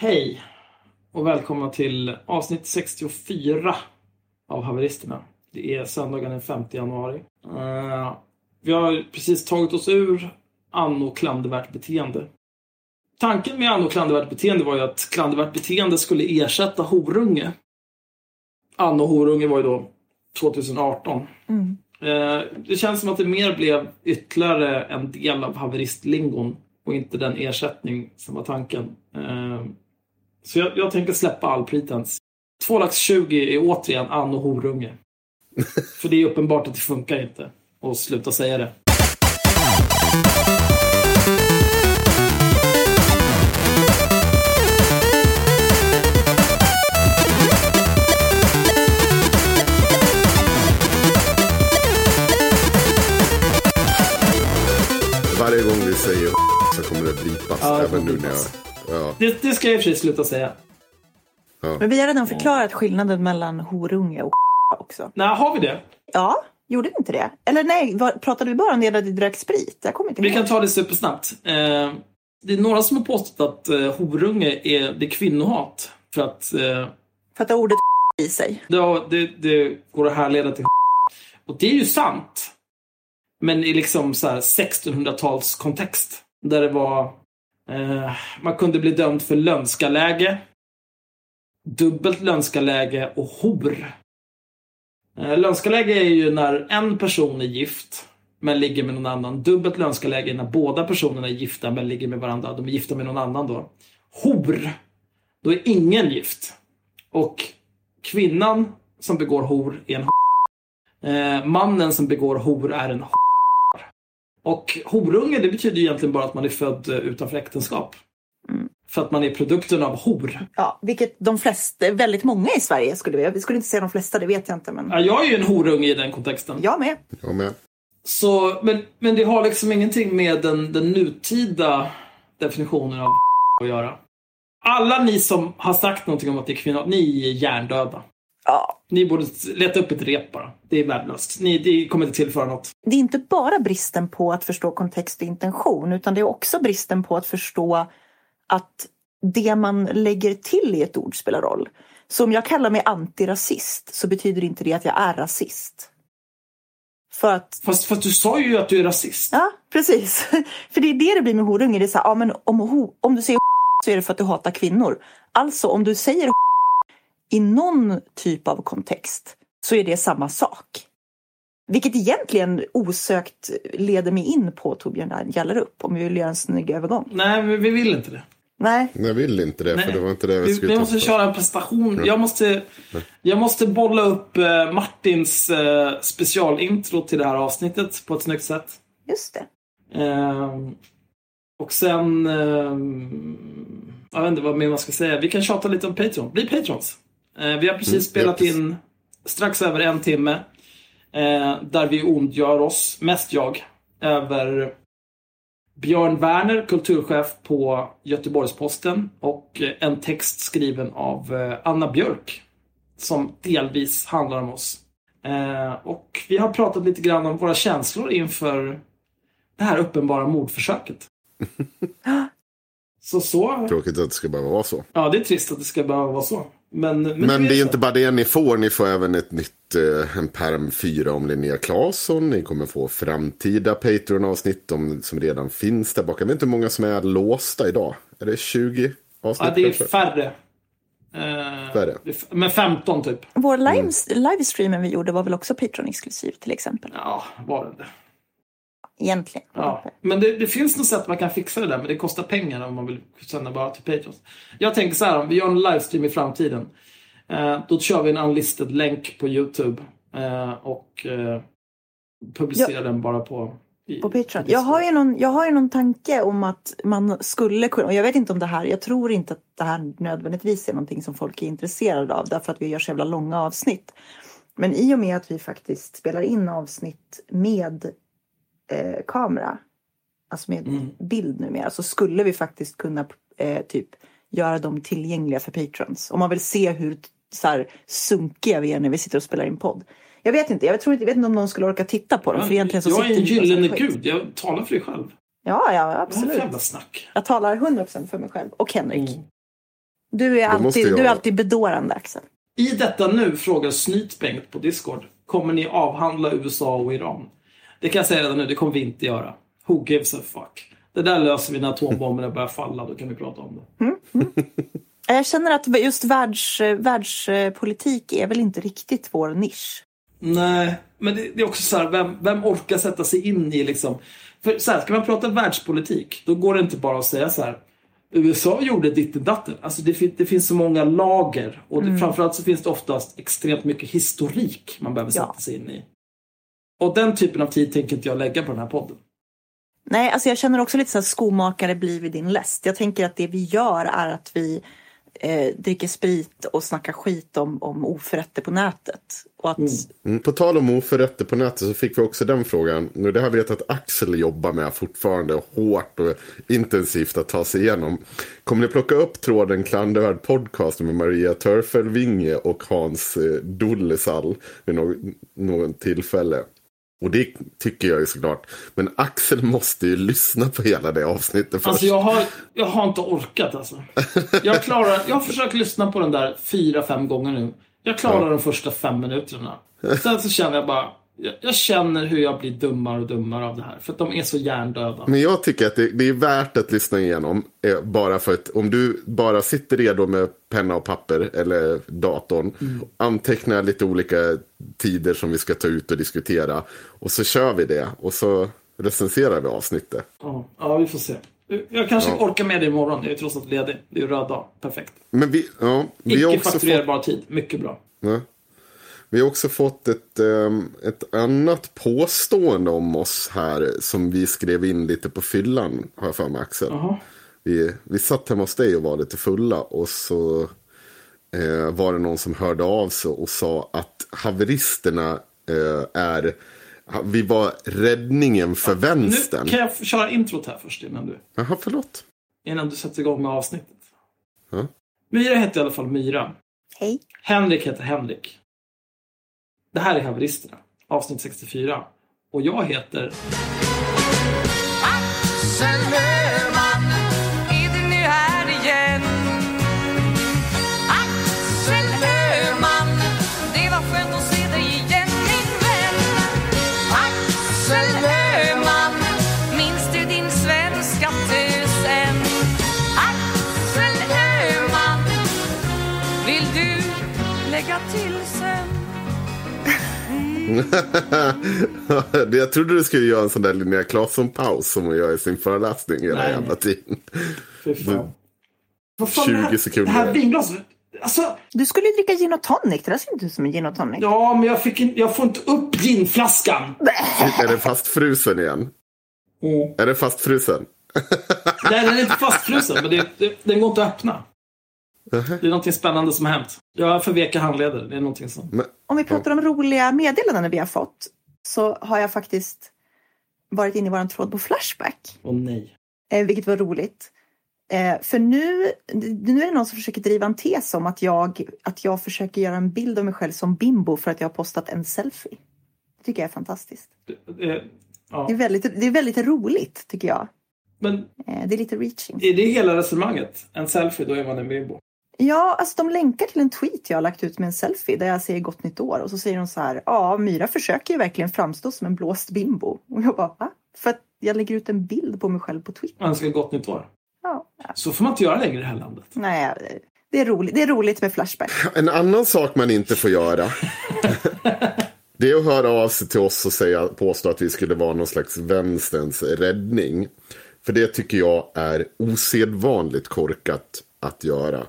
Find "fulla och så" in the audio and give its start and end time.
419.16-420.42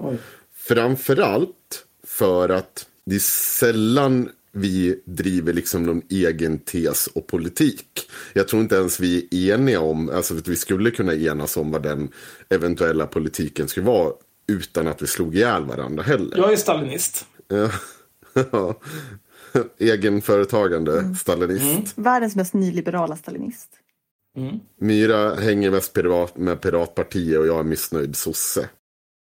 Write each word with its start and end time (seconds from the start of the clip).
Framförallt 0.70 1.86
för 2.04 2.50
att 2.50 2.86
det 3.06 3.16
är 3.16 3.20
sällan 3.60 4.30
vi 4.52 5.02
driver 5.06 5.54
liksom 5.54 5.84
någon 5.84 6.02
egen 6.10 6.60
tes 6.60 7.08
och 7.08 7.28
politik. 7.28 8.10
Jag 8.34 8.48
tror 8.48 8.62
inte 8.62 8.76
ens 8.76 9.00
vi 9.00 9.28
är 9.32 9.54
eniga 9.54 9.80
om, 9.80 10.10
alltså 10.10 10.38
att 10.38 10.48
vi 10.48 10.56
skulle 10.56 10.92
kunna 10.92 11.16
enas 11.16 11.58
om 11.58 11.72
vad 11.72 11.84
den 11.84 12.10
eventuella 12.50 13.08
politiken 13.08 13.68
skulle 13.68 13.86
vara 13.86 14.14
utan 14.48 14.88
att 14.88 15.02
vi 15.02 15.08
slog 15.08 15.36
ihjäl 15.36 15.66
varandra 15.66 16.04
heller. 16.04 16.38
Jag 16.38 16.52
är 16.52 16.58
stalinist. 16.58 17.26
Ja. 17.48 18.80
Egenföretagande, 19.78 21.16
stalinist. 21.20 21.94
Världens 21.98 22.36
mest 22.36 22.54
nyliberala 22.54 23.16
stalinist. 23.16 23.70
Myra 24.80 25.36
hänger 25.36 25.72
mest 25.72 25.94
pirat 25.94 26.38
med 26.38 26.62
Piratpartiet 26.62 27.40
och 27.40 27.48
jag 27.48 27.60
är 27.60 27.64
missnöjd 27.64 28.16
sosse. 28.16 28.70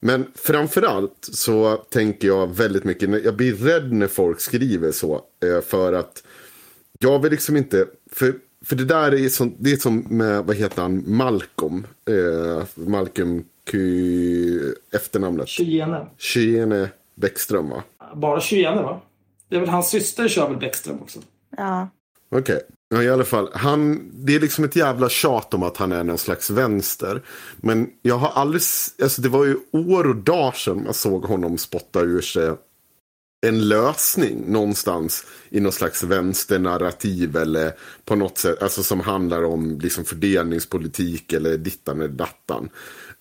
Men 0.00 0.26
framförallt 0.34 1.28
så 1.32 1.76
tänker 1.76 2.28
jag 2.28 2.56
väldigt 2.56 2.84
mycket, 2.84 3.24
jag 3.24 3.36
blir 3.36 3.54
rädd 3.54 3.92
när 3.92 4.06
folk 4.06 4.40
skriver 4.40 4.92
så. 4.92 5.14
eh, 5.44 5.60
För 5.60 5.92
att 5.92 6.22
jag 6.98 7.22
vill 7.22 7.30
liksom 7.30 7.56
inte, 7.56 7.86
för, 8.12 8.34
för 8.64 8.76
det 8.76 8.84
där 8.84 9.14
är 9.14 9.28
som, 9.28 9.54
det 9.58 9.72
är 9.72 9.76
som 9.76 9.98
med, 9.98 10.44
vad 10.44 10.56
heter 10.56 10.82
han, 10.82 11.04
Malcolm. 11.06 11.86
Eh, 12.10 12.64
Malcolm 12.74 13.44
Ky... 13.70 14.60
efternamnet? 14.92 15.48
Kyene. 15.48 16.06
Kyene 16.18 16.90
Bäckström 17.14 17.68
va? 17.70 17.82
Bara 18.14 18.40
Kyene 18.40 18.82
va? 18.82 19.00
Det 19.48 19.56
är 19.56 19.60
väl 19.60 19.68
hans 19.68 19.90
syster 19.90 20.28
kör 20.28 20.48
väl 20.48 20.58
Bäckström 20.58 21.02
också? 21.02 21.18
Ja. 21.56 21.88
Okej. 22.30 22.60
Ja, 22.90 23.02
i 23.02 23.10
alla 23.10 23.24
fall. 23.24 23.50
Han, 23.54 24.10
det 24.12 24.34
är 24.34 24.40
liksom 24.40 24.64
ett 24.64 24.76
jävla 24.76 25.08
tjat 25.08 25.54
om 25.54 25.62
att 25.62 25.76
han 25.76 25.92
är 25.92 26.04
någon 26.04 26.18
slags 26.18 26.50
vänster. 26.50 27.22
Men 27.56 27.88
jag 28.02 28.18
har 28.18 28.28
aldrig, 28.28 28.62
alltså 29.02 29.22
det 29.22 29.28
var 29.28 29.44
ju 29.44 29.56
år 29.72 30.06
och 30.06 30.16
dagar 30.16 30.52
sedan 30.52 30.82
jag 30.86 30.94
såg 30.94 31.24
honom 31.24 31.58
spotta 31.58 32.00
ur 32.00 32.20
sig 32.20 32.54
en 33.46 33.68
lösning 33.68 34.52
någonstans 34.52 35.26
i 35.50 35.60
någon 35.60 35.72
slags 35.72 36.02
vänsternarrativ 36.02 37.36
eller 37.36 37.72
på 38.04 38.16
något 38.16 38.38
sätt, 38.38 38.62
alltså 38.62 38.82
som 38.82 39.00
handlar 39.00 39.44
om 39.44 39.78
liksom 39.78 40.04
fördelningspolitik 40.04 41.32
eller 41.32 41.56
dittan 41.56 42.00
eller 42.00 42.08
dattan. 42.08 42.68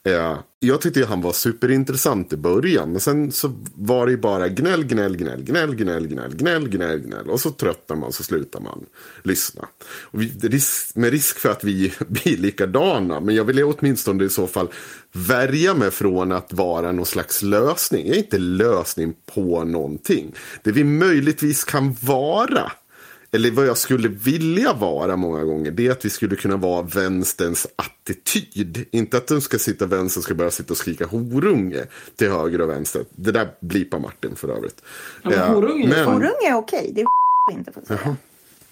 Eh, 0.08 0.38
jag 0.60 0.82
tyckte 0.82 1.06
han 1.06 1.22
var 1.22 1.34
superintressant 1.34 2.34
i 2.34 2.38
början, 2.38 2.92
men 2.92 3.00
sen 3.00 3.32
så 3.32 3.54
var 3.76 4.06
det 4.06 4.12
ju 4.12 4.18
bara 4.18 4.48
gnäll, 4.48 4.84
gnäll, 4.84 5.18
gnäll, 5.18 5.44
gnäll, 5.44 5.76
gnäll, 5.76 6.08
gnäll, 6.08 6.36
gnäll, 6.36 6.70
gnäll, 6.70 7.00
gnäll. 7.00 7.30
Och 7.30 7.40
så 7.40 7.52
tröttnar 7.52 7.96
man 7.96 8.14
så 8.14 8.24
slutar 8.24 8.60
man 8.60 8.86
lyssna. 9.24 9.68
Och 10.02 10.22
vi, 10.22 10.30
risk, 10.42 10.96
med 10.96 11.12
risk 11.12 11.40
för 11.40 11.50
att 11.50 11.64
vi 11.64 11.94
blir 12.08 12.38
likadana, 12.38 13.20
men 13.20 13.36
jag 13.36 13.46
vill 13.46 13.64
åtminstone 13.64 14.24
i 14.24 14.30
så 14.30 14.48
fall 14.48 14.68
värja 15.12 15.74
mig 15.74 15.92
från 15.92 16.32
att 16.32 16.54
vara 16.54 16.92
någon 16.92 17.06
slags 17.06 17.42
lösning. 17.42 18.08
Jag 18.08 18.16
är 18.16 18.20
inte 18.20 18.38
lösning 18.38 19.14
på 19.34 19.64
någonting. 19.64 20.36
Det 20.64 20.72
vi 20.72 20.84
möjligtvis 20.84 21.64
kan 21.64 21.96
vara 22.02 22.72
eller 23.38 23.52
vad 23.52 23.66
jag 23.68 23.78
skulle 23.78 24.08
vilja 24.08 24.74
vara 24.74 25.16
många 25.16 25.44
gånger, 25.44 25.72
det 25.72 25.88
är 25.88 25.92
att 25.92 26.06
vi 26.06 26.10
skulle 26.10 26.36
kunna 26.36 26.58
vara 26.58 26.82
vänsterns 26.82 27.68
attityd. 27.76 28.86
Inte 28.92 29.18
att 29.18 29.28
de 29.28 29.42
ska 29.42 29.58
sitta 29.60 29.86
vänster 29.86 30.22
ska 30.22 30.34
börja 30.36 30.52
sitta 30.52 30.74
och 30.74 30.78
skrika 30.78 31.06
horunge 31.06 31.86
till 32.16 32.30
höger 32.32 32.62
och 32.62 32.70
vänster. 32.70 33.06
Det 33.16 33.32
där 33.32 33.50
blipar 33.60 34.00
Martin 34.00 34.36
för 34.36 34.50
övrigt. 34.50 34.82
Ja, 35.24 35.30
men 35.30 35.40
horunge 35.54 35.84
är 35.86 35.88
men- 35.90 36.06
fan- 36.06 36.14
Horung 36.14 36.36
är 36.50 36.54
okej, 36.56 36.92
det 36.96 37.02
är 37.02 37.08
inte 37.54 37.72
får 37.72 37.82
säga. 37.82 38.16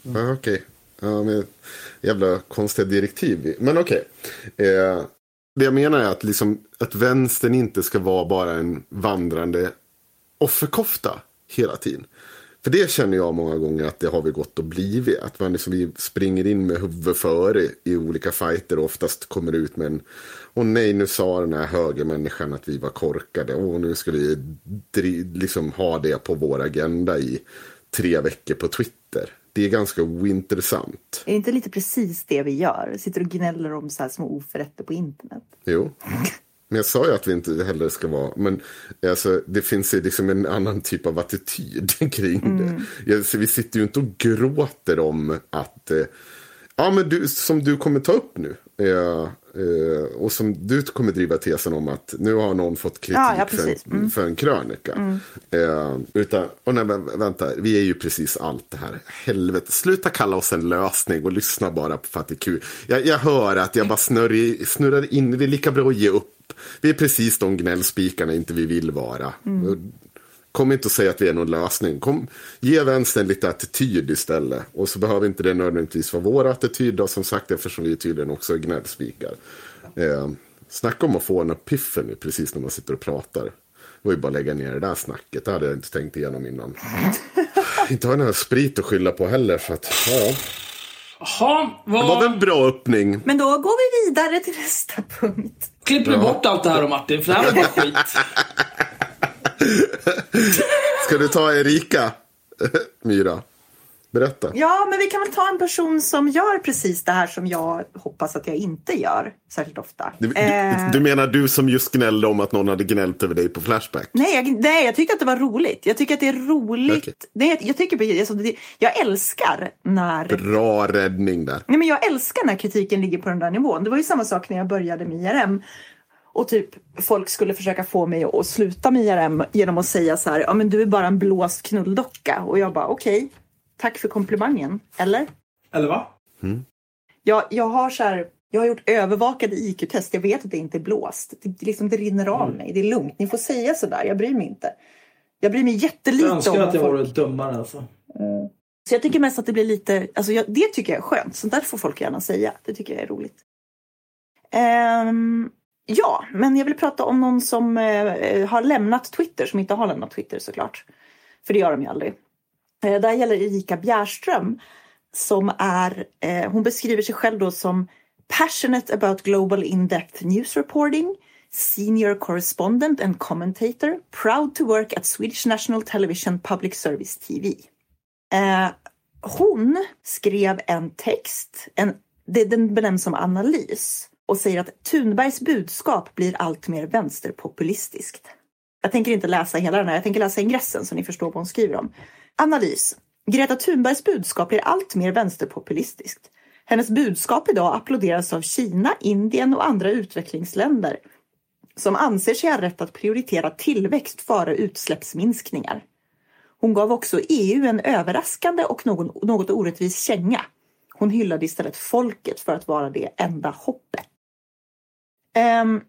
Ja, 0.01 0.31
okej. 0.33 0.63
Ja, 0.99 1.23
men 1.23 1.45
jävla 2.01 2.39
konstiga 2.47 2.85
direktiv. 2.85 3.55
Men 3.59 3.77
okej. 3.77 4.07
Eh, 4.57 5.01
det 5.55 5.65
jag 5.65 5.73
menar 5.73 5.99
är 5.99 6.09
att, 6.09 6.23
liksom, 6.23 6.57
att 6.79 6.95
vänstern 6.95 7.53
inte 7.53 7.83
ska 7.83 7.99
vara 7.99 8.25
bara 8.25 8.51
en 8.51 8.83
vandrande 8.89 9.71
offerkofta 10.37 11.19
hela 11.47 11.75
tiden. 11.75 12.05
För 12.65 12.71
det 12.71 12.91
känner 12.91 13.17
jag 13.17 13.33
många 13.33 13.57
gånger 13.57 13.83
att 13.83 13.99
det 13.99 14.07
har 14.07 14.21
vi 14.21 14.31
gått 14.31 14.59
och 14.59 14.65
blivit. 14.65 15.19
Att 15.19 15.39
man 15.39 15.51
liksom, 15.51 15.73
vi 15.73 15.91
springer 15.97 16.47
in 16.47 16.67
med 16.67 16.77
huvudet 16.77 17.17
före 17.17 17.61
i 17.83 17.95
olika 17.95 18.31
fighter 18.31 18.79
och 18.79 18.85
oftast 18.85 19.29
kommer 19.29 19.51
ut 19.51 19.77
med 19.77 19.87
en 19.87 20.01
Åh 20.53 20.63
nej, 20.63 20.93
nu 20.93 21.07
sa 21.07 21.39
den 21.39 21.53
här 21.53 21.65
högermänniskan 21.65 22.53
att 22.53 22.67
vi 22.67 22.77
var 22.77 22.89
korkade. 22.89 23.55
Åh, 23.55 23.79
nu 23.79 23.95
ska 23.95 24.11
vi 24.11 24.37
liksom 25.33 25.71
ha 25.71 25.99
det 25.99 26.23
på 26.23 26.35
vår 26.35 26.61
agenda 26.61 27.19
i 27.19 27.39
tre 27.91 28.21
veckor 28.21 28.55
på 28.55 28.67
Twitter. 28.67 29.29
Det 29.53 29.65
är 29.65 29.69
ganska 29.69 30.03
ointressant. 30.03 31.23
Är 31.25 31.31
det 31.31 31.35
inte 31.35 31.51
lite 31.51 31.69
precis 31.69 32.23
det 32.23 32.43
vi 32.43 32.57
gör? 32.57 32.95
Sitter 32.99 33.21
och 33.21 33.27
gnäller 33.27 33.73
om 33.73 33.89
så 33.89 34.09
små 34.09 34.37
oförrätter 34.37 34.83
på 34.83 34.93
internet. 34.93 35.43
Jo. 35.65 35.91
Men 36.69 36.75
jag 36.75 36.85
sa 36.85 37.05
ju 37.05 37.13
att 37.13 37.27
vi 37.27 37.31
inte 37.31 37.63
heller 37.63 37.89
ska 37.89 38.07
vara, 38.07 38.33
men 38.35 38.61
alltså, 39.07 39.41
det 39.47 39.61
finns 39.61 39.93
ju 39.93 40.01
liksom 40.01 40.29
en 40.29 40.45
annan 40.45 40.81
typ 40.81 41.05
av 41.05 41.19
attityd 41.19 41.91
kring 42.11 42.57
det. 42.57 42.81
Jag, 43.11 43.25
så 43.25 43.37
vi 43.37 43.47
sitter 43.47 43.79
ju 43.79 43.83
inte 43.83 43.99
och 43.99 44.17
gråter 44.17 44.99
om 44.99 45.39
att, 45.49 45.91
eh, 45.91 46.05
ja 46.75 46.91
men 46.91 47.09
du, 47.09 47.27
som 47.27 47.63
du 47.63 47.77
kommer 47.77 47.99
ta 47.99 48.11
upp 48.11 48.37
nu. 48.37 48.55
Eh, 48.77 49.29
eh, 49.61 50.03
och 50.17 50.31
som 50.31 50.67
du 50.67 50.81
kommer 50.81 51.11
driva 51.11 51.37
tesen 51.37 51.73
om 51.73 51.87
att 51.87 52.15
nu 52.19 52.33
har 52.33 52.53
någon 52.53 52.75
fått 52.75 53.01
kritik 53.01 53.17
Ja, 53.17 53.35
ja, 53.37 53.45
för, 53.45 53.95
en, 53.95 54.09
för 54.09 54.25
en 54.25 54.35
krönika. 54.35 55.19
Eh, 55.51 55.97
utan, 56.13 56.47
och 56.63 56.75
nej, 56.75 56.85
vänta, 57.17 57.49
vi 57.57 57.77
är 57.77 57.83
ju 57.83 57.93
precis 57.93 58.37
allt 58.37 58.65
det 58.69 58.77
här. 58.77 58.99
Helvete, 59.05 59.71
sluta 59.71 60.09
kalla 60.09 60.35
oss 60.35 60.53
en 60.53 60.69
lösning 60.69 61.23
och 61.23 61.31
lyssna 61.31 61.71
bara 61.71 61.97
på 61.97 62.07
för 62.07 62.19
att 62.19 62.27
det 62.27 62.33
är 62.33 62.39
kul. 62.39 62.63
Jag, 62.87 63.05
jag 63.05 63.17
hör 63.17 63.55
att 63.55 63.75
jag 63.75 63.87
bara 63.87 63.97
snurrar, 63.97 64.65
snurrar 64.65 65.13
in, 65.13 65.31
det 65.31 65.45
är 65.45 65.47
lika 65.47 65.71
bra 65.71 65.89
att 65.89 65.95
ge 65.95 66.09
upp. 66.09 66.34
Vi 66.85 66.89
är 66.89 66.93
precis 66.93 67.37
de 67.37 67.57
gnällspikarna 67.57 68.33
inte 68.33 68.53
vi 68.53 68.65
vill 68.65 68.91
vara. 68.91 69.33
Kom 70.51 70.71
inte 70.71 70.87
och 70.87 70.91
säga 70.91 71.09
att 71.09 71.21
vi 71.21 71.29
är 71.29 71.33
någon 71.33 71.51
lösning. 71.51 71.99
Kom, 71.99 72.27
ge 72.59 72.83
vänstern 72.83 73.27
lite 73.27 73.49
attityd 73.49 74.11
istället. 74.11 74.63
Och 74.73 74.89
så 74.89 74.99
behöver 74.99 75.27
inte 75.27 75.43
det 75.43 75.53
nödvändigtvis 75.53 76.13
vara 76.13 76.23
vår 76.23 76.47
attityd 76.47 76.95
då, 76.95 77.07
som 77.07 77.23
sagt 77.23 77.51
eftersom 77.51 77.83
vi 77.83 77.95
tydligen 77.95 78.29
också 78.31 78.53
är 78.53 78.57
gnällspikar. 78.57 79.35
Eh, 79.95 80.29
snacka 80.69 81.05
om 81.05 81.15
att 81.15 81.23
få 81.23 81.41
en 81.41 81.51
epiphany 81.51 82.15
precis 82.15 82.55
när 82.55 82.61
man 82.61 82.71
sitter 82.71 82.93
och 82.93 82.99
pratar. 82.99 83.43
Det 83.43 83.51
var 84.01 84.11
ju 84.11 84.17
bara 84.17 84.27
att 84.27 84.33
lägga 84.33 84.53
ner 84.53 84.73
det 84.73 84.79
där 84.79 84.95
snacket. 84.95 85.45
Det 85.45 85.51
hade 85.51 85.65
jag 85.65 85.75
inte 85.75 85.91
tänkt 85.91 86.17
igenom 86.17 86.45
innan. 86.45 86.75
inte 87.89 88.07
har 88.07 88.13
jag 88.13 88.25
någon 88.25 88.33
sprit 88.33 88.79
att 88.79 88.85
skylla 88.85 89.11
på 89.11 89.27
heller. 89.27 89.57
Så 89.57 89.73
att, 89.73 89.87
ja. 90.07 90.35
Jaha, 91.19 91.69
Det 91.85 91.91
var 91.91 92.21
väl 92.21 92.33
en 92.33 92.39
bra 92.39 92.67
öppning. 92.67 93.21
Men 93.25 93.37
då 93.37 93.57
går 93.57 94.05
vi 94.05 94.09
vidare 94.09 94.39
till 94.39 94.53
nästa 94.61 95.01
punkt. 95.19 95.71
Klipper 95.85 96.11
du 96.11 96.17
bort 96.17 96.45
allt 96.45 96.63
det 96.63 96.69
här 96.69 96.81
då 96.81 96.87
Martin? 96.87 97.23
För 97.23 97.33
det 97.33 97.39
här 97.39 97.45
var 97.45 97.51
bara 97.51 97.67
skit. 97.67 97.97
Ska 101.07 101.17
du 101.17 101.27
ta 101.27 101.53
Erika? 101.53 102.11
Myra. 103.03 103.41
Berätta. 104.15 104.51
Ja, 104.53 104.87
men 104.89 104.99
vi 104.99 105.05
kan 105.05 105.21
väl 105.21 105.31
ta 105.31 105.49
en 105.49 105.57
person 105.57 106.01
som 106.01 106.27
gör 106.27 106.59
precis 106.59 107.03
det 107.03 107.11
här 107.11 107.27
som 107.27 107.47
jag 107.47 107.83
hoppas 107.93 108.35
att 108.35 108.47
jag 108.47 108.55
inte 108.55 108.93
gör 108.93 109.33
särskilt 109.53 109.77
ofta. 109.77 110.13
Du, 110.19 110.27
du, 110.27 110.33
Eh, 110.41 110.91
du 110.91 110.99
menar 110.99 111.27
du 111.27 111.47
som 111.47 111.69
just 111.69 111.91
gnällde 111.93 112.27
om 112.27 112.39
att 112.39 112.51
någon 112.51 112.67
hade 112.67 112.83
gnällt 112.83 113.23
över 113.23 113.35
dig 113.35 113.49
på 113.49 113.61
Flashback? 113.61 114.09
Nej 114.11 114.35
jag, 114.35 114.61
nej, 114.61 114.85
jag 114.85 114.95
tyckte 114.95 115.13
att 115.13 115.19
det 115.19 115.25
var 115.25 115.37
roligt. 115.37 115.85
Jag 115.85 115.97
tycker 115.97 116.13
att 116.13 116.19
det 116.19 116.27
är 116.27 116.47
roligt. 116.47 116.97
Okej. 116.97 117.13
Nej, 117.33 117.57
jag, 117.61 117.77
tycker, 117.77 118.19
alltså, 118.19 118.33
det, 118.33 118.55
jag 118.79 118.99
älskar 118.99 119.69
när... 119.83 120.25
Bra 120.25 120.87
räddning 120.87 121.45
där. 121.45 121.61
Nej, 121.67 121.77
men 121.77 121.87
jag 121.87 122.07
älskar 122.07 122.45
när 122.45 122.55
kritiken 122.55 123.01
ligger 123.01 123.17
på 123.17 123.29
den 123.29 123.39
där 123.39 123.51
nivån. 123.51 123.83
Det 123.83 123.89
var 123.89 123.97
ju 123.97 124.03
samma 124.03 124.25
sak 124.25 124.49
när 124.49 124.57
jag 124.57 124.67
började 124.67 125.05
med 125.05 125.17
IRM. 125.17 125.61
Och 126.33 126.47
typ 126.47 126.69
folk 127.01 127.29
skulle 127.29 127.53
försöka 127.53 127.83
få 127.83 128.05
mig 128.05 128.25
att 128.33 128.45
sluta 128.45 128.91
med 128.91 129.05
IRM 129.05 129.43
genom 129.51 129.77
att 129.77 129.85
säga 129.85 130.17
så 130.17 130.29
här, 130.29 130.39
ja 130.39 130.53
men 130.53 130.69
du 130.69 130.81
är 130.81 130.85
bara 130.85 131.07
en 131.07 131.19
blåst 131.19 131.61
knulldocka. 131.61 132.43
Och 132.47 132.59
jag 132.59 132.73
bara 132.73 132.87
okej, 132.87 133.29
tack 133.77 133.97
för 133.97 134.07
komplimangen. 134.07 134.79
Eller? 134.97 135.27
Eller 135.71 135.87
va? 135.87 136.07
Jag, 137.23 137.43
jag 137.49 137.67
har 137.67 137.89
så 137.89 138.03
här, 138.03 138.27
jag 138.51 138.61
har 138.61 138.67
gjort 138.67 138.89
övervakade 138.89 139.55
IQ-test. 139.55 140.13
Jag 140.13 140.21
vet 140.21 140.45
att 140.45 140.51
det 140.51 140.57
inte 140.57 140.77
är 140.77 140.81
blåst. 140.81 141.33
Det, 141.41 141.49
det, 141.49 141.65
liksom, 141.65 141.89
det 141.89 141.97
rinner 141.97 142.25
av 142.27 142.55
mig. 142.55 142.71
Det 142.73 142.79
är 142.79 142.83
lugnt. 142.83 143.19
Ni 143.19 143.27
får 143.27 143.37
säga 143.37 143.73
så 143.73 143.87
där. 143.87 144.05
Jag 144.05 144.17
bryr 144.17 144.33
mig 144.33 144.47
inte. 144.47 144.73
Jag 145.39 145.51
bryr 145.51 145.63
mig 145.63 145.73
jättelite 145.75 146.23
Jag 146.23 146.31
om 146.31 146.37
önskar 146.37 146.51
vad 146.51 146.67
att 146.67 146.73
jag 146.73 146.83
folk... 146.83 146.93
vore 146.93 147.27
dummare 147.27 147.57
alltså. 147.57 147.83
Så 148.89 148.95
jag 148.95 149.01
tycker 149.01 149.19
mest 149.19 149.39
att 149.39 149.45
det 149.45 149.53
blir 149.53 149.65
lite, 149.65 150.07
alltså 150.15 150.31
jag, 150.31 150.45
det 150.47 150.73
tycker 150.73 150.93
jag 150.93 150.97
är 150.97 151.01
skönt. 151.03 151.35
Sånt 151.35 151.53
där 151.53 151.61
får 151.61 151.77
folk 151.77 152.01
gärna 152.01 152.21
säga. 152.21 152.53
Det 152.63 152.73
tycker 152.73 152.93
jag 152.93 153.03
är 153.03 153.07
roligt. 153.07 153.37
Ehm, 154.51 155.49
ja, 155.85 156.25
men 156.33 156.57
jag 156.57 156.65
vill 156.65 156.77
prata 156.77 157.03
om 157.03 157.21
någon 157.21 157.41
som 157.41 157.77
eh, 157.77 158.47
har 158.47 158.61
lämnat 158.61 159.11
Twitter, 159.11 159.45
som 159.45 159.59
inte 159.59 159.73
har 159.73 159.87
lämnat 159.87 160.11
Twitter 160.11 160.39
såklart. 160.39 160.85
För 161.47 161.53
det 161.53 161.59
gör 161.59 161.71
de 161.71 161.81
ju 161.81 161.87
aldrig. 161.87 162.13
Eh, 162.85 163.01
Där 163.01 163.11
gäller 163.11 163.35
Erika 163.35 163.77
Bjärström 163.77 164.59
som 165.15 165.51
är, 165.59 166.05
eh, 166.19 166.51
hon 166.51 166.63
beskriver 166.63 167.01
sig 167.01 167.15
själv 167.15 167.39
då 167.39 167.51
som 167.51 167.87
passionate 168.27 168.93
about 168.93 169.21
global 169.21 169.63
in-depth 169.63 170.25
news 170.25 170.57
reporting, 170.57 171.15
senior 171.51 172.15
correspondent 172.15 173.01
and 173.01 173.19
commentator, 173.19 173.99
proud 174.23 174.55
to 174.55 174.65
work 174.65 174.93
at 174.97 175.05
Swedish 175.05 175.47
National 175.47 175.81
Television 175.81 176.39
Public 176.39 176.75
Service 176.75 177.17
TV. 177.17 177.53
Eh, 178.33 178.67
hon 179.21 179.85
skrev 180.03 180.59
en 180.67 180.89
text, 180.89 181.67
en, 181.75 181.93
det, 182.27 182.45
den 182.45 182.73
benämns 182.73 183.03
som 183.03 183.13
analys 183.13 184.09
och 184.25 184.37
säger 184.37 184.59
att 184.59 184.83
Thunbergs 184.83 185.41
budskap 185.41 186.15
blir 186.15 186.35
allt 186.39 186.67
mer 186.67 186.87
vänsterpopulistiskt. 186.87 188.27
Jag 188.81 188.91
tänker 188.91 189.11
inte 189.11 189.27
läsa 189.27 189.57
hela 189.57 189.77
den 189.77 189.87
här, 189.87 189.95
jag 189.95 190.03
tänker 190.03 190.19
läsa 190.19 190.41
ingressen 190.41 190.85
så 190.85 190.95
ni 190.95 191.03
förstår 191.03 191.27
vad 191.27 191.35
hon 191.35 191.45
skriver 191.45 191.75
om. 191.75 191.93
Analys. 192.37 192.97
Greta 193.31 193.55
Thunbergs 193.55 194.03
budskap 194.03 194.49
blir 194.49 194.59
allt 194.59 194.95
mer 194.95 195.11
vänsterpopulistiskt. 195.11 196.31
Hennes 196.65 196.89
budskap 196.89 197.49
idag 197.49 197.75
applåderas 197.75 198.33
av 198.33 198.41
Kina, 198.41 198.95
Indien 198.99 199.53
och 199.53 199.65
andra 199.65 199.91
utvecklingsländer 199.91 200.97
som 201.75 201.95
anser 201.95 202.33
sig 202.33 202.51
ha 202.51 202.61
rätt 202.61 202.81
att 202.81 202.93
prioritera 202.93 203.49
tillväxt 203.49 204.21
före 204.21 204.55
utsläppsminskningar. 204.55 205.83
Hon 206.59 206.73
gav 206.73 206.91
också 206.91 207.19
EU 207.29 207.65
en 207.65 207.79
överraskande 207.79 208.63
och 208.63 208.85
någon, 208.85 209.11
något 209.21 209.49
orättvis 209.49 210.03
känga. 210.03 210.41
Hon 210.93 211.09
hyllade 211.09 211.45
istället 211.45 211.77
folket 211.77 212.39
för 212.39 212.53
att 212.53 212.67
vara 212.67 212.89
det 212.89 213.09
enda 213.17 213.49
hoppet. 213.49 214.07
Um, 215.61 215.81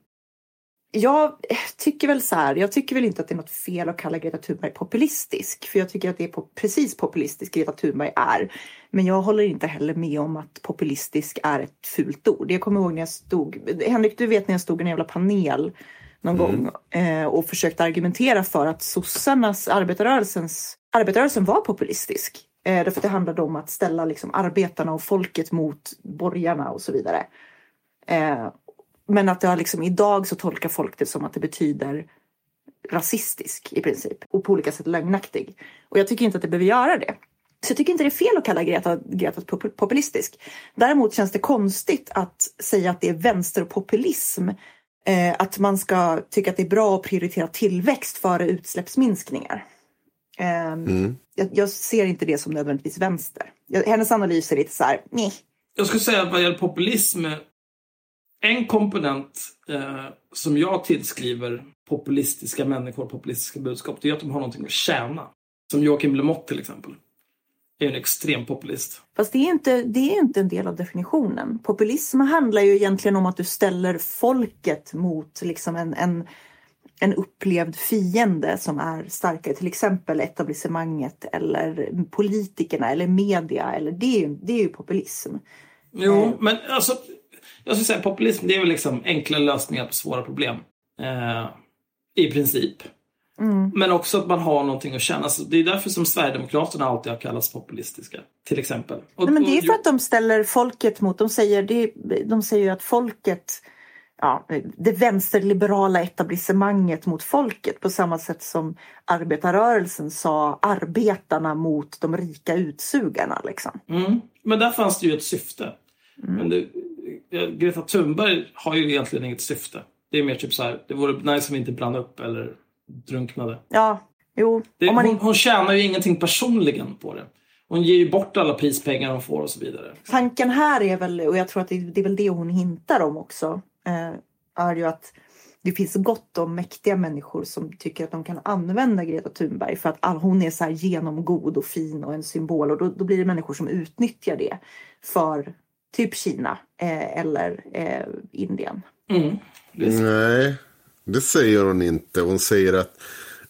jag 0.90 1.38
tycker 1.76 2.08
väl 2.08 2.22
så 2.22 2.36
här, 2.36 2.56
jag 2.56 2.72
tycker 2.72 2.94
väl 2.94 3.04
inte 3.04 3.22
att 3.22 3.28
det 3.28 3.34
är 3.34 3.36
något 3.36 3.50
fel 3.50 3.88
att 3.88 3.96
kalla 3.96 4.18
Greta 4.18 4.38
Thunberg 4.38 4.70
populistisk. 4.70 5.68
För 5.68 5.78
jag 5.78 5.88
tycker 5.88 6.10
att 6.10 6.18
det 6.18 6.24
är 6.24 6.28
på, 6.28 6.42
precis 6.42 6.96
populistisk 6.96 7.54
Greta 7.54 7.72
Thunberg 7.72 8.12
är. 8.16 8.52
Men 8.90 9.06
jag 9.06 9.22
håller 9.22 9.42
inte 9.42 9.66
heller 9.66 9.94
med 9.94 10.20
om 10.20 10.36
att 10.36 10.62
populistisk 10.62 11.38
är 11.42 11.60
ett 11.60 11.86
fult 11.86 12.28
ord. 12.28 12.50
Jag 12.50 12.60
kommer 12.60 12.80
ihåg 12.80 12.92
när 12.92 13.02
jag 13.02 13.08
stod, 13.08 13.70
Henrik 13.86 14.18
du 14.18 14.26
vet 14.26 14.48
när 14.48 14.54
jag 14.54 14.60
stod 14.60 14.80
i 14.80 14.82
en 14.82 14.88
jävla 14.88 15.04
panel 15.04 15.72
någon 16.20 16.36
gång 16.36 16.70
eh, 16.90 17.26
och 17.26 17.46
försökte 17.46 17.84
argumentera 17.84 18.44
för 18.44 18.66
att 18.66 18.82
sossarnas, 18.82 19.68
arbetarrörelsens, 19.68 20.78
arbetarrörelsen 20.92 21.44
var 21.44 21.60
populistisk. 21.60 22.38
Eh, 22.66 22.84
därför 22.84 22.98
att 22.98 23.02
det 23.02 23.08
handlade 23.08 23.42
om 23.42 23.56
att 23.56 23.70
ställa 23.70 24.04
liksom, 24.04 24.30
arbetarna 24.34 24.92
och 24.92 25.02
folket 25.02 25.52
mot 25.52 25.92
borgarna 26.02 26.70
och 26.70 26.80
så 26.80 26.92
vidare. 26.92 27.26
Eh, 28.06 28.48
men 29.08 29.28
att 29.28 29.42
jag 29.42 29.58
liksom, 29.58 29.82
idag 29.82 30.26
så 30.26 30.36
tolkar 30.36 30.68
folk 30.68 30.98
det 30.98 31.06
som 31.06 31.24
att 31.24 31.32
det 31.32 31.40
betyder 31.40 32.06
rasistisk 32.90 33.72
i 33.72 33.82
princip 33.82 34.18
och 34.30 34.44
på 34.44 34.52
olika 34.52 34.72
sätt 34.72 34.86
lögnaktig. 34.86 35.58
Och 35.88 35.98
jag 35.98 36.08
tycker 36.08 36.24
inte 36.24 36.38
att 36.38 36.42
det 36.42 36.48
behöver 36.48 36.66
göra 36.66 36.98
det. 36.98 37.14
Så 37.66 37.70
jag 37.70 37.76
tycker 37.76 37.92
inte 37.92 38.04
det 38.04 38.08
är 38.08 38.10
fel 38.10 38.36
att 38.36 38.44
kalla 38.44 38.64
Greta, 38.64 38.96
Greta 38.96 39.40
pop- 39.40 39.76
populistisk. 39.76 40.40
Däremot 40.74 41.14
känns 41.14 41.32
det 41.32 41.38
konstigt 41.38 42.10
att 42.14 42.42
säga 42.62 42.90
att 42.90 43.00
det 43.00 43.08
är 43.08 43.14
vänsterpopulism. 43.14 44.48
Eh, 45.06 45.34
att 45.38 45.58
man 45.58 45.78
ska 45.78 46.20
tycka 46.30 46.50
att 46.50 46.56
det 46.56 46.62
är 46.62 46.68
bra 46.68 46.96
att 46.96 47.02
prioritera 47.02 47.46
tillväxt 47.48 48.16
före 48.18 48.48
utsläppsminskningar. 48.48 49.64
Eh, 50.38 50.76
jag, 51.34 51.48
jag 51.52 51.68
ser 51.68 52.04
inte 52.06 52.24
det 52.24 52.38
som 52.38 52.52
nödvändigtvis 52.52 52.98
vänster. 52.98 53.52
Jag, 53.66 53.82
hennes 53.82 54.12
analys 54.12 54.52
är 54.52 54.56
lite 54.56 54.72
så 54.72 54.84
här, 54.84 55.00
nej. 55.10 55.32
Jag 55.76 55.86
skulle 55.86 56.00
säga 56.00 56.22
att 56.22 56.32
vad 56.32 56.42
gäller 56.42 56.58
populism, 56.58 57.24
en 58.40 58.66
komponent 58.66 59.40
eh, 59.68 60.04
som 60.32 60.58
jag 60.58 60.84
tillskriver 60.84 61.64
populistiska 61.88 62.64
människor, 62.64 63.06
populistiska 63.06 63.60
budskap, 63.60 63.98
det 64.00 64.08
är 64.08 64.12
att 64.12 64.20
de 64.20 64.30
har 64.30 64.40
någonting 64.40 64.64
att 64.64 64.70
tjäna. 64.70 65.28
Som 65.70 65.82
Joakim 65.82 66.14
Lemotte 66.14 66.48
till 66.48 66.58
exempel. 66.58 66.92
Är 67.78 67.88
en 67.88 67.94
extrem 67.94 68.46
populist. 68.46 69.02
Fast 69.16 69.32
det 69.32 69.38
är, 69.38 69.50
inte, 69.50 69.82
det 69.82 69.98
är 69.98 70.18
inte 70.18 70.40
en 70.40 70.48
del 70.48 70.66
av 70.66 70.76
definitionen. 70.76 71.58
Populism 71.58 72.20
handlar 72.20 72.62
ju 72.62 72.76
egentligen 72.76 73.16
om 73.16 73.26
att 73.26 73.36
du 73.36 73.44
ställer 73.44 73.98
folket 73.98 74.94
mot 74.94 75.42
liksom 75.42 75.76
en, 75.76 75.94
en, 75.94 76.28
en 77.00 77.14
upplevd 77.14 77.76
fiende 77.76 78.58
som 78.58 78.78
är 78.78 79.04
starkare. 79.08 79.54
Till 79.54 79.66
exempel 79.66 80.20
etablissemanget 80.20 81.24
eller 81.32 81.90
politikerna 82.10 82.90
eller 82.90 83.06
media. 83.06 83.72
Eller 83.72 83.92
det, 83.92 84.16
är 84.16 84.20
ju, 84.20 84.36
det 84.42 84.52
är 84.52 84.62
ju 84.62 84.68
populism. 84.68 85.34
Jo, 85.92 86.36
men 86.40 86.56
alltså, 86.68 86.92
jag 87.66 87.76
skulle 87.76 87.84
säga 87.84 88.00
populism, 88.00 88.46
det 88.46 88.54
är 88.54 88.60
väl 88.60 88.68
liksom 88.68 89.02
enkla 89.04 89.38
lösningar 89.38 89.86
på 89.86 89.92
svåra 89.92 90.22
problem. 90.22 90.56
Eh, 91.00 91.46
I 92.14 92.30
princip. 92.30 92.82
Men 93.74 93.92
också 93.92 94.18
att 94.18 94.26
man 94.26 94.38
har 94.38 94.64
någonting 94.64 94.94
att 94.94 95.02
känna. 95.02 95.28
Så 95.28 95.42
det 95.42 95.56
är 95.56 95.64
därför 95.64 95.90
som 95.90 96.06
Sverigedemokraterna 96.06 96.84
alltid 96.84 97.12
har 97.12 97.20
kallats 97.20 97.52
populistiska. 97.52 98.20
Till 98.44 98.58
exempel. 98.58 99.00
Och, 99.14 99.24
Nej, 99.24 99.34
men 99.34 99.42
det 99.42 99.58
är 99.58 99.62
för 99.62 99.72
att 99.72 99.84
de 99.84 99.98
ställer 99.98 100.44
folket 100.44 101.00
mot, 101.00 101.18
de 101.18 101.28
säger, 101.28 101.62
det, 101.62 101.92
de 102.24 102.42
säger 102.42 102.64
ju 102.64 102.70
att 102.70 102.82
folket, 102.82 103.52
ja, 104.20 104.46
det 104.76 104.92
vänsterliberala 104.92 106.02
etablissemanget 106.02 107.06
mot 107.06 107.22
folket 107.22 107.80
på 107.80 107.90
samma 107.90 108.18
sätt 108.18 108.42
som 108.42 108.76
arbetarrörelsen 109.04 110.10
sa 110.10 110.58
arbetarna 110.62 111.54
mot 111.54 112.00
de 112.00 112.16
rika 112.16 112.54
utsugarna. 112.54 113.40
Liksom. 113.44 113.80
Mm. 113.88 114.20
Men 114.42 114.58
där 114.58 114.70
fanns 114.70 115.00
det 115.00 115.06
ju 115.06 115.16
ett 115.16 115.22
syfte. 115.22 115.72
Men 116.16 116.48
det, 116.48 116.66
Greta 117.46 117.82
Thunberg 117.82 118.44
har 118.54 118.74
ju 118.74 118.90
egentligen 118.90 119.24
inget 119.24 119.40
syfte. 119.40 119.82
Det 120.10 120.18
är 120.18 120.24
mer 120.24 120.34
typ 120.34 120.54
så 120.54 120.62
här, 120.62 120.82
det 120.88 120.94
vore 120.94 121.34
nice 121.34 121.48
om 121.48 121.52
vi 121.52 121.58
inte 121.58 121.72
brann 121.72 121.96
upp 121.96 122.20
eller 122.20 122.52
drunknade. 122.86 123.58
Ja, 123.68 123.98
jo. 124.36 124.62
Det, 124.78 124.92
man 124.92 125.06
hon, 125.06 125.16
hon 125.16 125.34
tjänar 125.34 125.72
ju 125.72 125.82
ingenting 125.82 126.16
personligen 126.16 126.94
på 126.94 127.14
det. 127.14 127.24
Hon 127.68 127.82
ger 127.82 127.96
ju 127.96 128.10
bort 128.10 128.36
alla 128.36 128.54
prispengar 128.54 129.12
hon 129.12 129.22
får 129.22 129.40
och 129.40 129.50
så 129.50 129.60
vidare. 129.60 129.92
tanken 130.10 130.50
här 130.50 130.82
är 130.82 130.96
väl, 130.96 131.20
och 131.20 131.36
jag 131.36 131.48
tror 131.48 131.62
att 131.62 131.68
det, 131.68 131.78
det 131.78 132.00
är 132.00 132.02
väl 132.02 132.16
det 132.16 132.28
hon 132.28 132.50
hintar 132.50 133.00
om 133.00 133.16
också, 133.16 133.60
eh, 133.86 134.64
är 134.64 134.76
ju 134.76 134.84
att 134.84 135.12
det 135.62 135.72
finns 135.72 135.94
gott 135.94 136.38
om 136.38 136.54
mäktiga 136.54 136.96
människor 136.96 137.44
som 137.44 137.72
tycker 137.72 138.04
att 138.04 138.10
de 138.10 138.24
kan 138.24 138.40
använda 138.44 139.04
Greta 139.04 139.28
Thunberg 139.28 139.76
för 139.76 139.88
att 139.88 139.96
all, 140.00 140.16
hon 140.16 140.42
är 140.42 140.50
så 140.50 140.64
här 140.64 140.70
genomgod 140.70 141.56
och 141.56 141.64
fin 141.64 142.04
och 142.04 142.14
en 142.14 142.22
symbol 142.22 142.70
och 142.70 142.78
då, 142.78 142.88
då 142.88 143.04
blir 143.04 143.18
det 143.18 143.24
människor 143.24 143.54
som 143.54 143.68
utnyttjar 143.68 144.36
det 144.36 144.58
för 145.04 145.54
typ 145.96 146.14
Kina 146.14 146.58
eh, 146.78 147.18
eller 147.20 147.64
eh, 147.72 148.06
Indien. 148.32 148.82
Mm. 149.10 149.36
Nej, 149.72 150.54
det 151.04 151.20
säger 151.20 151.64
hon 151.64 151.82
inte. 151.82 152.20
Hon 152.20 152.38
säger 152.38 152.72
att 152.72 153.00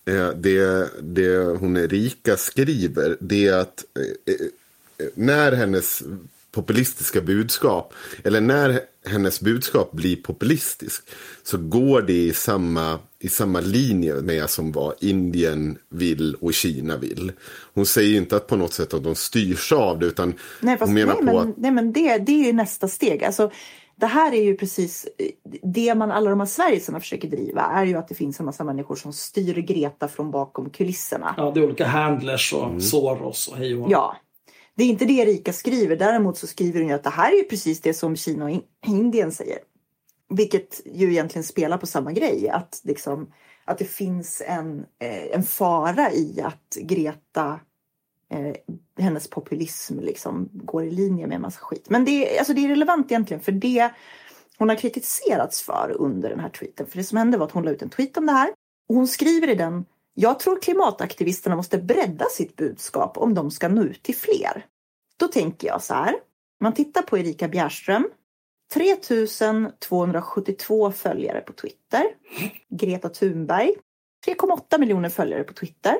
eh, 0.04 0.28
det, 0.28 0.90
det 1.02 1.38
hon 1.38 1.76
Erika 1.76 2.36
skriver, 2.36 3.16
det 3.20 3.48
är 3.48 3.58
att 3.58 3.84
eh, 3.98 4.34
eh, 4.34 5.12
när 5.14 5.52
hennes 5.52 6.02
populistiska 6.56 7.20
budskap, 7.20 7.94
eller 8.24 8.40
när 8.40 8.80
hennes 9.06 9.40
budskap 9.40 9.92
blir 9.92 10.16
populistisk, 10.16 11.08
så 11.42 11.58
går 11.58 12.02
det 12.02 12.12
i 12.12 12.32
samma, 12.32 12.98
i 13.18 13.28
samma 13.28 13.60
linje 13.60 14.14
med 14.14 14.50
som 14.50 14.72
vad 14.72 14.94
Indien 15.00 15.78
vill 15.88 16.34
och 16.34 16.54
Kina 16.54 16.96
vill. 16.96 17.32
Hon 17.74 17.86
säger 17.86 18.16
inte 18.16 18.36
att 18.36 18.46
på 18.46 18.56
något 18.56 18.72
sätt 18.72 18.94
att 18.94 19.04
de 19.04 19.14
styrs 19.14 19.72
av 19.72 19.98
det, 19.98 20.06
utan 20.06 20.34
Nej, 20.60 20.78
fast, 20.78 20.88
hon 20.88 20.94
menar 20.94 21.14
nej, 21.14 21.34
på 21.34 21.40
men, 21.40 21.50
att 21.50 21.56
nej, 21.56 21.70
men 21.70 21.92
det, 21.92 22.18
det 22.18 22.32
är 22.32 22.46
ju 22.46 22.52
nästa 22.52 22.88
steg. 22.88 23.24
Alltså, 23.24 23.50
det 23.96 24.06
här 24.06 24.34
är 24.34 24.42
ju 24.42 24.56
precis 24.56 25.06
det 25.62 25.94
man 25.94 26.10
alla 26.10 26.30
de 26.30 26.40
här 26.40 26.46
Sverigesarna 26.46 27.00
försöker 27.00 27.28
driva 27.28 27.62
är 27.62 27.84
ju 27.84 27.94
att 27.96 28.08
det 28.08 28.14
finns 28.14 28.40
en 28.40 28.46
massa 28.46 28.64
människor 28.64 28.96
som 28.96 29.12
styr 29.12 29.54
Greta 29.54 30.08
från 30.08 30.30
bakom 30.30 30.70
kulisserna. 30.70 31.34
Ja, 31.36 31.50
det 31.54 31.60
är 31.60 31.64
olika 31.64 31.86
handlers 31.86 32.52
och 32.52 32.82
Soros 32.82 33.48
och 33.48 33.56
hej 33.56 33.74
och. 33.74 33.90
Ja, 33.90 34.16
det 34.76 34.84
är 34.84 34.88
inte 34.88 35.04
det 35.04 35.12
Erika 35.12 35.52
skriver. 35.52 35.96
Däremot 35.96 36.38
så 36.38 36.46
skriver 36.46 36.80
hon 36.80 36.88
ju 36.88 36.94
att 36.94 37.04
det 37.04 37.10
här 37.10 37.32
är 37.32 37.36
ju 37.36 37.44
precis 37.44 37.80
det 37.80 37.94
som 37.94 38.16
Kina 38.16 38.44
och 38.44 38.62
Indien 38.86 39.32
säger. 39.32 39.58
Vilket 40.28 40.80
ju 40.84 41.10
egentligen 41.10 41.44
spelar 41.44 41.78
på 41.78 41.86
samma 41.86 42.12
grej. 42.12 42.48
Att, 42.48 42.80
liksom, 42.84 43.32
att 43.64 43.78
det 43.78 43.84
finns 43.84 44.42
en, 44.46 44.78
eh, 44.98 45.34
en 45.34 45.42
fara 45.42 46.12
i 46.12 46.40
att 46.40 46.76
Greta, 46.80 47.60
eh, 48.30 48.56
hennes 48.98 49.30
populism 49.30 50.00
liksom 50.00 50.48
går 50.52 50.84
i 50.84 50.90
linje 50.90 51.26
med 51.26 51.34
en 51.34 51.42
massa 51.42 51.60
skit. 51.60 51.90
Men 51.90 52.04
det, 52.04 52.38
alltså 52.38 52.54
det 52.54 52.64
är 52.64 52.68
relevant 52.68 53.10
egentligen 53.10 53.40
för 53.40 53.52
det 53.52 53.90
hon 54.58 54.68
har 54.68 54.76
kritiserats 54.76 55.62
för 55.62 55.96
under 55.98 56.30
den 56.30 56.40
här 56.40 56.48
tweeten. 56.48 56.86
För 56.86 56.98
det 56.98 57.04
som 57.04 57.18
hände 57.18 57.38
var 57.38 57.46
att 57.46 57.52
hon 57.52 57.64
la 57.64 57.70
ut 57.70 57.82
en 57.82 57.90
tweet 57.90 58.16
om 58.16 58.26
det 58.26 58.32
här. 58.32 58.50
Och 58.88 58.94
hon 58.94 59.08
skriver 59.08 59.50
i 59.50 59.54
den 59.54 59.84
jag 60.18 60.40
tror 60.40 60.60
klimataktivisterna 60.60 61.56
måste 61.56 61.78
bredda 61.78 62.24
sitt 62.24 62.56
budskap 62.56 63.18
om 63.18 63.34
de 63.34 63.50
ska 63.50 63.68
nå 63.68 63.82
ut 63.82 64.02
till 64.02 64.16
fler. 64.16 64.64
Då 65.16 65.28
tänker 65.28 65.68
jag 65.68 65.82
så 65.82 65.94
här. 65.94 66.14
Man 66.60 66.74
tittar 66.74 67.02
på 67.02 67.18
Erika 67.18 67.48
Bjärström. 67.48 68.08
3272 68.74 70.92
följare 70.92 71.40
på 71.40 71.52
Twitter. 71.52 72.04
Greta 72.68 73.08
Thunberg. 73.08 73.74
3,8 74.26 74.78
miljoner 74.78 75.08
följare 75.08 75.44
på 75.44 75.52
Twitter. 75.52 75.96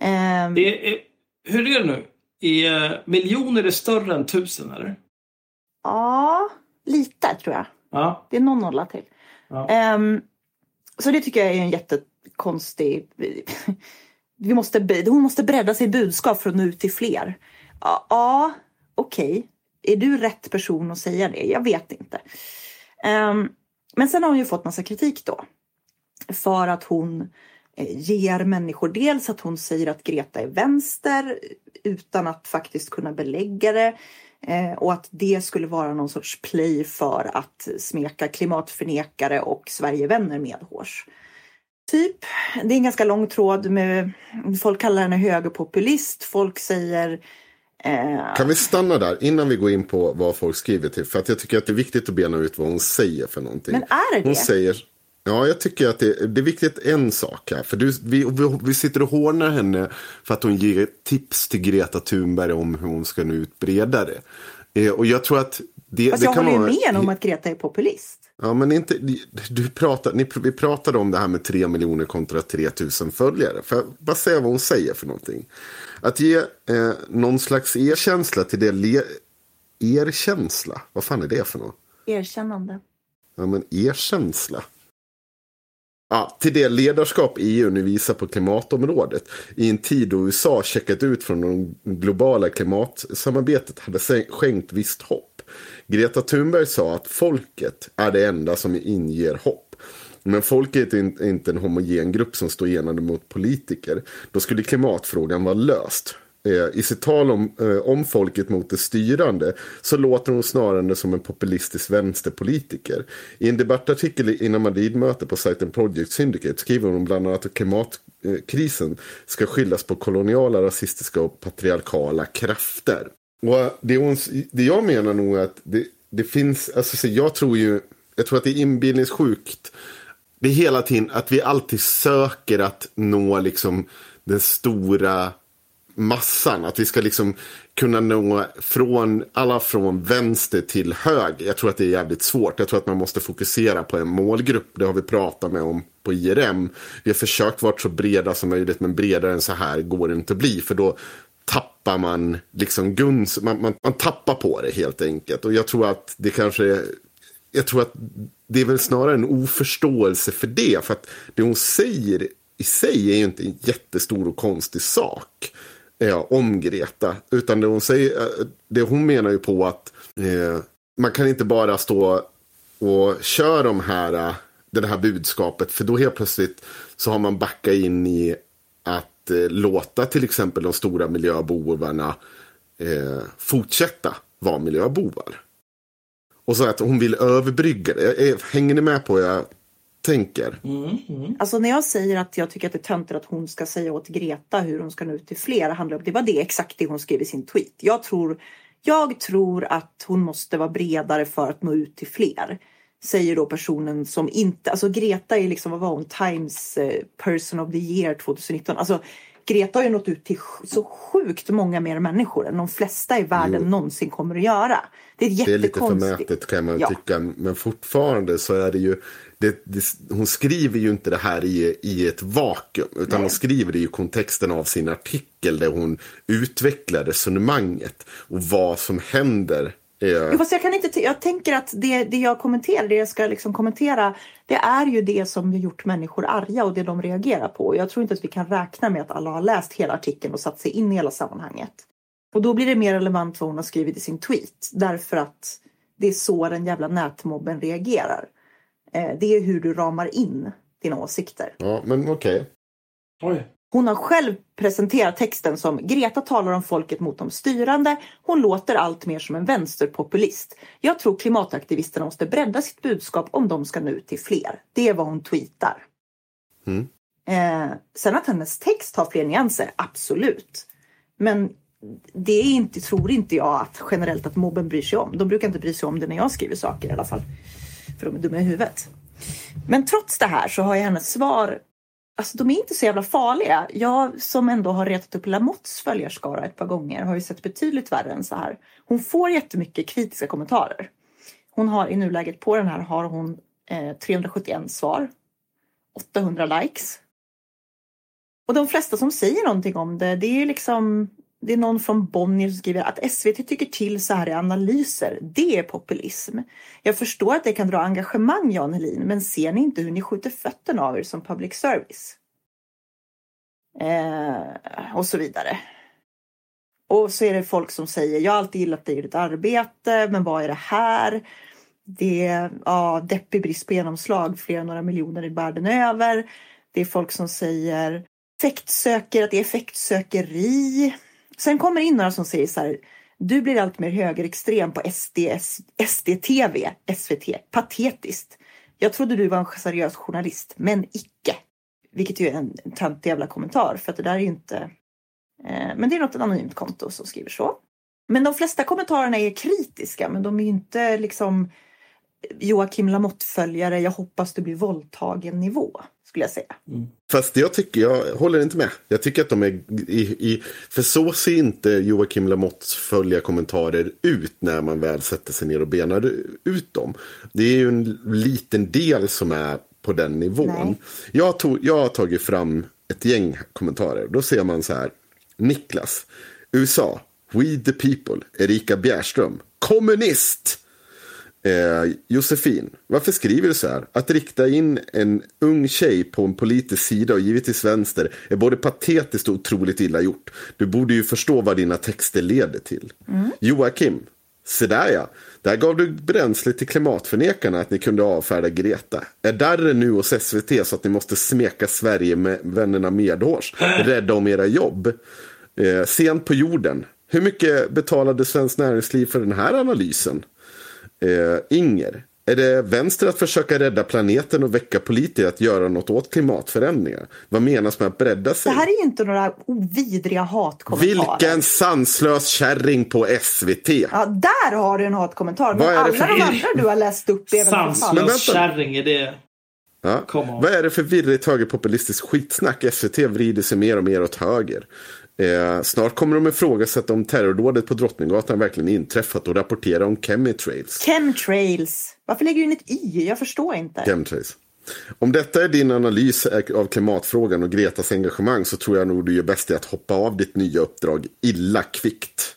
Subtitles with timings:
[0.00, 0.98] Ehm, Det är,
[1.44, 2.06] hur är det nu?
[2.40, 4.96] Är miljoner är större än tusen, eller?
[5.82, 6.48] Ja,
[6.84, 7.66] lite tror jag.
[7.90, 8.26] Ja.
[8.30, 9.04] Det är någon nolla till.
[9.48, 9.68] Ja.
[9.68, 10.20] Ehm,
[10.98, 13.08] så det tycker jag är en jättekonstig...
[14.36, 17.38] Vi måste, hon måste bredda sitt budskap för att nå ut till fler.
[17.80, 18.52] Ja, ja
[18.94, 19.48] okej.
[19.82, 21.44] Är du rätt person att säga det?
[21.46, 22.20] Jag vet inte.
[23.30, 23.48] Um,
[23.96, 25.44] men sen har hon ju fått massa kritik då.
[26.32, 27.20] För att hon
[27.76, 31.38] eh, ger människor, dels att hon säger att Greta är vänster
[31.84, 33.98] utan att faktiskt kunna belägga det.
[34.46, 40.38] Eh, och att det skulle vara någon sorts play för att smeka klimatförnekare och Sverigevänner
[40.38, 41.06] medhårs.
[41.90, 42.16] Typ.
[42.64, 44.10] Det är en ganska lång tråd med
[44.62, 46.24] folk kallar henne högerpopulist.
[46.24, 47.20] Folk säger
[47.84, 51.04] eh, Kan vi stanna där innan vi går in på vad folk skriver till?
[51.04, 53.40] För att jag tycker att det är viktigt att bena ut vad hon säger för
[53.40, 53.72] någonting.
[53.72, 54.38] Men är det Hon det?
[54.38, 54.76] säger,
[55.24, 57.62] ja jag tycker att det, det är viktigt en sak här.
[57.62, 59.90] För du, vi, vi, vi sitter och hånar henne
[60.24, 64.14] för att hon ger tips till Greta Thunberg om hur hon ska nå ut bredare.
[64.74, 66.92] Eh, och jag tror att det, Fast det jag kan håller ju vara...
[66.92, 68.20] med om att Greta är populist.
[68.42, 68.98] Ja, men inte,
[69.50, 73.62] du pratar, ni, vi pratade om det här med 3 miljoner kontra 3 000 följare.
[73.62, 75.46] För bara säga vad hon säger för någonting.
[76.00, 78.72] Att ge eh, någon slags erkänsla till det.
[78.72, 79.02] Le,
[79.80, 80.82] erkänsla?
[80.92, 81.76] Vad fan är det för något?
[82.06, 82.80] Erkännande.
[83.36, 84.64] Ja, men erkänsla.
[86.08, 89.24] Ja, till det ledarskap EU nu visar på klimatområdet.
[89.56, 91.40] I en tid då USA checkat ut från
[91.82, 95.42] det globala klimatsamarbetet hade skänkt visst hopp.
[95.86, 99.76] Greta Thunberg sa att folket är det enda som inger hopp.
[100.22, 104.02] Men folket är inte en homogen grupp som står enade mot politiker.
[104.30, 106.16] Då skulle klimatfrågan vara löst.
[106.48, 109.52] Eh, I sitt tal om, eh, om folket mot det styrande
[109.82, 113.04] så låter hon snarare som en populistisk vänsterpolitiker.
[113.38, 118.96] I en debattartikel innan Madridmötet på sajten Project Syndicate skriver hon bland annat att klimatkrisen
[119.26, 123.08] ska skyllas på koloniala, rasistiska och patriarkala krafter.
[123.42, 124.16] Och eh, det, hon,
[124.52, 127.80] det jag menar nog är att det, det finns, alltså jag tror ju,
[128.16, 129.72] jag tror att det är inbillningssjukt.
[130.40, 133.88] Det är hela tiden att vi alltid söker att nå liksom
[134.24, 135.32] den stora
[135.94, 136.64] massan.
[136.64, 137.34] Att vi ska liksom
[137.74, 141.46] kunna nå från alla från vänster till höger.
[141.46, 142.58] Jag tror att det är jävligt svårt.
[142.58, 144.72] Jag tror att man måste fokusera på en målgrupp.
[144.78, 146.68] Det har vi pratat med om på IRM.
[147.04, 150.14] Vi har försökt vara så breda som möjligt men bredare än så här går det
[150.14, 150.60] inte att bli.
[150.60, 150.96] För då
[151.44, 155.44] tappar man liksom guns, man, man, man tappar på det helt enkelt.
[155.44, 156.82] Och jag tror att det kanske
[157.50, 157.92] jag tror att
[158.48, 160.84] det är väl snarare en oförståelse för det.
[160.84, 165.52] För att det hon säger i sig är ju inte en jättestor och konstig sak
[165.98, 167.16] eh, om Greta.
[167.30, 170.62] Utan det hon, säger, eh, det hon menar ju på att eh,
[170.96, 172.28] man kan inte bara stå
[172.78, 174.34] och köra de här, eh,
[174.70, 175.72] det här budskapet.
[175.72, 176.64] För då helt plötsligt
[176.96, 178.36] så har man backat in i
[178.82, 182.14] att eh, låta till exempel de stora miljöbovarna
[182.78, 185.40] eh, fortsätta vara miljöbovar.
[186.46, 188.42] Och så att hon vill överbrygga det.
[188.42, 189.44] Hänger ni med på jag
[190.04, 190.60] tänker.
[190.64, 191.36] Mm, mm.
[191.38, 193.92] Alltså när jag säger att jag tycker att det är töntigt att hon ska säga
[193.92, 195.70] åt Greta hur hon ska nå ut till fler.
[195.70, 197.72] Handlar om, det var det exakt det hon skrev i sin tweet.
[197.80, 198.40] Jag tror,
[198.82, 202.58] jag tror att hon måste vara bredare för att nå ut till fler.
[203.04, 207.60] Säger då personen som inte, alltså Greta är liksom, vad var hon, Times eh, person
[207.60, 208.76] of the year 2019.
[208.76, 209.02] Alltså
[209.46, 213.22] Greta har ju nått ut till så sjukt många mer människor än de flesta i
[213.22, 213.68] världen Jo.
[213.68, 214.78] någonsin kommer att göra.
[215.16, 216.88] Det är Det är lite förmätet kan man Ja.
[216.88, 217.18] tycka.
[217.18, 218.96] Men fortfarande så är det ju.
[219.44, 222.88] Det, det, hon skriver ju inte det här i, i ett vakuum.
[222.92, 223.20] Utan Nej.
[223.20, 225.58] hon skriver det i kontexten av sin artikel.
[225.58, 228.06] Där hon utvecklar resonemanget.
[228.10, 229.74] Och vad som händer.
[230.00, 233.26] Eh, fast jag, kan inte jag tänker att det, det jag kommenterar, det jag ska
[233.26, 234.14] liksom kommentera,
[234.46, 237.76] det är ju det som har gjort människor arga och det de reagerar på.
[237.76, 240.40] Jag tror inte att vi kan räkna med att alla har läst hela artikeln och
[240.40, 241.72] satt sig in i hela sammanhanget.
[242.34, 244.70] Och då blir det mer relevant vad hon har skrivit i sin tweet.
[244.72, 245.60] Därför att
[245.96, 248.24] det är så den jävla nätmobben reagerar.
[248.94, 250.50] Eh, det är hur du ramar in
[250.82, 251.54] dina åsikter.
[251.58, 252.50] ja, men okej.
[253.22, 253.46] Oj.
[253.70, 257.96] Hon har själv presenterat texten som Greta talar om folket mot de styrande.
[258.22, 260.56] Hon låter allt mer som en vänsterpopulist.
[260.80, 264.62] Jag tror klimataktivisterna måste bredda sitt budskap om de ska nå ut till fler.
[264.72, 265.86] Det är vad hon tweetar.
[266.66, 266.88] Mm.
[267.26, 270.66] Eh, sen att hennes text har fler nyanser, absolut.
[271.16, 271.50] Men
[272.12, 275.18] det är inte, tror inte jag att generellt att mobben bryr sig om.
[275.18, 277.22] De brukar inte bry sig om det när jag skriver saker i alla fall.
[277.98, 278.88] För de är dumma i huvudet.
[279.68, 281.60] Men trots det här så har jag hennes svar
[282.16, 283.68] Alltså de är inte så jävla farliga.
[283.72, 287.92] Jag som ändå har retat upp Lamotts följarskara ett par gånger har ju sett betydligt
[287.92, 288.58] värre än så här.
[288.84, 290.90] Hon får jättemycket kritiska kommentarer.
[291.50, 293.38] Hon har i nuläget på den här har hon
[293.70, 295.10] eh, 371 svar.
[295.94, 297.00] 800 likes.
[298.48, 301.10] Och de flesta som säger någonting om det, det är ju liksom
[301.46, 305.18] det är någon från Bonnier som skriver att SVT tycker till så här i analyser.
[305.22, 306.38] Det är populism.
[306.82, 310.02] Jag förstår att det kan dra engagemang, Jan Helin, men ser ni inte hur ni
[310.02, 312.16] skjuter fötterna av er som public service?
[313.80, 315.58] Eh, och så vidare.
[316.88, 320.08] Och så är det folk som säger, jag har alltid gillat dig i ditt arbete,
[320.10, 321.28] men vad är det här?
[321.84, 326.30] Det är ja, deppig brist på genomslag, flera några miljoner i världen över.
[326.72, 328.06] Det är folk som säger
[328.38, 330.94] effektsöker, att det är effektsökeri.
[331.38, 332.76] Sen kommer det in några som säger så här,
[333.18, 337.50] du blir allt mer högerextrem på SDS, SDTV, SVT.
[337.50, 338.38] Patetiskt.
[338.78, 341.36] Jag trodde du var en seriös journalist, men icke.
[341.92, 344.56] Vilket ju är en en töntig jävla kommentar, för att det där är ju inte...
[345.44, 347.56] Eh, men det är något anonymt konto som skriver så.
[348.08, 351.50] Men de flesta kommentarerna är kritiska, men de är ju inte liksom
[352.30, 355.80] eh, Joakim Lamotte-följare, jag hoppas du blir våldtagen-nivå.
[356.14, 356.46] Skulle jag säga.
[357.10, 358.68] Fast jag tycker, jag håller inte med.
[358.88, 363.92] Jag tycker att de är i, i för så ser inte Joakim Lamottes följa kommentarer
[364.02, 366.12] ut när man väl sätter sig ner och benar
[366.44, 366.94] ut dem.
[367.32, 370.76] Det är ju en liten del som är på den nivån.
[371.12, 374.08] Jag, tog, jag har tagit fram ett gäng kommentarer.
[374.10, 374.90] Då ser man så här.
[375.36, 376.06] Niklas,
[376.52, 377.00] USA,
[377.32, 380.63] We the people, Erika Bjärström, kommunist!
[381.44, 383.86] Eh, Josefin, varför skriver du så här?
[383.92, 388.56] Att rikta in en ung tjej på en politisk sida och givetvis vänster är både
[388.56, 390.30] patetiskt och otroligt illa gjort.
[390.56, 392.92] Du borde ju förstå vad dina texter leder till.
[393.40, 394.00] Joakim,
[394.46, 395.10] se där ja.
[395.42, 399.04] Där gav du bränsle till klimatförnekarna att ni kunde avfärda Greta.
[399.22, 403.54] Är darren nu hos SVT så att ni måste smeka Sverige med vännerna medhårs?
[403.84, 404.86] Rädda om era jobb.
[405.60, 406.84] Eh, sent på jorden.
[407.08, 410.24] Hur mycket betalade Svenskt Näringsliv för den här analysen?
[411.04, 415.90] Eh, Inger, är det vänster att försöka rädda planeten och väcka politiker att göra något
[415.90, 417.06] åt klimatförändringar?
[417.28, 418.52] Vad menas med att bredda Det sig?
[418.52, 419.32] här är ju inte några
[419.70, 421.18] vidriga hatkommentarer.
[421.18, 423.68] Vilken sanslös kärring på SVT!
[423.68, 425.54] Ja, där har du en hatkommentar.
[425.54, 427.74] Men det alla för- de andra du har läst upp är väl.
[427.74, 429.14] Sanslös kärring, är det...
[429.82, 430.00] Ja.
[430.42, 432.64] Vad är det för virrigt högerpopulistiskt skitsnack?
[432.72, 434.66] SVT vrider sig mer och mer åt höger.
[435.18, 440.82] Eh, snart kommer de ifrågasätta om terrordådet på Drottninggatan verkligen inträffat och rapportera om chemitrails.
[440.86, 441.96] Chemtrails.
[442.06, 443.06] Varför lägger du in ett i?
[443.08, 443.82] Jag förstår inte.
[443.86, 444.36] Chemtrails.
[444.98, 449.14] Om detta är din analys av klimatfrågan och Gretas engagemang så tror jag nog du
[449.14, 452.36] gör bäst i att hoppa av ditt nya uppdrag illa kvickt.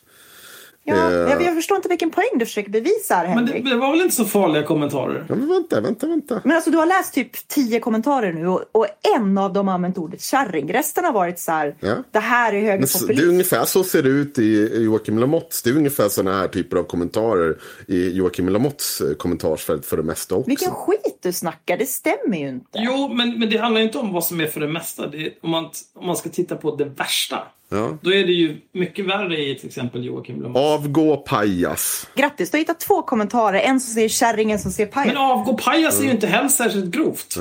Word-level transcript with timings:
Ja, 0.88 1.10
Eh. 1.10 1.30
jag, 1.30 1.42
jag 1.42 1.54
förstår 1.54 1.76
inte 1.76 1.88
vilken 1.88 2.10
poäng 2.10 2.28
du 2.34 2.46
försöker 2.46 2.70
bevisa 2.70 3.14
här, 3.14 3.28
Men 3.28 3.34
Henrik. 3.38 3.64
det, 3.64 3.70
det 3.70 3.76
var 3.76 3.90
väl 3.90 4.00
inte 4.00 4.14
så 4.14 4.24
farliga 4.24 4.62
kommentarer? 4.62 5.24
Ja, 5.28 5.34
men 5.34 5.48
vänta, 5.48 5.80
vänta, 5.80 6.06
vänta. 6.06 6.40
Men 6.44 6.56
alltså 6.56 6.70
du 6.70 6.76
har 6.76 6.86
läst 6.86 7.14
typ 7.14 7.48
tio 7.48 7.80
kommentarer 7.80 8.32
nu 8.32 8.48
och, 8.48 8.62
och 8.72 8.86
en 9.16 9.38
av 9.38 9.52
dem 9.52 9.68
har 9.68 9.74
använt 9.74 9.98
ordet 9.98 10.20
kärring. 10.22 10.72
Resten 10.72 11.04
har 11.04 11.12
varit 11.12 11.38
så 11.38 11.52
här, 11.52 11.76
Ja. 11.80 11.94
det 12.10 12.18
här 12.18 12.52
är 12.54 12.78
Men 12.78 12.88
så- 12.88 12.98
det 13.06 13.12
är 13.12 13.16
högerpopulism. 13.16 13.28
ungefär 13.30 13.64
så 13.64 13.84
ser 13.84 14.02
det 14.02 14.08
ut 14.08 14.38
i 14.38 14.82
Joakim 14.84 15.18
Lamottes. 15.18 15.62
Det 15.62 15.70
är 15.70 15.74
ungefär 15.76 16.08
sådana 16.08 16.38
här 16.38 16.48
typer 16.48 16.76
av 16.76 16.82
kommentarer 16.82 17.56
i 17.86 18.10
Joakim 18.16 18.48
Lamottes 18.48 19.00
eh, 19.00 19.14
kommentarsfält 19.14 19.86
för 19.86 19.96
det 19.96 20.02
mesta 20.02 20.34
också. 20.34 20.48
Vilken 20.48 20.70
skit 20.70 21.18
du 21.22 21.32
snackar, 21.32 21.76
det 21.76 21.86
stämmer 21.86 22.38
ju 22.38 22.48
inte. 22.48 22.66
Jo, 22.74 23.08
men, 23.14 23.38
men 23.38 23.50
det 23.50 23.56
handlar 23.58 23.80
ju 23.80 23.86
inte 23.86 23.98
om 23.98 24.12
vad 24.12 24.24
som 24.24 24.40
är 24.40 24.46
för 24.46 24.60
det 24.60 24.68
mesta. 24.68 25.06
Det 25.06 25.26
är, 25.26 25.32
om, 25.42 25.50
man, 25.50 25.64
om 25.94 26.06
man 26.06 26.16
ska 26.16 26.28
titta 26.28 26.56
på 26.56 26.76
det 26.76 26.84
värsta. 26.84 27.38
Ja. 27.70 27.98
Då 28.02 28.12
är 28.12 28.26
det 28.26 28.32
ju 28.32 28.60
mycket 28.74 29.06
värre 29.06 29.38
i 29.44 29.54
till 29.54 29.66
exempel 29.68 30.04
Joakim 30.04 30.42
Lamotte. 30.42 30.60
Avgå 30.60 31.16
pajas. 31.16 32.08
Grattis, 32.14 32.50
du 32.50 32.56
har 32.56 32.60
hittat 32.60 32.80
två 32.80 33.02
kommentarer. 33.02 33.60
En 33.60 33.80
som 33.80 33.94
säger 33.94 34.08
kärring, 34.08 34.50
en 34.52 34.58
som 34.58 34.72
Men 34.78 34.88
pajas. 34.88 35.16
avgå 35.16 35.56
pajas 35.58 36.00
är 36.00 36.04
ju 36.04 36.10
inte 36.10 36.26
heller 36.26 36.48
särskilt 36.48 36.94
grovt. 36.94 37.34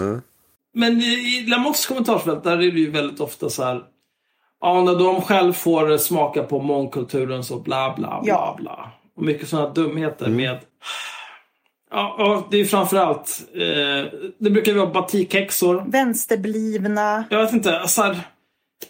Men 0.74 1.02
i, 1.02 1.46
Lamottes 1.48 1.86
kommentarsfält 1.86 2.44
där 2.44 2.52
är 2.52 2.58
det 2.72 2.80
ju 2.80 2.92
väldigt 2.92 3.20
ofta 3.20 3.50
så 3.50 3.64
här. 3.64 3.82
Ja, 4.62 4.84
när 4.84 4.96
de 4.96 5.22
själv 5.22 5.54
får 5.54 5.98
smaka 5.98 6.44
på 6.44 6.62
mångkulturen 6.62 7.44
så 7.44 7.60
bla 7.60 7.94
bla 7.98 8.08
bla 8.08 8.22
Ja. 8.24 8.56
bla. 8.60 8.92
Och 9.16 9.24
mycket 9.24 9.48
sådana 9.50 9.70
dumheter 9.70 10.28
med... 10.30 10.58
Ja, 11.92 12.48
det 12.52 12.58
är 12.58 12.60
ju 12.60 12.66
framförallt... 12.66 13.42
Eh, 13.54 14.20
det 14.38 14.50
brukar 14.50 14.72
ju 14.72 14.78
vara 14.78 14.90
batikhäxor. 14.90 15.84
Vänsterblivna. 15.88 17.24
Jag 17.30 17.44
vet 17.44 17.54
inte, 17.54 17.84
så 17.88 18.04
här, 18.04 18.20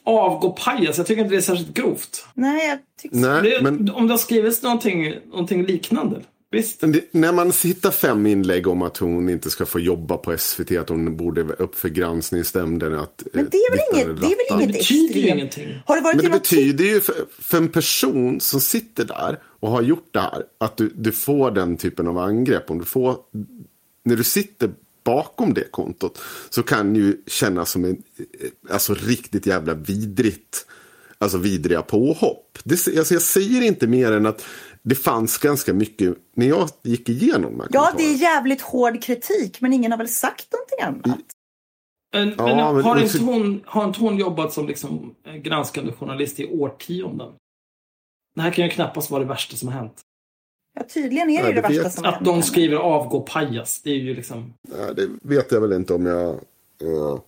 avgå 0.03 0.51
pajas. 0.51 0.97
Jag 0.97 1.07
tycker 1.07 1.21
inte 1.21 1.33
det 1.35 1.39
är 1.39 1.41
särskilt 1.41 1.73
grovt. 1.73 2.25
Nej, 2.33 2.69
jag 2.69 2.79
tycker 3.01 3.15
Nej, 3.15 3.41
Det, 3.41 3.61
men 3.63 3.91
Om 3.91 4.07
det 4.07 4.13
har 4.13 4.17
skrivits 4.17 4.63
någonting, 4.63 5.15
någonting 5.25 5.65
liknande. 5.65 6.21
Visst. 6.51 6.81
det, 6.81 7.13
när 7.13 7.31
man 7.33 7.51
hittar 7.63 7.91
fem 7.91 8.25
inlägg 8.25 8.67
om 8.67 8.81
att 8.81 8.97
hon 8.97 9.29
inte 9.29 9.49
ska 9.49 9.65
få 9.65 9.79
jobba 9.79 10.17
på 10.17 10.37
SVT, 10.37 10.71
att 10.71 10.89
hon 10.89 11.17
borde 11.17 11.41
upp 11.41 11.75
för 11.75 11.89
granskningsnämnden. 11.89 12.93
Att, 12.93 13.23
Men 13.33 13.49
det 13.51 13.57
är 13.57 13.71
väl 13.71 13.79
eh, 13.79 13.85
inget, 14.09 14.21
det 14.21 14.27
är 14.27 14.55
väl 14.55 14.59
inget 14.59 14.73
Det 14.73 14.79
betyder 14.79 15.13
ju 15.13 15.19
extremt. 15.19 15.39
ingenting. 15.39 15.81
Har 15.85 15.95
det 15.95 16.01
varit 16.01 16.15
Men 16.15 16.25
det 16.25 16.31
betyder 16.31 16.85
ju 16.85 17.01
för, 17.01 17.15
för 17.39 17.57
en 17.57 17.69
person 17.69 18.39
som 18.39 18.61
sitter 18.61 19.05
där 19.05 19.39
och 19.59 19.69
har 19.69 19.81
gjort 19.81 20.09
det 20.11 20.19
här, 20.19 20.43
att 20.57 20.77
du, 20.77 20.93
du 20.95 21.11
får 21.11 21.51
den 21.51 21.77
typen 21.77 22.07
av 22.07 22.17
angrepp. 22.17 22.71
Om 22.71 22.79
du 22.79 22.85
får, 22.85 23.17
när 24.05 24.15
du 24.15 24.23
sitter 24.23 24.69
bakom 25.07 25.53
det 25.53 25.71
kontot 25.71 26.19
så 26.49 26.63
kan 26.63 26.95
ju 26.95 27.17
kännas 27.27 27.71
som 27.71 27.85
en 27.85 28.03
alltså, 28.69 28.93
riktigt 28.93 29.45
jävla 29.45 29.73
vidrigt, 29.73 30.65
alltså 31.17 31.37
vidriga 31.37 31.81
påhopp. 31.81 32.59
Det, 32.63 32.87
alltså, 32.97 33.13
jag 33.13 33.21
säger 33.21 33.61
inte 33.61 33.87
mer 33.87 34.11
än 34.11 34.25
att 34.25 34.45
det 34.81 34.95
fanns 34.95 35.37
ganska 35.37 35.73
mycket 35.73 36.17
när 36.35 36.45
jag 36.45 36.69
gick 36.81 37.09
igenom 37.09 37.57
de 37.57 37.67
Ja, 37.71 37.93
det 37.97 38.03
är 38.03 38.15
jävligt 38.15 38.61
hård 38.61 39.03
kritik, 39.03 39.61
men 39.61 39.73
ingen 39.73 39.91
har 39.91 39.97
väl 39.97 40.07
sagt 40.07 40.47
någonting 40.51 41.05
annat? 41.05 41.19
Men, 42.13 42.33
Ja, 42.37 42.45
men, 42.45 42.75
men- 42.75 42.83
har, 42.83 42.95
men- 42.95 43.03
inte 43.03 43.19
hon, 43.19 43.61
har 43.65 43.85
inte 43.85 43.99
hon 43.99 44.17
jobbat 44.17 44.53
som 44.53 44.67
liksom 44.67 45.15
granskande 45.43 45.91
journalist 45.91 46.39
i 46.39 46.45
årtionden? 46.47 47.33
Det 48.35 48.41
här 48.41 48.51
kan 48.51 48.65
ju 48.65 48.71
knappast 48.71 49.11
vara 49.11 49.23
det 49.23 49.29
värsta 49.29 49.55
som 49.55 49.67
har 49.67 49.75
hänt. 49.75 50.01
Ja, 50.79 50.85
tydligen 50.93 51.29
är 51.29 51.33
det 51.37 51.41
Ja, 51.43 51.47
ju 51.49 51.55
det 51.55 51.61
det 51.61 51.67
värsta 51.73 51.89
som 51.89 52.03
har 52.05 52.11
Att 52.11 52.25
de 52.25 52.41
skriver 52.41 52.75
avgå 52.77 53.21
pajas, 53.21 53.81
det 53.83 53.89
är 53.89 53.95
ju 53.95 54.13
liksom... 54.15 54.53
Ja, 54.77 54.93
det 54.93 55.09
vet 55.21 55.51
jag 55.51 55.61
väl 55.61 55.73
inte 55.73 55.93
om 55.93 56.05
jag... 56.05 56.29
eh, 56.29 57.19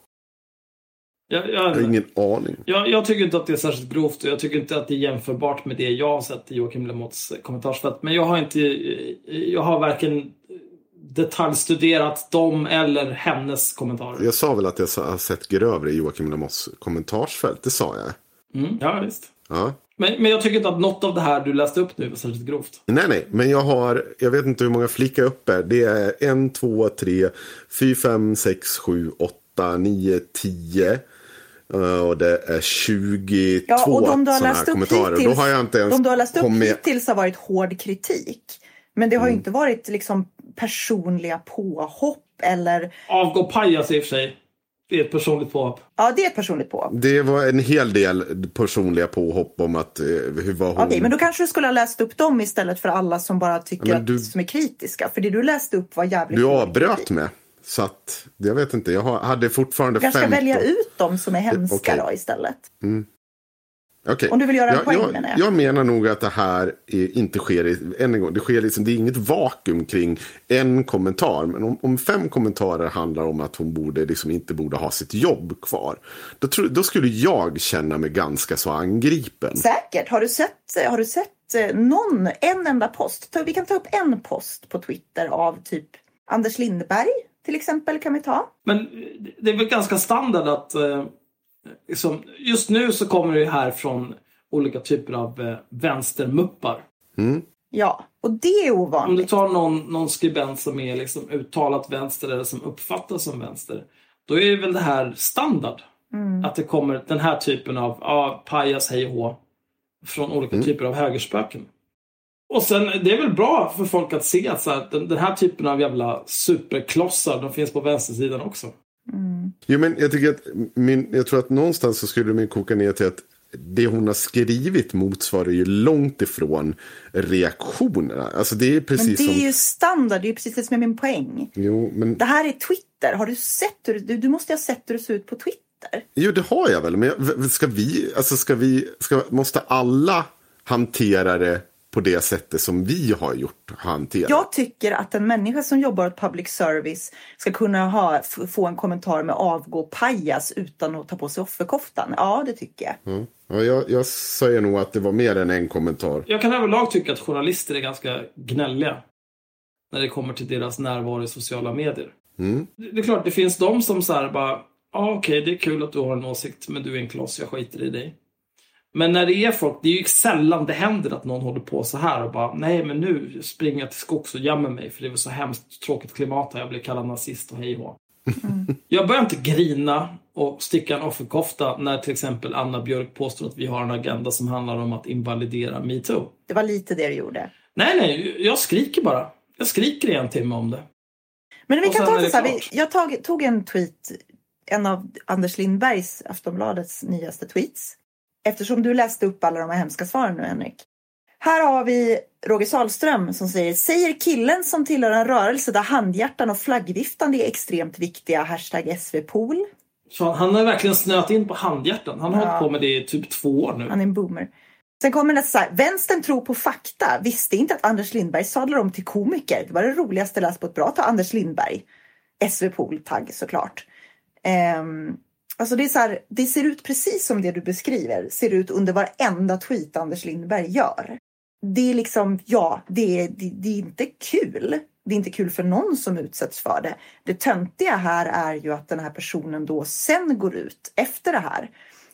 Jag, 1.28 1.50
jag 1.50 1.60
har 1.64 1.76
jag, 1.76 1.84
ingen 1.84 2.06
aning. 2.16 2.56
jag, 2.66 2.90
jag 2.90 3.06
tycker 3.06 3.24
inte 3.26 3.38
att 3.38 3.48
det 3.48 3.54
är 3.54 3.58
särskilt 3.58 3.90
grovt 3.94 4.24
och 4.24 4.30
jag 4.30 4.40
tycker 4.40 4.60
inte 4.60 4.78
att 4.78 4.88
det 4.88 4.94
är 4.94 4.98
jämförbart 4.98 5.66
med 5.66 5.78
det 5.78 5.90
jag 5.90 6.10
har 6.10 6.22
sett 6.22 6.52
i 6.52 6.56
Joakim 6.56 6.88
Lamottes 6.88 7.32
eh, 7.32 7.38
kommentarsfält. 7.42 8.04
Men 8.04 8.14
jag 8.14 8.24
har 8.26 8.38
inte... 8.38 8.60
Jag 9.32 9.62
har 9.62 9.80
varken 9.80 10.34
detaljstuderat 11.02 12.32
dem 12.32 12.68
eller 12.68 13.12
hennes 13.12 13.74
kommentarer. 13.74 14.24
Jag 14.24 14.34
sa 14.34 14.54
väl 14.56 14.66
att 14.66 14.80
jag 14.80 14.88
har 15.04 15.18
sett 15.18 15.48
grövre 15.48 15.92
i 15.92 15.98
Joakim 15.98 16.32
Lamottes 16.32 16.70
kommentarsfält. 16.80 17.64
Det 17.64 17.70
sa 17.70 17.96
jag. 17.98 18.14
Mm, 18.64 18.78
ja, 18.82 19.02
visst. 19.06 19.26
Ja. 19.50 19.74
Men, 20.02 20.22
men 20.22 20.32
jag 20.32 20.42
tycker 20.42 20.58
inte 20.58 20.70
att 20.70 20.80
något 20.80 21.04
av 21.04 21.16
det 21.16 21.22
här 21.22 21.42
du 21.46 21.54
läste 21.54 21.80
upp 21.80 21.98
nu 21.98 22.10
var 22.10 22.16
särskilt 22.16 22.46
grovt. 22.46 22.82
Nej, 22.86 23.06
nej, 23.10 23.26
men 23.32 23.50
jag 23.50 23.62
har, 23.62 24.06
jag 24.20 24.32
vet 24.32 24.46
inte 24.46 24.64
hur 24.64 24.72
många 24.72 24.88
flickar 24.88 25.24
upp 25.24 25.50
är. 25.50 25.64
Det 25.64 25.84
är 25.84 26.14
en, 26.20 26.50
två, 26.50 26.90
tre, 26.90 27.30
fyra, 27.80 27.96
fem, 27.96 28.36
sex, 28.36 28.78
sju, 28.78 29.12
åtta, 29.20 29.78
nio, 29.78 30.20
tio. 30.34 31.00
Eh, 31.74 32.08
Och 32.08 32.18
det 32.18 32.38
är 32.48 32.62
22 32.62 33.66
Ja, 33.68 33.86
och 33.86 34.02
de 34.08 34.26
du 34.26 34.32
har 34.32 34.42
läst 34.42 34.62
upp 34.68 34.74
kommentarer. 34.74 35.12
hittills, 35.18 35.36
Då 35.36 35.42
har 35.42 35.48
jag 35.48 35.60
inte 35.60 35.78
ens 35.80 35.92
de 35.94 36.04
du 36.04 36.10
har 36.10 36.18
läst 36.18 36.36
upp 36.38 36.42
kommit... 36.44 36.70
hittills 36.70 37.08
har 37.08 37.16
varit 37.16 37.36
hård 37.36 37.80
kritik. 37.80 38.44
Men 38.96 39.10
det 39.10 39.16
har 39.16 39.26
ju 39.28 39.32
Mm. 39.32 39.40
inte 39.40 39.52
varit 39.52 39.88
liksom 39.90 40.26
personliga 40.56 41.38
påhopp 41.38 42.26
eller... 42.44 42.94
Avgå 43.10 43.44
pajas 43.52 43.92
i 43.92 44.00
och 44.00 44.04
för 44.04 44.10
sig. 44.10 44.38
Det 44.90 45.00
är 45.00 45.06
ett 45.06 45.12
personligt 45.12 45.52
påhopp. 45.54 45.80
Ja, 45.98 46.14
det 46.16 46.24
är 46.24 46.28
ett 46.28 46.36
personligt 46.36 46.70
påhopp. 46.70 46.92
Det 46.96 47.22
var 47.22 47.48
en 47.48 47.60
hel 47.60 47.94
del 47.94 48.48
personliga 48.54 49.08
påhopp 49.08 49.62
om 49.62 49.76
att 49.76 50.00
eh, 50.00 50.06
hur 50.06 50.54
var 50.54 50.68
hon... 50.68 50.78
Okej, 50.88 51.02
men 51.02 51.12
då 51.12 51.18
kanske 51.18 51.44
du 51.44 51.48
skulle 51.48 51.68
ha 51.68 51.72
läst 51.72 52.02
upp 52.02 52.18
dem 52.18 52.42
istället 52.42 52.80
för 52.80 52.90
alla 52.90 53.20
som 53.20 53.40
bara 53.40 53.60
tycker 53.60 53.90
Ja, 53.90 54.00
du- 54.00 54.16
att, 54.16 54.24
som 54.24 54.42
är 54.42 54.46
kritiska. 54.46 55.10
För 55.14 55.22
det 55.22 55.30
du 55.30 55.44
läste 55.44 55.78
upp 55.78 55.96
var 55.96 56.04
jävligt 56.04 56.38
Du 56.40 56.46
avbröt 56.46 57.10
mig. 57.10 57.28
Så 57.66 57.82
att, 57.82 58.26
jag 58.38 58.56
vet 58.56 58.74
inte, 58.74 58.92
jag 58.92 59.02
hade 59.04 59.50
fortfarande 59.50 60.00
Jag 60.04 60.12
ska 60.14 60.22
15. 60.22 60.38
välja 60.38 60.60
ut 60.60 60.98
dem 60.98 61.18
som 61.18 61.36
är 61.36 61.40
hemska 61.40 61.76
okej. 61.76 62.02
då 62.08 62.12
istället. 62.14 62.56
Okej. 64.08 64.30
Om 64.30 64.40
du 64.40 64.46
vill 64.46 64.56
göra 64.56 64.70
en 64.70 64.76
jag, 64.76 64.86
poäng, 64.86 65.00
jag, 65.02 65.12
menar 65.12 65.30
jag. 65.30 65.40
jag 65.40 65.54
menar 65.54 65.84
nog 65.84 66.08
att 66.08 66.20
det 66.22 66.30
här 66.30 66.74
är, 66.88 67.18
inte 67.18 67.40
sker, 67.40 67.68
i, 67.68 67.94
än 68.00 68.14
en 68.16 68.22
gång, 68.22 68.34
det 68.34 68.40
sker 68.40 68.62
liksom, 68.62 68.84
det 68.84 68.92
är 68.92 68.96
inget 68.96 69.18
vakuum 69.18 69.86
kring 69.86 70.20
en 70.48 70.84
kommentar. 70.84 71.46
Men 71.46 71.64
om, 71.64 71.80
om 71.82 71.98
fem 71.98 72.30
kommentarer 72.30 72.90
handlar 72.90 73.24
om 73.24 73.42
att 73.42 73.56
hon 73.56 73.74
borde, 73.74 74.06
liksom, 74.06 74.32
inte 74.32 74.54
borde 74.54 74.78
ha 74.78 74.92
sitt 74.92 75.14
jobb 75.14 75.62
kvar. 75.62 76.00
Då, 76.40 76.48
tror, 76.48 76.68
då 76.68 76.84
skulle 76.84 77.08
jag 77.08 77.60
känna 77.62 77.98
mig 77.98 78.10
ganska 78.10 78.58
så 78.58 78.72
angripen. 78.72 79.58
Säkert. 79.58 80.10
Har 80.10 80.22
du 80.22 80.28
sett, 80.28 80.52
har 80.90 80.98
du 80.98 81.06
sett 81.06 81.56
eh, 81.56 81.76
någon, 81.76 82.28
en 82.42 82.68
enda 82.68 82.88
post? 82.88 83.32
Ta- 83.32 83.44
Vi 83.44 83.54
kan 83.54 83.66
ta 83.66 83.74
upp 83.76 83.88
en 83.92 84.22
post 84.22 84.70
på 84.70 84.80
Twitter 84.82 85.28
av 85.28 85.64
typ 85.64 85.88
Anders 86.32 86.58
Lindberg 86.58 87.10
till 87.46 87.56
exempel 87.56 88.00
kan 88.00 88.14
vi 88.14 88.22
ta. 88.22 88.50
Men 88.66 88.88
det 89.40 89.52
är 89.52 89.58
väl 89.58 89.68
ganska 89.68 89.98
standard 89.98 90.48
att 90.48 90.76
eh, 90.76 91.06
liksom, 91.88 92.24
just 92.38 92.70
nu 92.70 92.92
så 92.92 93.08
kommer 93.08 93.36
det 93.36 93.46
här 93.46 93.72
från 93.72 94.14
olika 94.52 94.80
typer 94.80 95.14
av 95.14 95.42
eh, 95.42 95.58
vänstermuppar. 95.70 96.84
Ja, 97.70 98.06
och 98.22 98.32
det 98.32 98.48
är 98.48 98.72
Om 98.72 98.78
du 98.78 98.84
ovanligt. 98.84 99.30
tar 99.30 99.50
någon, 99.50 99.78
någon 99.78 100.10
skribent 100.10 100.60
som 100.60 100.80
är 100.80 100.96
liksom 100.96 101.30
uttalat 101.30 101.92
vänster 101.92 102.30
eller 102.30 102.44
som 102.44 102.62
uppfattas 102.62 103.24
som 103.24 103.40
vänster. 103.40 103.84
Då 104.28 104.40
är 104.40 104.58
väl 104.58 104.74
det 104.74 104.80
här 104.80 105.14
standard. 105.18 105.82
Att 106.46 106.56
det 106.56 106.64
kommer 106.64 107.04
den 107.08 107.20
här 107.20 107.38
typen 107.38 107.78
av 107.78 107.98
ja, 108.02 108.44
pajas, 108.46 108.90
hej 108.90 109.06
och 109.06 109.12
hå. 109.12 109.36
Från 110.06 110.32
olika 110.32 110.62
typer 110.62 110.86
av 110.86 110.94
högerspöken. 110.94 111.66
Och 112.54 112.64
sen, 112.64 112.86
det 113.04 113.14
är 113.14 113.22
väl 113.22 113.34
bra 113.34 113.74
för 113.78 113.86
folk 113.86 114.14
att 114.14 114.26
se 114.26 114.48
att 114.48 114.62
så 114.62 114.70
här, 114.70 114.88
den, 114.92 115.08
den 115.08 115.18
här 115.18 115.36
typen 115.36 115.68
av 115.68 115.82
jävla 115.82 116.24
superklossar, 116.26 117.42
de 117.42 117.54
finns 117.54 117.74
på 117.74 117.82
vänstersidan 117.82 118.42
också. 118.42 118.68
Jo, 119.66 119.80
men 119.80 119.96
jag, 120.00 120.12
tycker 120.12 120.30
att 120.30 120.42
min, 120.74 121.08
jag 121.12 121.28
tror 121.28 121.40
att 121.40 121.50
någonstans 121.50 122.00
så 122.00 122.08
skulle 122.08 122.34
min 122.34 122.48
koka 122.48 122.76
ner 122.76 122.92
till 122.92 123.06
att 123.06 123.20
det 123.58 123.88
hon 123.88 124.08
har 124.08 124.14
skrivit 124.14 124.94
motsvarar 124.94 125.50
ju 125.50 125.66
långt 125.66 126.22
ifrån 126.22 126.76
reaktionerna. 127.12 128.28
Alltså 128.28 128.56
det 128.56 128.66
är 128.66 128.74
Men 128.74 128.84
precis 128.84 129.18
det 129.18 129.24
är 129.24 129.28
som... 129.28 129.36
ju 129.36 129.54
standard, 129.54 130.22
det 130.22 130.30
är 130.30 130.34
precis 130.34 130.56
det 130.56 130.64
som 130.64 130.74
är 130.74 130.80
min 130.80 130.98
poäng. 130.98 131.52
Jo, 131.54 131.92
men... 131.96 132.18
Det 132.18 132.26
här 132.26 132.46
är 132.46 132.52
Twitter. 132.52 133.14
Har 133.14 133.26
du 133.26 133.36
sett 133.36 133.78
hur 133.88 134.00
du, 134.00 134.18
du 134.18 134.30
måste 134.30 134.54
ha 134.54 134.58
sett 134.58 134.84
hur 134.88 134.94
det 134.98 135.04
ser 135.04 135.14
ut 135.14 135.26
på 135.26 135.36
Twitter? 135.36 136.04
Jo, 136.16 136.32
det 136.32 136.42
har 136.42 136.70
jag 136.70 136.82
väl. 136.82 136.98
Men 136.98 137.12
jag- 137.38 137.52
ska 137.52 137.68
vi, 137.68 138.12
alltså 138.16 138.38
ska 138.38 138.56
vi, 138.56 138.88
ska, 139.00 139.24
måste 139.30 139.60
alla 139.60 140.26
hantera 140.64 141.38
det 141.38 141.62
på 141.92 142.02
det 142.02 142.24
sättet 142.24 142.62
som 142.62 142.84
vi 142.84 143.14
har 143.20 143.34
gjort 143.34 143.72
hanterat? 143.78 144.30
Jag 144.30 144.52
tycker 144.52 144.92
att 144.92 145.16
en 145.16 145.28
människa 145.28 145.64
som 145.64 145.80
jobbar 145.80 146.08
åt 146.08 146.20
public 146.20 146.48
service 146.48 147.12
ska 147.38 147.52
kunna 147.52 147.90
ha, 147.90 148.22
få 148.50 148.68
en 148.68 148.76
kommentar 148.76 149.24
med 149.24 149.36
avgå 149.36 149.84
pajas 149.84 150.54
utan 150.56 150.96
att 150.96 151.08
ta 151.08 151.18
på 151.18 151.30
sig 151.30 151.42
offerkoftan. 151.42 152.14
Ja, 152.18 152.44
det 152.46 152.54
tycker 152.54 152.86
jag. 153.04 153.26
Ja, 153.48 153.64
jag, 153.64 153.90
jag 153.90 154.06
säger 154.06 154.62
nog 154.62 154.80
att 154.80 154.94
det 154.94 155.00
var 155.00 155.12
mer 155.12 155.36
än 155.36 155.50
en 155.50 155.68
kommentar. 155.68 156.24
Jag 156.28 156.42
kan 156.42 156.54
överlag 156.54 156.92
tycka 156.92 157.14
att 157.14 157.20
journalister 157.20 157.76
är 157.76 157.80
ganska 157.80 158.22
gnälliga. 158.36 159.04
När 159.92 160.02
det 160.02 160.08
kommer 160.08 160.34
till 160.34 160.48
deras 160.48 160.80
närvaro 160.80 161.24
i 161.24 161.28
sociala 161.28 161.74
medier. 161.74 162.14
Mm. 162.40 162.68
Det 162.76 162.92
det 162.92 163.00
är 163.00 163.04
klart, 163.04 163.26
det 163.26 163.32
finns 163.32 163.58
de 163.58 163.82
som 163.82 164.02
så 164.02 164.14
här 164.14 164.30
bara, 164.30 164.62
ja 164.94 165.14
okej, 165.14 165.42
det 165.42 165.52
är 165.52 165.58
kul 165.58 165.84
att 165.84 165.92
du 165.92 166.00
har 166.00 166.18
en 166.18 166.26
åsikt, 166.26 166.70
men 166.70 166.84
du 166.84 166.96
är 166.96 167.00
en 167.00 167.10
kloss, 167.10 167.40
jag 167.40 167.50
skiter 167.50 167.84
i 167.84 167.90
dig. 167.90 168.16
Men 168.94 169.12
när 169.12 169.26
det 169.26 169.34
är 169.34 169.52
folk, 169.52 169.80
det 169.84 169.90
är 169.90 169.98
ju 169.98 170.04
sällan 170.04 170.66
det 170.66 170.74
händer 170.74 171.14
att 171.14 171.26
någon 171.26 171.42
håller 171.42 171.60
på 171.60 171.84
så 171.84 171.98
här 171.98 172.24
och 172.24 172.32
bara, 172.32 172.54
nej 172.54 172.86
men 172.86 173.00
nu 173.00 173.40
springer 173.42 173.80
jag 173.80 173.92
till 173.92 174.00
skogs 174.00 174.36
och 174.36 174.40
gömmer 174.40 174.70
mig 174.70 174.90
för 174.90 175.04
det 175.04 175.10
var 175.10 175.16
så 175.16 175.30
hemskt 175.30 175.82
tråkigt 175.82 176.14
klimat 176.14 176.54
här, 176.54 176.60
jag 176.60 176.70
blev 176.70 176.80
kallad 176.80 177.06
nazist 177.06 177.52
och 177.52 177.58
hej 177.58 177.78
och 177.78 177.84
hå. 177.84 177.96
Jag 178.88 179.08
börjar 179.08 179.22
inte 179.22 179.36
grina 179.36 180.18
och 180.34 180.64
sticka 180.64 180.98
en 180.98 181.02
offerkofta 181.02 181.78
när 181.78 181.98
till 181.98 182.12
exempel 182.12 182.54
Anna 182.54 182.82
Björk 182.82 183.14
påstår 183.14 183.48
att 183.48 183.58
vi 183.58 183.66
har 183.66 183.84
en 183.84 183.92
agenda 183.92 184.32
som 184.32 184.48
handlar 184.48 184.78
om 184.78 184.94
att 184.94 185.06
invalidera 185.06 185.80
metoo. 185.80 186.30
Det 186.48 186.54
var 186.54 186.64
lite 186.64 186.96
det 186.96 187.08
du 187.08 187.14
gjorde. 187.14 187.52
Nej, 187.74 187.98
nej, 187.98 188.36
jag 188.46 188.60
skriker 188.60 189.02
bara. 189.02 189.30
Jag 189.58 189.68
skriker 189.68 190.10
i 190.10 190.16
en 190.16 190.30
timme 190.30 190.56
om 190.56 190.72
det. 190.72 190.84
Men 191.68 191.82
vi 191.82 191.88
Och 191.88 191.94
kan 191.94 192.06
ta 192.06 192.18
det 192.18 192.30
så 192.30 192.38
här, 192.38 192.60
jag 192.72 192.92
tag, 192.92 193.24
tog 193.24 193.44
en 193.44 193.66
tweet, 193.66 194.12
en 194.66 194.86
av 194.86 195.12
Anders 195.26 195.58
Lindbergs, 195.58 196.24
Aftonbladets 196.26 197.04
nyaste 197.04 197.48
tweets. 197.48 197.96
Eftersom 198.44 198.84
du 198.84 198.94
läste 198.94 199.26
upp 199.26 199.44
alla 199.44 199.60
de 199.60 199.70
här 199.70 199.78
hemska 199.78 200.06
svaren 200.06 200.36
nu 200.36 200.44
Henrik. 200.44 200.76
Här 201.40 201.64
har 201.68 201.84
vi 201.84 202.20
Roger 202.48 202.66
Salström 202.66 203.34
som 203.34 203.48
säger 203.48 203.74
Säger 203.74 204.20
killen 204.20 204.64
som 204.64 204.86
tillhör 204.86 205.12
en 205.12 205.26
rörelse 205.28 205.72
där 205.72 205.82
handhjärtan 205.82 206.50
och 206.50 206.58
flaggviftande 206.58 207.38
är 207.38 207.48
extremt 207.48 208.00
viktiga. 208.00 208.44
Hashtag 208.44 209.00
SVPOL. 209.00 209.66
Så 210.12 210.32
han, 210.32 210.56
har 210.56 210.64
verkligen 210.64 210.96
snöat 210.96 211.30
in 211.32 211.48
på 211.48 211.54
handhjärtan. 211.54 212.20
Han 212.20 212.34
har 212.34 212.42
Ja. 212.42 212.48
hållit 212.48 212.60
på 212.64 212.70
med 212.72 212.82
det 212.82 212.98
i 212.98 213.06
typ 213.06 213.30
två 213.30 213.64
år 213.64 213.74
nu. 213.78 213.90
Han 213.90 214.00
är 214.00 214.04
en 214.04 214.14
boomer. 214.14 214.48
Sen 215.02 215.12
kommer 215.12 215.34
det 215.34 215.44
så 215.44 215.58
här, 215.58 215.70
vänstern 215.72 216.22
tror 216.22 216.42
på 216.42 216.54
fakta. 216.54 217.20
Visste 217.24 217.56
inte 217.56 217.76
att 217.76 217.86
Anders 217.86 218.14
Lindberg 218.14 218.44
sadlar 218.44 218.78
om 218.80 218.92
till 218.92 219.06
komiker. 219.06 219.64
Det 219.68 219.74
var 219.74 219.84
det 219.84 219.94
roligaste 219.94 220.42
läst 220.42 220.60
på 220.60 220.68
ett 220.68 220.74
bra 220.76 220.92
tag. 220.92 221.06
Anders 221.08 221.34
Lindberg. 221.34 221.82
SV 222.50 222.70
Pool 222.70 223.00
tagg 223.04 223.34
såklart. 223.34 223.86
Ehm, 224.44 225.18
alltså 225.60 225.76
det 225.76 225.84
är 225.84 225.90
så 225.90 226.00
här, 226.00 226.20
det 226.30 226.46
ser 226.46 226.64
ut 226.64 226.84
precis 226.84 227.26
som 227.26 227.42
det 227.42 227.52
du 227.52 227.62
beskriver. 227.62 228.30
Ser 228.30 228.50
ut 228.50 228.70
under 228.70 228.94
varenda 228.94 229.58
tweet 229.58 229.98
Anders 229.98 230.26
Lindberg 230.26 230.72
gör. 230.72 231.18
Det 231.62 231.90
är 231.90 231.94
liksom, 231.94 232.40
ja, 232.46 232.82
det 232.88 233.22
är, 233.22 233.30
det, 233.30 233.50
det 233.54 233.70
är 233.70 233.78
inte 233.78 234.06
kul. 234.06 234.80
Det 235.06 235.16
är 235.16 235.18
inte 235.18 235.32
kul 235.32 235.50
för 235.50 235.64
någon 235.64 235.98
som 235.98 236.18
utsätts 236.18 236.60
för 236.60 236.82
det. 236.84 236.96
Det 237.24 237.40
töntiga 237.40 237.96
här 237.96 238.26
är 238.26 238.54
ju 238.56 238.74
att 238.74 238.88
den 238.88 239.00
här 239.00 239.10
personen 239.10 239.66
då 239.66 239.86
sen 239.86 240.40
går 240.40 240.56
ut 240.56 240.94
efter 240.96 241.32
det 241.32 241.40
här 241.40 241.70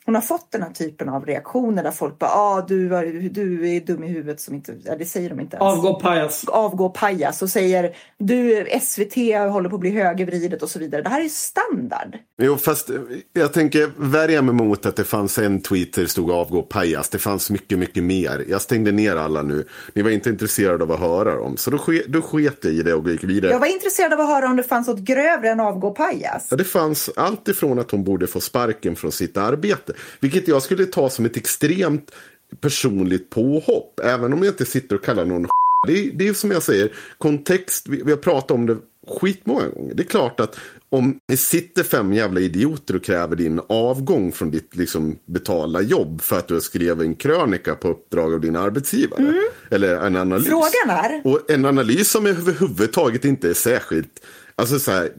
hon 0.06 0.14
har 0.14 0.22
fått 0.22 0.52
den 0.52 0.62
här 0.62 0.70
typen 0.70 1.08
av 1.08 1.26
reaktioner 1.26 1.82
där 1.82 1.90
folk 1.90 2.18
bara 2.18 2.30
ah, 2.30 2.64
du, 2.68 2.88
var- 2.88 3.30
du 3.30 3.68
är 3.76 3.80
dum 3.80 4.04
i 4.04 4.08
huvudet 4.08 4.40
som 4.40 4.54
inte, 4.54 4.74
ja, 4.84 4.96
det 4.96 5.04
säger 5.04 5.28
de 5.30 5.40
inte 5.40 5.56
ens. 5.56 5.78
Avgå 5.78 6.00
pajas. 6.00 6.44
Avgå 6.48 6.88
pajas 6.90 7.42
och 7.42 7.50
säger 7.50 7.96
du 8.18 8.66
SVT 8.82 9.14
håller 9.52 9.68
på 9.68 9.74
att 9.76 9.80
bli 9.80 9.90
högervridet 9.90 10.62
och 10.62 10.70
så 10.70 10.78
vidare. 10.78 11.02
Det 11.02 11.08
här 11.08 11.24
är 11.24 11.28
standard. 11.28 12.16
Jo, 12.42 12.56
fast 12.56 12.90
jag 13.32 13.52
tänker 13.52 13.90
värja 13.96 14.42
mig 14.42 14.54
mot 14.54 14.86
att 14.86 14.96
det 14.96 15.04
fanns 15.04 15.38
en 15.38 15.60
tweet 15.62 15.92
där 15.92 16.02
det 16.02 16.08
stod 16.08 16.30
avgå 16.30 16.62
pajas. 16.62 17.08
Det 17.08 17.18
fanns 17.18 17.50
mycket, 17.50 17.78
mycket 17.78 18.02
mer. 18.04 18.44
Jag 18.48 18.62
stängde 18.62 18.92
ner 18.92 19.16
alla 19.16 19.42
nu. 19.42 19.64
Ni 19.94 20.02
var 20.02 20.10
inte 20.10 20.30
intresserade 20.30 20.84
av 20.84 20.92
att 20.92 21.00
höra 21.00 21.34
dem. 21.34 21.56
Så 21.56 21.70
då, 21.70 21.78
ske, 21.78 22.02
då 22.08 22.22
sket 22.22 22.58
jag 22.62 22.72
i 22.72 22.82
det 22.82 22.94
och 22.94 23.10
gick 23.10 23.24
vidare. 23.24 23.52
Jag 23.52 23.58
var 23.60 23.66
intresserad 23.74 24.12
av 24.12 24.20
att 24.20 24.28
höra 24.28 24.46
om 24.46 24.56
det 24.56 24.62
fanns 24.62 24.88
något 24.88 24.98
grövre 25.00 25.48
än 25.50 25.60
avgå 25.60 25.90
pajas. 25.90 26.46
Ja, 26.50 26.56
det 26.56 26.64
fanns 26.64 27.10
allt 27.16 27.48
ifrån 27.48 27.78
att 27.78 27.90
hon 27.90 28.04
borde 28.04 28.26
få 28.26 28.40
sparken 28.40 28.96
från 28.96 29.12
sitt 29.12 29.36
arbete. 29.36 29.92
Vilket 30.20 30.48
jag 30.48 30.62
skulle 30.62 30.86
ta 30.86 31.10
som 31.10 31.24
ett 31.24 31.36
extremt 31.36 32.10
personligt 32.60 33.30
påhopp. 33.30 34.00
Även 34.02 34.32
om 34.32 34.42
jag 34.42 34.52
inte 34.52 34.64
sitter 34.64 34.96
och 34.96 35.04
kallar 35.04 35.24
någon 35.24 35.46
det 35.86 35.92
är, 35.92 36.12
det 36.12 36.28
är 36.28 36.32
som 36.32 36.50
jag 36.50 36.62
säger, 36.62 36.92
kontext, 37.18 37.88
vi, 37.88 38.02
vi 38.02 38.10
har 38.10 38.18
pratat 38.18 38.50
om 38.50 38.66
det 38.66 38.76
skitmånga 39.20 39.68
gånger. 39.68 39.94
Det 39.94 40.02
är 40.02 40.06
klart 40.06 40.40
att 40.40 40.58
om 40.88 41.20
det 41.28 41.36
sitter 41.36 41.82
fem 41.82 42.12
jävla 42.12 42.40
idioter 42.40 42.96
och 42.96 43.04
kräver 43.04 43.36
din 43.36 43.60
avgång 43.66 44.32
från 44.32 44.50
ditt 44.50 44.76
liksom, 44.76 45.18
betalda 45.26 45.80
jobb 45.80 46.20
för 46.20 46.38
att 46.38 46.48
du 46.48 46.54
har 46.54 46.60
skrivit 46.60 47.00
en 47.00 47.14
krönika 47.14 47.74
på 47.74 47.88
uppdrag 47.88 48.34
av 48.34 48.40
din 48.40 48.56
arbetsgivare. 48.56 49.34
Eller 49.70 49.96
en 49.96 50.16
analys. 50.16 50.46
Frågan 50.46 50.90
är, 50.90 51.20
Och 51.24 51.50
en 51.50 51.64
analys 51.64 52.10
som 52.10 52.26
överhuvudtaget 52.26 53.24
inte 53.24 53.48
är 53.48 53.54
särskilt... 53.54 54.26
Alltså 54.58 54.78
så 54.78 54.90
här, 54.90 55.10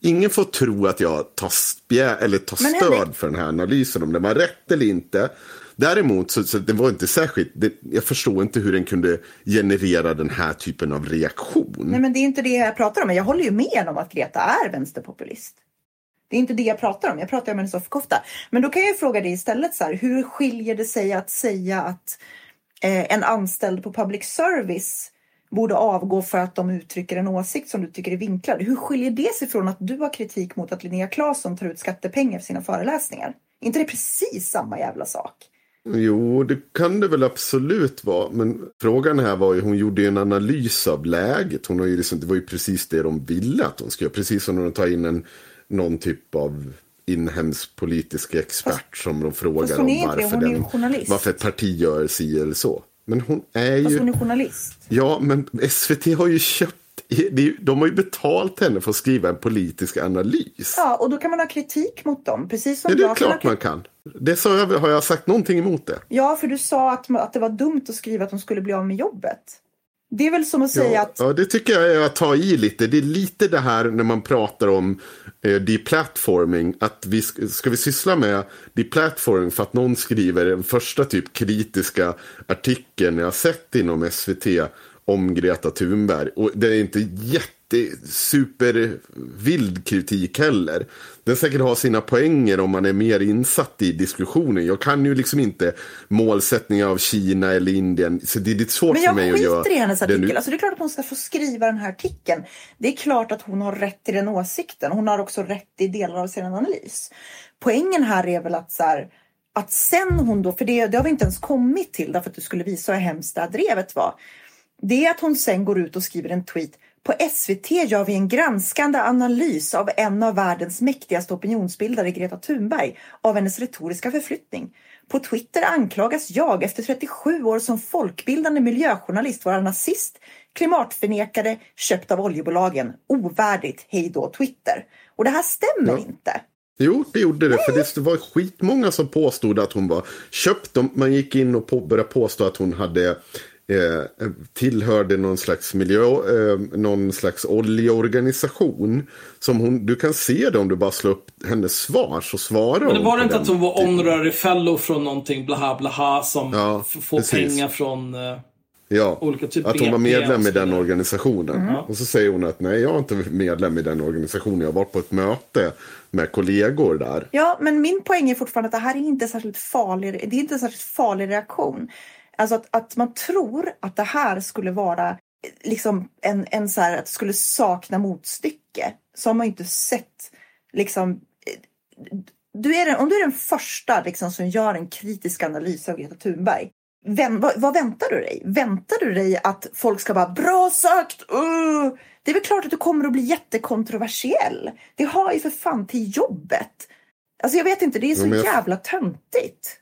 ingen 0.00 0.30
får 0.30 0.44
tro 0.44 0.86
att 0.86 1.00
jag 1.00 1.34
tar, 1.34 1.48
spjä, 1.48 2.16
eller 2.16 2.38
tar 2.38 2.58
Men 2.62 2.72
stöd 2.72 2.92
Henrik- 2.92 3.14
för 3.14 3.26
den 3.26 3.36
här 3.36 3.48
analysen, 3.48 4.02
om 4.02 4.12
den 4.12 4.22
var 4.22 4.34
rätt 4.34 4.72
eller 4.72 4.86
inte. 4.86 5.30
Däremot 5.76 6.30
så, 6.30 6.44
så 6.44 6.58
det 6.58 6.72
var 6.72 6.88
inte 6.88 7.06
särskilt, 7.06 7.52
det, 7.54 7.72
jag 7.90 8.04
förstår 8.04 8.42
inte 8.42 8.60
hur 8.60 8.72
den 8.72 8.84
kunde 8.84 9.18
generera 9.44 10.14
den 10.14 10.30
här 10.30 10.52
typen 10.52 10.92
av 10.92 11.06
reaktion. 11.06 11.74
nej 11.78 12.00
men 12.00 12.12
det 12.12 12.18
är 12.18 12.22
inte 12.22 12.42
det 12.42 12.48
jag 12.48 12.76
pratar 12.76 13.02
om. 13.02 13.14
Jag 13.14 13.24
håller 13.24 13.44
ju 13.44 13.50
med 13.50 13.88
om 13.88 13.98
att 13.98 14.12
Greta 14.12 14.40
är 14.40 14.72
vänsterpopulist. 14.72 15.54
Det 16.30 16.36
är 16.36 16.40
inte 16.40 16.54
det 16.54 16.62
jag 16.62 16.80
pratar 16.80 17.12
om. 17.12 17.18
Jag 17.18 17.30
pratar 17.30 17.52
om 17.52 17.58
hennes 17.58 17.74
offerkofta. 17.74 18.22
Men 18.50 18.62
då 18.62 18.68
kan 18.68 18.82
jag 18.82 18.98
fråga 18.98 19.20
dig 19.20 19.32
istället 19.32 19.74
så 19.74 19.84
här. 19.84 19.94
Hur 19.94 20.22
skiljer 20.22 20.74
det 20.74 20.84
sig 20.84 21.12
att 21.12 21.30
säga 21.30 21.82
att 21.82 22.18
eh, 22.82 23.12
en 23.12 23.24
anställd 23.24 23.82
på 23.82 23.92
public 23.92 24.24
service 24.24 25.10
borde 25.50 25.74
avgå 25.74 26.22
för 26.22 26.38
att 26.38 26.54
de 26.54 26.70
uttrycker 26.70 27.16
en 27.16 27.28
åsikt 27.28 27.68
som 27.68 27.82
du 27.82 27.90
tycker 27.90 28.12
är 28.12 28.16
vinklad. 28.16 28.62
Hur 28.62 28.76
skiljer 28.76 29.10
det 29.10 29.34
sig 29.34 29.48
från 29.48 29.68
att 29.68 29.76
du 29.80 29.96
har 29.96 30.12
kritik 30.12 30.56
mot 30.56 30.72
att 30.72 30.84
Linnea 30.84 31.06
Claesson 31.06 31.56
tar 31.56 31.66
ut 31.66 31.78
skattepengar 31.78 32.38
för 32.38 32.46
sina 32.46 32.62
föreläsningar? 32.62 33.34
Är 33.60 33.66
inte 33.66 33.78
det 33.78 33.84
precis 33.84 34.50
samma 34.50 34.78
jävla 34.78 35.04
sak? 35.04 35.34
Jo, 35.94 36.44
det 36.44 36.58
kan 36.74 37.00
det 37.00 37.08
väl 37.08 37.22
absolut 37.22 38.04
vara. 38.04 38.30
Men 38.30 38.62
frågan 38.80 39.18
här 39.18 39.36
var 39.36 39.54
ju, 39.54 39.60
hon 39.60 39.76
gjorde 39.76 40.02
ju 40.02 40.08
en 40.08 40.18
analys 40.18 40.86
av 40.86 41.06
läget. 41.06 41.66
Hon 41.66 41.78
har 41.78 41.86
ju 41.86 41.96
liksom, 41.96 42.20
det 42.20 42.26
var 42.26 42.34
ju 42.34 42.46
precis 42.46 42.88
det 42.88 43.02
de 43.02 43.24
ville 43.24 43.64
att 43.64 43.80
hon 43.80 43.90
skulle 43.90 44.06
göra. 44.06 44.14
Precis 44.14 44.44
som 44.44 44.56
när 44.56 44.62
de 44.62 44.72
tar 44.72 44.92
in 44.92 45.04
en, 45.04 45.24
någon 45.68 45.98
typ 45.98 46.34
av 46.34 46.72
inhemsk 47.06 47.76
politisk 47.76 48.34
expert 48.34 48.96
som 48.96 49.20
de 49.20 49.32
frågar 49.32 49.66
fast 49.66 49.78
om 49.78 49.86
varför, 50.06 50.36
den, 50.36 50.64
varför 51.08 51.30
ett 51.30 51.42
parti 51.42 51.76
gör 51.76 52.06
si 52.06 52.40
eller 52.40 52.54
så. 52.54 52.82
Men 53.08 53.20
hon 53.20 53.42
är 53.52 53.82
Fast 53.82 53.94
ju... 53.94 53.98
hon 53.98 54.08
är 54.08 54.12
journalist. 54.12 54.86
Ja, 54.88 55.18
men 55.20 55.48
SVT 55.70 56.18
har 56.18 56.26
ju 56.26 56.38
köpt... 56.38 56.74
De 57.60 57.78
har 57.78 57.86
ju 57.86 57.92
betalt 57.92 58.60
henne 58.60 58.80
för 58.80 58.90
att 58.90 58.96
skriva 58.96 59.28
en 59.28 59.36
politisk 59.36 59.96
analys. 59.96 60.74
Ja, 60.76 60.96
och 60.96 61.10
då 61.10 61.16
kan 61.16 61.30
man 61.30 61.40
ha 61.40 61.46
kritik 61.46 62.04
mot 62.04 62.26
dem. 62.26 62.48
Precis 62.48 62.80
som 62.80 62.90
Ja, 62.90 62.96
det 62.96 63.04
är 63.10 63.14
klart 63.14 63.44
man 63.44 63.56
kan. 63.56 63.86
Det 64.20 64.36
sa 64.36 64.56
jag, 64.56 64.66
har 64.66 64.88
jag 64.88 65.04
sagt 65.04 65.26
någonting 65.26 65.58
emot 65.58 65.86
det? 65.86 65.98
Ja, 66.08 66.36
för 66.36 66.46
du 66.46 66.58
sa 66.58 66.92
att, 66.92 67.10
att 67.10 67.32
det 67.32 67.38
var 67.38 67.48
dumt 67.48 67.82
att 67.88 67.94
skriva 67.94 68.24
att 68.24 68.30
de 68.30 68.38
skulle 68.38 68.60
bli 68.60 68.72
av 68.72 68.86
med 68.86 68.96
jobbet. 68.96 69.60
Det 70.10 70.26
är 70.26 70.30
väl 70.30 70.44
som 70.44 70.62
att 70.62 70.70
säga 70.70 70.92
Ja, 70.92 71.02
att... 71.02 71.16
ja, 71.18 71.32
det 71.32 71.44
tycker 71.44 71.72
jag 71.72 71.92
är 71.92 72.00
att 72.00 72.16
ta 72.16 72.36
i 72.36 72.56
lite. 72.56 72.86
Det 72.86 72.98
är 72.98 73.02
lite 73.02 73.48
det 73.48 73.58
här 73.58 73.84
när 73.84 74.04
man 74.04 74.22
pratar 74.22 74.68
om 74.68 75.00
eh, 75.44 75.54
deplatforming. 75.54 76.74
Att 76.80 77.06
vi 77.06 77.22
ska, 77.22 77.48
ska 77.48 77.70
vi 77.70 77.76
syssla 77.76 78.16
med 78.16 78.42
deplatforming 78.72 79.50
för 79.50 79.62
att 79.62 79.72
någon 79.72 79.96
skriver 79.96 80.44
den 80.44 80.62
första 80.62 81.04
typ 81.04 81.32
kritiska 81.32 82.14
artikeln 82.46 83.18
jag 83.18 83.26
har 83.26 83.32
sett 83.32 83.74
inom 83.74 84.10
SVT 84.10 84.46
om 85.04 85.34
Greta 85.34 85.70
Thunberg. 85.70 86.28
Och 86.36 86.50
det 86.54 86.68
är 86.68 86.80
inte 86.80 86.98
supervild 88.04 89.86
kritik 89.86 90.38
heller. 90.38 90.86
Den 91.24 91.36
säkert 91.36 91.60
har 91.60 91.74
sina 91.74 92.00
poänger 92.00 92.60
om 92.60 92.70
man 92.70 92.86
är 92.86 92.92
mer 92.92 93.20
insatt 93.20 93.82
i 93.82 93.92
diskussionen. 93.92 94.66
Jag 94.66 94.80
kan 94.80 95.04
ju 95.04 95.14
liksom 95.14 95.40
inte 95.40 95.72
målsättningar 96.08 96.86
av 96.86 96.98
Kina 96.98 97.52
eller 97.52 97.72
Indien. 97.72 98.20
Så 98.24 98.38
det 98.38 98.50
är 98.50 98.54
lite 98.54 98.72
svårt 98.72 98.92
Men 98.92 99.00
för 99.00 99.06
jag 99.06 99.14
mig 99.14 99.30
att 99.30 99.40
göra. 99.40 99.62
skiter 99.64 99.76
i 99.76 99.78
hennes 99.78 100.02
artikel. 100.02 100.36
Alltså 100.36 100.50
det 100.50 100.56
är 100.56 100.58
klart 100.58 100.72
att 100.72 100.78
hon 100.78 100.90
ska 100.90 101.02
få 101.02 101.14
skriva 101.14 101.66
den 101.66 101.78
här 101.78 101.88
artikeln. 101.88 102.42
Det 102.78 102.88
är 102.88 102.96
klart 102.96 103.32
att 103.32 103.42
hon 103.42 103.60
har 103.60 103.72
rätt 103.72 104.08
i 104.08 104.12
den 104.12 104.28
åsikten. 104.28 104.92
Hon 104.92 105.08
har 105.08 105.18
också 105.18 105.42
rätt 105.42 105.74
i 105.78 105.88
delar 105.88 106.16
av 106.16 106.26
sin 106.26 106.44
analys. 106.44 107.10
Poängen 107.60 108.02
här 108.02 108.26
är 108.26 108.42
väl 108.42 108.54
att 108.54 108.72
så 108.72 108.82
här, 108.82 109.08
att 109.54 109.72
sen 109.72 110.12
hon 110.12 110.42
då, 110.42 110.52
för 110.52 110.64
det, 110.64 110.86
det 110.86 110.96
har 110.96 111.04
vi 111.04 111.10
inte 111.10 111.24
ens 111.24 111.38
kommit 111.38 111.92
till 111.92 112.12
därför 112.12 112.30
att 112.30 112.36
du 112.36 112.42
skulle 112.42 112.64
visa 112.64 112.92
hur 112.92 113.00
hemskt 113.00 113.34
det 113.34 113.40
här 113.40 113.50
drevet 113.50 113.94
var. 113.94 114.14
Det 114.82 115.06
är 115.06 115.10
att 115.10 115.20
hon 115.20 115.36
sen 115.36 115.64
går 115.64 115.78
ut 115.78 115.96
och 115.96 116.02
skriver 116.02 116.28
en 116.28 116.44
tweet. 116.44 116.70
På 117.08 117.14
SVT 117.30 117.70
gör 117.70 118.04
vi 118.04 118.14
en 118.14 118.28
granskande 118.28 118.98
analys 118.98 119.74
av 119.74 119.90
en 119.96 120.22
av 120.22 120.34
världens 120.34 120.80
mäktigaste 120.80 121.34
opinionsbildare, 121.34 122.10
Greta 122.10 122.36
Thunberg, 122.36 122.98
av 123.22 123.34
hennes 123.34 123.58
retoriska 123.58 124.10
förflyttning. 124.10 124.70
På 125.08 125.18
Twitter 125.18 125.62
anklagas 125.62 126.30
jag 126.30 126.62
efter 126.62 126.82
37 126.82 127.42
år 127.42 127.58
som 127.58 127.78
folkbildande 127.78 128.60
miljöjournalist 128.60 129.44
vara 129.44 129.60
nazist, 129.60 130.18
klimatförnekare, 130.54 131.58
köpt 131.76 132.10
av 132.10 132.20
oljebolagen. 132.20 132.92
Ovärdigt, 133.08 133.86
hej 133.88 134.10
då 134.14 134.32
Twitter. 134.36 134.84
Och 135.16 135.24
det 135.24 135.30
här 135.30 135.42
stämmer 135.42 135.92
Ja. 135.92 135.98
inte. 135.98 136.40
Jo, 136.78 137.04
det 137.12 137.20
gjorde 137.20 137.48
det. 137.48 137.58
För 137.66 137.72
det 137.72 137.96
var 138.00 138.16
skitmånga 138.16 138.90
som 138.90 139.08
påstod 139.08 139.58
att 139.58 139.72
hon 139.72 139.88
var 139.88 140.06
köpt. 140.30 140.76
Man 140.92 141.12
gick 141.12 141.34
in 141.34 141.54
och 141.54 141.66
på, 141.66 141.80
började 141.80 142.08
påstå 142.08 142.46
att 142.46 142.56
hon 142.56 142.72
hade 142.72 143.16
eh, 143.72 144.28
tillhörde 144.52 145.16
någon 145.16 145.36
slags 145.38 145.74
miljö, 145.74 146.02
eh, 146.04 146.58
någon 146.72 147.12
slags 147.12 147.44
oljeorganisation. 147.44 149.06
Som 149.38 149.60
hon, 149.60 149.86
du 149.86 149.96
kan 149.96 150.14
se 150.14 150.50
det 150.50 150.58
om 150.58 150.68
du 150.68 150.76
bara 150.76 150.90
slår 150.90 151.10
upp 151.10 151.30
hennes 151.48 151.74
svar 151.74 152.20
så 152.20 152.38
svarar 152.38 152.80
Men 152.80 152.88
det 152.88 152.94
hon 152.94 153.04
var 153.04 153.16
det 153.16 153.22
inte 153.22 153.34
den 153.34 153.42
att 153.42 153.48
hon 153.48 153.60
var 153.60 153.86
honorary 153.86 154.30
fellow 154.30 154.76
från 154.76 155.04
någonting 155.04 155.46
blaha 155.46 155.74
blaha 155.78 156.22
som 156.22 156.52
Ja, 156.52 156.84
får 157.00 157.16
precis. 157.18 157.30
pengar 157.56 157.68
från... 157.68 158.14
eh, 158.14 158.38
Ja, 158.90 159.18
olika 159.20 159.46
typer 159.46 159.70
att 159.70 159.80
hon 159.80 159.90
var 159.90 159.98
medlem 159.98 160.46
i 160.46 160.50
den 160.50 160.72
organisationen. 160.72 161.76
Och 161.76 161.96
så 161.96 162.04
säger 162.04 162.30
hon 162.30 162.44
att 162.44 162.60
nej, 162.60 162.80
jag 162.80 162.94
är 162.94 162.98
inte 162.98 163.14
medlem 163.14 163.78
i 163.78 163.82
den 163.82 164.00
organisationen. 164.00 164.60
Jag 164.60 164.66
har 164.68 164.72
varit 164.72 164.92
på 164.92 164.98
ett 164.98 165.10
möte 165.10 165.72
med 166.10 166.32
kollegor 166.32 166.98
där. 166.98 167.28
Ja, 167.30 167.58
men 167.60 167.80
min 167.80 168.00
poäng 168.04 168.30
är 168.30 168.34
fortfarande 168.34 168.66
att 168.66 168.72
det 168.72 168.78
här 168.78 168.94
är 168.94 168.98
inte 168.98 169.28
särskilt 169.28 169.56
farlig, 169.56 170.12
det 170.30 170.36
är 170.36 170.40
inte 170.40 170.54
en 170.54 170.58
särskilt 170.58 170.82
farlig 170.82 171.28
reaktion. 171.28 171.88
Alltså 172.38 172.54
att, 172.54 172.66
att 172.70 172.96
man 172.96 173.14
tror 173.14 173.72
att 173.80 173.96
det 173.96 174.02
här 174.02 174.40
skulle 174.40 174.70
vara 174.70 175.18
liksom 175.60 176.08
en, 176.22 176.46
en 176.50 176.68
så 176.68 176.80
här, 176.80 176.98
att 176.98 177.04
det 177.06 177.10
skulle 177.10 177.32
sakna 177.32 177.98
motstycke. 177.98 178.94
Så 179.16 179.28
har 179.28 179.34
man 179.34 179.46
ju 179.46 179.50
inte 179.50 179.64
sett 179.64 180.30
liksom 180.72 181.10
eh, 181.10 182.18
du 182.58 182.76
är 182.76 182.86
den, 182.86 182.96
om 182.96 183.08
du 183.08 183.16
är 183.16 183.20
den 183.20 183.32
första 183.32 184.02
liksom, 184.02 184.30
som 184.30 184.48
gör 184.48 184.74
en 184.74 184.88
kritisk 184.88 185.42
analys 185.42 185.88
av 185.88 185.96
Greta 185.96 186.14
Thunberg. 186.14 186.70
Vem, 187.06 187.40
vad, 187.40 187.60
vad 187.60 187.74
väntar 187.74 188.08
du 188.10 188.16
dig? 188.20 188.42
Väntar 188.44 188.96
du 189.00 189.14
dig 189.14 189.36
att 189.44 189.66
folk 189.74 190.00
ska 190.00 190.14
bara 190.14 190.28
bra 190.28 190.70
sagt? 190.70 191.22
Uh! 191.32 191.94
Det 192.22 192.30
är 192.30 192.34
väl 192.34 192.42
klart 192.42 192.64
att 192.64 192.70
du 192.70 192.76
kommer 192.76 193.04
att 193.04 193.12
bli 193.12 193.22
jättekontroversiell. 193.22 194.70
Det 194.94 195.04
har 195.04 195.32
ju 195.32 195.40
för 195.40 195.50
fan 195.50 195.86
till 195.86 196.16
jobbet. 196.16 196.88
Alltså 197.42 197.58
jag 197.58 197.64
vet 197.64 197.82
inte, 197.82 197.98
det 197.98 198.10
är 198.10 198.14
så 198.14 198.26
Ja, 198.26 198.34
jag- 198.36 198.44
jävla 198.44 198.76
töntigt. 198.76 199.80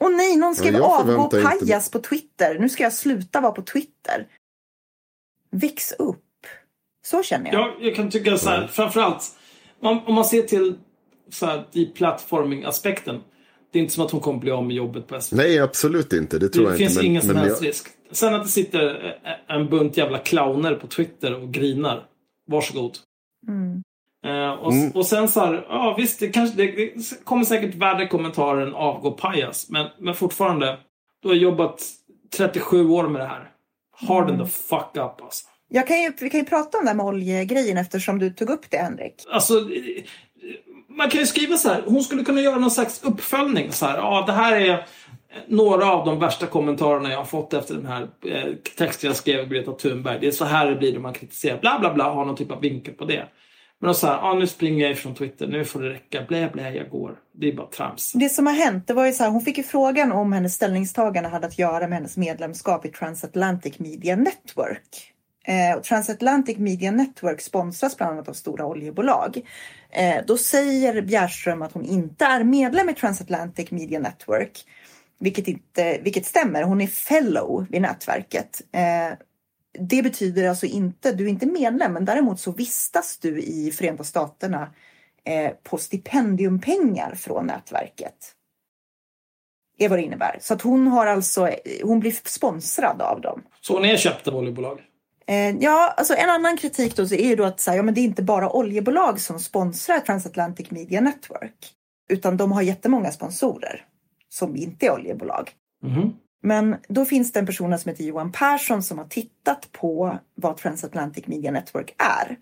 Och 0.00 0.12
nej, 0.12 0.36
någon 0.36 0.54
skrev 0.54 0.76
avgå 0.82 0.98
förväntar 0.98 1.38
inte- 1.52 1.66
pajas 1.66 1.90
på 1.90 1.98
Twitter. 1.98 2.58
Nu 2.58 2.68
ska 2.68 2.82
jag 2.82 2.92
sluta 2.92 3.40
vara 3.40 3.52
på 3.52 3.62
Twitter. 3.62 4.26
Väx 5.50 5.92
upp. 5.92 6.24
Så 7.06 7.22
känner 7.22 7.52
jag. 7.52 7.60
Jag, 7.60 7.74
jag 7.82 7.94
kan 7.94 8.10
tycka 8.10 8.38
så 8.38 8.48
här, 8.48 8.66
framförallt 8.66 9.22
om, 9.80 10.14
man 10.14 10.24
ser 10.24 10.42
till 10.42 10.78
så 11.30 11.46
här, 11.46 11.66
deplatforming-aspekten. 11.72 13.20
Det 13.72 13.78
är 13.78 13.82
inte 13.82 13.94
som 13.94 14.04
att 14.04 14.10
hon 14.10 14.20
kommer 14.20 14.38
bli 14.40 14.50
av 14.50 14.64
med 14.66 14.76
jobbet 14.76 15.06
på 15.06 15.20
SVT. 15.20 15.36
Nej, 15.36 15.58
absolut 15.58 16.12
inte. 16.12 16.38
Det 16.38 16.48
tror 16.48 16.64
Det 16.64 16.70
jag 16.70 16.78
finns 16.78 16.92
inte. 16.92 17.06
ingen 17.06 17.22
som 17.22 17.36
helst 17.36 17.62
jag, 17.62 17.68
risk. 17.68 17.86
Sen 18.12 18.34
att 18.34 18.42
det 18.42 18.48
sitter 18.48 19.16
en 19.48 19.68
bunt 19.68 19.96
jävla 19.96 20.18
clowner 20.18 20.74
på 20.74 20.86
Twitter 20.86 21.34
och 21.42 21.52
grinar. 21.52 22.06
Varsågod. 22.50 22.98
Mm. 23.48 23.82
Eh, 24.24 24.50
och, 24.50 24.72
Mm. 24.72 24.90
och 24.90 25.06
sen 25.06 25.28
så 25.28 25.40
här, 25.40 25.66
ja 25.68 25.94
visst, 25.98 26.20
det, 26.20 26.28
kanske, 26.28 26.56
det, 26.56 26.66
det 26.72 27.24
kommer 27.24 27.44
säkert 27.44 27.74
värre 27.74 28.06
kommentarer 28.06 28.66
än 28.66 28.74
avgå 28.74 29.10
pajas. 29.10 29.66
Men, 29.70 29.86
men 29.98 30.14
fortfarande, 30.14 30.78
du 31.22 31.28
har 31.28 31.34
jobbat 31.34 31.82
37 32.36 32.88
år 32.88 33.08
med 33.08 33.20
det 33.20 33.26
här. 33.26 33.50
Harden 34.08 34.34
Mm. 34.34 34.46
the 34.46 34.52
fuck 34.52 34.90
up 34.96 35.22
alltså. 35.22 35.46
Jag 35.68 35.86
kan 35.86 36.02
ju, 36.02 36.12
vi 36.20 36.30
kan 36.30 36.40
ju 36.40 36.46
prata 36.46 36.78
om 36.78 36.84
det 36.84 36.90
här 36.90 36.96
med 36.96 37.06
oljegrejen 37.06 37.78
eftersom 37.78 38.18
du 38.18 38.30
tog 38.30 38.50
upp 38.50 38.70
det 38.70 38.76
Henrik. 38.78 39.14
Alltså, 39.32 39.54
eh, 39.58 40.02
man 40.88 41.10
kan 41.10 41.20
ju 41.20 41.26
skriva 41.26 41.56
så 41.56 41.68
här. 41.68 41.82
Hon 41.86 42.02
skulle 42.02 42.24
kunna 42.24 42.40
göra 42.40 42.58
någon 42.58 42.70
slags 42.70 43.02
uppföljning. 43.04 43.72
Så 43.72 43.86
här, 43.86 43.96
ja, 43.98 44.24
det 44.26 44.32
här 44.32 44.56
är 44.60 44.86
några 45.48 45.92
av 45.92 46.06
de 46.06 46.18
värsta 46.18 46.46
kommentarerna 46.46 47.10
jag 47.10 47.18
har 47.18 47.24
fått 47.24 47.54
efter 47.54 47.74
den 47.74 47.86
här 47.86 48.08
eh, 48.26 48.54
texten 48.78 49.08
jag 49.08 49.16
skrev 49.16 49.38
med 49.38 49.50
Greta 49.50 49.72
Thunberg. 49.72 50.18
Det 50.20 50.26
är 50.26 50.30
så 50.30 50.44
här 50.44 50.66
det 50.70 50.76
blir 50.76 50.92
när 50.92 51.00
man 51.00 51.12
kritiserar. 51.12 51.60
Bla, 51.60 51.78
bla, 51.80 51.94
bla. 51.94 52.04
Ha 52.10 52.24
någon 52.24 52.36
typ 52.36 52.50
av 52.52 52.60
vinkel 52.60 52.94
på 52.94 53.04
det. 53.04 53.24
Men 53.82 53.94
så 53.94 54.06
här, 54.06 54.34
nu 54.34 54.46
springer 54.46 54.82
jag 54.82 54.92
ifrån 54.92 55.14
Twitter. 55.14 55.46
Nu 55.46 55.64
får 55.64 55.82
det 55.82 55.90
räcka. 55.90 56.22
Blä, 56.28 56.50
blä, 56.52 56.70
jag 56.70 56.90
går. 56.90 57.18
Det 57.32 57.48
är 57.48 57.52
bara 57.56 57.66
trams. 57.66 58.12
Det 58.12 58.28
som 58.28 58.46
har 58.46 58.54
hänt, 58.54 58.86
det 58.86 58.94
var 58.94 59.06
ju 59.06 59.12
så 59.12 59.22
här, 59.22 59.30
hon 59.30 59.40
fick 59.40 59.58
ju 59.58 59.64
frågan 59.64 60.12
om 60.12 60.32
hennes 60.32 60.54
ställningstagande 60.54 61.28
hade 61.28 61.46
att 61.46 61.58
göra 61.58 61.88
med 61.88 61.98
hennes 61.98 62.16
medlemskap 62.16 62.84
i 62.84 62.88
Transatlantic 62.88 63.78
Media 63.78 64.16
Network. 64.16 65.12
Eh, 65.44 65.80
Transatlantic 65.80 66.58
Media 66.58 66.90
Network 66.90 67.40
sponsras 67.40 67.96
bland 67.96 68.12
annat 68.12 68.28
av 68.28 68.32
stora 68.32 68.66
oljebolag. 68.66 69.40
Eh, 69.90 70.24
då 70.26 70.36
säger 70.36 71.02
Bjärström 71.02 71.62
att 71.62 71.72
hon 71.72 71.84
inte 71.84 72.24
är 72.24 72.44
medlem 72.44 72.88
i 72.88 72.94
Transatlantic 72.94 73.70
Media 73.70 73.98
Network. 73.98 74.64
Vilket, 75.18 75.48
inte, 75.48 75.98
vilket 76.02 76.26
stämmer, 76.26 76.62
hon 76.62 76.80
är 76.80 76.86
fellow 76.86 77.66
vid 77.70 77.82
nätverket. 77.82 78.60
Eh, 78.72 79.18
det 79.78 80.02
betyder 80.02 80.48
alltså 80.48 80.66
inte, 80.66 81.12
du 81.12 81.24
är 81.24 81.28
inte 81.28 81.46
medlem, 81.46 81.92
men 81.92 82.04
däremot 82.04 82.40
så 82.40 82.52
vistas 82.52 83.18
du 83.18 83.42
i 83.42 83.72
Förenta 83.72 84.04
Staterna 84.04 84.70
eh, 85.24 85.50
på 85.62 85.78
stipendiumpengar 85.78 87.14
från 87.14 87.46
nätverket. 87.46 88.34
Är 89.78 89.88
vad 89.88 89.98
det 89.98 90.02
innebär. 90.02 90.38
Så 90.40 90.54
att 90.54 90.62
hon 90.62 90.86
har 90.86 91.06
alltså, 91.06 91.50
hon 91.82 92.00
blir 92.00 92.28
sponsrad 92.28 93.02
av 93.02 93.20
dem. 93.20 93.42
Så 93.60 93.74
hon 93.74 93.84
är 93.84 93.96
köpt 93.96 94.28
av 94.28 94.36
oljebolag. 94.36 94.80
Eh, 95.26 95.56
ja, 95.60 95.94
alltså 95.96 96.14
en 96.14 96.30
annan 96.30 96.56
kritik 96.56 96.96
då 96.96 97.06
så 97.06 97.14
är 97.14 97.28
ju 97.28 97.36
då 97.36 97.44
att 97.44 97.60
så 97.60 97.70
här, 97.70 97.78
ja, 97.78 97.82
men 97.82 97.94
det 97.94 98.00
är 98.00 98.04
inte 98.04 98.22
bara 98.22 98.50
oljebolag 98.50 99.20
som 99.20 99.38
sponsrar 99.38 100.00
Transatlantic 100.00 100.70
Media 100.70 101.00
Network. 101.00 101.74
Utan 102.08 102.36
de 102.36 102.52
har 102.52 102.62
jättemånga 102.62 103.10
sponsorer 103.10 103.84
som 104.28 104.56
inte 104.56 104.86
är 104.86 104.92
oljebolag. 104.92 105.50
Mhm. 105.82 106.14
Men 106.42 106.76
då 106.88 107.04
finns 107.04 107.32
det 107.32 107.40
en 107.40 107.46
person 107.46 107.78
som 107.78 107.88
heter 107.90 108.04
Johan 108.04 108.32
Persson 108.32 108.82
som 108.82 108.98
har 108.98 109.04
tittat 109.04 109.72
på 109.72 110.18
vad 110.34 110.56
Transatlantic 110.56 111.26
Media 111.26 111.50
Network 111.50 111.94
är. 111.98 112.38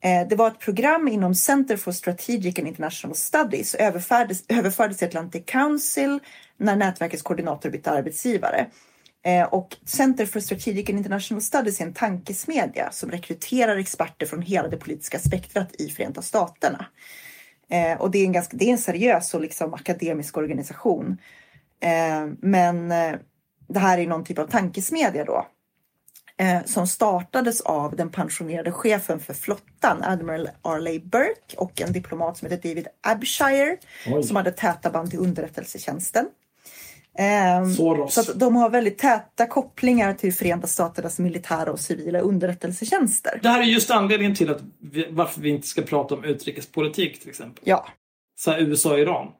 Eh, 0.00 0.28
det 0.28 0.36
var 0.36 0.48
ett 0.48 0.58
program 0.58 1.08
inom 1.08 1.34
Center 1.34 1.76
for 1.76 1.92
Strategic 1.92 2.58
and 2.58 2.68
International 2.68 3.16
Studies 3.16 3.74
och 3.74 3.80
överfördes, 3.80 4.44
överfördes 4.48 4.96
till 4.98 5.08
Atlantic 5.08 5.42
Council 5.46 6.20
när 6.56 6.76
nätverkets 6.76 7.22
koordinator 7.22 7.70
bytte 7.70 7.90
arbetsgivare. 7.90 8.66
Eh, 9.24 9.44
och 9.44 9.76
Center 9.84 10.26
for 10.26 10.40
Strategic 10.40 10.88
and 10.88 10.98
International 10.98 11.42
Studies 11.42 11.80
är 11.80 11.84
en 11.84 11.94
tankesmedja 11.94 12.90
som 12.90 13.10
rekryterar 13.10 13.76
experter 13.76 14.26
från 14.26 14.42
hela 14.42 14.68
det 14.68 14.76
politiska 14.76 15.18
spektrat 15.18 15.80
i 15.80 15.88
Förenta 15.88 16.22
Staterna. 16.22 16.86
Eh, 17.70 18.00
och 18.00 18.10
det 18.10 18.18
är 18.18 18.24
en, 18.24 18.32
ganska, 18.32 18.56
det 18.56 18.64
är 18.64 18.72
en 18.72 18.78
seriös 18.78 19.34
och 19.34 19.40
liksom 19.40 19.74
akademisk 19.74 20.36
organisation. 20.36 21.18
Men 22.40 22.92
det 23.68 23.78
här 23.78 23.98
är 23.98 24.06
någon 24.06 24.24
typ 24.24 24.38
av 24.38 24.46
tankesmedja 24.46 25.24
då. 25.24 25.46
Eh, 26.40 26.64
som 26.64 26.86
startades 26.86 27.60
av 27.60 27.96
den 27.96 28.10
pensionerade 28.10 28.72
chefen 28.72 29.20
för 29.20 29.34
flottan, 29.34 30.02
Admiral 30.02 30.48
Arleigh 30.62 31.04
Burke 31.04 31.56
och 31.56 31.80
en 31.80 31.92
diplomat 31.92 32.38
som 32.38 32.50
heter 32.50 32.68
David 32.68 32.86
Abshire 33.00 33.76
Oj. 34.06 34.22
som 34.22 34.36
hade 34.36 34.52
täta 34.52 34.90
band 34.90 35.10
till 35.10 35.18
underrättelsetjänsten. 35.18 36.26
Eh, 37.18 37.68
så 38.08 38.20
att 38.20 38.40
de 38.40 38.56
har 38.56 38.70
väldigt 38.70 38.98
täta 38.98 39.46
kopplingar 39.46 40.14
till 40.14 40.34
Förenta 40.34 40.66
Staternas 40.66 41.18
militära 41.18 41.72
och 41.72 41.80
civila 41.80 42.20
underrättelsetjänster. 42.20 43.40
Det 43.42 43.48
här 43.48 43.60
är 43.60 43.64
just 43.64 43.90
anledningen 43.90 44.34
till 44.34 44.50
att 44.50 44.60
vi, 44.80 45.06
varför 45.10 45.40
vi 45.40 45.48
inte 45.48 45.66
ska 45.66 45.82
prata 45.82 46.14
om 46.14 46.24
utrikespolitik 46.24 47.20
till 47.20 47.28
exempel. 47.28 47.64
Ja, 47.66 47.88
så 48.36 48.50
här, 48.50 48.58
USA 48.58 48.92
och 48.92 48.98
Iran. 48.98 49.32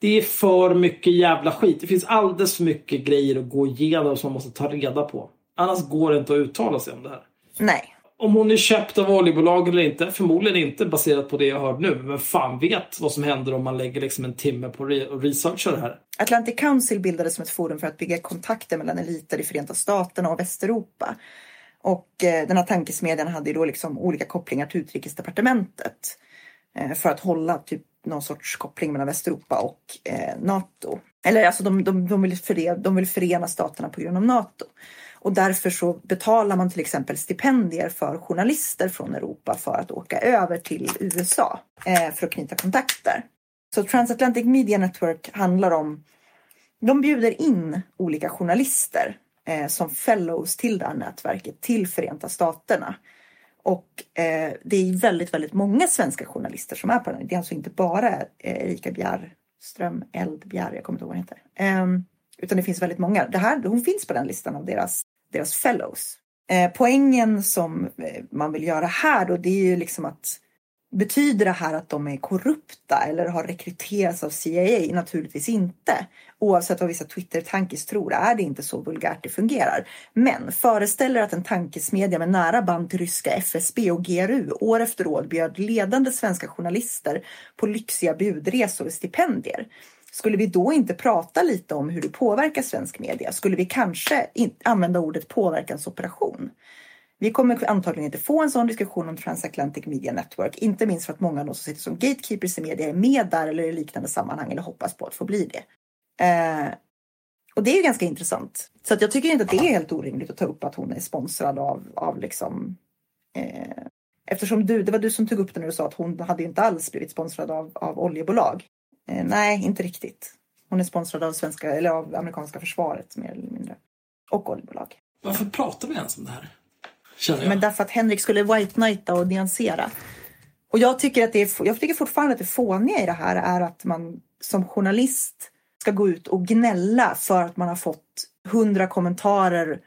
Det 0.00 0.18
är 0.18 0.22
för 0.22 0.74
mycket 0.74 1.12
jävla 1.12 1.52
skit. 1.52 1.80
Det 1.80 1.86
finns 1.86 2.04
alldeles 2.04 2.56
för 2.56 2.64
mycket 2.64 3.00
grejer 3.04 3.38
att 3.38 3.48
gå 3.48 3.66
igenom 3.66 4.16
som 4.16 4.28
man 4.28 4.34
måste 4.34 4.50
ta 4.50 4.68
reda 4.68 5.02
på. 5.02 5.30
Annars 5.56 5.88
går 5.88 6.12
det 6.12 6.18
inte 6.18 6.32
att 6.32 6.36
uttala 6.36 6.78
sig 6.78 6.92
om 6.92 7.02
det 7.02 7.08
här. 7.08 7.22
nej. 7.58 7.96
Om 8.22 8.34
hon 8.34 8.50
är 8.50 8.56
köpt 8.56 8.98
av 8.98 9.10
oljebolag 9.10 9.68
eller 9.68 9.82
inte, 9.82 10.10
förmodligen 10.10 10.68
inte 10.68 10.86
baserat 10.86 11.28
på 11.28 11.36
det 11.36 11.46
jag 11.46 11.60
hört 11.60 11.80
nu. 11.80 11.94
Men 12.02 12.18
fan 12.18 12.58
vet 12.58 13.00
vad 13.00 13.12
som 13.12 13.22
händer 13.22 13.54
om 13.54 13.64
man 13.64 13.78
lägger 13.78 14.00
liksom 14.00 14.24
en 14.24 14.34
timme 14.34 14.68
på 14.68 14.84
re- 14.84 15.06
och 15.06 15.22
researchar 15.22 15.72
det 15.72 15.80
här. 15.80 15.98
Atlantic 16.18 16.56
Council 16.56 17.00
bildades 17.00 17.34
som 17.34 17.42
ett 17.42 17.48
forum 17.50 17.78
för 17.78 17.86
att 17.86 17.96
bygga 17.96 18.18
kontakter 18.18 18.78
mellan 18.78 18.98
eliter 18.98 19.40
i 19.40 19.42
Förenta 19.42 19.74
Staterna 19.74 20.30
och 20.30 20.40
Västeuropa. 20.40 21.14
Och 21.82 22.24
eh, 22.24 22.48
den 22.48 22.56
här 22.56 22.64
tankesmedjan 22.64 23.28
hade 23.28 23.50
ju 23.50 23.54
då 23.54 23.64
liksom 23.64 23.98
olika 23.98 24.24
kopplingar 24.24 24.66
till 24.66 24.80
utrikesdepartementet. 24.80 26.18
Eh, 26.76 26.92
för 26.92 27.08
att 27.08 27.20
hålla 27.20 27.58
typ 27.58 27.82
någon 28.06 28.22
sorts 28.22 28.56
koppling 28.56 28.92
mellan 28.92 29.06
Västeuropa 29.06 29.58
och 29.58 29.80
eh, 30.04 30.34
NATO. 30.42 30.98
Eller 31.24 31.46
alltså 31.46 31.62
de, 31.62 31.84
de, 31.84 32.08
de, 32.08 32.22
vill 32.22 32.38
förena, 32.38 32.76
de 32.76 32.96
vill 32.96 33.06
förena 33.06 33.48
staterna 33.48 33.88
på 33.88 34.00
grund 34.00 34.16
av 34.16 34.22
NATO. 34.22 34.64
Och 35.22 35.32
därför 35.32 35.70
så 35.70 35.92
betalar 35.92 36.56
man 36.56 36.70
till 36.70 36.80
exempel 36.80 37.18
stipendier 37.18 37.88
för 37.88 38.18
journalister 38.18 38.88
från 38.88 39.14
Europa 39.14 39.54
för 39.54 39.74
att 39.74 39.90
åka 39.90 40.18
över 40.18 40.58
till 40.58 40.90
USA 41.00 41.60
eh, 41.84 42.14
för 42.14 42.26
att 42.26 42.32
knyta 42.32 42.56
kontakter. 42.56 43.24
Så 43.74 43.82
Transatlantic 43.82 44.44
Media 44.44 44.78
Network 44.78 45.30
handlar 45.32 45.70
om, 45.70 46.04
de 46.80 47.00
bjuder 47.00 47.42
in 47.42 47.82
olika 47.96 48.28
journalister 48.28 49.16
eh, 49.46 49.66
som 49.66 49.90
fellows 49.90 50.56
till 50.56 50.78
det 50.78 50.84
här 50.84 50.94
nätverket 50.94 51.60
till 51.60 51.88
Förenta 51.88 52.28
Staterna. 52.28 52.94
Och 53.62 54.18
eh, 54.18 54.52
det 54.64 54.76
är 54.76 54.98
väldigt, 54.98 55.34
väldigt 55.34 55.52
många 55.52 55.86
svenska 55.86 56.26
journalister 56.26 56.76
som 56.76 56.90
är 56.90 56.98
på 56.98 57.10
den. 57.10 57.26
Det 57.26 57.34
är 57.34 57.38
alltså 57.38 57.54
inte 57.54 57.70
bara 57.70 58.08
eh, 58.18 58.26
Erika 58.38 58.92
Bjärström, 58.92 60.04
Eldbjär, 60.12 60.72
jag 60.74 60.84
kommer 60.84 60.96
inte 60.96 61.04
ihåg 61.04 61.08
vad 61.08 61.16
hon 61.16 61.24
heter. 61.24 61.38
Ehm, 61.56 62.04
utan 62.38 62.56
det 62.56 62.62
finns 62.62 62.82
väldigt 62.82 62.98
många. 62.98 63.28
Det 63.28 63.38
här, 63.38 63.62
hon 63.62 63.80
finns 63.80 64.06
på 64.06 64.12
den 64.12 64.26
listan 64.26 64.56
av 64.56 64.64
deras, 64.64 65.02
deras 65.32 65.54
fellows. 65.54 66.16
Eh, 66.50 66.70
poängen 66.74 67.42
som 67.42 67.84
eh, 67.84 68.24
man 68.30 68.52
vill 68.52 68.62
göra 68.62 68.86
här 68.86 69.26
då, 69.26 69.36
det 69.36 69.48
är 69.48 69.64
ju 69.64 69.76
liksom 69.76 70.04
att 70.04 70.40
Betyder 70.92 71.44
det 71.44 71.50
här 71.50 71.74
att 71.74 71.88
de 71.88 72.08
är 72.08 72.16
korrupta 72.16 72.96
eller 73.08 73.26
har 73.26 73.44
rekryterats 73.44 74.24
av 74.24 74.30
CIA? 74.30 74.94
Naturligtvis 74.94 75.48
inte. 75.48 76.06
Oavsett 76.38 76.80
vad 76.80 76.88
vissa 76.88 77.04
Twitter-tankis 77.04 77.86
tror 77.86 78.12
är 78.12 78.34
det 78.34 78.42
inte 78.42 78.62
så 78.62 78.80
vulgärt 78.80 79.22
det 79.22 79.28
fungerar. 79.28 79.88
Men 80.14 80.52
föreställer 80.52 81.22
att 81.22 81.32
en 81.32 81.44
tankesmedja 81.44 82.18
med 82.18 82.28
nära 82.28 82.62
band 82.62 82.90
till 82.90 82.98
ryska 82.98 83.30
FSB 83.30 83.90
och 83.90 84.04
GRU 84.04 84.50
år 84.50 84.80
efter 84.80 85.06
år 85.06 85.22
bjöd 85.22 85.58
ledande 85.58 86.10
svenska 86.10 86.48
journalister 86.48 87.22
på 87.56 87.66
lyxiga 87.66 88.14
budresor 88.14 88.86
och 88.86 88.92
stipendier. 88.92 89.66
Skulle 90.12 90.36
vi 90.36 90.46
då 90.46 90.72
inte 90.72 90.94
prata 90.94 91.42
lite 91.42 91.74
om 91.74 91.88
hur 91.88 92.02
det 92.02 92.08
påverkar 92.08 92.62
svensk 92.62 92.98
media? 92.98 93.32
Skulle 93.32 93.56
vi 93.56 93.66
kanske 93.66 94.26
använda 94.64 95.00
ordet 95.00 95.28
påverkansoperation? 95.28 96.50
Vi 97.20 97.30
kommer 97.30 97.70
antagligen 97.70 98.04
inte 98.04 98.18
få 98.18 98.42
en 98.42 98.50
sån 98.50 98.66
diskussion 98.66 99.08
om 99.08 99.16
Transatlantic 99.16 99.86
Media 99.86 100.12
Network. 100.12 100.58
Inte 100.58 100.86
minst 100.86 101.06
för 101.06 101.12
att 101.12 101.20
många 101.20 101.40
av 101.40 101.46
de 101.46 101.54
som 101.54 101.64
sitter 101.64 101.80
som 101.80 101.98
gatekeepers 101.98 102.58
i 102.58 102.60
media 102.60 102.88
är 102.88 102.92
med 102.92 103.28
där 103.30 103.48
eller 103.48 103.62
i 103.62 103.72
liknande 103.72 104.08
sammanhang 104.08 104.52
eller 104.52 104.62
hoppas 104.62 104.96
på 104.96 105.06
att 105.06 105.14
få 105.14 105.24
bli 105.24 105.50
det. 105.52 105.64
Eh, 106.24 106.74
och 107.54 107.62
det 107.62 107.70
är 107.70 107.76
ju 107.76 107.82
ganska 107.82 108.04
intressant. 108.04 108.70
Så 108.82 108.94
att 108.94 109.00
jag 109.00 109.10
tycker 109.10 109.28
inte 109.28 109.44
att 109.44 109.50
det 109.50 109.56
är 109.56 109.68
helt 109.70 109.92
orimligt 109.92 110.30
att 110.30 110.36
ta 110.36 110.44
upp 110.44 110.64
att 110.64 110.74
hon 110.74 110.92
är 110.92 111.00
sponsrad 111.00 111.58
av, 111.58 111.92
av 111.94 112.18
liksom 112.18 112.76
eh, 113.36 113.86
Eftersom 114.32 114.66
du, 114.66 114.82
det 114.82 114.92
var 114.92 114.98
du 114.98 115.10
som 115.10 115.26
tog 115.26 115.38
upp 115.38 115.54
det 115.54 115.60
när 115.60 115.66
du 115.66 115.72
sa 115.72 115.86
att 115.86 115.94
hon 115.94 116.20
hade 116.20 116.42
inte 116.42 116.62
alls 116.62 116.92
blivit 116.92 117.10
sponsrad 117.10 117.50
av, 117.50 117.70
av 117.74 117.98
oljebolag. 117.98 118.64
Eh, 119.08 119.24
nej, 119.24 119.64
inte 119.64 119.82
riktigt. 119.82 120.34
Hon 120.68 120.80
är 120.80 120.84
sponsrad 120.84 121.22
av 121.22 121.32
svenska 121.32 121.74
eller 121.74 121.90
av 121.90 122.14
amerikanska 122.14 122.60
försvaret 122.60 123.16
mer 123.16 123.30
eller 123.30 123.50
mindre. 123.50 123.76
Och 124.30 124.50
oljebolag. 124.50 124.94
Varför 125.22 125.44
pratar 125.44 125.88
vi 125.88 125.94
ens 125.94 126.18
om 126.18 126.24
det 126.24 126.30
här? 126.30 126.48
Känner 127.20 127.40
jag. 127.40 127.48
Men 127.48 127.60
därför 127.60 127.84
att 127.84 127.90
Henrik 127.90 128.20
skulle 128.20 128.42
white 128.42 128.74
knighta 128.74 129.14
och 129.14 129.26
nyansera. 129.26 129.90
Och 130.72 130.78
jag 130.78 130.98
tycker, 130.98 131.24
att 131.24 131.32
det 131.32 131.42
är, 131.42 131.66
jag 131.66 131.80
tycker 131.80 131.94
fortfarande 131.94 132.32
att 132.32 132.38
det 132.38 132.44
fåniga 132.44 133.02
i 133.02 133.06
det 133.06 133.12
här 133.12 133.36
är 133.36 133.60
att 133.60 133.84
man 133.84 134.20
som 134.40 134.64
journalist 134.64 135.50
ska 135.80 135.90
gå 135.90 136.08
ut 136.08 136.28
och 136.28 136.46
gnälla 136.46 137.14
för 137.14 137.42
att 137.42 137.56
man 137.56 137.68
har 137.68 137.76
fått 137.76 138.26
hundra 138.48 138.86
kommentarer 138.86 139.80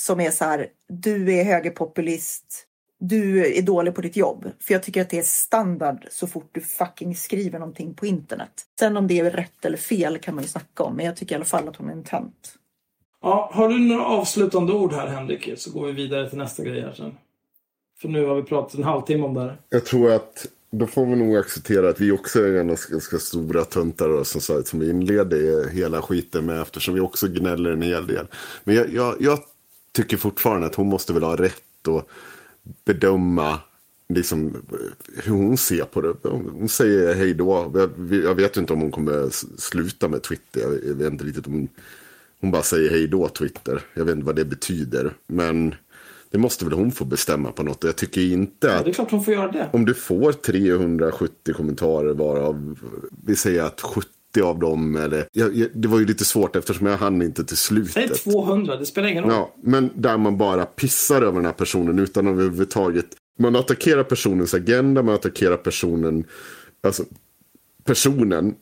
som 0.00 0.20
är 0.20 0.30
så 0.30 0.44
här, 0.44 0.66
du 0.88 1.34
är 1.34 1.44
högerpopulist, 1.44 2.66
du 3.00 3.54
är 3.58 3.62
dålig 3.62 3.94
på 3.94 4.00
ditt 4.00 4.16
jobb. 4.16 4.50
För 4.60 4.74
jag 4.74 4.82
tycker 4.82 5.02
att 5.02 5.10
det 5.10 5.18
är 5.18 5.22
standard 5.22 6.06
så 6.10 6.26
fort 6.26 6.48
du 6.52 6.60
fucking 6.60 7.16
skriver 7.16 7.58
någonting 7.58 7.94
på 7.94 8.06
internet. 8.06 8.62
Sen 8.78 8.96
om 8.96 9.06
det 9.06 9.20
är 9.20 9.30
rätt 9.30 9.64
eller 9.64 9.76
fel 9.76 10.18
kan 10.18 10.34
man 10.34 10.44
ju 10.44 10.48
snacka 10.48 10.82
om, 10.82 10.96
men 10.96 11.06
jag 11.06 11.16
tycker 11.16 11.34
i 11.34 11.36
alla 11.36 11.44
fall 11.44 11.68
att 11.68 11.76
hon 11.76 11.88
är 11.88 11.92
en 11.92 12.04
tönt. 12.04 12.54
Ja, 13.26 13.50
har 13.52 13.68
du 13.68 13.78
några 13.78 14.04
avslutande 14.04 14.72
ord 14.72 14.92
här 14.92 15.06
Henrik? 15.06 15.50
Så 15.56 15.70
går 15.70 15.86
vi 15.86 15.92
vidare 15.92 16.28
till 16.28 16.38
nästa 16.38 16.64
grej 16.64 16.80
här 16.80 16.92
sen. 16.92 17.14
För 18.00 18.08
nu 18.08 18.26
har 18.26 18.36
vi 18.36 18.42
pratat 18.42 18.74
en 18.74 18.84
halvtimme 18.84 19.24
om 19.24 19.34
det 19.34 19.40
här. 19.40 19.60
Jag 19.68 19.84
tror 19.84 20.12
att 20.12 20.46
då 20.70 20.86
får 20.86 21.06
vi 21.06 21.16
nog 21.16 21.36
acceptera 21.36 21.88
att 21.88 22.00
vi 22.00 22.12
också 22.12 22.42
är 22.42 22.64
ganska, 22.64 22.92
ganska 22.92 23.18
stora 23.18 23.64
töntar 23.64 24.08
och 24.08 24.26
som, 24.26 24.40
sagt, 24.40 24.68
som 24.68 24.80
vi 24.80 24.90
inledde 24.90 25.68
hela 25.72 26.02
skiten 26.02 26.46
med 26.46 26.60
eftersom 26.62 26.94
vi 26.94 27.00
också 27.00 27.28
gnäller 27.28 27.70
en 27.70 27.82
hel 27.82 28.06
del. 28.06 28.26
Men 28.64 28.74
jag, 28.74 28.92
jag, 28.92 29.14
jag 29.20 29.38
tycker 29.92 30.16
fortfarande 30.16 30.66
att 30.66 30.74
hon 30.74 30.86
måste 30.86 31.12
väl 31.12 31.22
ha 31.22 31.36
rätt 31.36 31.88
att 31.88 32.06
bedöma 32.84 33.58
liksom, 34.08 34.56
hur 35.24 35.32
hon 35.32 35.56
ser 35.56 35.84
på 35.84 36.00
det. 36.00 36.14
Hon 36.28 36.68
säger 36.68 37.14
hej 37.14 37.34
då. 37.34 37.72
Jag, 37.74 37.90
jag 38.24 38.34
vet 38.34 38.56
inte 38.56 38.72
om 38.72 38.80
hon 38.80 38.90
kommer 38.90 39.28
sluta 39.60 40.08
med 40.08 40.22
Twitter. 40.22 40.60
Jag 40.60 40.94
vet 40.94 41.12
inte 41.12 41.24
riktigt 41.24 41.46
om 41.46 41.52
hon 41.52 41.68
hon 42.40 42.50
bara 42.50 42.62
säger 42.62 42.90
hej 42.90 43.08
då 43.08 43.28
Twitter. 43.28 43.82
Jag 43.94 44.04
vet 44.04 44.12
inte 44.14 44.26
vad 44.26 44.36
det 44.36 44.44
betyder. 44.44 45.12
Men 45.26 45.74
det 46.30 46.38
måste 46.38 46.64
väl 46.64 46.74
hon 46.74 46.92
få 46.92 47.04
bestämma 47.04 47.52
på 47.52 47.62
något. 47.62 47.84
Jag 47.84 47.96
tycker 47.96 48.20
inte 48.20 48.66
Ja, 48.66 48.72
att 48.74 48.84
det 48.84 48.90
är 48.90 48.94
klart 48.94 49.10
hon 49.10 49.24
får 49.24 49.34
göra 49.34 49.52
det. 49.52 49.68
om 49.72 49.84
du 49.84 49.94
får 49.94 50.32
370 50.32 51.54
kommentarer 51.54 52.14
varav 52.14 52.78
vi 53.26 53.36
säger 53.36 53.62
att 53.62 53.80
70 53.80 54.10
av 54.42 54.58
dem 54.58 54.96
eller 54.96 55.28
jag, 55.32 55.56
jag, 55.56 55.68
det 55.74 55.88
var 55.88 55.98
ju 55.98 56.06
lite 56.06 56.24
svårt 56.24 56.56
eftersom 56.56 56.86
jag 56.86 56.96
hann 56.98 57.22
inte 57.22 57.44
till 57.44 57.56
Säg 57.56 57.84
slutet. 57.84 58.24
200, 58.24 58.76
det 58.76 58.86
spelar 58.86 59.08
ingen 59.08 59.24
roll. 59.24 59.32
Ja, 59.32 59.54
men 59.62 59.90
där 59.94 60.16
man 60.18 60.38
bara 60.38 60.66
pissar 60.66 61.22
över 61.22 61.32
den 61.32 61.44
här 61.44 61.52
personen 61.52 61.98
utan 61.98 62.26
att 62.26 62.32
överhuvudtaget. 62.32 63.06
Man 63.38 63.56
attackerar 63.56 64.04
personens 64.04 64.54
agenda, 64.54 65.02
man 65.02 65.14
attackerar 65.14 65.56
personen, 65.56 66.24
alltså 66.82 67.04
personen. 67.84 68.54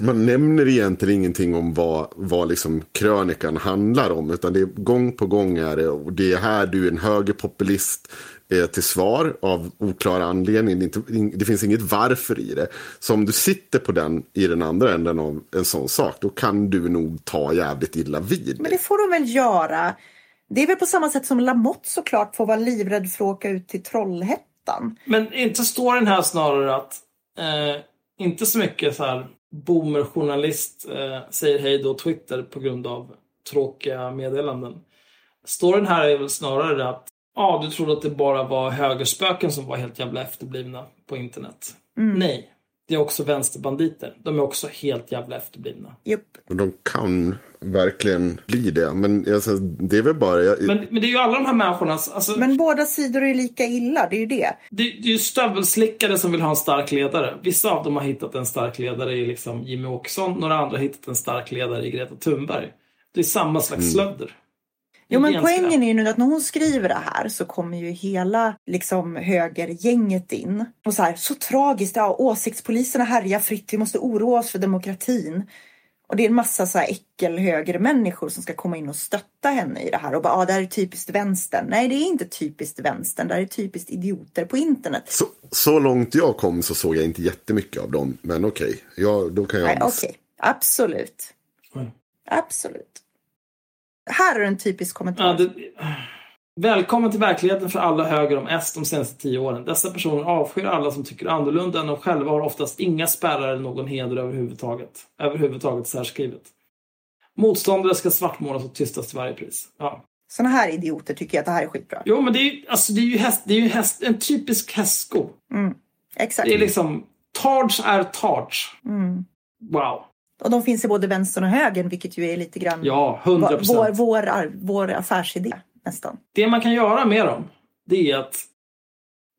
Man 0.00 0.26
nämner 0.26 0.68
egentligen 0.68 1.14
ingenting 1.14 1.54
om 1.54 1.74
vad, 1.74 2.08
vad 2.16 2.48
liksom 2.48 2.82
krönikan 2.92 3.56
handlar 3.56 4.10
om. 4.10 4.30
Utan 4.30 4.52
det 4.52 4.60
är 4.60 4.64
gång 4.64 5.12
på 5.12 5.26
gång 5.26 5.58
är 5.58 5.76
det. 5.76 5.88
Och 5.88 6.12
det 6.12 6.32
är 6.32 6.36
här 6.36 6.66
du 6.66 6.86
är 6.86 6.90
en 6.90 6.98
högerpopulist 6.98 8.12
eh, 8.52 8.66
till 8.66 8.82
svar 8.82 9.36
av 9.42 9.70
oklar 9.78 10.20
anledning. 10.20 10.78
Det, 10.78 10.82
är 10.82 10.98
inte, 10.98 11.12
in- 11.12 11.32
det 11.34 11.44
finns 11.44 11.64
inget 11.64 11.82
varför 11.82 12.40
i 12.40 12.54
det. 12.54 12.66
Så 12.98 13.14
om 13.14 13.26
du 13.26 13.32
sitter 13.32 13.78
på 13.78 13.92
den 13.92 14.22
i 14.32 14.46
den 14.46 14.62
andra 14.62 14.94
änden 14.94 15.18
av 15.18 15.40
en 15.56 15.64
sån 15.64 15.88
sak. 15.88 16.14
Då 16.20 16.28
kan 16.28 16.70
du 16.70 16.88
nog 16.88 17.24
ta 17.24 17.52
jävligt 17.52 17.96
illa 17.96 18.20
vid. 18.20 18.60
Men 18.60 18.70
det 18.70 18.78
får 18.78 19.10
de 19.10 19.18
väl 19.20 19.34
göra. 19.34 19.94
Det 20.50 20.62
är 20.62 20.66
väl 20.66 20.76
på 20.76 20.86
samma 20.86 21.08
sätt 21.10 21.26
som 21.26 21.40
Lamotte 21.40 21.88
såklart 21.88 22.36
får 22.36 22.46
vara 22.46 22.58
livrädd 22.58 23.10
för 23.10 23.24
att 23.24 23.36
åka 23.36 23.50
ut 23.50 23.68
till 23.68 23.82
Trollhättan. 23.82 24.96
Men 25.04 25.32
inte 25.32 25.64
står 25.64 25.94
den 25.94 26.06
här 26.06 26.22
snarare 26.22 26.76
att 26.76 26.94
eh, 27.38 27.82
inte 28.18 28.46
så 28.46 28.58
mycket 28.58 28.96
så 28.96 29.04
här 29.04 29.26
boomerjournalist 29.50 30.88
eh, 30.88 31.30
säger 31.30 31.58
hej 31.58 31.78
då 31.82 31.94
Twitter 31.94 32.42
på 32.42 32.60
grund 32.60 32.86
av 32.86 33.14
tråkiga 33.50 34.10
meddelanden. 34.10 34.80
Står 35.44 35.76
den 35.76 35.86
här 35.86 36.08
är 36.08 36.18
väl 36.18 36.28
snarare 36.28 36.88
att 36.88 37.08
ja, 37.34 37.60
du 37.64 37.70
trodde 37.70 37.92
att 37.92 38.02
det 38.02 38.10
bara 38.10 38.44
var 38.44 38.70
högerspöken 38.70 39.52
som 39.52 39.66
var 39.66 39.76
helt 39.76 39.98
jävla 39.98 40.22
efterblivna 40.22 40.86
på 41.06 41.16
internet. 41.16 41.74
Nej, 41.94 42.52
det 42.88 42.94
är 42.94 42.98
också 42.98 43.24
vänsterbanditer. 43.24 44.16
De 44.18 44.38
är 44.38 44.42
också 44.42 44.68
helt 44.68 45.12
jävla 45.12 45.36
efterblivna. 45.36 45.96
Och 46.48 46.56
de 46.56 46.72
kan 46.82 47.38
verkligen 47.60 48.40
bli 48.46 48.70
det. 48.70 48.94
Men 48.94 49.34
alltså, 49.34 49.54
det 49.60 49.98
är 49.98 50.02
väl 50.02 50.14
bara... 50.14 50.42
Jag, 50.42 50.62
Men, 50.62 50.86
men 50.90 51.00
det 51.00 51.06
är 51.06 51.10
ju 51.10 51.18
alla 51.18 51.34
de 51.34 51.46
här 51.46 51.54
människorna, 51.54 51.92
alltså, 51.92 52.38
Men 52.38 52.56
båda 52.56 52.84
sidor 52.84 53.22
är 53.22 53.34
lika 53.34 53.64
illa, 53.64 54.08
det 54.10 54.16
är 54.16 54.20
ju 54.20 54.26
det. 54.26 54.56
det, 54.70 54.82
det 54.82 55.08
är 55.08 55.12
ju 55.12 55.18
stövelslickare 55.18 56.18
som 56.18 56.32
vill 56.32 56.40
ha 56.40 56.50
en 56.50 56.56
stark 56.56 56.92
ledare. 56.92 57.38
Vissa 57.42 57.70
av 57.70 57.84
dem 57.84 57.96
har 57.96 58.02
hittat 58.02 58.34
en 58.34 58.46
stark 58.46 58.78
ledare 58.78 59.16
i 59.16 59.26
liksom 59.26 59.62
Jimmy 59.62 59.86
Åkesson, 59.88 60.40
några 60.40 60.54
andra 60.54 60.76
har 60.76 60.82
hittat 60.82 61.08
en 61.08 61.16
stark 61.16 61.50
ledare 61.50 61.86
i 61.86 61.90
Greta 61.90 62.14
Thunberg. 62.14 62.72
Det 63.14 63.20
är 63.20 63.24
samma 63.24 63.60
slags 63.60 63.92
slödder. 63.92 64.34
Jo, 65.10 65.20
men 65.20 65.40
poängen 65.40 65.82
är 65.82 65.86
ju 65.86 65.94
nu 65.94 66.08
att 66.08 66.16
när 66.16 66.26
hon 66.26 66.40
skriver 66.40 66.88
det 66.88 67.02
här 67.04 67.28
så 67.28 67.44
kommer 67.44 67.78
ju 67.78 67.90
hela 67.90 68.54
liksom, 68.66 69.16
högergänget 69.16 70.32
in. 70.32 70.64
Och 70.86 70.94
så 70.94 71.02
här, 71.02 71.14
så 71.16 71.34
tragiskt, 71.34 71.96
ja, 71.96 72.16
åsiktspoliserna 72.18 73.04
härjar 73.04 73.40
fritt, 73.40 73.72
vi 73.72 73.78
måste 73.78 73.98
oroa 73.98 74.40
oss 74.40 74.50
för 74.50 74.58
demokratin. 74.58 75.46
Och 76.08 76.16
det 76.16 76.22
är 76.24 76.28
en 76.28 76.34
massa 76.34 76.66
så 76.66 76.78
här 76.78 76.88
äckelhögermänniskor 76.90 78.28
som 78.28 78.42
ska 78.42 78.54
komma 78.54 78.76
in 78.76 78.88
och 78.88 78.96
stötta 78.96 79.48
henne 79.48 79.82
i 79.82 79.90
det 79.90 79.96
här 79.96 80.14
och 80.14 80.22
bara, 80.22 80.32
ja, 80.40 80.44
det 80.44 80.52
här 80.52 80.62
är 80.62 80.66
typiskt 80.66 81.10
vänstern. 81.10 81.66
Nej, 81.68 81.88
det 81.88 81.94
är 81.94 82.06
inte 82.06 82.24
typiskt 82.24 82.80
vänstern, 82.80 83.28
det 83.28 83.34
här 83.34 83.40
är 83.40 83.46
typiskt 83.46 83.90
idioter 83.90 84.44
på 84.44 84.56
internet. 84.56 85.02
så, 85.08 85.24
så 85.50 85.78
långt 85.78 86.14
jag 86.14 86.36
kom 86.36 86.62
så 86.62 86.74
såg 86.74 86.96
jag 86.96 87.04
inte 87.04 87.22
jättemycket 87.22 87.82
av 87.82 87.90
dem. 87.90 88.18
Men 88.22 88.44
okej, 88.44 88.80
ja, 88.96 89.28
då 89.32 89.46
kan 89.46 89.60
jag... 89.60 89.66
Nej, 89.66 89.78
okej, 89.80 90.16
absolut. 90.38 91.34
Oj. 91.74 91.90
Absolut. 92.30 93.02
Här 94.10 94.40
är 94.40 94.44
en 94.44 94.58
typisk 94.58 94.94
kommentar. 94.94 95.26
Ja, 95.26 95.32
det... 95.32 95.52
Välkommen 96.60 97.10
till 97.10 97.20
verkligheten 97.20 97.70
för 97.70 97.78
alla 97.78 98.04
höger 98.04 98.36
om 98.36 98.46
S 98.46 98.72
de 98.74 98.84
senaste 98.84 99.22
tio 99.22 99.38
åren. 99.38 99.64
Dessa 99.64 99.90
personer 99.90 100.22
avskyr 100.22 100.64
alla 100.64 100.90
som 100.90 101.04
tycker 101.04 101.26
annorlunda 101.26 101.80
än 101.80 101.86
de 101.86 101.96
själva 101.96 102.30
har 102.30 102.40
oftast 102.40 102.80
inga 102.80 103.06
spärrar 103.06 103.48
eller 103.48 103.62
någon 103.62 103.86
heder 103.86 104.16
överhuvudtaget. 104.16 104.90
Överhuvudtaget 105.20 105.86
särskrivet. 105.86 106.42
Motståndare 107.36 107.94
ska 107.94 108.10
svartmålas 108.10 108.64
och 108.64 108.74
tystas 108.74 109.06
till 109.06 109.16
varje 109.16 109.32
pris. 109.32 109.68
Ja. 109.78 110.04
Såna 110.30 110.48
här 110.48 110.68
idioter 110.68 111.14
tycker 111.14 111.38
att 111.40 111.44
det 111.44 111.50
här 111.50 111.62
är 111.62 111.66
skitbra. 111.66 112.02
Jo, 112.04 112.20
men 112.20 112.32
det 112.32 112.38
är 112.38 112.42
ju, 112.42 112.62
alltså, 112.68 112.92
det 112.92 113.00
är 113.00 113.04
ju, 113.04 113.18
häst, 113.18 113.42
det 113.44 113.54
är 113.54 113.60
ju 113.60 113.68
häst, 113.68 114.02
en 114.02 114.18
typisk 114.18 114.72
hästsko. 114.72 115.28
Exakt. 116.16 116.48
Det 116.48 116.54
är 116.54 116.58
liksom, 116.58 117.04
Targe 117.42 117.82
är 117.84 118.04
Targe. 118.04 118.56
Mm. 118.84 119.24
Wow. 119.70 120.04
Och 120.42 120.50
de 120.50 120.62
finns 120.62 120.84
i 120.84 120.88
både 120.88 121.06
vänstern 121.06 121.44
och 121.44 121.50
högern, 121.50 121.88
vilket 121.88 122.18
ju 122.18 122.30
är 122.30 122.36
lite 122.36 122.58
grann 122.58 122.80
Ja, 122.82 123.20
100 123.24 123.48
vår, 123.50 123.56
procent. 123.56 123.98
vår, 123.98 124.52
vår 124.54 124.92
affärsidé 124.92 125.52
nästan. 125.84 126.16
Det 126.32 126.46
man 126.46 126.60
kan 126.60 126.72
göra 126.72 127.04
med 127.04 127.26
dem, 127.26 127.44
det 127.86 128.10
är 128.10 128.18
att 128.18 128.44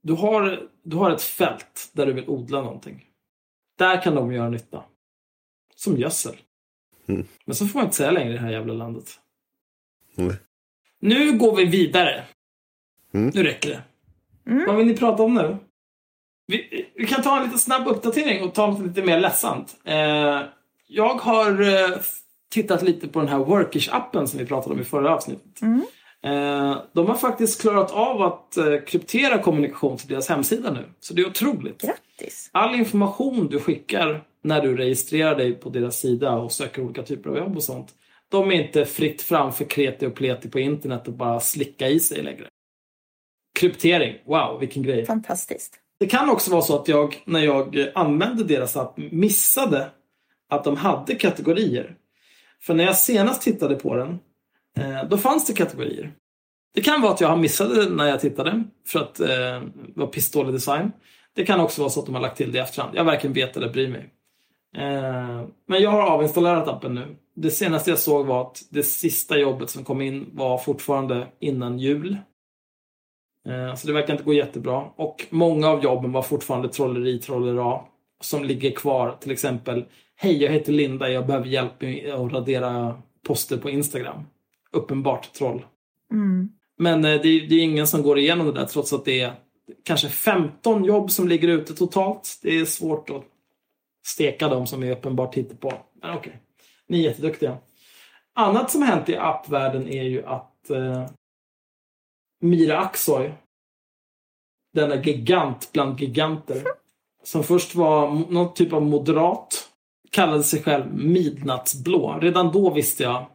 du 0.02 0.14
har, 0.14 0.70
du 0.84 0.98
har 0.98 1.12
ett 1.12 1.22
fält 1.22 1.92
där 1.94 2.06
du 2.06 2.14
vill 2.14 2.30
odla 2.30 2.62
någonting. 2.62 3.06
Där 3.78 4.02
kan 4.02 4.16
de 4.16 4.34
göra 4.34 4.50
nytta. 4.50 4.84
Som 5.76 5.98
gödsel. 5.98 6.36
Mm. 7.08 7.26
Men 7.46 7.56
så 7.56 7.68
får 7.68 7.80
man 7.80 7.86
inte 7.86 7.98
säga 7.98 8.12
längre 8.12 8.30
i 8.30 8.34
det 8.34 8.40
här 8.40 8.52
jävla 8.52 8.74
landet. 8.74 9.20
Mm. 10.16 10.34
Nu 11.00 11.38
går 11.38 11.56
vi 11.56 11.66
vidare. 11.66 12.26
Mm. 13.14 13.32
Nu 13.34 13.44
räcker 13.44 13.70
det. 13.70 13.82
Mm. 14.52 14.66
Vad 14.68 14.76
vill 14.76 14.88
ni 14.88 14.98
prata 14.98 15.24
om 15.24 15.34
nu? 15.34 15.58
Vi, 16.48 16.86
vi 16.96 17.08
kan 17.08 17.24
ta 17.24 17.38
en 17.38 17.44
lite 17.44 17.60
snabb 17.60 17.88
uppdatering 17.88 18.44
och 18.44 18.54
ta 18.54 18.68
något 18.68 18.88
lite 18.88 19.02
mer 19.02 19.20
ledsamt. 19.20 19.78
Eh, 19.84 20.42
jag 20.88 21.16
har 21.16 21.62
eh, 21.62 21.98
tittat 22.50 22.82
lite 22.82 23.08
på 23.08 23.20
den 23.20 23.28
här 23.28 23.40
Workish-appen 23.40 24.26
som 24.26 24.40
vi 24.40 24.46
pratade 24.46 24.76
om 24.76 24.82
i 24.82 24.84
förra 24.84 25.16
avsnittet. 25.16 25.62
Mm. 25.62 25.86
Eh, 26.24 26.78
de 26.94 27.08
har 27.08 27.16
faktiskt 27.16 27.62
klarat 27.62 27.92
av 27.92 28.22
att 28.22 28.58
eh, 28.58 28.80
kryptera 28.88 29.40
kommunikation 29.40 29.98
till 29.98 30.08
deras 30.08 30.30
hemsida 30.30 30.72
nu. 30.72 30.86
Så 31.00 31.14
det 31.14 31.22
är 31.22 31.28
otroligt. 31.28 31.82
Grattis! 31.82 32.50
All 32.54 32.76
information 32.76 33.48
du 33.48 33.60
skickar 33.60 34.24
när 34.44 34.62
du 34.62 34.78
registrerar 34.78 35.36
dig 35.36 35.54
på 35.54 35.70
deras 35.70 36.00
sida 36.00 36.36
och 36.36 36.52
söker 36.52 36.82
olika 36.82 37.04
typer 37.04 37.30
av 37.30 37.38
jobb 37.38 37.56
och 37.56 37.64
sånt. 37.64 37.96
De 38.30 38.52
är 38.52 38.56
inte 38.56 38.86
fritt 38.86 39.22
fram 39.22 39.54
för 39.54 39.66
kreti 39.66 40.06
och 40.06 40.16
pleti 40.16 40.50
på 40.50 40.60
internet 40.60 41.08
och 41.08 41.14
bara 41.14 41.40
slicka 41.40 41.88
i 41.88 42.00
sig 42.00 42.24
längre. 42.24 42.48
Kryptering, 43.60 44.16
wow 44.26 44.60
vilken 44.60 44.84
grej. 44.84 45.06
Fantastiskt. 45.06 45.80
Det 46.00 46.08
kan 46.08 46.30
också 46.30 46.52
vara 46.52 46.62
så 46.62 46.76
att 46.76 46.88
jag, 46.88 47.24
när 47.26 47.40
jag 47.40 47.88
använde 47.96 48.44
deras 48.44 48.78
app, 48.78 48.98
missade 48.98 49.90
att 50.50 50.64
de 50.64 50.76
hade 50.76 51.16
kategorier. 51.16 51.96
För 52.62 52.74
när 52.74 52.84
jag 52.84 52.96
senast 52.96 53.42
tittade 53.42 53.76
på 53.76 53.96
den, 53.96 54.20
Eh, 54.80 55.10
då 55.10 55.18
fanns 55.18 55.46
det 55.48 55.54
kategorier. 55.54 56.12
Det 56.74 56.82
kan 56.82 57.02
vara 57.02 57.14
att 57.14 57.22
jag 57.22 57.28
har 57.28 57.38
missat 57.38 57.76
det 57.76 57.90
när 57.90 58.06
jag 58.06 58.20
tittade, 58.20 58.64
för 58.88 59.00
att 59.00 59.20
eh, 59.20 59.28
det 59.28 59.94
var 59.96 60.08
pissdålig 60.08 60.54
design. 60.54 60.92
Det 61.36 61.46
kan 61.46 61.60
också 61.60 61.82
vara 61.82 61.90
så 61.90 62.00
att 62.00 62.06
de 62.06 62.16
har 62.16 62.22
lagt 62.22 62.38
till 62.38 62.52
det 62.52 62.58
i 62.58 62.62
efterhand. 62.62 62.96
Jag 62.98 63.04
varken 63.04 63.34
vet 63.34 63.58
eller 63.58 63.70
bryr 63.70 63.88
mig. 63.88 64.10
Eh, 64.78 65.44
men 65.68 65.82
jag 65.82 65.90
har 65.90 66.02
avinstallerat 66.16 66.68
appen 66.68 66.96
nu. 66.96 67.16
Det 67.36 67.52
senaste 67.52 67.90
jag 67.90 68.00
såg 68.00 68.26
var 68.26 68.42
att 68.42 68.62
det 68.70 68.84
sista 68.84 69.38
jobbet 69.38 69.70
som 69.70 69.84
kom 69.84 70.02
in 70.02 70.30
var 70.34 70.58
fortfarande 70.58 71.28
innan 71.40 71.80
jul. 71.80 72.18
Eh, 73.48 73.76
Så 73.76 73.88
det 73.88 73.94
verkar 73.94 74.14
inte 74.14 74.24
gå 74.24 74.34
jättebra. 74.34 74.86
Och 74.96 75.26
många 75.30 75.68
av 75.70 75.84
jobben 75.84 76.12
var 76.12 76.22
fortfarande 76.22 76.70
trolleri, 76.70 77.20
trollera 77.20 77.80
som 78.22 78.44
ligger 78.44 78.72
kvar. 78.72 79.18
Till 79.20 79.32
exempel, 79.32 79.86
hej 80.16 80.44
jag 80.44 80.52
heter 80.52 80.72
Linda, 80.74 81.10
jag 81.10 81.28
behöver 81.28 81.48
hjälp 81.48 81.82
med 81.82 82.14
att 82.14 82.34
radera 82.34 83.02
poster 83.28 83.58
på 83.58 83.70
Instagram. 83.70 84.24
Uppenbart 84.74 85.34
troll. 85.34 85.66
Mm. 86.12 86.50
Men 86.78 87.06
eh, 87.06 87.22
det 87.22 87.28
är, 87.30 87.60
ingen 87.60 87.88
som 87.88 88.04
går 88.04 88.20
igenom 88.20 88.48
det 88.48 88.54
där 88.54 88.66
trots 88.66 88.94
att 88.94 89.06
det 89.06 89.22
är 89.22 89.34
kanske 89.84 90.10
15 90.10 90.86
jobb 90.86 91.12
som 91.12 91.28
ligger 91.28 91.48
ute 91.48 91.74
totalt. 91.74 92.40
Det 92.42 92.60
är 92.60 92.66
svårt 92.66 93.10
att 93.10 93.24
steka 94.06 94.48
dem 94.48 94.68
som 94.68 94.84
är 94.84 94.92
uppenbart 94.92 95.36
på. 95.60 95.74
Men 96.02 96.18
okej, 96.18 96.40
ni 96.88 97.00
är 97.00 97.10
jätteduktiga. 97.10 97.58
Annat 98.36 98.72
som 98.72 98.82
hänt 98.82 99.10
i 99.10 99.18
appvärlden 99.18 99.88
är 99.88 100.04
ju 100.04 100.26
att 100.26 100.70
eh, 100.70 101.06
Mira 102.42 102.80
Aksoy, 102.80 103.32
denna 104.74 104.96
gigant 104.96 105.70
bland 105.74 106.00
giganter, 106.00 106.64
som 107.24 107.44
först 107.44 107.76
var 107.76 108.10
någon 108.12 108.54
typ 108.54 108.74
av 108.74 108.82
moderat, 108.82 109.70
kallade 110.10 110.44
sig 110.44 110.64
själv 110.64 110.94
Midnattsblå. 110.94 112.20
Redan 112.22 112.52
då 112.52 112.70
visste 112.70 113.04
jag, 113.04 113.26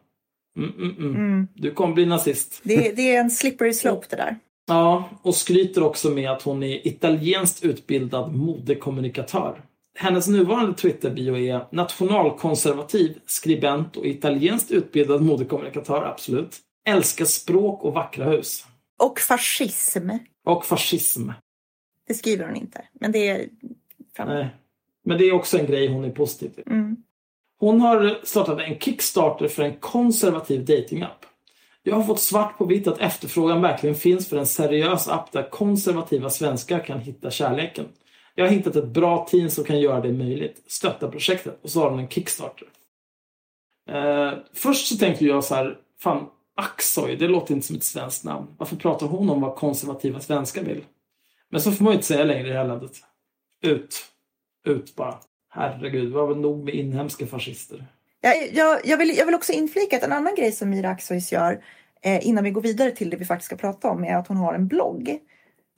mm, 0.56 0.72
mm, 0.78 0.96
mm, 0.98 1.14
Mm. 1.16 1.48
du 1.54 1.70
kommer 1.70 1.94
bli 1.94 2.06
nazist. 2.06 2.60
Det, 2.62 2.96
det 2.96 3.14
är 3.14 3.20
en 3.20 3.30
slippery 3.30 3.72
slope 3.72 4.06
det 4.10 4.16
där. 4.16 4.36
Ja, 4.66 5.10
och 5.22 5.34
skryter 5.34 5.82
också 5.82 6.10
med 6.10 6.30
att 6.30 6.42
hon 6.42 6.62
är 6.62 6.88
italienskt 6.88 7.64
utbildad 7.64 8.34
modekommunikatör. 8.34 9.62
Hennes 9.96 10.28
nuvarande 10.28 10.74
Twitter-bio 10.74 11.36
är 11.36 11.66
nationalkonservativ, 11.70 13.18
skribent 13.26 13.96
och 13.96 14.06
italienskt 14.06 14.70
utbildad 14.70 15.22
modekommunikatör, 15.22 16.02
absolut. 16.04 16.56
Älskar 16.86 17.24
språk 17.24 17.84
och 17.84 17.94
vackra 17.94 18.24
hus. 18.30 18.66
Och 18.98 19.20
fascism. 19.20 20.10
Och 20.46 20.64
fascism. 20.66 21.30
Det 22.06 22.14
skriver 22.14 22.46
hon 22.46 22.56
inte. 22.56 22.84
Men 22.92 23.12
det 23.12 23.28
är... 23.28 23.48
Fram. 24.16 24.28
Nej. 24.28 24.48
Men 25.04 25.18
det 25.18 25.24
är 25.24 25.32
också 25.32 25.58
en 25.58 25.66
grej 25.66 25.88
hon 25.88 26.04
är 26.04 26.10
positiv 26.10 26.48
till. 26.48 26.64
Mm. 26.66 26.96
Hon 27.64 27.80
har 27.80 28.18
startat 28.22 28.60
en 28.60 28.78
Kickstarter 28.78 29.48
för 29.48 29.62
en 29.62 29.76
konservativ 29.76 30.64
datingapp. 30.64 31.26
Jag 31.82 31.96
har 31.96 32.02
fått 32.02 32.20
svart 32.20 32.58
på 32.58 32.64
vitt 32.64 32.86
att 32.86 32.98
efterfrågan 32.98 33.62
verkligen 33.62 33.96
finns 33.96 34.28
för 34.28 34.36
en 34.36 34.46
seriös 34.46 35.08
app 35.08 35.32
där 35.32 35.50
konservativa 35.50 36.30
svenskar 36.30 36.80
kan 36.80 37.00
hitta 37.00 37.30
kärleken. 37.30 37.84
Jag 38.34 38.44
har 38.44 38.52
hittat 38.52 38.76
ett 38.76 38.88
bra 38.88 39.26
team 39.30 39.50
som 39.50 39.64
kan 39.64 39.80
göra 39.80 40.00
det 40.00 40.12
möjligt. 40.12 40.62
Stötta 40.66 41.10
projektet. 41.10 41.58
Och 41.62 41.70
så 41.70 41.80
har 41.80 41.90
hon 41.90 41.98
en 41.98 42.08
Kickstarter. 42.08 42.68
Eh, 43.90 44.32
först 44.52 44.86
så 44.86 44.96
tänkte 44.96 45.24
jag 45.24 45.44
så 45.44 45.54
här, 45.54 45.78
fan 46.00 46.26
Aksoy, 46.56 47.16
det 47.16 47.28
låter 47.28 47.54
inte 47.54 47.66
som 47.66 47.76
ett 47.76 47.84
svenskt 47.84 48.24
namn. 48.24 48.46
Varför 48.58 48.76
pratar 48.76 49.06
hon 49.06 49.30
om 49.30 49.40
vad 49.40 49.56
konservativa 49.56 50.20
svenskar 50.20 50.62
vill? 50.62 50.84
Men 51.50 51.60
så 51.60 51.72
får 51.72 51.84
man 51.84 51.92
ju 51.92 51.96
inte 51.96 52.06
säga 52.06 52.24
längre 52.24 52.46
i 52.46 52.50
det 52.50 52.58
här 52.58 52.68
landet. 52.68 52.92
Ut. 53.62 54.04
Ut 54.66 54.96
bara. 54.96 55.18
Herregud, 55.56 56.10
det 56.10 56.14
var 56.14 56.26
väl 56.26 56.36
nog 56.36 56.64
med 56.64 56.74
inhemska 56.74 57.26
fascister. 57.26 57.84
Jag, 58.20 58.52
jag, 58.52 58.80
jag, 58.84 58.96
vill, 58.96 59.16
jag 59.16 59.26
vill 59.26 59.34
också 59.34 59.52
inflika 59.52 59.96
att 59.96 60.02
en 60.02 60.12
annan 60.12 60.34
grej 60.34 60.52
som 60.52 60.70
Mira 60.70 60.90
Aksois 60.90 61.32
gör 61.32 61.64
eh, 62.02 62.26
innan 62.26 62.44
vi 62.44 62.50
går 62.50 62.60
vidare 62.60 62.90
till 62.90 63.10
det 63.10 63.16
vi 63.16 63.24
faktiskt 63.24 63.46
ska 63.46 63.56
prata 63.56 63.88
om 63.88 64.04
är 64.04 64.16
att 64.16 64.28
hon 64.28 64.36
har 64.36 64.54
en 64.54 64.66
blogg. 64.68 65.18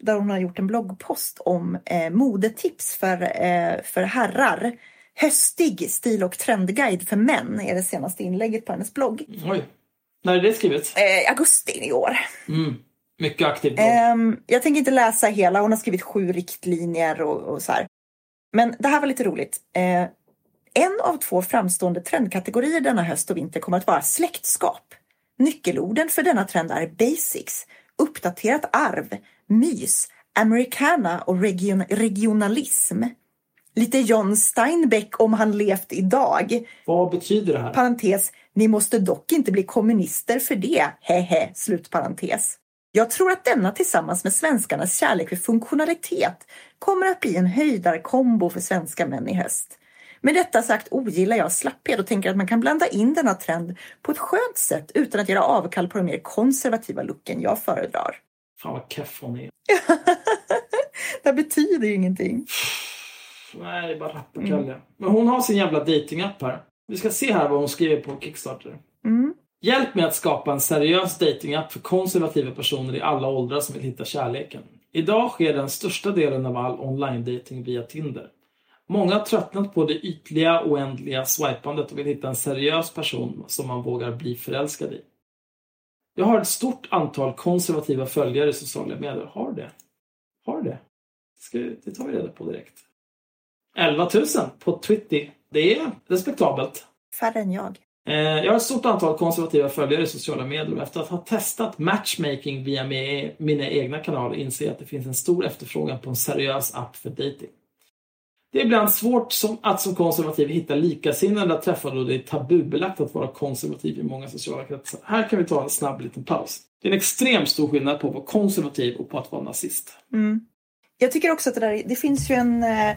Där 0.02 0.14
hon 0.14 0.30
har 0.30 0.38
gjort 0.38 0.58
en 0.58 0.66
bloggpost 0.66 1.40
om 1.40 1.78
eh, 1.84 2.10
modetips 2.10 2.96
för, 2.96 3.22
eh, 3.22 3.82
för 3.82 4.02
herrar. 4.02 4.72
Höstig 5.14 5.90
stil 5.90 6.24
och 6.24 6.38
trendguide 6.38 7.08
för 7.08 7.16
män 7.16 7.60
är 7.60 7.74
det 7.74 7.82
senaste 7.82 8.22
inlägget 8.22 8.66
på 8.66 8.72
hennes 8.72 8.94
blogg. 8.94 9.24
Oj. 9.46 9.64
När 10.24 10.34
är 10.34 10.42
det 10.42 10.52
skrivet? 10.52 10.92
Eh, 10.96 11.30
augusti 11.30 11.88
i 11.88 11.92
år. 11.92 12.16
Mm. 12.48 12.74
Mycket 13.18 13.46
aktiv 13.46 13.74
blogg. 13.74 13.86
Ehm, 13.88 14.36
jag 14.46 14.62
tänker 14.62 14.78
inte 14.78 14.90
läsa 14.90 15.26
hela, 15.26 15.60
hon 15.60 15.72
har 15.72 15.78
skrivit 15.78 16.02
sju 16.02 16.32
riktlinjer 16.32 17.22
och, 17.22 17.42
och 17.42 17.62
så 17.62 17.72
här. 17.72 17.85
Men 18.56 18.74
det 18.78 18.88
här 18.88 19.00
var 19.00 19.06
lite 19.06 19.24
roligt. 19.24 19.60
Eh, 19.76 20.02
en 20.74 21.00
av 21.02 21.16
två 21.16 21.42
framstående 21.42 22.00
trendkategorier 22.00 22.80
denna 22.80 23.02
höst 23.02 23.30
och 23.30 23.36
vinter 23.36 23.60
kommer 23.60 23.78
att 23.78 23.86
vara 23.86 24.02
släktskap. 24.02 24.94
Nyckelorden 25.38 26.08
för 26.08 26.22
denna 26.22 26.44
trend 26.44 26.70
är 26.70 26.86
basics, 26.86 27.66
uppdaterat 27.98 28.70
arv, 28.72 29.08
mys, 29.46 30.08
americana 30.38 31.20
och 31.20 31.40
region, 31.40 31.84
regionalism. 31.88 33.02
Lite 33.74 33.98
John 33.98 34.36
Steinbeck 34.36 35.20
om 35.20 35.32
han 35.32 35.58
levt 35.58 35.92
idag. 35.92 36.66
Vad 36.86 37.10
betyder 37.10 37.52
det 37.52 37.58
här? 37.58 37.72
Parentes, 37.72 38.32
ni 38.54 38.68
måste 38.68 38.98
dock 38.98 39.32
inte 39.32 39.52
bli 39.52 39.62
kommunister 39.62 40.38
för 40.38 40.54
det. 40.54 40.86
Hehe, 41.00 41.50
slutparentes. 41.54 42.58
Jag 42.96 43.10
tror 43.10 43.30
att 43.30 43.44
denna 43.44 43.72
tillsammans 43.72 44.24
med 44.24 44.32
svenskarnas 44.32 44.98
kärlek 44.98 45.28
för 45.28 45.36
funktionalitet 45.36 46.46
kommer 46.78 47.06
att 47.06 47.20
bli 47.20 47.36
en 47.36 47.46
höjdarkombo 47.46 48.50
för 48.50 48.60
svenska 48.60 49.06
män 49.06 49.28
i 49.28 49.34
höst. 49.34 49.78
Med 50.20 50.34
detta 50.34 50.62
sagt 50.62 50.88
ogillar 50.90 51.36
jag 51.36 51.52
slapphet 51.52 52.00
och 52.00 52.06
tänker 52.06 52.30
att 52.30 52.36
man 52.36 52.46
kan 52.46 52.60
blanda 52.60 52.86
in 52.88 53.14
denna 53.14 53.34
trend 53.34 53.76
på 54.02 54.12
ett 54.12 54.18
skönt 54.18 54.58
sätt 54.58 54.92
utan 54.94 55.20
att 55.20 55.28
göra 55.28 55.42
avkall 55.42 55.88
på 55.88 55.98
den 55.98 56.06
mer 56.06 56.18
konservativa 56.18 57.02
looken 57.02 57.40
jag 57.40 57.62
föredrar. 57.62 58.16
Fan 58.62 58.72
vad 58.72 58.82
keff 58.88 59.18
hon 59.22 59.40
är. 59.40 59.50
Det 61.22 61.32
betyder 61.32 61.88
ju 61.88 61.94
ingenting. 61.94 62.46
Nej, 63.54 63.88
det 63.88 63.94
är 63.94 63.98
bara 63.98 64.12
rappakalja. 64.14 64.80
Men 64.96 65.10
hon 65.10 65.28
har 65.28 65.40
sin 65.40 65.56
jävla 65.56 65.78
datingapp 65.78 66.42
här. 66.42 66.62
Vi 66.86 66.96
ska 66.96 67.10
se 67.10 67.32
här 67.32 67.48
vad 67.48 67.58
hon 67.58 67.68
skriver 67.68 68.02
på 68.02 68.20
Kickstarter. 68.20 68.78
Mm. 69.04 69.34
Hjälp 69.60 69.94
mig 69.94 70.04
att 70.04 70.14
skapa 70.14 70.52
en 70.52 70.60
seriös 70.60 71.18
datingapp 71.18 71.72
för 71.72 71.80
konservativa 71.80 72.50
personer 72.50 72.94
i 72.94 73.00
alla 73.00 73.28
åldrar 73.28 73.60
som 73.60 73.74
vill 73.74 73.82
hitta 73.82 74.04
kärleken. 74.04 74.62
Idag 74.92 75.30
sker 75.30 75.54
den 75.54 75.70
största 75.70 76.10
delen 76.10 76.46
av 76.46 76.56
all 76.56 76.80
online-dating 76.80 77.62
via 77.62 77.82
Tinder. 77.82 78.30
Många 78.88 79.14
har 79.14 79.24
tröttnat 79.24 79.74
på 79.74 79.84
det 79.84 79.94
ytliga, 79.94 80.62
oändliga 80.64 81.24
swipandet 81.24 81.92
och 81.92 81.98
vill 81.98 82.06
hitta 82.06 82.28
en 82.28 82.36
seriös 82.36 82.94
person 82.94 83.44
som 83.46 83.68
man 83.68 83.82
vågar 83.82 84.12
bli 84.12 84.34
förälskad 84.34 84.92
i. 84.92 85.00
Jag 86.14 86.24
har 86.24 86.40
ett 86.40 86.48
stort 86.48 86.88
antal 86.90 87.32
konservativa 87.34 88.06
följare 88.06 88.50
i 88.50 88.52
sociala 88.52 88.94
medier. 88.94 89.30
Har 89.32 89.52
det? 89.52 89.70
Har 90.44 90.62
det? 90.62 90.78
Ska, 91.38 91.58
det 91.58 91.90
tar 91.90 92.06
vi 92.06 92.12
reda 92.12 92.28
på 92.28 92.44
direkt. 92.44 92.78
11 93.76 94.10
000 94.14 94.24
på 94.58 94.78
Twitter. 94.78 95.34
Det 95.50 95.78
är 95.78 95.90
respektabelt. 96.06 96.86
Färre 97.20 97.40
än 97.40 97.52
jag. 97.52 97.78
Eh, 98.06 98.14
jag 98.14 98.50
har 98.50 98.56
ett 98.56 98.62
stort 98.62 98.86
antal 98.86 99.18
konservativa 99.18 99.68
följare 99.68 100.02
i 100.02 100.06
sociala 100.06 100.44
medier 100.44 100.76
och 100.76 100.82
efter 100.82 101.00
att 101.00 101.08
ha 101.08 101.18
testat 101.18 101.78
matchmaking 101.78 102.64
via 102.64 102.84
mina 103.38 103.68
egna 103.68 103.98
kanaler 103.98 104.36
inser 104.36 104.64
jag 104.64 104.72
att 104.72 104.78
det 104.78 104.86
finns 104.86 105.06
en 105.06 105.14
stor 105.14 105.46
efterfrågan 105.46 105.98
på 105.98 106.10
en 106.10 106.16
seriös 106.16 106.74
app 106.74 106.96
för 106.96 107.10
dating. 107.10 107.48
Det 108.52 108.60
är 108.60 108.64
ibland 108.64 108.92
svårt 108.92 109.34
att 109.62 109.80
som 109.80 109.94
konservativ 109.94 110.48
hitta 110.48 110.74
likasinnade 110.74 111.54
att 111.54 111.62
träffa 111.62 111.90
då 111.90 112.04
det 112.04 112.14
är 112.14 112.18
tabubelagt 112.18 113.00
att 113.00 113.14
vara 113.14 113.28
konservativ 113.28 113.98
i 113.98 114.02
många 114.02 114.28
sociala 114.28 114.64
kretsar. 114.64 115.00
Här 115.04 115.28
kan 115.28 115.38
vi 115.38 115.44
ta 115.44 115.62
en 115.62 115.70
snabb 115.70 116.00
liten 116.00 116.24
paus. 116.24 116.60
Det 116.82 116.88
är 116.88 116.92
en 116.92 116.96
extremt 116.96 117.48
stor 117.48 117.68
skillnad 117.68 118.00
på 118.00 118.08
att 118.08 118.14
vara 118.14 118.24
konservativ 118.24 118.96
och 118.96 119.10
på 119.10 119.18
att 119.18 119.32
vara 119.32 119.42
nazist. 119.42 119.92
Mm. 120.12 120.40
Jag 120.98 121.12
tycker 121.12 121.30
också 121.30 121.48
att 121.48 121.54
det 121.54 121.60
där, 121.60 121.82
det 121.86 121.96
finns 121.96 122.30
ju 122.30 122.34
en 122.34 122.62
eh, 122.62 122.96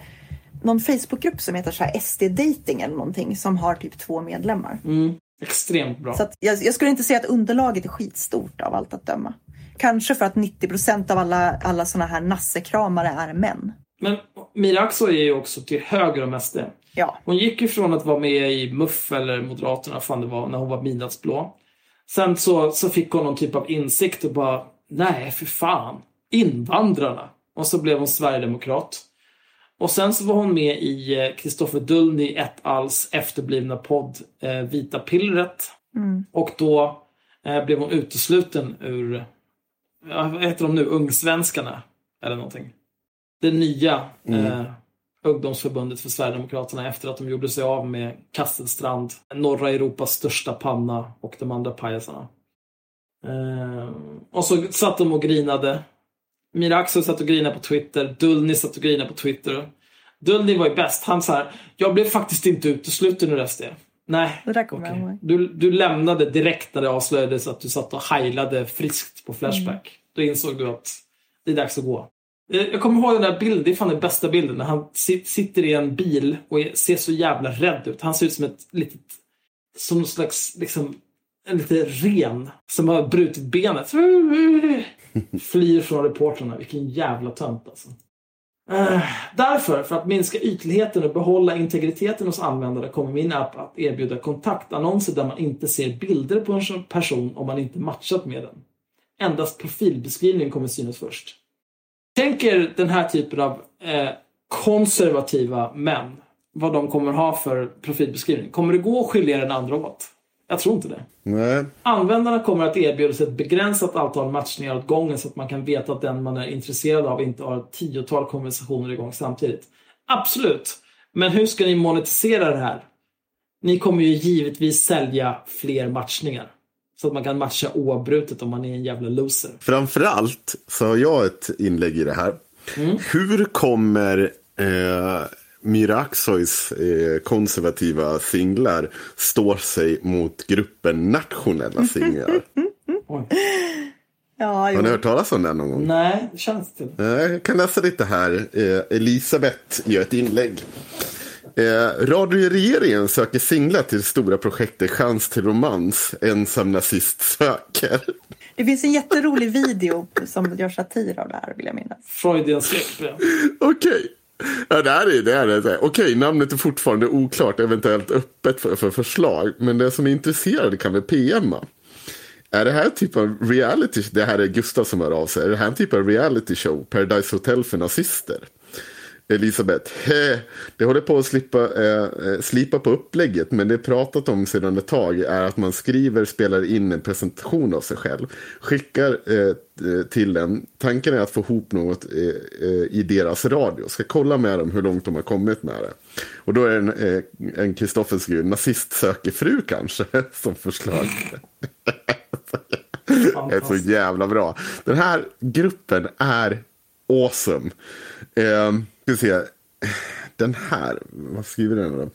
någon 0.64 0.80
Facebookgrupp 0.80 1.41
som 1.41 1.55
heter 1.55 1.72
så 1.72 1.84
här 1.84 1.99
SD-dating 1.99 2.82
eller 2.82 2.95
någonting 2.95 3.36
som 3.36 3.57
har 3.57 3.76
typ 3.76 3.97
två 3.97 4.22
medlemmar. 4.22 4.80
Mm. 4.86 5.16
Extremt 5.41 5.99
bra. 5.99 6.14
Så 6.14 6.28
jag, 6.39 6.64
jag 6.64 6.74
skulle 6.74 6.91
inte 6.91 7.03
säga 7.03 7.20
att 7.20 7.26
underlaget 7.26 7.86
är 7.86 7.89
skitstort 7.89 8.62
av 8.62 8.76
allt 8.76 8.93
att 8.93 9.05
döma. 9.05 9.34
Kanske 9.78 10.16
för 10.16 10.26
att 10.26 10.36
90% 10.36 11.12
av 11.12 11.18
alla, 11.18 11.57
alla 11.64 11.86
såna 11.86 12.05
här 12.05 12.22
nassekramare 12.22 13.07
är 13.07 13.34
män. 13.34 13.72
Men 14.01 14.18
Mira 14.55 14.82
Akso 14.82 15.07
är 15.07 15.24
ju 15.24 15.34
också 15.34 15.62
till 15.62 15.82
höger 15.82 16.24
om 16.24 16.39
SD. 16.39 16.57
Ja, 16.95 17.18
Hon 17.26 17.38
gick 17.38 17.62
ju 17.62 17.68
från 17.68 17.93
att 17.93 18.05
vara 18.05 18.20
med 18.20 18.51
i 18.51 18.74
MUF 18.74 19.12
eller 19.12 19.41
Moderaterna, 19.41 19.99
fan 19.99 20.22
det 20.22 20.28
var, 20.28 20.47
när 20.47 20.57
hon 20.57 20.70
var 20.70 20.82
midnattsblå. 20.82 21.55
Sen 22.12 22.38
så, 22.38 22.72
så 22.72 22.89
fick 22.89 23.12
hon 23.12 23.24
någon 23.24 23.36
typ 23.36 23.55
av 23.55 23.72
insikt 23.72 24.24
och 24.24 24.34
bara, 24.34 24.62
nej 24.89 25.32
för 25.32 25.45
fan, 25.45 26.01
invandrarna. 26.32 27.30
Och 27.55 27.68
så 27.68 27.82
blev 27.82 27.97
hon 27.97 28.07
Sverigedemokrat. 28.07 29.01
Och 29.80 29.91
sen 29.91 30.13
så 30.13 30.25
var 30.25 30.36
hon 30.36 30.53
med 30.53 30.84
i 30.84 31.19
eh, 31.19 31.36
Kristoffer 31.36 31.80
Dullny 31.80 32.36
et 32.36 32.55
als 32.61 33.09
efterblivna 33.11 33.77
podd 33.77 34.17
eh, 34.39 34.61
Vita 34.61 34.99
pillret. 34.99 35.71
Och 36.32 36.49
då 36.57 37.03
eh, 37.45 37.65
blev 37.65 37.80
hon 37.80 37.91
utesluten 37.91 38.75
ur, 38.80 39.25
vad 40.05 40.43
heter 40.43 40.65
de 40.65 40.75
nu, 40.75 40.86
Ungsvenskarna? 40.86 41.84
Eller 42.25 42.36
någonting. 42.36 42.73
Det 43.41 43.51
nya 43.51 44.09
eh, 44.23 44.63
ungdomsförbundet 45.25 45.99
för 45.99 46.09
Sverigedemokraterna 46.09 46.88
efter 46.88 47.09
att 47.09 47.17
de 47.17 47.30
gjorde 47.30 47.49
sig 47.49 47.63
av 47.63 47.88
med 47.88 48.17
Kasselstrand, 48.32 49.11
norra 49.36 49.69
Europas 49.69 50.11
största 50.11 50.53
panna 50.53 51.11
och 51.21 51.36
de 51.39 51.51
andra 51.51 51.71
pajasarna. 51.71 52.27
Eh, 53.25 53.89
och 54.32 54.45
så 54.45 54.71
satt 54.71 54.97
de 54.97 55.13
och 55.13 55.21
grinade. 55.21 55.84
Mira 56.54 56.78
Axel 56.78 57.04
satt 57.04 57.22
och 57.22 57.28
grinade 57.28 57.56
på 57.56 57.62
Twitter. 57.62 58.16
Dullny 58.20 58.56
satt 58.56 58.78
och 58.78 58.84
grinade 58.84 59.10
på 59.10 59.16
Twitter. 59.16 59.70
Dullny 60.20 60.58
var 60.58 60.70
ju 60.70 60.76
bäst. 60.76 61.04
Han 61.04 61.22
sa 61.22 61.34
här, 61.34 61.52
jag 61.78 61.93
blev 61.93 62.06
faktiskt 62.06 62.45
inte 62.45 62.70
utesluten 62.70 63.32
ur 63.32 63.45
SD. 63.45 63.62
Nej, 64.08 64.41
Det 64.82 64.88
ihåg. 65.02 65.18
Du, 65.22 65.47
du 65.47 65.72
lämnade 65.72 66.30
direkt 66.30 66.76
när 66.76 66.82
det 66.82 66.89
avslöjades 66.89 67.47
att 67.47 67.60
du 67.62 67.70
satt 67.70 67.93
och 67.93 68.02
heilade 68.02 68.66
friskt 68.66 69.26
på 69.26 69.34
Flashback. 69.34 70.00
Då 70.16 70.22
insåg 70.22 70.58
du 70.58 70.68
att 70.70 70.89
det 71.45 71.52
är 71.52 71.56
dags 71.56 71.78
att 71.78 71.84
gå. 71.84 72.08
Eh, 72.54 72.62
Jag 72.62 72.82
kommer 72.82 73.00
ihåg 73.02 73.14
den 73.14 73.32
där 73.32 73.39
bilden, 73.39 73.64
det 73.64 73.72
är 73.72 73.76
fan 73.76 73.89
den 73.89 74.00
bästa 74.00 74.30
bilden, 74.30 74.58
när 74.58 74.66
han 74.66 74.80
sit- 74.93 75.28
sitter 75.28 75.66
i 75.66 75.74
en 75.74 75.95
bil 75.95 76.38
och 76.50 76.60
ser 76.78 76.95
så 76.97 77.12
jävla 77.12 77.52
rädd 77.52 77.88
ut. 77.88 78.02
Han 78.02 78.14
ser 78.14 78.26
ut 78.26 78.34
som 78.34 78.45
ett 78.45 78.68
litet, 78.72 79.02
som 79.78 79.97
någon 79.97 80.08
slags, 80.08 80.56
liksom, 80.60 80.95
en 81.47 81.58
liten 81.58 81.86
ren 81.86 82.50
som 82.72 82.89
har 82.89 83.08
brutit 83.08 83.43
benet. 83.43 83.93
Flyr 85.41 85.82
från 85.82 86.03
reportrarna. 86.03 86.57
Vilken 86.57 86.89
jävla 86.89 87.32
tönt 87.32 87.68
alltså. 87.68 87.89
Eh, 88.72 89.01
därför, 89.38 89.84
för 89.84 89.95
att 89.95 90.07
minska 90.07 90.39
ytligheten 90.39 91.03
och 91.03 91.14
behålla 91.14 91.55
integriteten 91.55 92.28
hos 92.28 92.39
användare 92.39 92.89
kommer 92.89 93.12
min 93.12 93.34
app 93.34 93.60
att 93.60 93.80
erbjuda 93.80 94.18
kontaktannonser 94.18 95.16
där 95.16 95.26
man 95.26 95.38
inte 95.38 95.68
ser 95.68 95.93
bilder 95.93 96.39
på 96.39 96.53
en 96.53 96.84
person 96.84 97.32
om 97.36 97.47
man 97.47 97.60
inte 97.60 97.80
matchat 97.80 98.26
med 98.26 98.43
den. 98.43 98.64
Endast 99.22 99.60
profilbeskrivningen 99.60 100.51
kommer 100.51 100.68
synas 100.68 100.97
först. 100.97 101.36
Tänk 102.16 102.43
er 102.43 102.74
den 102.78 102.89
här 102.89 103.10
typen 103.10 103.39
av 103.39 103.62
eh, 103.84 104.10
konservativa 104.47 105.74
män 105.74 106.18
vad 106.53 106.74
de 106.74 106.88
kommer 106.88 107.12
ha 107.12 107.36
för 107.36 107.66
profilbeskrivning. 107.66 108.51
Kommer 108.51 108.74
det 108.74 108.80
gå 108.80 108.99
att 108.99 109.10
skilja 109.10 109.38
den 109.38 109.51
andra 109.51 109.76
åt? 109.76 110.05
Jag 110.52 110.60
tror 110.60 110.76
inte 110.76 110.88
det. 110.88 111.04
Nej. 111.24 111.66
Användarna 111.84 112.39
kommer 112.39 112.66
att 112.66 112.78
erbjudas 112.78 113.22
ett 113.22 113.32
begränsat 113.32 113.95
antal 113.95 114.32
matchningar 114.32 114.76
åt 114.76 114.88
gången 114.88 115.18
så 115.18 115.28
att 115.28 115.36
man 115.36 115.47
kan 115.47 115.66
veta 115.66 115.91
att 115.91 116.02
den 116.02 116.24
man 116.24 116.38
är 116.38 116.47
intresserad 116.47 117.06
av 117.06 117.22
inte 117.22 117.43
har 117.43 117.58
ett 117.58 117.72
tiotal 117.72 118.26
konversationer 118.26 118.93
igång 118.93 119.14
samtidigt. 119.14 119.64
Absolut. 120.08 120.78
Men 121.14 121.32
hur 121.32 121.45
ska 121.45 121.66
ni 121.66 121.76
monetisera 121.76 122.52
det 122.52 122.58
här? 122.58 122.84
Ni 123.62 123.80
kommer 123.80 124.04
ju 124.04 124.10
givetvis 124.10 124.84
sälja 124.84 125.38
fler 125.62 125.89
matchningar. 125.89 126.52
Så 127.02 127.08
att 127.08 127.14
man 127.14 127.24
kan 127.24 127.38
matcha 127.38 127.68
oavbrutet 127.74 128.41
om 128.41 128.50
man 128.50 128.66
är 128.66 128.74
en 128.74 128.84
jävla 128.84 129.10
loser. 129.10 129.52
Framförallt 129.60 130.56
så 130.68 130.86
har 130.86 130.97
jag 130.97 131.26
ett 131.26 131.50
inlägg 131.60 131.97
i 131.97 132.04
det 132.04 132.14
här. 132.14 132.36
Hur 133.12 133.45
kommer 133.45 134.34
eh, 134.60 135.22
Mira 135.62 135.97
Aksois 135.99 136.72
eh, 136.72 137.20
konservativa 137.24 138.20
singlar 138.20 138.89
stå 139.16 139.57
sig 139.57 139.99
mot 140.01 140.47
gruppen 140.47 141.12
nationella 141.12 141.88
singlar? 141.88 142.41
Ja, 144.41 144.45
Har 144.53 144.72
jo. 144.72 144.82
ni 144.82 144.89
hört 144.89 145.01
talas 145.01 145.32
om 145.32 145.43
den 145.43 145.57
någon 145.57 145.72
gång? 145.72 145.88
Nej, 145.88 146.30
det 146.32 146.38
känns 146.38 146.74
till. 146.74 146.88
Eh, 146.99 147.05
Jag 147.05 147.43
kan 147.43 147.57
läsa 147.57 147.82
lite 147.82 148.05
här. 148.05 148.47
Eh, 148.53 148.97
Elisabeth 148.97 149.82
gör 149.86 150.01
ett 150.01 150.14
inlägg. 150.14 150.64
Eh, 151.55 152.05
Radio 152.05 153.07
söker 153.07 153.39
singlar 153.39 153.82
till 153.84 154.03
stora 154.03 154.38
projektet 154.38 154.91
Chans 154.91 155.30
till 155.30 155.43
romans. 155.43 156.16
Ensam 156.22 156.72
nazist 156.72 157.22
söker. 157.22 158.01
Det 158.55 158.66
finns 158.66 158.84
en 158.84 158.91
jätterolig 158.91 159.51
video 159.51 160.07
som 160.26 160.55
gör 160.57 160.70
satir 160.70 161.20
av 161.20 161.28
det 161.28 161.39
här 161.43 161.53
vill 161.57 161.66
jag 161.66 161.76
minnas. 161.76 161.97
Freudian 162.05 162.62
släpp. 162.62 162.86
Okej. 163.60 164.12
Ja, 164.68 164.82
det 164.82 164.90
här 164.90 165.18
är 165.18 165.22
det. 165.22 165.34
Här 165.34 165.48
är 165.48 165.62
det. 165.62 165.78
Okej, 165.78 166.16
namnet 166.16 166.54
är 166.54 166.58
fortfarande 166.58 167.08
oklart, 167.08 167.60
eventuellt 167.60 168.12
öppet 168.12 168.62
för, 168.62 168.76
för 168.76 168.92
förslag. 168.92 169.54
Men 169.58 169.78
den 169.78 169.92
som 169.92 170.08
är 170.08 170.12
intresserad 170.12 170.80
kan 170.80 170.94
väl 170.94 171.02
PMa. 171.02 171.66
Är 172.52 172.66
det 172.66 172.72
här 172.72 172.90
typ 172.90 173.16
av 173.16 173.38
reality, 173.42 174.04
det 174.12 174.26
här 174.26 174.40
är 174.40 174.48
Gustav 174.48 174.84
som 174.84 175.02
hör 175.02 175.12
av 175.12 175.28
sig, 175.28 175.46
är 175.46 175.50
det 175.50 175.58
här 175.58 175.68
en 175.68 175.76
typ 175.76 175.94
av 175.94 176.08
reality 176.08 176.56
show, 176.56 176.86
Paradise 176.90 177.36
Hotel 177.36 177.64
för 177.64 177.78
nazister? 177.78 178.44
Elisabeth, 179.34 179.91
det 180.77 180.86
håller 180.86 181.01
på 181.01 181.17
att 181.17 181.25
slippa, 181.25 181.84
eh, 181.84 182.03
eh, 182.03 182.39
slipa 182.41 182.80
på 182.80 182.89
upplägget 182.89 183.51
men 183.51 183.67
det 183.67 183.77
pratat 183.77 184.30
om 184.30 184.45
sedan 184.45 184.77
ett 184.77 184.88
tag 184.88 185.19
är 185.19 185.41
att 185.41 185.57
man 185.57 185.71
skriver, 185.71 186.25
spelar 186.25 186.65
in 186.65 186.91
en 186.91 187.01
presentation 187.01 187.73
av 187.73 187.82
sig 187.82 187.97
själv, 187.97 188.27
skickar 188.61 189.11
eh, 189.25 189.55
till 190.03 190.34
den. 190.34 190.65
Tanken 190.77 191.13
är 191.13 191.19
att 191.19 191.30
få 191.30 191.39
ihop 191.39 191.71
något 191.71 192.05
eh, 192.13 192.67
eh, 192.67 192.84
i 192.91 193.03
deras 193.03 193.45
radio, 193.45 193.88
ska 193.88 194.03
kolla 194.03 194.38
med 194.38 194.59
dem 194.59 194.71
hur 194.71 194.82
långt 194.82 195.05
de 195.05 195.15
har 195.15 195.21
kommit 195.21 195.63
med 195.63 195.75
det. 195.75 195.93
Och 196.36 196.53
då 196.53 196.65
är 196.65 196.69
det 196.69 196.77
en, 196.77 196.93
eh, 196.93 197.63
en 197.63 197.73
Kristoffers 197.73 198.21
skriver, 198.21 198.43
nazist 198.43 198.93
söker 198.93 199.32
fru 199.32 199.61
kanske, 199.61 200.05
som 200.34 200.55
förslag. 200.55 201.07
Det 203.49 203.55
är 203.55 203.67
så 203.67 203.75
jävla 203.75 204.27
bra. 204.27 204.57
Den 204.84 204.95
här 204.95 205.25
gruppen 205.39 206.07
är 206.17 206.63
awesome. 207.07 207.71
Ska 209.10 209.28
vi 209.28 209.34
se. 209.34 209.41
Den 210.36 210.53
här, 210.53 210.99
vad 211.10 211.45
skriver 211.45 211.76
den 211.76 211.97
då? 211.97 212.10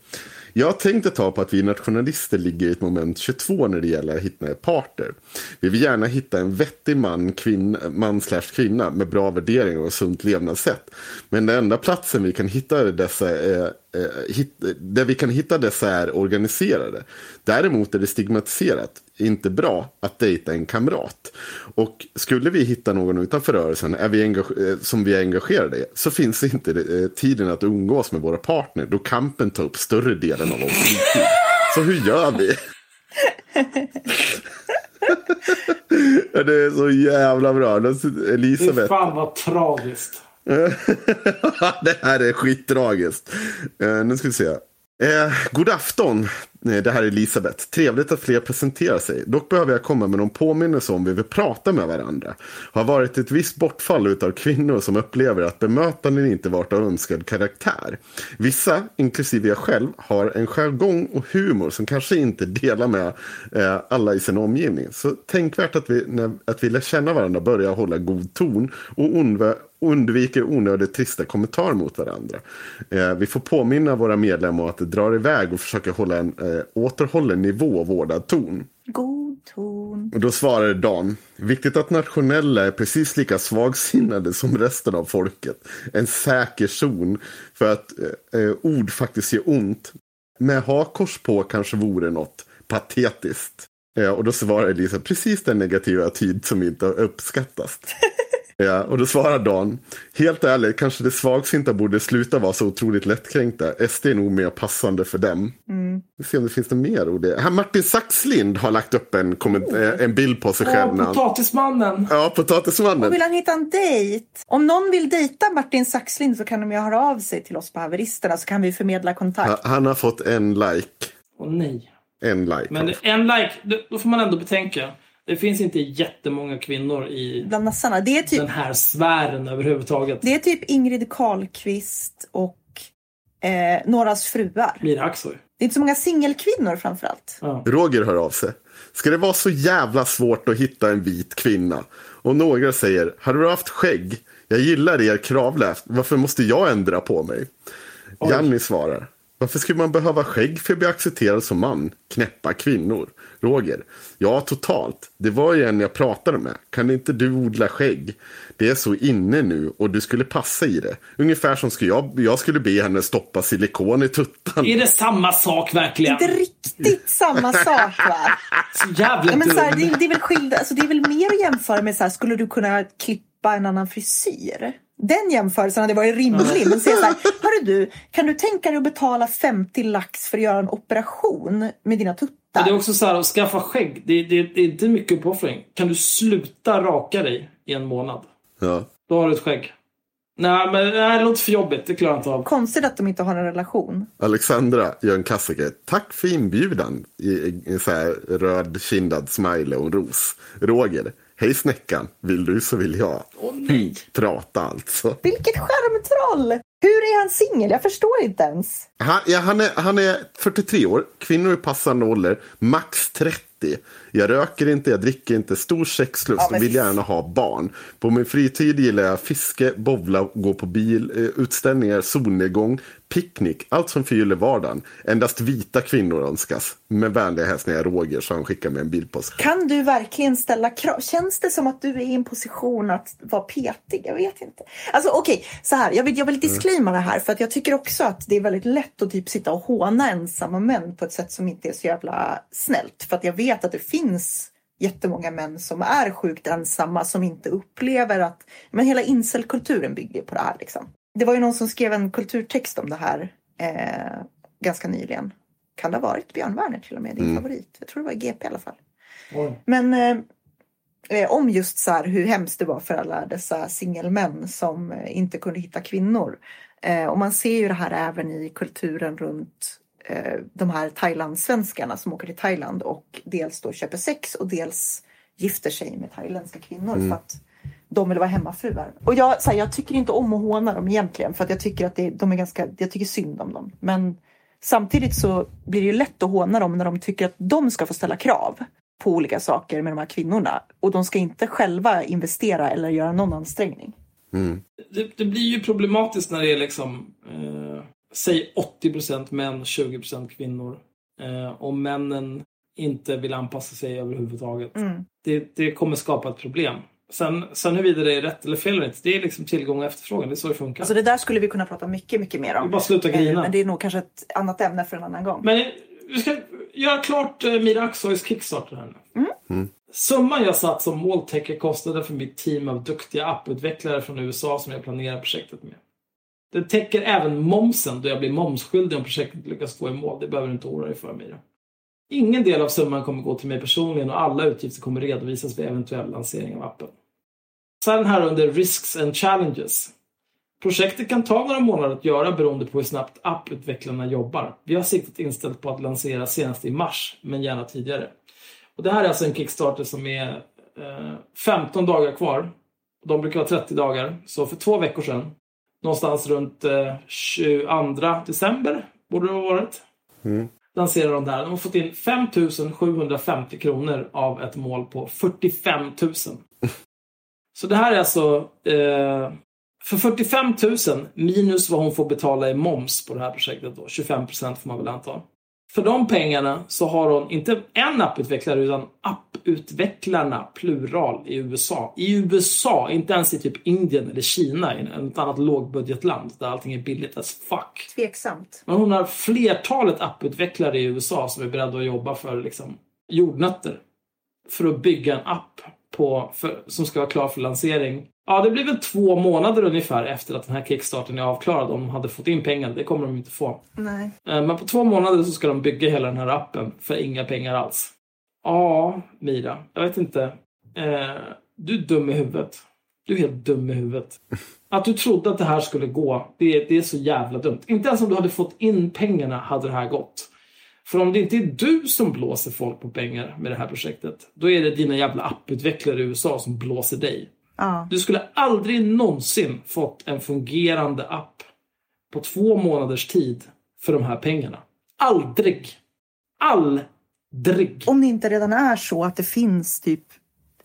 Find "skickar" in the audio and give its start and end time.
228.45-228.71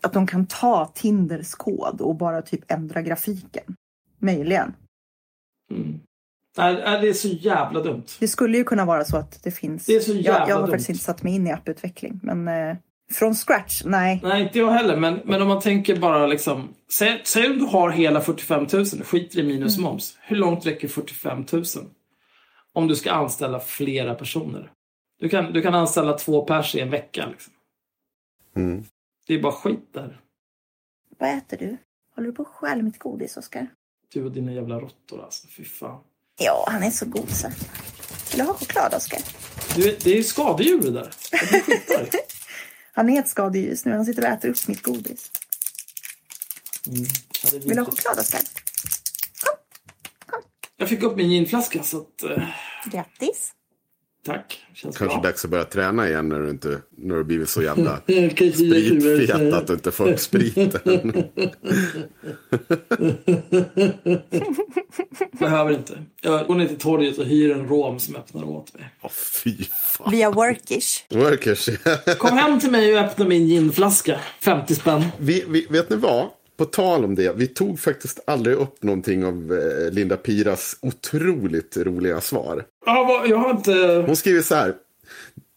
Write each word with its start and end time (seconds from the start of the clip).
att 0.00 0.12
de 0.12 0.26
kan 0.26 0.46
ta 0.46 0.92
Tinders 0.94 1.54
kod 1.54 2.00
och 2.00 2.16
bara 2.16 2.42
typ 2.42 2.70
ändra 2.72 3.02
grafiken. 3.02 3.74
Möjligen. 4.18 4.72
Mm. 5.70 6.00
Nej, 6.56 6.74
det 6.74 7.08
är 7.08 7.12
så 7.12 7.28
jävla 7.28 7.80
dumt. 7.80 8.04
Det 8.20 8.28
skulle 8.28 8.58
ju 8.58 8.64
kunna 8.64 8.84
vara 8.84 9.04
så 9.04 9.16
att 9.16 9.42
det 9.42 9.50
finns. 9.50 9.86
Det 9.86 9.96
är 9.96 10.00
så 10.00 10.10
jag, 10.10 10.20
jävla 10.20 10.48
jag 10.48 10.54
har 10.54 10.62
dumt. 10.62 10.70
faktiskt 10.70 10.90
inte 10.90 11.04
satt 11.04 11.22
mig 11.22 11.34
in 11.34 11.46
i 11.46 11.52
apputveckling. 11.52 12.20
Men 12.22 12.48
eh, 12.48 12.76
från 13.12 13.34
scratch, 13.34 13.82
nej. 13.84 14.20
Nej, 14.22 14.42
inte 14.42 14.58
jag 14.58 14.70
heller. 14.70 14.96
Men, 14.96 15.20
men 15.24 15.42
om 15.42 15.48
man 15.48 15.60
tänker 15.60 15.96
bara 15.96 16.26
liksom... 16.26 16.68
Säg, 16.92 17.20
säg 17.24 17.50
om 17.50 17.58
du 17.58 17.64
har 17.64 17.90
hela 17.90 18.20
45 18.20 18.66
000, 18.72 18.84
skiter 18.84 19.38
i 19.38 19.42
minus 19.42 19.78
moms. 19.78 20.18
Hur 20.20 20.36
långt 20.36 20.66
räcker 20.66 20.88
45 20.88 21.44
000? 21.52 21.64
Om 22.72 22.88
du 22.88 22.96
ska 22.96 23.10
anställa 23.10 23.60
flera 23.60 24.14
personer. 24.14 24.70
Du 25.20 25.28
kan, 25.28 25.52
du 25.52 25.62
kan 25.62 25.74
anställa 25.74 26.12
två 26.12 26.44
pers 26.44 26.74
i 26.74 26.80
en 26.80 26.90
vecka. 26.90 27.26
Liksom. 27.26 27.52
Mm. 28.56 28.84
Det 29.26 29.34
är 29.34 29.42
bara 29.42 29.52
skit 29.52 29.92
där. 29.92 30.20
Vad 31.18 31.38
äter 31.38 31.56
du? 31.56 31.76
Håller 32.14 32.28
du 32.28 32.34
på 32.34 32.42
att 32.42 32.48
stjäla 32.48 32.82
mitt 32.82 32.98
godis, 32.98 33.36
Oskar? 33.36 33.66
Du 34.12 34.24
och 34.24 34.32
dina 34.32 34.52
jävla 34.52 34.80
råttor 34.80 35.24
alltså. 35.24 35.48
Fy 35.48 35.64
fan. 35.64 36.00
Ja, 36.40 36.66
han 36.68 36.82
är 36.82 36.90
så 36.90 37.06
god 37.06 37.30
så. 37.30 37.48
Vill 38.30 38.38
du 38.38 38.42
ha 38.42 38.54
choklad, 38.54 38.94
Oskar? 38.94 39.20
Du, 39.76 39.82
det 39.82 40.10
är 40.10 40.16
ju 40.16 40.22
skadedjur 40.22 40.82
det 40.82 40.90
där. 40.90 41.10
Han 42.92 43.08
är 43.08 43.20
ett 43.20 43.28
skadedjur 43.28 43.68
just 43.68 43.86
nu. 43.86 43.92
Han 43.92 44.04
sitter 44.04 44.22
och 44.22 44.28
äter 44.28 44.48
upp 44.48 44.68
mitt 44.68 44.82
godis. 44.82 45.30
Ja, 46.84 47.50
det 47.50 47.56
är 47.56 47.60
Vill 47.60 47.76
du 47.76 47.80
ha 47.80 47.90
choklad, 47.90 48.18
Oskar? 48.18 48.40
Jag 50.76 50.88
fick 50.88 51.02
upp 51.02 51.16
min 51.16 51.30
ginflaska 51.30 51.82
så 51.82 52.00
att... 52.00 52.22
Eh, 52.22 52.48
Grattis. 52.84 53.54
Tack. 54.26 54.58
Känns 54.74 54.98
Kanske 54.98 55.16
bra. 55.16 55.22
dags 55.22 55.44
att 55.44 55.50
börja 55.50 55.64
träna 55.64 56.08
igen 56.08 56.28
när 56.28 56.40
du, 56.40 56.50
inte, 56.50 56.78
när 56.96 57.16
du 57.16 57.24
blivit 57.24 57.48
så 57.48 57.62
jävla 57.62 57.96
spritfet 58.06 59.54
att 59.54 59.66
du 59.66 59.72
inte 59.72 59.90
får 59.90 60.08
upp 60.08 60.20
spriten. 60.20 60.80
Behöver 65.32 65.72
inte. 65.72 66.04
Jag 66.20 66.46
går 66.46 66.54
ner 66.54 66.66
till 66.66 66.78
torget 66.78 67.18
och 67.18 67.24
hyr 67.24 67.50
en 67.50 67.68
rom 67.68 67.98
som 67.98 68.16
öppnar 68.16 68.44
åt 68.44 68.74
mig. 68.74 68.94
Åh, 69.02 69.10
fy 69.10 69.56
fan. 69.98 70.10
Via 70.10 70.30
Workish. 70.30 71.04
Workers. 71.10 71.68
Kom 72.18 72.38
hem 72.38 72.60
till 72.60 72.70
mig 72.70 72.94
och 72.94 73.00
öppna 73.00 73.24
min 73.24 73.46
ginflaska. 73.46 74.20
50 74.40 74.74
spänn. 74.74 75.04
vi, 75.18 75.44
vi, 75.48 75.66
vet 75.70 75.90
ni 75.90 75.96
vad? 75.96 76.28
På 76.60 76.66
tal 76.66 77.04
om 77.04 77.14
det, 77.14 77.32
vi 77.36 77.46
tog 77.46 77.80
faktiskt 77.80 78.20
aldrig 78.24 78.56
upp 78.56 78.82
någonting 78.82 79.24
av 79.24 79.52
eh, 79.52 79.92
Linda 79.92 80.16
Piras 80.16 80.76
otroligt 80.82 81.76
roliga 81.76 82.20
svar. 82.20 82.64
Ja, 82.86 83.24
jag 83.28 83.36
har 83.36 83.50
inte... 83.50 84.04
Hon 84.06 84.16
skriver 84.16 84.42
så 84.42 84.54
här. 84.54 84.68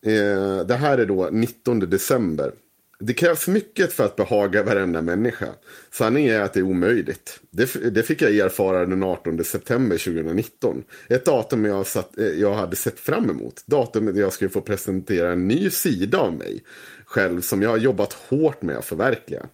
Eh, 0.05 0.65
det 0.65 0.75
här 0.75 0.97
är 0.97 1.05
då 1.05 1.29
19 1.31 1.79
december. 1.79 2.51
Det 2.99 3.13
krävs 3.13 3.47
mycket 3.47 3.93
för 3.93 4.05
att 4.05 4.15
behaga 4.15 4.63
varenda 4.63 5.01
människa. 5.01 5.47
Sanningen 5.91 6.35
är 6.35 6.41
att 6.41 6.53
det 6.53 6.59
är 6.59 6.63
omöjligt. 6.63 7.39
Det, 7.51 7.93
det 7.95 8.03
fick 8.03 8.21
jag 8.21 8.35
erfara 8.35 8.85
den 8.85 9.03
18 9.03 9.43
september 9.43 9.97
2019. 9.97 10.83
Ett 11.09 11.25
datum 11.25 11.65
jag, 11.65 11.87
satt, 11.87 12.17
eh, 12.17 12.27
jag 12.27 12.53
hade 12.53 12.75
sett 12.75 12.99
fram 12.99 13.29
emot. 13.29 13.63
Datumet 13.65 14.15
jag 14.15 14.33
skulle 14.33 14.49
få 14.49 14.61
presentera 14.61 15.31
en 15.31 15.47
ny 15.47 15.69
sida 15.69 16.17
av 16.17 16.33
mig 16.33 16.63
själv 17.05 17.41
som 17.41 17.61
jag 17.61 17.69
har 17.69 17.77
jobbat 17.77 18.13
hårt 18.13 18.61
med 18.61 18.77
att 18.77 18.85
förverkliga. 18.85 19.45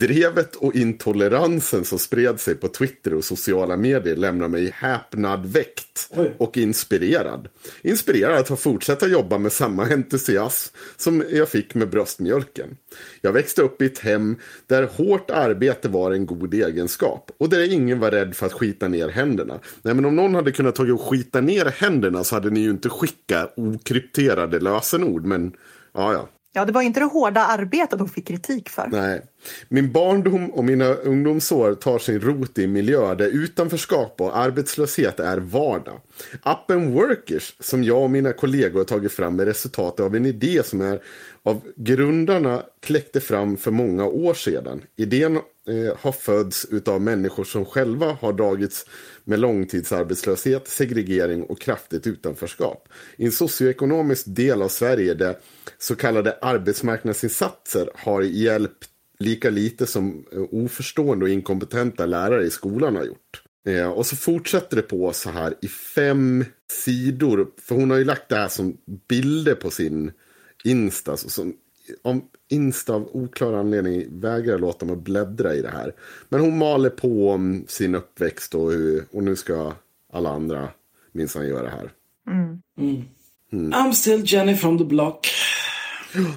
Drevet 0.00 0.56
och 0.56 0.74
intoleransen 0.74 1.84
som 1.84 1.98
spred 1.98 2.40
sig 2.40 2.54
på 2.54 2.68
Twitter 2.68 3.14
och 3.14 3.24
sociala 3.24 3.76
medier 3.76 4.16
lämnar 4.16 4.48
mig 4.48 4.70
häpnad 4.74 5.46
väckt 5.46 6.10
och 6.38 6.56
inspirerad. 6.56 7.48
Inspirerad 7.82 8.38
att 8.38 8.48
få 8.48 8.56
fortsätta 8.56 9.08
jobba 9.08 9.38
med 9.38 9.52
samma 9.52 9.84
entusiasm 9.84 10.76
som 10.96 11.24
jag 11.30 11.48
fick 11.48 11.74
med 11.74 11.90
bröstmjölken. 11.90 12.76
Jag 13.20 13.32
växte 13.32 13.62
upp 13.62 13.82
i 13.82 13.86
ett 13.86 13.98
hem 13.98 14.36
där 14.66 14.82
hårt 14.82 15.30
arbete 15.30 15.88
var 15.88 16.12
en 16.12 16.26
god 16.26 16.54
egenskap 16.54 17.30
och 17.38 17.48
där 17.48 17.72
ingen 17.72 18.00
var 18.00 18.10
rädd 18.10 18.36
för 18.36 18.46
att 18.46 18.52
skita 18.52 18.88
ner 18.88 19.08
händerna. 19.08 19.60
Nej, 19.82 19.94
men 19.94 20.04
om 20.04 20.16
någon 20.16 20.34
hade 20.34 20.52
kunnat 20.52 20.74
ta 20.74 20.82
och 20.82 21.00
skita 21.00 21.40
ner 21.40 21.64
händerna 21.64 22.24
så 22.24 22.34
hade 22.34 22.50
ni 22.50 22.60
ju 22.60 22.70
inte 22.70 22.88
skickat 22.88 23.54
okrypterade 23.56 24.60
lösenord, 24.60 25.24
men 25.24 25.52
ja, 25.92 26.12
ja. 26.12 26.28
Ja, 26.56 26.64
det 26.64 26.72
var 26.72 26.82
inte 26.82 27.00
det 27.00 27.06
hårda 27.06 27.40
arbetet 27.40 27.98
hon 27.98 28.08
fick 28.08 28.26
kritik 28.28 28.68
för. 28.68 28.88
Nej. 28.90 29.22
Min 29.68 29.92
barndom 29.92 30.50
och 30.50 30.64
mina 30.64 30.94
ungdomsår 30.94 31.74
tar 31.74 31.98
sin 31.98 32.20
rot 32.20 32.58
i 32.58 32.64
en 32.64 32.72
miljö 32.72 33.14
där 33.14 33.28
utanförskap 33.28 34.20
och 34.20 34.36
arbetslöshet 34.36 35.20
är 35.20 35.38
vardag. 35.38 36.00
Appen 36.42 36.92
Workers, 36.92 37.56
som 37.60 37.84
jag 37.84 38.02
och 38.02 38.10
mina 38.10 38.32
kollegor 38.32 38.78
har 38.78 38.84
tagit 38.84 39.12
fram, 39.12 39.40
är 39.40 39.46
resultatet 39.46 40.00
av 40.00 40.16
en 40.16 40.26
idé 40.26 40.62
som 40.64 40.80
är 40.80 41.00
av 41.42 41.60
grundarna 41.76 42.62
kläckte 42.80 43.20
fram 43.20 43.56
för 43.56 43.70
många 43.70 44.04
år 44.06 44.34
sedan. 44.34 44.82
Idén 44.96 45.36
eh, 45.36 45.96
har 45.98 46.12
fötts 46.12 46.66
av 46.86 47.00
människor 47.00 47.44
som 47.44 47.64
själva 47.64 48.16
har 48.20 48.32
dragits 48.32 48.86
med 49.24 49.38
långtidsarbetslöshet, 49.40 50.68
segregering 50.68 51.42
och 51.42 51.60
kraftigt 51.60 52.06
utanförskap. 52.06 52.88
I 53.16 53.24
en 53.24 53.32
socioekonomisk 53.32 54.24
del 54.26 54.62
av 54.62 54.68
Sverige 54.68 55.14
där 55.14 55.36
så 55.78 55.94
kallade 55.96 56.38
arbetsmarknadsinsatser 56.42 57.90
har 57.94 58.22
hjälpt 58.22 58.88
lika 59.18 59.50
lite 59.50 59.86
som 59.86 60.24
eh, 60.32 60.42
oförstående 60.50 61.24
och 61.24 61.30
inkompetenta 61.30 62.06
lärare 62.06 62.44
i 62.44 62.50
skolan 62.50 62.96
har 62.96 63.04
gjort. 63.04 63.42
Eh, 63.66 63.88
och 63.88 64.06
så 64.06 64.16
fortsätter 64.16 64.76
det 64.76 64.82
på 64.82 65.12
så 65.12 65.30
här 65.30 65.54
i 65.62 65.68
fem 65.68 66.44
sidor. 66.70 67.48
För 67.60 67.74
hon 67.74 67.90
har 67.90 67.98
ju 67.98 68.04
lagt 68.04 68.28
det 68.28 68.36
här 68.36 68.48
som 68.48 68.76
bilder 69.08 69.54
på 69.54 69.70
sin 69.70 70.12
Insta. 70.64 71.16
Så 71.16 71.30
som, 71.30 71.56
om 72.02 72.24
Insta 72.48 72.94
av 72.94 73.08
oklar 73.12 73.52
anledning 73.52 74.20
vägrar 74.20 74.58
låta 74.58 74.86
mig 74.86 74.96
bläddra 74.96 75.54
i 75.54 75.62
det 75.62 75.70
här. 75.70 75.92
Men 76.28 76.40
hon 76.40 76.58
maler 76.58 76.90
på 76.90 77.30
om 77.30 77.64
sin 77.68 77.94
uppväxt 77.94 78.54
och, 78.54 78.72
hur, 78.72 79.04
och 79.10 79.22
nu 79.22 79.36
ska 79.36 79.72
alla 80.12 80.30
andra 80.30 80.68
minsann 81.12 81.48
göra 81.48 81.62
det 81.62 81.70
här. 81.70 81.90
I'm 83.52 83.92
still 83.92 84.22
Jenny 84.24 84.56
from 84.56 84.78
the 84.78 84.84
block. 84.84 85.26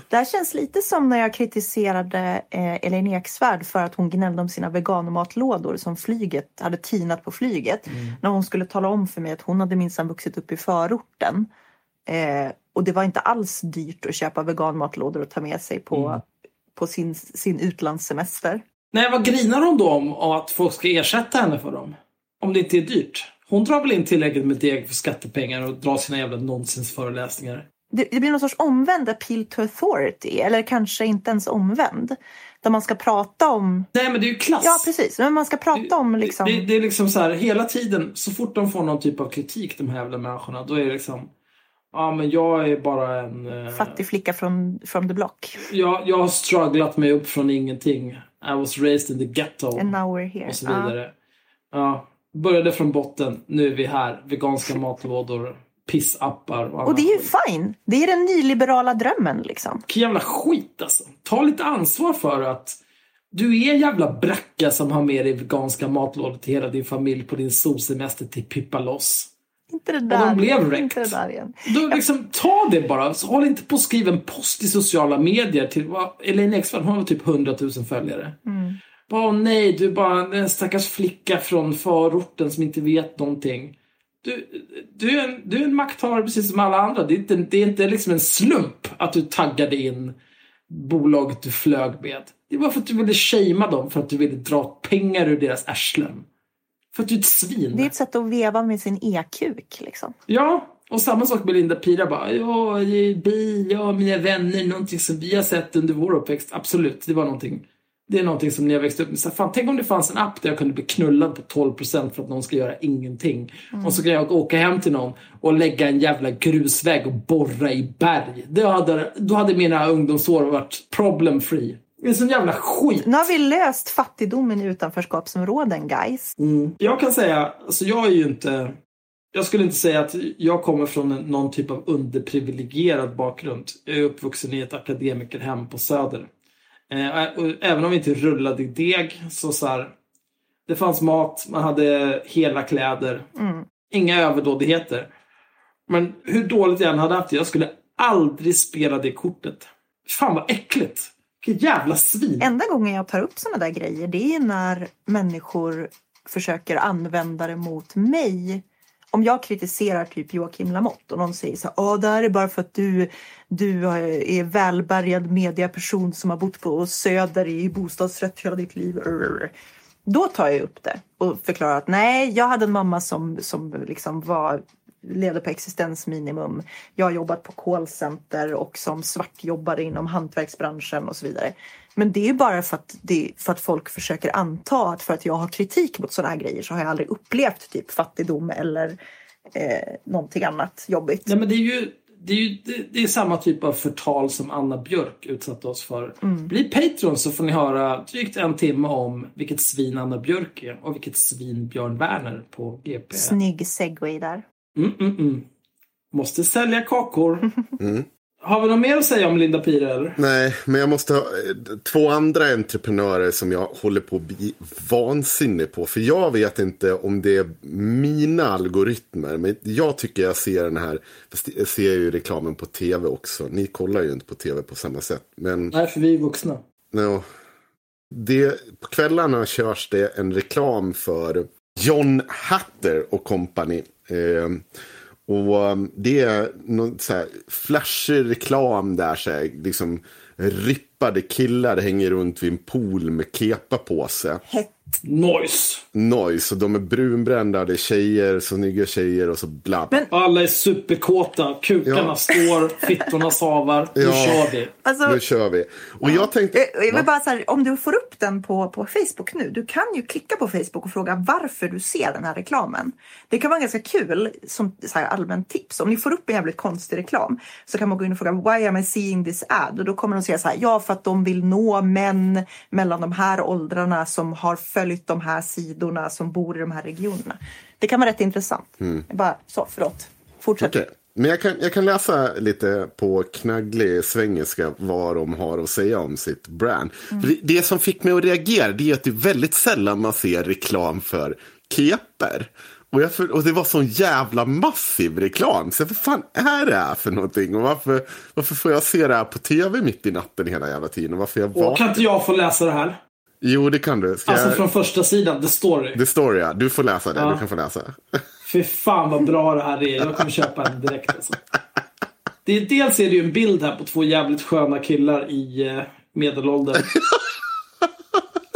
Det 0.10 0.16
här 0.16 0.26
känns 0.26 0.54
lite 0.54 0.82
som 0.82 1.10
när 1.10 1.18
jag 1.18 1.34
kritiserade 1.34 2.42
eh, 2.50 2.76
Elaine 2.76 3.14
Eksvärd 3.14 3.66
för 3.66 3.84
att 3.84 3.96
hon 3.96 4.10
gnällde 4.10 4.42
om 4.42 4.50
sina 4.50 4.70
veganmatlådor 4.70 5.78
som 5.78 5.98
flyget 5.98 6.60
hade 6.60 6.78
tinat 6.78 7.24
på 7.24 7.32
flyget. 7.32 7.88
När 8.22 8.30
hon 8.30 8.44
skulle 8.44 8.66
tala 8.66 8.88
om 8.88 9.08
för 9.08 9.22
mig 9.22 9.32
att 9.32 9.42
hon 9.42 9.60
hade 9.60 9.76
minsann 9.76 10.08
vuxit 10.08 10.38
upp 10.38 10.52
i 10.52 10.58
förorten. 10.58 11.46
Eh, 12.08 12.52
och 12.74 12.84
det 12.84 12.92
var 12.92 13.04
inte 13.04 13.20
alls 13.20 13.62
dyrt 13.62 14.06
att 14.06 14.16
köpa 14.16 14.44
veganmatlådor 14.44 15.22
och 15.22 15.30
ta 15.30 15.42
med 15.42 15.62
sig 15.62 15.80
på, 15.80 16.22
på 16.76 16.88
sin, 16.88 17.16
sin 17.16 17.60
utlandssemester. 17.60 18.62
Nej, 18.94 19.12
vad 19.12 19.26
grinar 19.26 19.62
hon 19.62 19.78
då 19.78 19.90
om 19.90 20.14
om 20.14 20.32
att 20.32 20.52
folk 20.52 20.74
ska 20.74 20.88
ersätta 20.88 21.38
henne 21.38 21.60
för 21.60 21.72
dem? 21.72 21.96
Om 22.42 22.54
det 22.54 22.60
inte 22.60 22.78
är 22.78 22.82
dyrt. 22.82 23.34
Hon 23.50 23.64
drar 23.64 23.82
väl 23.82 23.92
in 23.92 24.06
tillräckligt 24.06 24.46
med 24.46 24.58
deg 24.58 24.88
för 24.88 24.96
skattepengar 24.96 25.62
och 25.62 25.74
drar 25.74 25.98
sina 25.98 26.18
jävla 26.18 26.38
nonsensföreläsningar. 26.38 27.66
Det, 27.92 28.08
det 28.12 28.20
blir 28.20 28.32
någon 28.32 28.40
sorts 28.40 28.56
omvänd 28.60 29.10
appeal 29.10 29.46
to 29.46 29.62
authority, 29.62 30.40
eller 30.40 30.62
kanske 30.62 31.06
inte 31.06 31.32
ens 31.32 31.48
omvänd. 31.48 32.16
Där 32.64 32.70
man 32.70 32.82
ska 32.82 32.96
prata 32.96 33.50
om... 33.50 33.86
Nej, 33.94 34.12
men 34.12 34.22
det 34.22 34.28
är 34.28 34.30
ju 34.30 34.36
klass. 34.38 34.66
Ja, 34.66 34.78
precis. 34.86 35.20
Men 35.20 35.34
man 35.34 35.46
ska 35.46 35.58
prata 35.58 35.98
om 35.98 36.16
liksom... 36.16 36.46
Det, 36.46 36.62
det 36.62 36.76
är 36.76 36.82
liksom 36.82 37.10
så 37.10 37.20
här, 37.20 37.32
hela 37.32 37.64
tiden, 37.66 38.12
så 38.16 38.32
fort 38.32 38.56
de 38.56 38.72
får 38.72 38.84
någon 38.84 39.00
typ 39.00 39.20
av 39.20 39.30
kritik, 39.30 39.78
de 39.78 39.90
här 39.90 40.00
jävla 40.00 40.18
människorna, 40.18 40.64
då 40.64 40.74
är 40.74 40.86
det 40.86 40.92
liksom 40.94 41.30
Ja, 41.94 42.12
men 42.16 42.30
jag 42.30 42.70
är 42.70 42.78
bara 42.80 43.20
en... 43.20 43.66
eh, 43.68 43.74
Fattig 43.74 44.08
flicka 44.08 44.34
från 44.34 44.80
from 44.86 45.08
the 45.08 45.14
block. 45.14 45.58
Jag, 45.72 46.02
jag 46.06 46.18
har 46.18 46.28
strugglat 46.28 46.98
mig 46.98 47.12
upp 47.12 47.28
från 47.28 47.50
ingenting. 47.50 48.10
I 48.52 48.54
was 48.56 48.78
raised 48.78 49.12
in 49.22 49.28
the 49.34 49.42
ghetto. 49.42 49.80
And 49.80 49.92
now 49.92 50.18
we're 50.18 50.28
here. 50.30 50.48
och 50.48 50.56
så 50.56 50.66
Ja. 50.66 50.82
vidare. 50.86 51.10
Ja. 51.72 52.08
Började 52.34 52.72
från 52.72 52.92
botten, 52.92 53.44
nu 53.48 53.68
är 53.68 53.76
vi 53.76 53.86
här. 53.86 54.22
Veganska 54.26 54.76
matlådor, 54.80 55.56
pissappar 55.92 56.64
och. 56.66 56.88
Och 56.88 56.96
det 56.96 57.02
är 57.02 57.14
ju 57.18 57.20
fine. 57.22 57.74
Det 57.86 58.04
är 58.04 58.08
den 58.08 58.26
nyliberala 58.26 58.94
drömmen 58.94 59.42
liksom. 59.42 59.78
Vilken 59.88 60.02
jävla 60.02 60.20
skit 60.20 60.82
alltså. 60.82 61.04
Ta 61.24 61.42
lite 61.42 61.64
ansvar 61.64 62.14
för 62.14 62.42
att 62.42 62.70
du 63.32 63.64
är 63.68 63.74
en 63.74 63.80
jävla 63.80 64.12
bracka 64.12 64.72
som 64.72 64.92
har 64.92 65.04
med 65.04 65.26
dig 65.26 65.34
veganska 65.34 65.88
matlådor 65.88 66.38
till 66.38 66.54
hela 66.54 66.68
din 66.70 66.86
familj 66.86 67.24
på 67.24 67.36
din 67.36 67.52
solsemester 67.52 68.26
till 68.26 68.44
Pippa 68.44 68.80
Loss. 68.80 69.28
Inte 69.72 69.92
det 69.92 70.00
de 70.00 70.08
där, 70.10 70.36
blev 70.36 70.48
igen. 70.50 70.70
wrecked. 70.70 70.84
inte 70.84 71.00
det 71.00 71.10
där 71.10 71.30
igen. 71.30 71.54
Då 71.76 71.88
liksom, 71.96 72.28
ta 72.32 72.68
det 72.72 72.88
bara. 72.88 73.14
Så 73.14 73.28
håll 73.28 73.44
inte 73.46 73.64
på 73.64 73.76
att 73.76 73.82
skriva 73.82 74.12
en 74.12 74.22
post 74.22 74.64
i 74.64 74.68
sociala 74.68 75.18
medier 75.18 75.68
till 75.68 75.88
vad, 75.88 76.10
Elaine 76.24 76.54
Eksvärd, 76.54 76.84
hon 76.84 76.98
har 76.98 77.04
typ 77.04 77.28
100 77.28 77.56
000 77.62 77.72
följare. 77.72 78.32
Bara, 79.10 79.26
"Åh 79.28 79.34
nej, 79.34 79.72
du 79.74 79.86
är 79.86 79.92
bara 79.92 80.36
en 80.38 80.50
stackars 80.50 80.88
flicka 80.88 81.38
från 81.38 81.74
förorten 81.74 82.52
som 82.52 82.64
inte 82.64 82.82
vet 82.82 83.20
någonting. 83.20 83.78
Du, 84.28 84.48
du, 84.94 85.20
är 85.20 85.28
en, 85.28 85.50
du 85.50 85.58
är 85.58 85.64
en 85.64 85.76
makthavare 85.76 86.24
precis 86.24 86.50
som 86.50 86.60
alla 86.60 86.78
andra. 86.78 87.04
Det 87.04 87.14
är 87.14 87.18
inte, 87.18 87.36
det 87.36 87.58
är 87.58 87.68
inte 87.68 87.88
liksom 87.88 88.14
en 88.14 88.20
slump 88.20 88.88
att 88.98 89.14
du 89.14 89.22
taggade 89.22 89.76
in 89.76 90.14
bolaget 90.70 91.42
du 91.42 91.52
flög 91.52 92.02
med. 92.02 92.24
Det 92.50 92.58
var 92.58 92.70
för 92.70 92.80
att 92.80 92.88
du 92.88 92.98
ville 92.98 93.14
shamea 93.14 93.68
dem, 93.68 93.90
för 93.90 94.00
att 94.00 94.10
du 94.10 94.18
ville 94.18 94.36
dra 94.36 94.64
pengar 94.64 95.28
ur 95.28 95.40
deras 95.40 95.68
arslen. 95.68 96.24
För 96.96 97.04
att 97.04 97.10
du 97.10 97.16
är 97.16 97.20
ett 97.20 97.26
svin. 97.26 97.74
Det 97.76 97.84
är 97.84 97.88
ett 97.88 97.96
sätt 97.96 98.16
att 98.16 98.30
veva 98.30 98.64
med 98.64 98.80
sin 98.80 99.00
e-kuk 99.02 99.78
liksom. 99.80 100.14
Ja, 100.26 100.68
och 100.90 101.02
samma 101.02 101.26
sak 101.26 101.44
med 101.44 101.56
Linda 101.56 101.76
Pira 101.76 102.06
bara. 102.06 102.32
Ja, 102.32 102.80
det 102.80 102.96
är 102.96 103.16
bi, 103.16 103.68
ja, 103.72 103.92
mina 103.92 104.18
vänner, 104.18 104.68
någonting 104.68 105.00
som 105.00 105.20
vi 105.20 105.36
har 105.36 105.44
sett 105.44 105.76
under 105.76 105.94
vår 105.94 106.14
uppväxt. 106.14 106.50
Absolut, 106.52 107.06
det 107.06 107.14
var 107.14 107.24
någonting. 107.24 107.68
Det 108.10 108.20
är 108.20 108.24
någonting 108.24 108.52
som 108.52 108.68
ni 108.68 108.74
har 108.74 108.82
växt 108.82 109.00
upp 109.00 109.10
med. 109.10 109.20
Så 109.20 109.30
fan, 109.30 109.52
tänk 109.54 109.70
om 109.70 109.78
det 109.78 109.84
fanns 109.84 110.12
en 110.12 110.18
app 110.18 110.42
där 110.42 110.50
jag 110.50 110.58
kunde 110.58 110.74
bli 110.74 110.84
knullad 110.84 111.36
på 111.36 111.42
12% 111.42 112.10
för 112.10 112.24
att 112.24 112.30
någon 112.30 112.44
ska 112.44 112.56
göra 112.56 112.78
ingenting. 112.78 113.54
Och 113.86 113.94
så 113.94 114.04
kan 114.04 114.12
jag 114.12 114.32
åka 114.32 114.58
hem 114.58 114.82
till 114.82 114.92
någon 114.92 115.14
och 115.42 115.54
lägga 115.54 115.88
en 115.88 116.00
jävla 116.00 116.32
grusväg 116.32 117.08
och 117.08 117.14
borra 117.14 117.74
i 117.74 117.94
berg. 118.00 118.46
Det 118.50 118.68
hade, 118.68 119.14
då 119.16 119.36
hade 119.36 119.56
mina 119.56 119.88
ungdomsår 119.88 120.44
varit 120.44 120.88
problem 120.96 121.42
free. 121.42 121.78
Det 122.02 122.10
är 122.10 122.14
sån 122.14 122.28
jävla 122.28 122.54
skit. 122.54 123.06
Nu 123.06 123.18
har 123.18 123.28
vi 123.28 123.38
löst 123.38 123.90
fattigdomen 123.90 124.62
i 124.62 124.66
utanförskapsområden 124.66 125.88
guys. 125.88 126.34
Jag 126.78 127.00
kan 127.00 127.12
säga, 127.12 127.54
alltså 127.66 127.86
jag 127.86 128.06
är 128.06 128.12
ju 128.12 128.24
inte... 128.24 128.74
Jag 129.32 129.46
skulle 129.46 129.64
inte 129.64 129.76
säga 129.76 130.00
att 130.00 130.16
jag 130.38 130.64
kommer 130.64 130.86
från 130.86 131.10
någon 131.10 131.52
typ 131.52 131.72
av 131.72 131.84
underprivilegierad 131.88 133.16
bakgrund. 133.16 133.66
Jag 133.86 133.98
är 133.98 134.04
uppvuxen 134.04 134.54
i 134.54 134.60
ett 134.60 134.74
akademikerhem 134.74 135.68
på 135.68 135.78
Söder. 135.78 136.28
Eh, 136.92 137.28
även 137.62 137.86
om 137.86 137.92
vi 137.92 137.98
inte 137.98 138.14
rullade 138.14 138.64
i 138.64 138.68
deg 138.68 139.22
så 139.32 139.52
så 139.52 139.68
här, 139.68 139.90
Det 140.68 140.76
fanns 140.76 141.02
mat, 141.02 141.46
man 141.50 141.64
hade 141.64 142.22
hela 142.26 142.64
kläder. 142.64 143.24
Inga 143.92 144.22
överdådigheter. 144.22 145.08
Men 145.90 146.16
hur 146.24 146.48
dåligt 146.48 146.80
jag 146.80 146.94
än 146.94 147.00
hade 147.00 147.16
haft 147.16 147.30
det, 147.30 147.36
jag 147.36 147.48
skulle 147.48 147.70
aldrig 147.98 148.56
spela 148.56 148.98
det 148.98 149.12
kortet. 149.12 149.68
Fan 150.10 150.36
vad 150.36 150.52
äckligt. 150.52 151.02
Vilket 151.46 151.64
jävla 151.64 151.96
svin. 151.96 152.42
Enda 152.42 152.66
gången 152.66 152.94
jag 152.94 153.08
tar 153.08 153.22
upp 153.22 153.40
såna 153.40 153.58
där 153.58 153.70
grejer 153.70 154.08
det 154.08 154.36
är 154.36 154.40
när 154.40 154.88
människor 155.06 155.90
försöker 156.30 156.76
använda 156.76 157.48
det 157.48 157.56
mot 157.56 157.96
mig. 157.96 158.64
Om 159.12 159.24
jag 159.24 159.44
kritiserar 159.44 160.06
typ 160.06 160.34
Joakim 160.34 160.72
Lamotte 160.72 161.14
och 161.14 161.18
någon 161.18 161.34
säger 161.34 161.56
så 161.56 161.68
här, 161.78 161.98
det 161.98 162.08
här 162.08 162.24
är 162.24 162.30
bara 162.30 162.48
för 162.48 162.62
att 162.62 162.74
du, 162.74 163.10
du 163.48 163.86
eh, 163.86 164.40
är 164.40 164.44
välbärgad 164.44 165.32
mediaperson 165.32 166.14
som 166.14 166.30
har 166.30 166.38
bott 166.38 166.62
på 166.62 166.88
Söder 166.88 167.48
i 167.48 167.70
bostadsrätt 167.70 168.40
hela 168.40 168.56
ditt 168.56 168.76
liv. 168.76 169.00
Då 170.04 170.28
tar 170.28 170.48
jag 170.48 170.62
upp 170.62 170.84
det 170.84 171.02
och 171.18 171.40
förklarar 171.44 171.78
att 171.78 171.88
nej, 171.88 172.30
jag 172.30 172.48
hade 172.48 172.66
en 172.66 172.72
mamma 172.72 173.02
som, 173.02 173.38
som 173.42 173.84
liksom 173.88 174.22
var 174.22 174.62
levde 175.02 175.40
på 175.40 175.50
existensminimum. 175.50 176.62
Jag 176.96 177.06
har 177.06 177.12
jobbat 177.12 177.44
på 177.44 177.52
callcenter 177.52 178.54
och 178.54 178.78
som 178.78 179.04
svartjobbare 179.04 179.84
inom 179.84 180.08
hantverksbranschen 180.08 181.08
och 181.08 181.16
så 181.16 181.26
vidare. 181.26 181.54
Men 181.98 182.12
det 182.12 182.30
är 182.30 182.34
bara 182.34 182.62
för 182.62 182.78
att, 182.78 182.98
det, 183.02 183.32
för 183.38 183.52
att 183.52 183.60
folk 183.60 183.90
försöker 183.90 184.36
anta 184.36 184.90
att 184.90 185.02
för 185.02 185.14
att 185.14 185.26
jag 185.26 185.34
har 185.34 185.48
kritik 185.48 186.00
mot 186.00 186.12
sådana 186.12 186.30
här 186.30 186.40
grejer 186.40 186.62
så 186.62 186.74
har 186.74 186.82
jag 186.82 186.90
aldrig 186.90 187.10
upplevt 187.10 187.72
typ 187.72 187.92
fattigdom 187.92 188.50
eller 188.50 188.98
eh, 189.54 189.96
någonting 190.06 190.44
annat 190.44 190.86
jobbigt. 190.88 191.24
Ja, 191.26 191.36
men 191.36 191.50
det 191.50 191.56
är 191.56 191.58
ju, 191.58 191.92
det 192.20 192.34
är, 192.34 192.38
ju 192.38 192.58
det, 192.66 192.88
det 192.92 193.04
är 193.04 193.08
samma 193.08 193.38
typ 193.38 193.64
av 193.64 193.74
förtal 193.74 194.30
som 194.30 194.52
Anna 194.52 194.78
Björk 194.78 195.26
utsatte 195.26 195.68
oss 195.68 195.84
för. 195.84 196.16
Bli 196.48 196.64
Patreon 196.64 197.18
så 197.18 197.32
får 197.32 197.44
ni 197.44 197.52
höra 197.52 198.04
drygt 198.12 198.38
en 198.38 198.56
timme 198.56 198.88
om 198.88 199.28
vilket 199.34 199.62
svin 199.62 199.98
Anna 199.98 200.18
Björk 200.18 200.64
är 200.64 200.80
och 200.84 200.96
vilket 200.96 201.18
svin 201.18 201.68
Björn 201.68 201.98
Werner 201.98 202.44
på 202.52 202.82
GP. 202.84 203.16
Snygg 203.16 203.68
segway 203.68 204.20
där. 204.20 204.44
Mm, 204.78 204.92
mm, 205.00 205.18
mm. 205.18 205.44
Måste 206.14 206.44
sälja 206.44 206.82
kakor. 206.82 207.52
Har 208.48 208.62
vi 208.62 208.68
något 208.68 208.80
mer 208.80 208.98
att 208.98 209.06
säga 209.06 209.28
om 209.28 209.38
Linda 209.38 209.64
eller? 209.64 210.14
Nej, 210.18 210.56
men 210.66 210.82
jag 210.82 210.90
måste 210.90 211.14
ha 211.14 211.20
eh, 211.20 211.78
två 211.84 212.10
andra 212.10 212.46
entreprenörer 212.54 213.32
som 213.32 213.52
jag 213.52 213.66
håller 213.66 214.02
på 214.02 214.16
att 214.16 214.22
bli 214.22 214.54
vansinnig 214.90 215.72
på. 215.72 215.86
För 215.86 216.00
jag 216.00 216.32
vet 216.32 216.60
inte 216.60 216.94
om 216.94 217.22
det 217.22 217.38
är 217.38 217.50
mina 217.72 218.48
algoritmer. 218.48 219.38
Men 219.38 219.56
jag 219.64 219.98
tycker 219.98 220.24
jag 220.24 220.36
ser 220.36 220.64
den 220.64 220.78
här, 220.78 221.00
fast 221.32 221.50
jag 221.56 221.68
ser 221.68 221.94
ju 221.94 222.12
reklamen 222.12 222.56
på 222.56 222.66
tv 222.66 223.08
också. 223.08 223.48
Ni 223.52 223.68
kollar 223.68 224.02
ju 224.02 224.12
inte 224.12 224.26
på 224.26 224.36
tv 224.36 224.62
på 224.62 224.76
samma 224.76 225.02
sätt. 225.02 225.24
Men 225.36 225.68
Nej, 225.68 225.88
för 225.88 226.00
vi 226.00 226.16
är 226.16 226.20
vuxna. 226.20 226.58
no, 226.94 227.24
det, 228.16 228.80
på 228.80 228.88
kvällarna 228.88 229.46
körs 229.46 229.90
det 229.90 230.18
en 230.18 230.34
reklam 230.34 230.94
för 230.94 231.48
John 231.80 232.22
Hatter 232.28 233.06
och 233.10 233.24
company. 233.24 233.84
Eh, 234.10 234.50
och 235.28 235.72
um, 235.72 235.92
det 235.96 236.20
är 236.20 236.52
någon 236.66 237.00
så 237.00 237.14
här 237.14 237.28
flashig 237.48 238.30
reklam 238.30 238.96
där 238.96 239.16
så 239.16 239.32
här, 239.32 239.52
liksom 239.64 240.04
rippade 240.36 241.22
killar 241.22 241.78
hänger 241.78 242.10
runt 242.10 242.44
vid 242.44 242.52
en 242.52 242.58
pool 242.58 243.12
med 243.12 243.26
kepa 243.34 243.78
på 243.78 244.08
sig. 244.08 244.38
Hett. 244.44 244.77
Noise. 245.02 245.78
Noise, 245.92 246.56
och 246.56 246.60
de 246.62 246.76
är 246.76 246.80
brunbrända, 246.80 247.66
det 247.66 247.74
är 247.74 247.78
tjejer, 247.78 248.40
så 248.40 248.56
snygga 248.56 248.86
tjejer 248.86 249.30
och 249.30 249.38
så 249.40 249.48
bla. 249.48 249.88
Men- 249.92 250.06
Alla 250.10 250.42
är 250.44 250.48
superkåta. 250.48 251.56
Kukarna 251.62 251.98
Ja. 251.98 252.16
står, 252.16 252.86
fittorna 252.88 253.32
savar. 253.32 253.90
Nu 253.96 254.02
Ja. 254.02 254.12
kör 254.12 254.52
vi. 254.52 254.68
Alltså, 254.84 255.12
Nu 255.12 255.20
kör 255.20 255.50
vi. 255.50 255.64
Och 256.00 256.10
jag 256.12 256.32
tänkte... 256.32 256.58
Jag 256.58 256.86
jag 256.88 256.94
vill 256.96 257.06
bara 257.06 257.20
så 257.20 257.30
här, 257.30 257.44
om 257.50 257.64
du 257.64 257.78
får 257.78 257.96
upp 257.96 258.16
den 258.20 258.44
på, 258.44 258.70
på 258.70 258.86
Facebook 258.86 259.34
nu, 259.34 259.50
du 259.50 259.66
kan 259.66 259.84
ju 259.96 260.02
klicka 260.02 260.36
på 260.36 260.48
Facebook 260.48 260.86
och 260.86 260.92
fråga 260.92 261.24
varför 261.28 261.68
du 261.68 261.80
ser 261.80 262.14
den 262.14 262.24
här 262.24 262.34
reklamen. 262.36 262.92
Det 263.30 263.38
kan 263.38 263.50
vara 263.50 263.60
ganska 263.60 263.80
kul 263.80 264.30
som 264.48 264.76
så 264.86 265.00
här, 265.00 265.06
allmänt 265.06 265.50
tips. 265.50 265.80
Om 265.80 265.90
ni 265.90 265.98
får 265.98 266.12
upp 266.14 266.30
en 266.30 266.36
jävligt 266.36 266.58
konstig 266.58 266.98
reklam 266.98 267.40
så 267.66 267.78
kan 267.78 267.90
man 267.90 267.98
gå 267.98 268.06
in 268.06 268.12
och 268.12 268.18
fråga 268.18 268.32
why 268.32 268.66
am 268.68 268.78
I 268.78 268.84
seeing 268.84 269.26
this 269.26 269.44
ad? 269.50 269.80
Och 269.80 269.86
då 269.86 269.94
kommer 269.94 270.16
de 270.16 270.22
säga 270.24 270.38
så 270.38 270.48
här, 270.48 270.58
ja 270.60 270.80
för 270.80 270.94
att 270.94 271.04
de 271.04 271.24
vill 271.24 271.46
nå 271.46 271.82
män 271.82 272.46
mellan 272.70 273.02
de 273.02 273.12
här 273.12 273.42
åldrarna 273.42 274.06
som 274.06 274.34
har 274.34 274.56
följt 274.78 275.08
de 275.08 275.22
här 275.22 275.42
sidorna 275.42 276.10
som 276.10 276.32
bor 276.32 276.58
i 276.58 276.60
de 276.60 276.72
här 276.72 276.84
regionerna. 276.84 277.38
Det 277.80 277.88
kan 277.88 278.00
vara 278.00 278.10
rätt 278.10 278.22
intressant. 278.22 278.78
Bara 279.12 279.36
så, 279.48 279.68
förlåt. 279.70 280.08
Fortsätt. 280.40 280.70
Okej. 280.76 280.90
Men 281.16 281.30
jag 281.30 281.42
kan, 281.42 281.54
jag 281.62 281.74
kan 281.74 281.86
läsa 281.86 282.34
lite 282.34 282.90
på 282.98 283.24
knagglig 283.24 284.04
svengelska 284.04 284.74
vad 284.78 285.16
de 285.16 285.34
har 285.34 285.58
att 285.58 285.70
säga 285.70 286.00
om 286.00 286.18
sitt 286.18 286.48
brand. 286.48 286.94
För 286.94 287.28
det, 287.28 287.40
det 287.44 287.66
som 287.66 287.80
fick 287.80 288.04
mig 288.04 288.14
att 288.14 288.24
reagera 288.24 288.72
det 288.72 288.90
är 288.90 288.94
att 288.94 289.04
det 289.04 289.10
är 289.10 289.12
väldigt 289.12 289.54
sällan 289.54 290.02
man 290.02 290.14
ser 290.14 290.44
reklam 290.44 291.02
för 291.02 291.36
keper. 291.74 292.50
Och, 292.92 293.02
jag 293.02 293.12
och 293.32 293.44
det 293.44 293.52
var 293.52 293.64
sån 293.64 293.86
jävla 293.86 294.46
massiv 294.46 295.20
reklam. 295.20 295.72
Så 295.72 295.86
vad 295.86 295.98
fan 295.98 296.24
är 296.34 296.66
det 296.66 296.76
här 296.76 296.96
för 296.96 297.12
någonting? 297.12 297.56
Och 297.56 297.62
varför, 297.62 298.02
varför 298.34 298.56
får 298.56 298.72
jag 298.72 298.84
se 298.84 299.08
det 299.08 299.16
här 299.16 299.24
på 299.24 299.40
tv 299.40 299.82
mitt 299.82 300.06
i 300.06 300.12
natten 300.12 300.48
hela 300.48 300.70
jävla 300.70 300.88
tiden? 300.88 301.14
Och 301.14 301.20
varför 301.20 301.40
jag 301.40 301.58
Och 301.58 301.78
kan 301.78 301.90
inte 301.90 302.02
jag 302.02 302.26
få 302.26 302.36
läsa 302.36 302.66
det 302.66 302.72
här? 302.72 303.02
Jo, 303.40 303.70
det 303.70 303.80
kan 303.80 304.00
du. 304.00 304.18
Ska 304.18 304.32
Alltså 304.32 304.48
jag... 304.48 304.56
från 304.58 304.70
första 304.70 305.04
sidan, 305.04 305.42
the 305.42 305.48
story. 305.48 305.98
The 305.98 306.06
story, 306.06 306.40
ja. 306.40 306.54
Du 306.54 306.70
får 306.70 306.84
läsa 306.84 307.14
det. 307.14 307.20
Ja. 307.20 307.32
Du 307.32 307.38
kan 307.38 307.48
få 307.48 307.56
läsa. 307.56 307.82
Fy 308.52 308.64
fan 308.64 309.10
vad 309.10 309.26
bra 309.26 309.56
det 309.56 309.64
här 309.64 309.84
är. 309.84 309.96
Jag 309.96 310.16
kommer 310.16 310.32
köpa 310.32 310.64
den 310.64 310.82
direkt 310.82 311.16
alltså. 311.16 311.34
Det 312.44 312.58
är, 312.58 312.62
dels 312.62 313.00
är 313.00 313.10
det 313.10 313.16
ju 313.16 313.24
en 313.24 313.32
bild 313.34 313.64
här 313.64 313.76
på 313.76 313.84
två 313.84 314.04
jävligt 314.04 314.42
sköna 314.42 314.80
killar 314.80 315.32
i 315.32 315.68
eh, 315.68 315.82
medelåldern. 316.14 316.84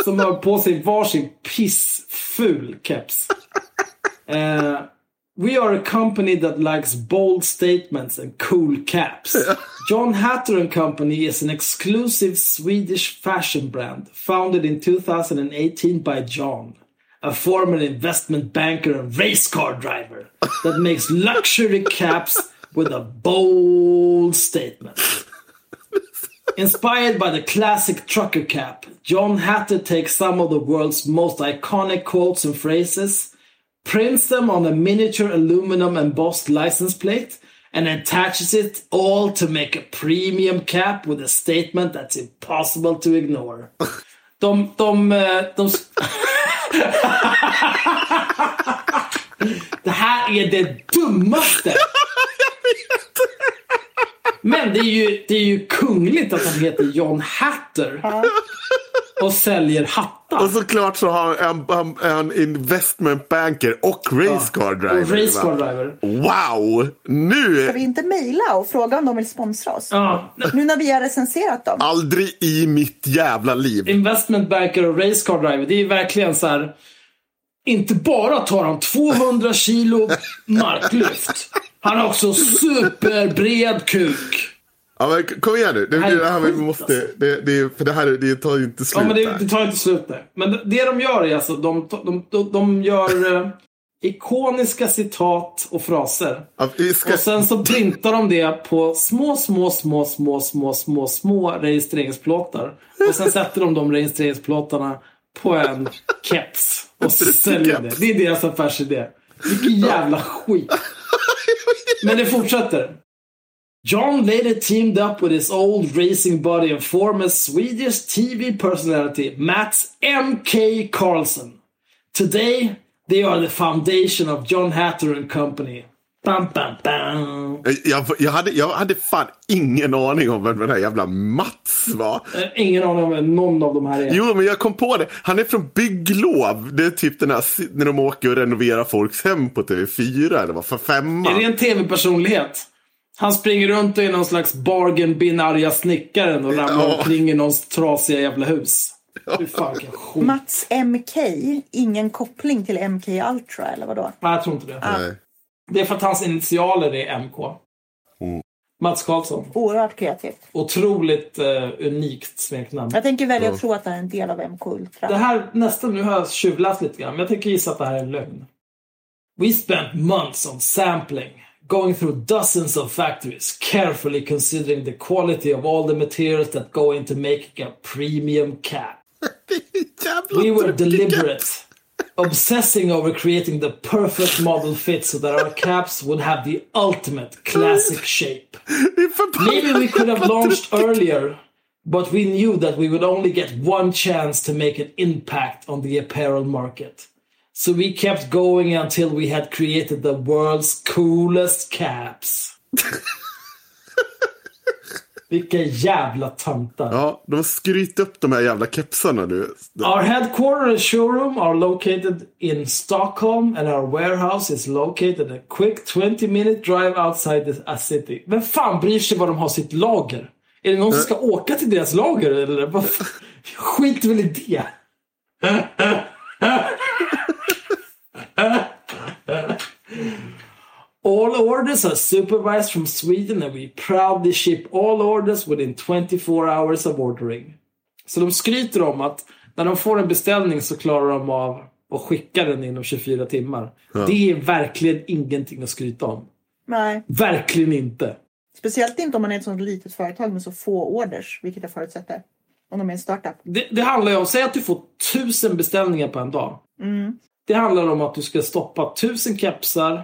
Som 0.04 0.20
har 0.20 0.34
på 0.34 0.60
sig 0.60 0.84
varsin 0.84 1.30
pissful 1.56 2.76
keps. 2.84 3.28
Eh, 4.28 4.80
We 5.38 5.58
are 5.58 5.74
a 5.74 5.82
company 5.82 6.36
that 6.36 6.60
likes 6.60 6.94
bold 6.94 7.46
statements 7.46 8.20
and 8.20 8.38
cool 8.38 8.82
caps. 8.82 9.36
John 9.88 10.14
Hatter 10.14 10.60
and 10.60 10.70
Company 10.70 11.26
is 11.26 11.42
an 11.42 11.50
exclusive 11.50 12.38
Swedish 12.38 13.18
fashion 13.18 13.70
brand 13.70 14.10
founded 14.10 14.66
in 14.66 14.82
2018 14.82 16.00
by 16.00 16.22
John, 16.24 16.76
a 17.24 17.34
former 17.34 17.78
investment 17.78 18.52
banker 18.52 19.00
and 19.00 19.16
race 19.16 19.48
car 19.48 19.74
driver 19.74 20.30
that 20.66 20.80
makes 20.80 21.10
luxury 21.10 21.84
caps 21.84 22.52
with 22.74 22.92
a 22.92 23.00
bold 23.00 24.36
statement. 24.36 25.00
Inspired 26.58 27.18
by 27.18 27.32
the 27.32 27.42
classic 27.42 28.06
trucker 28.06 28.44
cap, 28.44 28.86
John 29.02 29.38
Hatter 29.38 29.80
takes 29.80 30.14
some 30.14 30.42
of 30.42 30.50
the 30.50 30.60
world's 30.60 31.08
most 31.08 31.40
iconic 31.40 32.04
quotes 32.04 32.44
and 32.44 32.56
phrases, 32.56 33.31
prints 33.84 34.28
them 34.28 34.50
on 34.50 34.66
a 34.66 34.72
miniature 34.72 35.32
aluminum 35.32 35.98
embossed 35.98 36.50
license 36.50 36.94
plate, 36.94 37.40
and 37.74 37.88
attaches 37.88 38.54
it 38.54 38.84
all 38.92 39.32
to 39.32 39.48
make 39.48 39.76
a 39.76 39.82
premium 39.82 40.62
cap 40.62 41.08
with 41.08 41.22
a 41.22 41.28
statement 41.28 41.94
that's 41.94 42.18
impossible 42.18 42.96
to 42.96 43.14
ignore. 43.14 43.72
De, 44.40 44.74
de, 44.78 45.10
de... 45.56 45.70
Det 49.84 49.90
här 49.90 50.38
är 50.38 50.52
det 50.52 50.88
dummaste! 50.94 51.76
Men 54.42 54.74
det 54.74 54.80
är 54.80 54.84
ju, 54.84 55.26
det 55.28 55.36
är 55.36 55.44
ju 55.44 55.66
kungligt 55.66 56.34
att 56.34 56.46
han 56.46 56.60
heter 56.60 56.84
John 56.84 57.22
Hatter. 57.22 58.02
Och 59.22 59.34
säljer 59.34 59.86
hattar. 59.86 60.44
Och 60.44 60.50
såklart 60.50 60.98
så 60.98 61.10
har 61.10 61.36
han, 61.40 61.66
han, 61.70 61.96
han 62.02 62.32
investment 62.32 63.30
banker 63.30 63.78
och 63.86 64.02
race 64.12 64.52
car 64.54 64.76
driver. 64.76 65.02
Och 65.02 65.10
race 65.12 65.42
car 65.42 65.52
va? 65.52 65.66
driver. 65.66 65.98
Wow! 66.02 66.90
Nu! 67.08 67.64
Ska 67.64 67.74
vi 67.74 67.80
inte 67.84 68.04
mejla 68.04 68.44
och 68.56 68.70
fråga 68.70 68.98
om 68.98 69.06
de 69.06 69.16
vill 69.16 69.30
sponsra 69.30 69.74
oss? 69.74 69.88
Ja, 69.92 70.34
Nu 70.54 70.64
när 70.64 70.78
vi 70.78 70.92
har 70.92 71.02
recenserat 71.02 71.66
dem. 71.66 71.78
Aldrig 71.82 72.38
i 72.42 72.68
mitt 72.68 73.08
jävla 73.08 73.56
liv. 73.56 73.90
investment 73.90 74.50
banker 74.50 74.86
och 74.86 74.98
race 74.98 75.26
car 75.28 75.40
driver. 75.42 75.66
Det 75.66 75.82
är 75.82 75.88
verkligen 75.88 76.36
så 76.36 76.48
här. 76.48 76.76
Inte 77.66 77.96
bara 77.96 78.40
tar 78.40 78.64
han 78.64 78.80
200 78.80 79.54
kilo 79.54 80.10
marklyft. 80.46 81.50
Han 81.84 81.98
har 81.98 82.08
också 82.08 82.34
superbred 82.34 83.86
kuk. 83.86 84.48
Ja, 85.00 85.08
men 85.08 85.40
kom 85.42 85.56
igen 85.56 85.76
nu. 85.76 85.86
Det, 85.86 86.00
det, 86.00 86.16
det 86.16 86.26
här 86.30 86.40
vi 86.40 86.52
måste, 86.52 86.84
alltså. 86.84 87.08
det, 87.18 87.42
det, 87.42 87.78
för 87.78 87.86
det 87.86 87.92
här 87.94 88.06
det 88.06 88.36
tar 88.36 88.58
ju 88.58 88.64
inte 88.64 88.86
slut 88.86 89.02
Ja, 89.02 89.08
men 89.08 89.16
det, 89.16 89.38
det 89.40 89.50
tar 89.50 89.66
inte 89.66 89.78
slut 89.78 90.08
där. 90.08 90.24
Men 90.36 90.52
det- 90.52 90.62
det 90.66 90.86
de 90.86 91.02
gör 91.02 91.24
är 91.26 91.36
alltså, 91.36 91.56
de, 91.56 91.88
de, 91.90 92.26
de, 92.32 92.52
de 92.52 92.84
gör 92.84 93.36
eh, 93.36 93.48
ikoniska 94.04 94.88
citat 94.88 95.68
och 95.72 95.82
fraser. 95.82 96.42
Ja, 96.60 96.70
ska, 96.96 97.14
Och 97.14 97.20
sen 97.20 97.46
så 97.46 97.66
printar 97.66 98.12
de 98.12 98.30
det 98.30 98.64
på 98.70 98.94
små, 98.96 99.36
små, 99.38 99.72
små, 99.72 100.06
små, 100.06 100.40
små, 100.42 100.74
små, 100.74 101.08
små 101.08 101.52
registreringsplåtar. 101.52 102.74
Och 103.10 103.16
sen 103.16 103.32
sätter 103.32 103.62
de 103.62 103.74
de 103.74 103.92
registreringsplåtarna 103.92 104.98
på 105.42 105.54
en 105.56 105.90
keps. 106.24 106.86
Och 107.04 107.12
säljer 107.12 107.80
det. 107.82 107.92
Det 108.00 108.06
är 108.12 108.20
deras 108.20 108.44
affärsidé. 108.44 109.06
Vilken 109.50 109.90
jävla 109.90 110.22
skit. 110.22 110.72
Men 112.04 112.18
det 112.18 112.26
fortsätter. 112.26 112.98
John 113.84 114.26
later 114.26 114.54
teamed 114.54 114.98
up 114.98 115.22
with 115.22 115.34
his 115.34 115.52
old 115.52 115.96
racing 115.96 116.42
buddy 116.42 116.72
and 116.72 116.84
former 116.84 117.30
Swedish 117.30 118.06
TV 118.06 118.60
personality 118.60 119.36
Mats 119.38 119.98
M.K. 120.02 120.88
Carlson. 120.88 121.60
Today, 122.14 122.76
they 123.08 123.24
are 123.24 123.40
the 123.40 123.50
foundation 123.50 124.30
of 124.30 124.48
John 124.48 124.72
Hatter 124.72 125.14
and 125.14 125.32
Company. 125.32 125.86
Bam, 126.26 126.48
bam, 126.54 126.74
bam. 126.84 127.64
jag, 127.86 128.06
jag, 128.20 128.32
hade, 128.32 128.52
jag 128.52 128.68
hade 128.68 128.96
fan 128.96 129.28
ingen 129.48 129.94
aning 129.94 130.30
om 130.30 130.44
vem 130.44 130.60
den 130.60 130.70
här 130.70 130.78
jävla 130.78 131.06
Mats 131.06 131.86
var. 131.96 132.16
Eh, 132.36 132.42
Ingen 132.68 132.84
aning 132.84 133.04
om 133.04 133.10
vem 133.10 133.36
någon 133.36 133.64
av 133.64 133.74
de 133.74 133.86
här 133.86 134.02
är. 134.04 134.14
Jo, 134.14 134.34
men 134.36 134.46
jag 134.46 134.60
kom 134.60 134.74
på 134.74 134.98
det. 134.98 135.06
Han 135.12 135.40
är 135.40 135.44
från 135.44 135.70
Bygglov. 135.76 136.70
Det 136.76 136.86
är 136.86 136.90
typ 136.90 137.20
den 137.20 137.32
här 137.32 137.44
när 137.78 137.86
de 137.86 138.00
åker 138.00 138.30
och 138.30 138.36
renoverar 138.36 138.84
folks 138.84 139.24
hem 139.24 139.50
på 139.50 139.62
TV4 139.64 140.44
eller 140.44 140.54
vad 140.54 140.66
för 140.66 140.78
femma. 140.78 141.32
Är 141.32 141.36
det 141.40 141.44
en 141.46 141.58
tv-personlighet? 141.58 142.68
Han 143.18 143.34
springer 143.34 143.68
runt 143.68 143.98
och 143.98 144.04
är 144.04 144.12
någon 144.12 144.26
slags 144.26 144.54
bargain 144.54 145.18
bin 145.18 145.40
arga 145.40 145.72
snickaren 145.72 146.46
och 146.46 146.54
ramlar 146.58 146.90
Ja. 146.90 146.96
omkring 146.98 147.30
i 147.30 147.34
någons 147.34 147.68
trasiga 147.68 148.20
jävla 148.20 148.46
hus. 148.46 148.90
Fan. 149.56 149.76
Mats 150.16 150.68
MK, 150.70 151.18
ingen 151.72 152.10
koppling 152.10 152.66
till 152.66 152.78
MK 152.90 153.08
Ultra 153.08 153.66
eller 153.68 153.86
vadå? 153.86 154.12
Nej, 154.20 154.34
jag 154.34 154.44
tror 154.44 154.56
inte 154.56 154.68
det. 154.68 154.80
Nej. 154.80 155.14
Det 155.72 155.82
är 155.82 155.86
för 155.86 155.96
att 155.96 156.02
hans 156.02 156.26
initialer 156.26 156.96
är 156.96 157.20
MK. 157.20 157.38
Mm. 158.22 158.42
Mats 158.82 159.04
Karlsson. 159.04 159.46
Oerhört 159.54 159.96
kreativt. 159.96 160.48
Otroligt 160.52 161.40
eh, 161.40 161.70
unikt 161.80 162.40
smeknamn. 162.40 162.92
Jag 162.94 163.04
tänker 163.04 163.26
välja 163.26 163.52
att 163.52 163.60
tro 163.60 163.74
att 163.74 163.84
det 163.84 163.90
är 163.90 163.98
en 163.98 164.10
del 164.10 164.30
av 164.30 164.40
MK 164.40 164.68
Ultra. 164.68 165.08
Det 165.08 165.16
här, 165.16 165.50
nästan, 165.54 165.94
nu 165.94 166.04
har 166.04 166.12
jag 166.12 166.32
tjuvläst 166.32 166.82
lite 166.82 167.02
grann, 167.02 167.12
men 167.12 167.20
jag 167.20 167.28
tänker 167.28 167.50
gissa 167.50 167.72
att 167.72 167.78
det 167.78 167.86
här 167.86 167.94
är 167.94 168.00
en 168.00 168.12
lögn. 168.12 168.46
We 169.38 169.54
spent 169.54 169.94
months 169.94 170.46
on 170.46 170.60
sampling, 170.60 171.46
going 171.68 171.96
through 171.96 172.18
dozens 172.18 172.78
of 172.78 172.92
factories, 172.92 173.58
carefully 173.72 174.26
considering 174.26 174.86
the 174.86 174.92
quality 174.92 175.54
of 175.54 175.66
all 175.66 175.88
the 175.88 175.96
materials 175.96 176.50
that 176.50 176.72
go 176.72 176.94
into 176.94 177.16
making 177.16 177.66
a 177.66 177.72
premium 177.96 178.58
cap. 178.62 178.98
We 180.32 180.52
were 180.52 180.72
deliberate, 180.72 181.44
obsessing 182.18 182.92
over 182.92 183.14
creating 183.14 183.60
the 183.60 183.72
perfect 183.72 184.42
model 184.42 184.76
fit 184.76 185.06
so 185.06 185.18
that 185.20 185.40
our 185.40 185.52
caps 185.52 186.04
would 186.04 186.20
have 186.20 186.44
the 186.44 186.64
ultimate 186.76 187.44
classic 187.44 188.04
shape. 188.04 188.58
Det 188.68 189.02
är 189.02 189.10
förbannat 189.10 189.64
Maybe 189.64 189.80
we 189.80 189.88
could 189.88 190.10
have 190.10 190.28
launched 190.34 190.74
earlier, 190.74 191.38
but 191.86 192.12
we 192.12 192.26
knew 192.26 192.58
that 192.58 192.78
we 192.78 192.90
would 192.90 193.04
only 193.04 193.32
get 193.32 193.52
one 193.52 193.92
chance 193.92 194.46
to 194.46 194.54
make 194.54 194.80
an 194.80 194.92
impact 194.98 195.70
on 195.70 195.82
the 195.82 195.98
apparel 195.98 196.46
market. 196.46 197.08
So 197.54 197.74
we 197.74 197.94
kept 197.94 198.30
going 198.30 198.76
until 198.76 199.10
we 199.10 199.28
had 199.28 199.52
created 199.52 200.02
the 200.02 200.14
world's 200.14 200.82
coolest 200.86 201.72
caps. 201.72 202.58
Vilka 205.32 205.58
jävla 205.58 206.30
töntar. 206.30 206.92
Ja, 206.92 207.24
de 207.28 207.36
har 207.36 207.44
skrytt 207.44 208.00
upp 208.00 208.22
de 208.22 208.32
här 208.32 208.42
jävla 208.42 208.66
kepsarna 208.66 209.26
nu. 209.26 209.48
Our 209.80 210.02
headquarter 210.02 210.70
and 210.70 210.80
showroom 210.80 211.38
are 211.38 211.54
located 211.54 212.22
in 212.40 212.68
Stockholm 212.68 213.56
and 213.58 213.68
our 213.68 213.88
warehouse 213.88 214.54
is 214.54 214.68
located 214.68 215.32
a 215.32 215.40
quick 215.48 215.86
20 215.86 216.28
minute 216.28 216.62
drive 216.62 216.94
outside 216.98 217.46
the 217.46 217.78
city. 217.78 218.24
Vem 218.28 218.42
fan 218.42 218.80
bryr 218.80 219.00
sig 219.00 219.18
var 219.18 219.28
de 219.28 219.38
har 219.38 219.50
sitt 219.50 219.74
lager? 219.74 220.30
Är 220.64 220.72
det 220.72 220.80
någon 220.80 220.94
som 220.94 221.02
ska 221.02 221.16
åka 221.16 221.56
till 221.56 221.70
deras 221.70 221.94
lager 221.94 222.32
eller? 222.32 222.68
Vad 222.68 222.86
fan? 222.86 223.08
Skit 223.56 224.06
väl 224.06 224.20
i 224.20 224.24
det. 224.24 224.64
All 231.12 231.36
orders 231.50 231.86
are 231.86 231.96
supervised 231.96 232.72
from 232.72 232.86
Sweden 232.86 233.44
and 233.44 233.54
we 233.54 233.68
proudly 233.88 234.34
ship 234.34 234.74
all 234.74 235.02
orders 235.02 235.48
within 235.48 235.76
24 235.76 236.50
hours 236.50 236.86
of 236.86 237.00
ordering. 237.00 237.54
Så 238.06 238.20
de 238.20 238.32
skryter 238.32 238.82
om 238.82 239.02
att 239.02 239.26
när 239.56 239.66
de 239.66 239.78
får 239.78 240.00
en 240.00 240.08
beställning 240.08 240.62
så 240.62 240.78
klarar 240.78 241.10
de 241.10 241.30
av 241.30 241.62
att 241.94 242.02
skicka 242.02 242.44
den 242.44 242.64
inom 242.64 242.84
24 242.84 243.26
timmar. 243.26 243.72
Det 244.08 244.32
är 244.32 244.36
verkligen 244.36 245.04
ingenting 245.08 245.64
att 245.64 245.70
skryta 245.70 246.06
om. 246.06 246.26
Nej, 246.68 247.04
Verkligen 247.08 247.74
inte. 247.74 248.16
speciellt 248.58 249.00
inte 249.00 249.18
om 249.18 249.22
man 249.22 249.32
är 249.32 249.36
ett 249.38 249.44
sånt 249.44 249.62
litet 249.62 249.94
företag 249.94 250.34
med 250.34 250.42
så 250.42 250.52
få 250.52 250.86
orders, 250.86 251.40
vilket 251.44 251.64
jag 251.64 251.72
förutsätter. 251.72 252.24
Om 252.72 252.80
de 252.80 252.90
är 252.90 252.94
en 252.94 253.00
startup. 253.00 253.36
Det, 253.44 253.68
det 253.72 253.82
handlar 253.82 254.12
ju 254.12 254.18
om, 254.18 254.26
säg 254.26 254.42
att 254.42 254.54
du 254.54 254.62
får 254.62 254.82
tusen 255.14 255.58
beställningar 255.58 256.08
på 256.08 256.20
en 256.20 256.32
dag. 256.32 256.60
Det 257.48 257.54
handlar 257.54 257.88
om 257.88 258.02
att 258.02 258.16
du 258.16 258.22
ska 258.22 258.42
stoppa 258.42 258.94
tusen 259.02 259.38
kepsar 259.38 260.04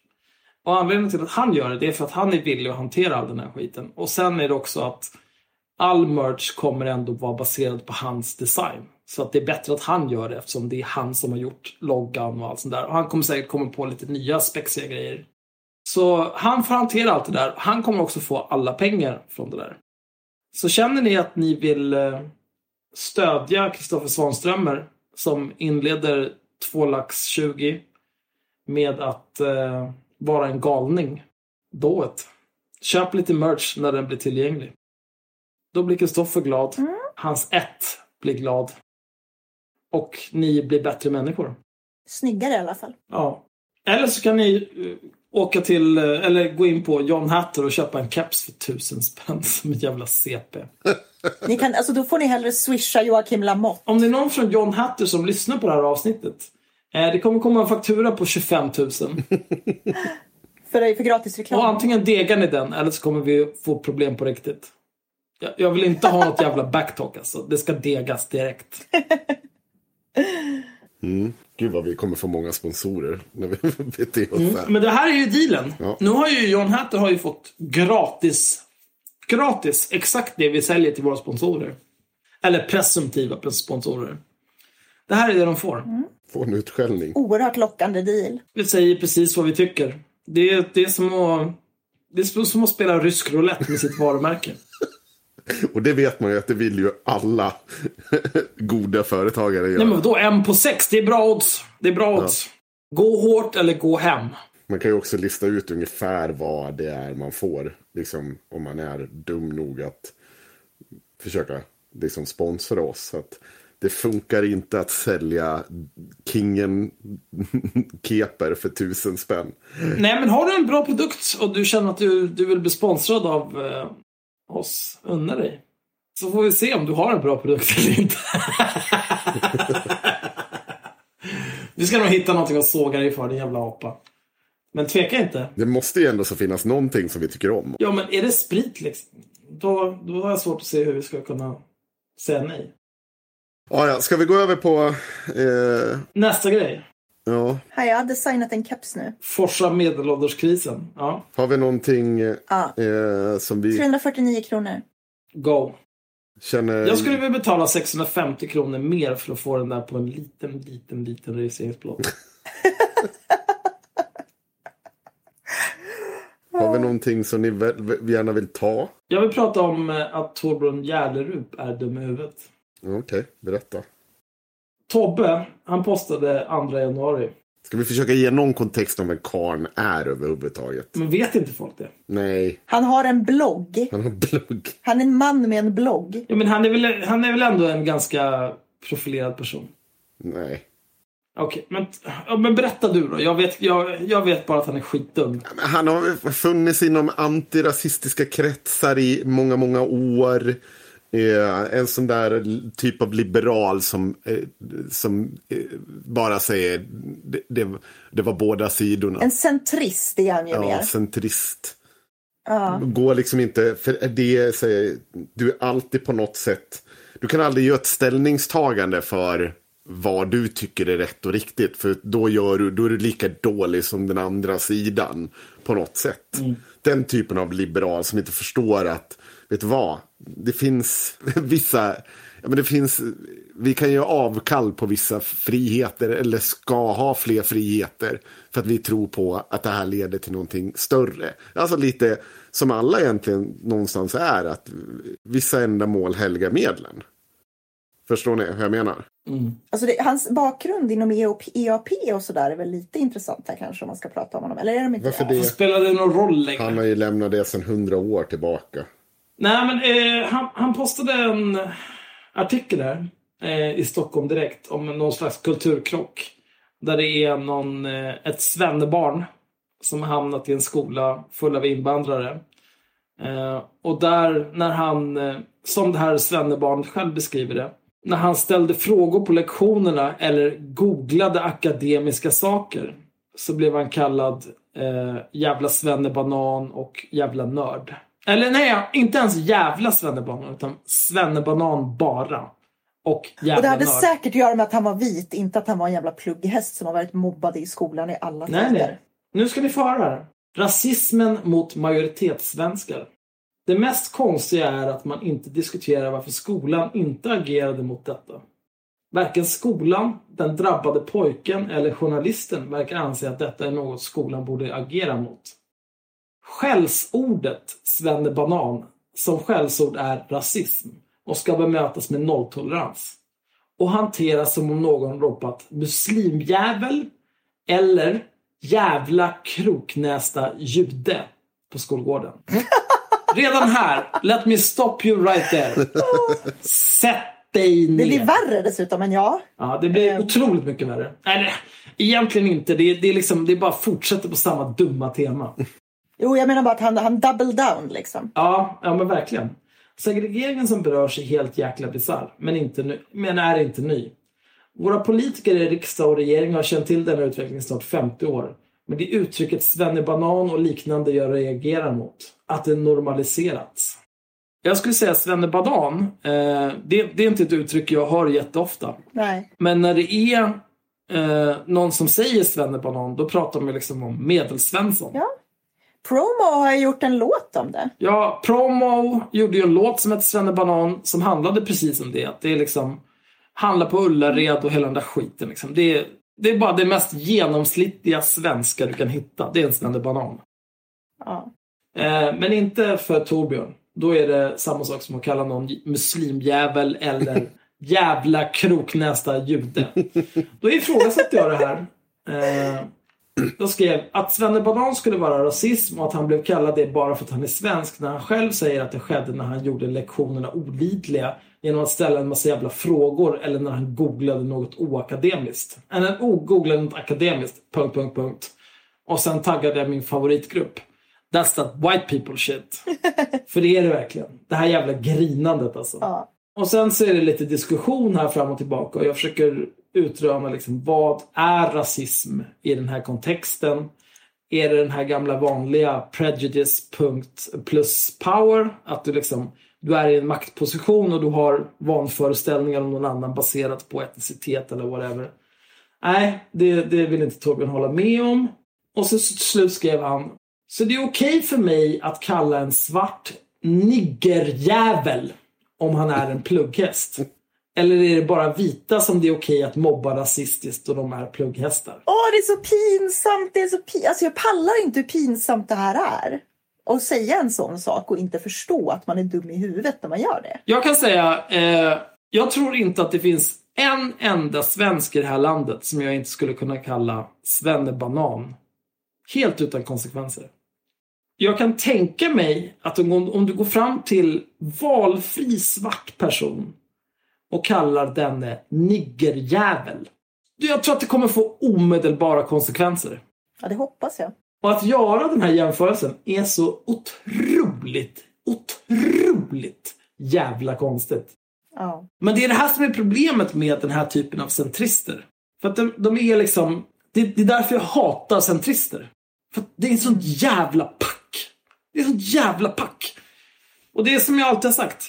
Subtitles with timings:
[0.64, 2.76] Och anledningen till att han gör det, det är för att han är villig att
[2.76, 3.92] hantera all den här skiten.
[3.94, 5.16] Och sen är det också att
[5.78, 8.82] all merch kommer ändå vara baserad på hans design.
[9.06, 11.38] Så att det är bättre att han gör det eftersom det är han som har
[11.38, 12.86] gjort loggan och allt sånt där.
[12.86, 15.26] Och han kommer säkert komma på lite nya spexiga grejer.
[15.88, 17.54] Så han får hantera allt det där.
[17.56, 19.78] Han kommer också få alla pengar från det där.
[20.56, 22.20] Så känner ni att ni vill eh,
[22.94, 26.32] stödja Kristoffer Svanströmer som inleder
[26.72, 27.80] 2 lax 20
[28.66, 31.22] med att eh, vara en galning.
[31.72, 32.28] Då ett.
[32.80, 34.72] Köp lite merch när den blir tillgänglig.
[35.78, 36.76] Då blir Kristoffer glad.
[37.14, 37.84] Hans ett
[38.22, 38.72] blir glad.
[39.92, 41.54] Och ni blir bättre människor.
[42.08, 42.92] Snyggare i alla fall.
[43.12, 43.44] Ja.
[43.86, 47.72] Eller så kan ni eh, åka till, eh, eller gå in på John Hatter och
[47.72, 50.58] köpa en keps för tusen spänn som en jävla CP.
[51.48, 53.82] Ni kan, alltså, då får ni hellre swisha Joakim Lamotte.
[53.84, 56.44] Om det är någon från John Hatter som lyssnar på det här avsnittet.
[56.94, 58.90] Eh, det kommer komma en faktura på 25 000.
[60.70, 61.60] För, för gratis reklam.
[61.60, 64.72] Och antingen degar ni den eller så kommer vi få problem på riktigt.
[65.38, 67.42] Jag, jag vill inte ha något jävla backtalk alltså.
[67.42, 68.86] Det ska degas direkt.
[71.58, 74.66] Gud vad vi kommer få många sponsorer när vi beter oss så här.
[74.68, 75.74] Men det här är ju dealen.
[75.78, 75.96] Ja.
[76.00, 78.62] Nu har ju John Hatter har ju fått gratis,
[79.28, 81.74] gratis exakt det vi säljer till våra sponsorer.
[82.42, 84.16] Eller presumtiva sponsorer.
[85.08, 85.84] Det här är det de får.
[86.32, 87.12] Få en utskällning.
[87.14, 88.38] Oerhört lockande deal.
[88.54, 89.98] Vi säger precis vad vi tycker.
[90.26, 91.52] Det är, det är, som, att,
[92.12, 94.52] det är som att spela rysk roulette med sitt varumärke.
[95.74, 97.52] Och det vet man ju att det vill ju alla
[98.56, 99.78] goda företagare göra.
[99.78, 101.64] Nej men vadå, en på sex, det är bra odds.
[101.80, 102.50] Det är bra odds.
[102.96, 104.26] Gå hårt eller gå hem.
[104.68, 107.76] Man kan ju också lista ut ungefär vad det är man får.
[107.94, 110.12] Liksom, om man är dum nog att
[111.22, 111.60] försöka
[112.00, 113.00] liksom, sponsra oss.
[113.00, 113.38] Så att
[113.80, 115.64] det funkar inte att sälja
[116.30, 116.90] Kingen
[118.02, 119.52] keper för tusen spänn.
[119.98, 122.70] Nej men har du en bra produkt och du känner att du, du vill bli
[122.70, 123.90] sponsrad av eh,
[124.48, 125.60] oss, unna dig.
[126.20, 128.14] Så får vi se om du har en bra produkt eller inte.
[131.74, 133.96] vi ska nog hitta någonting att såga dig för, din jävla apa.
[134.74, 135.48] Men tveka inte.
[135.54, 137.76] Det måste ju ändå så finnas någonting som vi tycker om.
[137.78, 139.08] Ja, men är det sprit liksom?
[139.50, 141.54] Då, då har jag svårt att se hur vi ska kunna
[142.20, 142.72] säga nej.
[143.70, 144.00] Ja, ja.
[144.00, 144.94] Ska vi gå över på...
[145.40, 146.84] Eh, Nästa grej.
[147.28, 149.12] Ja, Här, jag har designat en keps nu.
[149.20, 150.88] Forsa medelålderskrisen.
[150.96, 152.74] Ja, har vi någonting Ja.
[152.76, 154.80] eh, som vi 349 kronor.
[155.34, 155.72] go.
[156.40, 156.86] känner...
[156.86, 160.50] Jag skulle vilja betala 650 kronor mer för att få den där på en liten,
[160.58, 162.00] liten, liten registreringsplåt.
[166.52, 167.48] Har vi någonting som ni
[168.12, 168.88] gärna vill ta?
[169.08, 172.34] Jag vill prata om eh, att Torbjörn Järlerup är dum i huvudet.
[172.86, 173.78] Okej, berätta.
[174.92, 177.30] Tobbe, han postade 2 januari.
[177.66, 180.88] Ska vi försöka ge någon kontext om vem karn är överhuvudtaget?
[180.92, 181.88] Men vet inte folk det?
[182.06, 183.88] Nej, Han har en blogg.
[183.90, 184.68] han har blogg.
[184.82, 186.24] Han är en man med en blogg.
[186.28, 188.52] Ja, men han är väl, han är väl ändå en ganska
[188.88, 189.68] profilerad person.
[190.24, 190.62] Nej.
[191.40, 191.86] Okej, men,
[192.42, 193.20] men berätta du då.
[193.20, 195.40] Jag vet, jag, jag vet bara att han är skitdum.
[195.56, 200.54] Han har funnits inom antirasistiska kretsar i många, många år.
[201.12, 204.38] Eh, en sån där typ av liberal som, eh,
[204.90, 205.58] som eh,
[206.04, 206.86] bara säger
[207.24, 207.68] det, det,
[208.10, 209.20] det var båda sidorna.
[209.20, 210.82] En centrist är han ju Ja, mer.
[210.82, 211.74] centrist.
[212.48, 212.80] Ja.
[212.84, 214.96] Går liksom inte, för det säger,
[215.34, 216.82] du är alltid på något sätt,
[217.20, 219.54] du kan aldrig göra ett ställningstagande för
[219.88, 221.76] vad du tycker är rätt och riktigt.
[221.76, 225.30] För då, gör du, då är du lika dålig som den andra sidan
[225.64, 226.40] på något sätt.
[226.82, 229.18] Den typen av liberal som inte förstår att,
[229.48, 231.96] vet du vad, det finns vissa,
[232.42, 233.00] ja men det finns,
[233.56, 238.20] vi kan göra avkall på vissa friheter eller ska ha fler friheter.
[238.50, 241.34] För att vi tror på att det här leder till någonting större.
[241.54, 242.18] Alltså lite
[242.50, 244.70] som alla egentligen någonstans är, att
[245.24, 247.02] vissa ändamål helgar medlen.
[248.08, 249.04] Förstår ni hur jag menar?
[249.70, 253.56] Alltså det, hans bakgrund inom E EOP, EAP och sådär är väl lite intressant här
[253.56, 254.58] kanske om man ska prata om honom.
[254.58, 255.34] Eller är de inte Varför det?
[255.34, 255.44] det?
[255.44, 256.62] Spelar det någon roll längre?
[256.62, 258.86] Han har ju lämnat det sedan hundra år tillbaka.
[259.38, 261.58] Nej, men eh, han, han postade en
[262.32, 263.08] artikel där
[263.42, 266.30] eh, i Stockholm Direkt om någon slags kulturkrock.
[266.80, 269.24] Där det är någon, eh, ett svennebarn
[269.80, 272.40] som har hamnat i en skola full av invandrare.
[273.20, 277.70] Eh, och där, när han, eh, som det här svennebarnet själv beskriver det,
[278.04, 282.96] när han ställde frågor på lektionerna eller googlade akademiska saker
[283.36, 284.44] så blev han kallad
[284.76, 287.94] eh, jävla svennebanan och jävla nörd.
[288.28, 292.40] Eller nej, inte ens jävla svennebanan utan svennebanan bara.
[293.04, 293.94] Och Och det hade nörd.
[293.94, 296.74] säkert att göra med att han var vit, inte att han var en jävla plugghäst
[296.76, 298.86] som har varit mobbad i skolan i alla Nej, tider.
[298.86, 298.98] nej.
[299.34, 300.26] Nu ska ni få höra här.
[300.58, 303.08] Rasismen mot majoritetssvenskar.
[303.66, 308.40] Det mest konstiga är att man inte diskuterar varför skolan inte agerade mot detta.
[309.14, 314.74] Varken skolan, den drabbade pojken eller journalisten verkar anse att detta är något skolan borde
[314.74, 315.40] agera mot.
[316.48, 318.84] Skällsordet svennebanan
[319.16, 320.88] som skällsord är rasism
[321.26, 323.14] och ska bemötas med nolltolerans
[323.78, 327.04] och hanteras som om någon ropat muslimjävel
[327.68, 328.24] eller
[328.62, 331.22] jävla kroknästa jude
[331.72, 332.32] på skolgården.
[333.36, 335.86] Redan här, let me stop you right there.
[337.00, 337.16] Sätt
[337.52, 338.26] dig Det blir ner.
[338.26, 339.40] värre dessutom, men ja.
[339.58, 340.18] Ja, det blir Eh.
[340.20, 341.12] otroligt mycket värre.
[341.26, 341.54] Eller,
[341.96, 342.74] egentligen inte.
[342.74, 345.54] Det, är- det, är liksom, det är bara fortsätter på samma dumma tema.
[346.18, 348.30] Jo, jag menar bara att han, han double down liksom.
[348.34, 349.50] Ja, ja men verkligen.
[349.98, 354.10] Segregeringen som berörs är helt jäkla bisarr, men, inte ny, men är inte ny.
[354.78, 358.56] Våra politiker i riksdag och regering har känt till denna utveckling snart 50 år.
[358.88, 362.16] Men det är uttrycket svennebanan och liknande jag reagerar mot.
[362.46, 363.98] Att det normaliserats.
[364.62, 368.94] Jag skulle säga svennebanan, eh, det, det är inte ett uttryck jag hör jätteofta.
[369.12, 369.52] Nej.
[369.58, 370.42] Men när det är
[371.12, 375.10] eh, någon som säger svennebanan, då pratar man liksom om medelsvensson.
[375.14, 375.26] Ja.
[376.08, 377.90] Promo har gjort en låt om det.
[377.98, 382.26] Ja, Promo gjorde ju en låt som hette Svennebanan som handlade precis om det.
[382.26, 383.00] Att det är liksom
[383.54, 385.48] handlar på Ullared och hela den där skiten.
[385.48, 385.74] Liksom.
[385.74, 386.06] Det, är,
[386.36, 389.50] det är bara det mest genomsnittliga svenska du kan hitta.
[389.52, 390.40] Det är en Svennebanan.
[391.24, 391.52] Ja.
[391.96, 393.74] Eh, men inte för Torbjörn.
[393.94, 397.48] Då är det samma sak som att kalla någon muslimjävel eller
[397.80, 399.88] jävla kroknästa jude.
[400.60, 401.86] Då ifrågasätter jag det här.
[402.28, 402.80] Eh,
[403.58, 407.24] jag skrev att Svennebanan skulle vara rasism och att han blev kallad det bara för
[407.24, 410.50] att han är svensk när han själv säger att det skedde när han gjorde lektionerna
[410.50, 415.78] olidliga genom att ställa en massa jävla frågor eller när han googlade något oakademiskt.
[415.92, 418.50] Eller oh, googlade något akademiskt, punkt, punkt, punkt.
[419.06, 420.80] Och sen taggade jag min favoritgrupp.
[421.34, 422.84] That's that white people shit.
[423.48, 424.28] För det är det verkligen.
[424.48, 425.98] Det här jävla grinandet alltså.
[426.00, 426.30] Ja.
[426.56, 430.48] Och sen så är det lite diskussion här fram och tillbaka och jag försöker utröna
[430.48, 433.88] liksom, vad är rasism i den här kontexten?
[434.50, 438.78] är det den här gamla vanliga prejudice punkt plus power.
[438.84, 443.34] Att du liksom du är i en maktposition och du har vanföreställningar om någon annan
[443.34, 445.30] baserat på etnicitet eller whatever.
[446.02, 448.48] Nej, det, det vill inte Torbjörn hålla med om.
[448.96, 450.30] Och så till slut skrev han.
[450.68, 453.32] Så det är okej för mig att kalla en svart
[453.62, 455.32] niggerjävel
[455.78, 457.18] om han är en plugghäst.
[457.78, 461.26] Eller är det bara vita som det är okej att mobba rasistiskt och de är
[461.26, 462.02] plugghästar?
[462.06, 463.50] Åh, det är så pinsamt!
[463.54, 464.02] Det är så pin...
[464.08, 465.94] alltså, jag pallar inte hur pinsamt det här
[466.24, 466.40] är.
[466.90, 470.08] Att säga en sån sak och inte förstå att man är dum i huvudet när
[470.08, 470.60] man gör det.
[470.64, 471.98] Jag kan säga, eh,
[472.30, 476.14] jag tror inte att det finns en enda svensk i det här landet som jag
[476.14, 478.54] inte skulle kunna kalla svennebanan.
[479.34, 480.44] Helt utan konsekvenser.
[481.36, 484.44] Jag kan tänka mig att om, om du går fram till
[484.80, 486.74] valfri svart person
[487.50, 490.08] och kallar denne niggerjävel.
[490.56, 493.20] Jag tror att det kommer få omedelbara konsekvenser.
[493.60, 494.32] Ja, det hoppas jag.
[494.62, 501.32] Och att göra den här jämförelsen är så otroligt, otroligt jävla konstigt.
[501.74, 502.08] Ja.
[502.20, 505.26] Men det är det här som är problemet med den här typen av centrister.
[505.60, 506.86] För att de, de är liksom...
[507.12, 509.10] Det, det är därför jag hatar centrister.
[509.54, 511.50] För att det är sånt jävla pack.
[511.92, 513.18] Det är sånt jävla pack.
[513.94, 515.04] Och det är som jag alltid har sagt.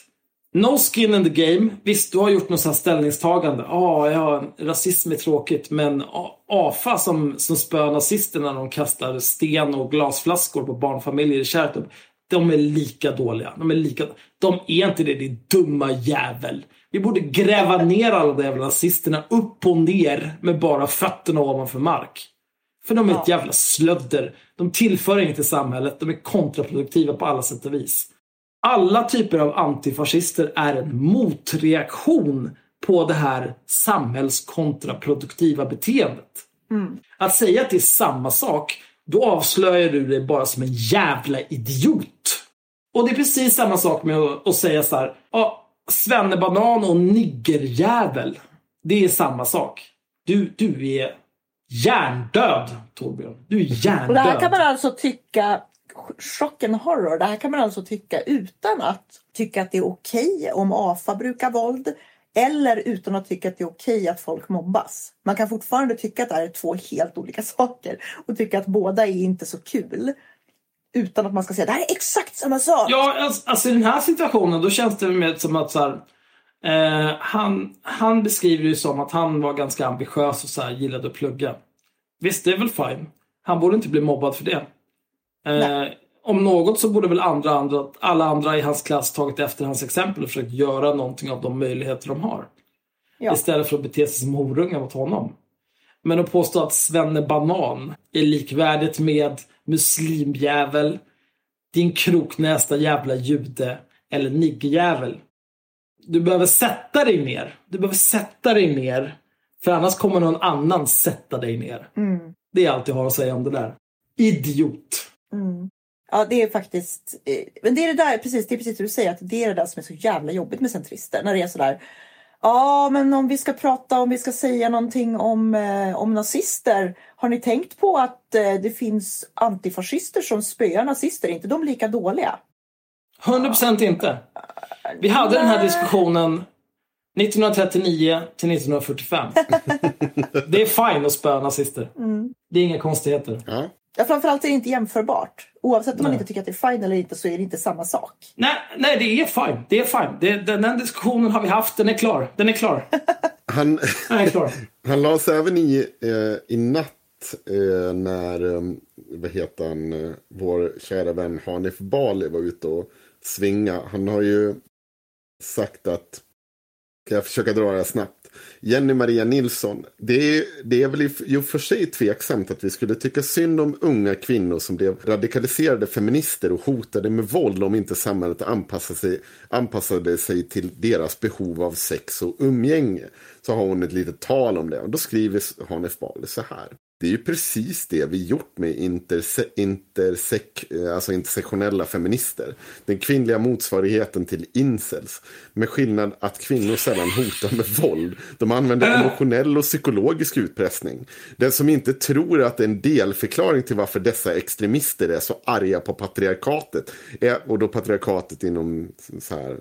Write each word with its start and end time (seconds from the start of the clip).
No 0.53 0.77
skin 0.77 1.13
in 1.13 1.23
the 1.23 1.30
game. 1.30 1.69
Visst, 1.84 2.11
du 2.11 2.17
har 2.17 2.30
gjort 2.30 2.49
något 2.49 2.76
ställningstagande. 2.76 3.63
Ja, 3.67 4.11
ja, 4.11 4.43
rasism 4.59 5.11
är 5.11 5.15
tråkigt, 5.15 5.69
men 5.69 6.03
AFA 6.47 6.97
som, 6.97 7.34
som 7.38 7.55
spöar 7.55 7.91
nazister 7.91 8.39
när 8.39 8.53
de 8.53 8.69
kastar 8.69 9.19
sten 9.19 9.76
och 9.76 9.91
glasflaskor 9.91 10.63
på 10.63 10.73
barnfamiljer 10.73 11.39
i 11.39 11.45
Kärrtorp. 11.45 11.85
De 12.30 12.51
är 12.51 12.57
lika 12.57 13.11
dåliga. 13.11 13.53
De 13.57 13.71
är 13.71 13.76
lika... 13.76 14.05
De 14.41 14.59
är 14.67 14.88
inte 14.88 15.03
det, 15.03 15.13
din 15.13 15.39
dumma 15.47 15.91
jävel. 15.91 16.65
Vi 16.91 16.99
borde 16.99 17.19
gräva 17.19 17.77
ner 17.77 18.11
alla 18.11 18.34
de 18.34 18.43
jävla 18.43 18.65
nazisterna 18.65 19.23
upp 19.30 19.65
och 19.65 19.77
ner 19.77 20.38
med 20.41 20.59
bara 20.59 20.88
fötterna 20.88 21.41
ovanför 21.41 21.80
mark. 21.80 22.27
För 22.85 22.95
de 22.95 23.09
är 23.09 23.13
ett 23.13 23.27
jävla 23.27 23.51
slödder. 23.51 24.35
De 24.57 24.71
tillför 24.71 25.19
inget 25.19 25.35
till 25.35 25.43
samhället. 25.43 25.99
De 25.99 26.09
är 26.09 26.23
kontraproduktiva 26.23 27.13
på 27.13 27.26
alla 27.26 27.41
sätt 27.41 27.65
och 27.65 27.73
vis. 27.73 28.09
Alla 28.61 29.03
typer 29.03 29.40
av 29.40 29.57
antifascister 29.57 30.53
är 30.56 30.76
en 30.76 31.03
motreaktion 31.03 32.57
på 32.88 33.06
det 33.06 33.14
här 33.14 33.53
samhällskontraproduktiva 33.65 35.65
beteendet. 35.65 36.26
Att 37.18 37.36
säga 37.36 37.61
att 37.61 37.69
det 37.69 37.76
är 37.76 37.80
samma 37.80 38.31
sak, 38.31 38.81
då 39.06 39.26
avslöjar 39.26 39.91
du 39.91 40.07
dig 40.07 40.26
bara 40.26 40.45
som 40.45 40.64
en 40.64 40.73
jävla 40.73 41.40
idiot. 41.41 42.45
Och 42.94 43.07
det 43.07 43.14
är 43.14 43.15
precis 43.15 43.56
samma 43.56 43.77
sak 43.77 44.03
med 44.03 44.18
att, 44.18 44.48
att 44.48 44.56
säga 44.56 44.84
så 44.84 44.95
här, 44.95 45.15
ja, 45.31 45.69
svennebanan 45.91 46.84
och 46.84 46.98
niggerjävel. 46.98 48.40
Det 48.84 49.03
är 49.03 49.10
samma 49.10 49.45
sak. 49.45 49.81
Du, 50.26 50.53
du 50.57 50.98
är 50.98 51.15
hjärndöd, 51.86 52.69
Torbjörn. 52.94 53.36
Du 53.48 53.60
är 53.60 53.86
hjärndöd. 53.86 54.07
Och 54.07 54.14
det 54.14 54.19
här 54.19 54.40
kan 54.40 54.52
man 54.52 54.61
alltså 54.61 54.91
tycka, 54.91 55.61
chock 56.39 56.63
and 56.63 56.76
horror, 56.76 57.19
det 57.19 57.26
här 57.26 57.35
kan 57.35 57.51
man 57.51 57.59
alltså 57.59 57.85
tycka 57.85 58.21
utan 58.21 58.81
att 58.81 59.05
tycka 59.34 59.61
att 59.61 59.71
det 59.71 59.77
är 59.77 59.85
okej 59.85 60.51
om 60.53 60.73
AFA 60.73 61.15
brukar 61.15 61.51
våld. 61.51 61.93
Eller 62.35 62.77
utan 62.77 63.15
att 63.15 63.30
tycka 63.30 63.49
att 63.49 63.57
det 63.57 63.63
är 63.63 63.69
okej 63.69 64.07
att 64.07 64.21
folk 64.21 64.49
mobbas. 64.49 65.11
Man 65.26 65.35
kan 65.35 65.49
fortfarande 65.49 65.95
tycka 65.95 66.23
att 66.23 66.30
det 66.30 66.35
här 66.35 66.43
är 66.43 66.47
två 66.47 66.76
helt 66.91 67.17
olika 67.17 67.41
saker. 67.41 67.97
Och 68.27 68.38
tycka 68.38 68.59
att 68.59 68.65
båda 68.65 69.07
är 69.07 69.11
inte 69.11 69.45
så 69.45 69.57
kul. 69.57 70.13
Utan 70.93 71.26
att 71.26 71.34
man 71.34 71.43
ska 71.43 71.53
säga 71.53 71.65
det 71.65 71.71
här 71.71 71.80
är 71.80 71.91
exakt 71.91 72.35
samma 72.35 72.59
sak. 72.59 72.85
Ja, 72.89 73.15
alltså, 73.19 73.49
alltså 73.49 73.69
i 73.69 73.73
den 73.73 73.84
här 73.84 73.99
situationen 73.99 74.61
då 74.61 74.69
känns 74.69 74.97
det 74.97 75.07
mer 75.07 75.35
som 75.35 75.55
att 75.55 75.71
så 75.71 75.80
här, 75.80 76.01
eh, 76.63 77.15
han, 77.19 77.76
han 77.81 78.23
beskriver 78.23 78.63
det 78.63 78.69
ju 78.69 78.76
som 78.76 78.99
att 78.99 79.11
han 79.11 79.41
var 79.41 79.53
ganska 79.53 79.88
ambitiös 79.88 80.43
och 80.43 80.49
så 80.49 80.61
här, 80.61 80.71
gillade 80.71 81.07
att 81.07 81.13
plugga. 81.13 81.55
Visst, 82.19 82.45
det 82.45 82.51
är 82.51 82.57
väl 82.57 82.69
fine. 82.69 83.09
Han 83.41 83.59
borde 83.59 83.76
inte 83.76 83.89
bli 83.89 84.01
mobbad 84.01 84.35
för 84.35 84.43
det. 84.43 84.65
Eh, 85.45 85.83
om 86.23 86.43
något 86.43 86.79
så 86.79 86.89
borde 86.89 87.07
väl 87.07 87.19
andra, 87.19 87.51
andra, 87.51 87.87
alla 87.99 88.25
andra 88.25 88.57
i 88.57 88.61
hans 88.61 88.81
klass 88.81 89.13
tagit 89.13 89.39
efter 89.39 89.65
hans 89.65 89.83
exempel 89.83 90.23
och 90.23 90.29
försökt 90.29 90.51
göra 90.51 90.93
någonting 90.93 91.31
av 91.31 91.41
de 91.41 91.59
möjligheter 91.59 92.07
de 92.07 92.23
har. 92.23 92.47
Ja. 93.19 93.33
Istället 93.33 93.67
för 93.67 93.75
att 93.75 93.83
bete 93.83 94.07
sig 94.07 94.19
som 94.19 94.33
horungar 94.33 94.79
mot 94.79 94.93
honom. 94.93 95.33
Men 96.03 96.19
att 96.19 96.31
påstå 96.31 96.63
att 96.63 96.73
Svenne 96.73 97.21
Banan 97.21 97.93
är 98.13 98.21
likvärdigt 98.21 98.99
med 98.99 99.41
muslimjävel, 99.65 100.99
din 101.73 101.91
kroknästa 101.91 102.77
jävla 102.77 103.15
jude 103.15 103.77
eller 104.11 104.29
niggerjävel. 104.29 105.17
Du 106.07 106.21
behöver 106.21 106.45
sätta 106.45 107.05
dig 107.05 107.25
ner. 107.25 107.55
Du 107.69 107.77
behöver 107.77 107.95
sätta 107.95 108.53
dig 108.53 108.75
ner. 108.75 109.17
För 109.63 109.71
annars 109.71 109.95
kommer 109.95 110.19
någon 110.19 110.41
annan 110.41 110.87
sätta 110.87 111.37
dig 111.37 111.57
ner. 111.57 111.89
Det 112.53 112.65
är 112.65 112.71
allt 112.71 112.87
jag 112.87 112.95
har 112.95 113.05
att 113.05 113.13
säga 113.13 113.35
om 113.35 113.43
det 113.43 113.49
där. 113.49 113.75
Idiot. 114.17 115.09
Ja, 116.11 116.26
det 116.30 116.41
är 116.41 116.49
faktiskt... 116.49 117.22
eh, 117.26 117.43
Men 117.64 117.76
det 117.76 117.84
är 117.84 117.88
det 117.88 118.03
där, 118.03 118.18
precis, 118.18 118.47
det 118.47 118.56
är 118.56 118.57
precis 118.57 118.77
det 118.77 118.84
du 118.84 118.89
säger, 118.89 119.11
att 119.11 119.18
det 119.22 119.43
är 119.43 119.47
det 119.47 119.53
där 119.53 119.65
som 119.65 119.80
är 119.80 119.84
så 119.84 119.93
jävla 119.93 120.31
jobbigt 120.31 120.61
med 120.61 120.72
centrister. 120.72 121.23
När 121.23 121.34
det 121.34 121.41
är 121.41 121.47
sådär, 121.47 121.81
ja 122.41 122.89
men 122.91 123.14
om 123.14 123.27
vi 123.27 123.38
ska 123.38 123.53
prata, 123.53 123.99
om 123.99 124.10
vi 124.10 124.18
ska 124.18 124.31
säga 124.31 124.69
någonting 124.69 125.18
om, 125.18 125.56
eh, 125.56 125.95
om 125.95 126.14
nazister. 126.14 126.95
Har 127.15 127.30
ni 127.30 127.39
tänkt 127.41 127.80
på 127.80 127.97
att 127.97 128.35
eh, 128.35 128.53
det 128.61 128.69
finns 128.69 129.26
antifascister 129.34 130.22
som 130.22 130.43
spöar 130.43 130.84
nazister? 130.84 131.27
Är 131.30 131.31
inte 131.34 131.47
de 131.47 131.64
lika 131.64 131.88
dåliga? 131.88 132.39
100% 133.23 133.84
inte. 133.84 134.18
Vi 134.99 135.10
hade 135.10 135.38
den 135.38 135.47
här 135.47 135.64
diskussionen 135.64 136.43
1939 137.19 138.22
till 138.38 138.51
1945. 138.51 139.31
Det 140.47 140.61
är 140.61 140.65
fine 140.93 141.06
att 141.06 141.11
spöa 141.11 141.39
nazister. 141.41 141.89
Det 142.49 142.60
är 142.60 142.64
inga 142.64 142.80
konstigheter. 142.80 143.41
Ja. 143.47 143.69
Ja, 143.99 144.05
framförallt 144.05 144.43
är 144.43 144.47
det 144.47 144.53
inte 144.53 144.69
jämförbart. 144.69 145.47
Oavsett 145.61 145.93
om 145.95 146.03
man 146.03 146.11
Nej. 146.11 146.15
inte 146.15 146.27
tycker 146.27 146.41
att 146.41 146.45
det 146.45 146.51
är 146.51 146.71
fine 146.71 146.84
eller 146.84 146.95
inte 146.95 147.15
så 147.15 147.27
är 147.27 147.38
det 147.38 147.43
inte 147.43 147.57
samma 147.57 147.85
sak. 147.85 148.34
Nej, 148.35 148.55
nej, 148.77 148.97
det 148.99 149.21
är 149.21 149.26
fine. 149.26 149.65
Det 149.69 149.80
är 149.80 149.84
fine. 149.85 150.17
Det, 150.21 150.35
den, 150.35 150.61
den 150.61 150.77
diskussionen 150.77 151.31
har 151.31 151.41
vi 151.41 151.47
haft. 151.47 151.77
Den 151.77 151.89
är 151.89 151.97
klar. 151.97 152.31
Den 152.35 152.49
är 152.49 152.53
klar. 152.53 152.88
Han, 153.45 153.76
Den 154.09 154.17
är 154.17 154.30
klar. 154.30 154.51
han 154.88 155.01
la 155.01 155.19
sig 155.19 155.38
även 155.38 155.57
i, 155.57 155.88
eh, 156.01 156.55
i 156.55 156.57
natt 156.57 157.35
eh, 157.49 157.93
när, 157.93 158.55
eh, 158.55 158.61
vad 158.95 159.31
heter 159.31 159.67
han, 159.67 159.93
eh, 159.93 160.11
vår 160.27 160.73
kära 160.80 161.13
vän 161.13 161.39
Hanif 161.45 161.77
Bali 161.77 162.30
var 162.30 162.39
ute 162.39 162.67
och 162.67 162.91
svinga. 163.23 163.81
Han 163.91 164.07
har 164.07 164.21
ju 164.21 164.55
sagt 165.43 165.88
att, 165.88 166.21
ska 167.05 167.15
jag 167.15 167.26
försöka 167.26 167.53
dra 167.53 167.71
det 167.71 167.77
här 167.77 167.84
snabbt. 167.84 168.18
Jenny 168.61 168.94
Maria 168.94 169.23
Nilsson, 169.23 169.86
det 169.98 170.38
är, 170.38 170.44
det 170.64 170.84
är 170.84 170.88
väl 170.88 171.02
i 171.02 171.10
i 171.26 171.38
och 171.38 171.45
för 171.45 171.60
sig 171.60 171.86
tveksamt 171.86 172.52
att 172.52 172.64
vi 172.64 172.69
skulle 172.69 172.95
tycka 172.95 173.23
synd 173.23 173.61
om 173.61 173.77
unga 173.81 174.15
kvinnor 174.15 174.60
som 174.60 174.76
blev 174.76 174.95
radikaliserade 175.06 175.88
feminister 175.88 176.52
och 176.52 176.61
hotade 176.61 177.10
med 177.10 177.26
våld 177.26 177.64
om 177.64 177.76
inte 177.76 177.95
samhället 177.95 178.41
anpassade 178.41 178.99
sig, 178.99 179.22
anpassade 179.48 180.18
sig 180.18 180.49
till 180.49 180.69
deras 180.81 181.19
behov 181.19 181.64
av 181.64 181.72
sex 181.72 182.22
och 182.22 182.36
umgänge. 182.40 183.06
Så 183.41 183.56
har 183.56 183.65
hon 183.65 183.84
ett 183.84 183.94
litet 183.94 184.19
tal 184.19 184.57
om 184.57 184.69
det 184.69 184.80
och 184.80 184.90
då 184.90 184.98
skriver 184.98 185.41
Hanif 185.69 185.99
Bali 185.99 186.27
så 186.27 186.41
här. 186.41 186.68
Det 187.01 187.07
är 187.07 187.11
ju 187.11 187.17
precis 187.17 187.88
det 187.88 188.05
vi 188.05 188.26
gjort 188.26 188.57
med 188.57 188.76
interse 188.76 189.45
intersek 189.55 190.71
eh, 190.71 190.95
alltså 190.95 191.13
intersektionella 191.13 191.85
feminister. 191.85 192.55
Den 192.85 192.97
kvinnliga 192.97 193.39
motsvarigheten 193.39 194.26
till 194.26 194.45
incels. 194.53 195.21
Med 195.53 195.69
skillnad 195.69 196.15
att 196.19 196.39
kvinnor 196.39 196.76
sällan 196.76 197.09
hotar 197.09 197.55
med 197.55 197.65
våld. 197.65 198.15
De 198.38 198.51
använder 198.51 199.01
emotionell 199.01 199.57
och 199.57 199.63
psykologisk 199.63 200.38
utpressning. 200.38 201.07
Den 201.38 201.51
som 201.51 201.69
inte 201.69 201.93
tror 201.93 202.41
att 202.41 202.59
en 202.59 202.81
delförklaring 202.81 203.63
till 203.63 203.76
varför 203.76 203.99
dessa 203.99 204.35
extremister 204.35 205.09
är 205.09 205.19
så 205.19 205.41
arga 205.45 205.80
på 205.80 205.93
patriarkatet. 205.93 206.91
Är, 207.21 207.51
och 207.51 207.59
då 207.59 207.67
patriarkatet 207.67 208.43
inom 208.43 208.91
så 209.19 209.35
här, 209.35 209.59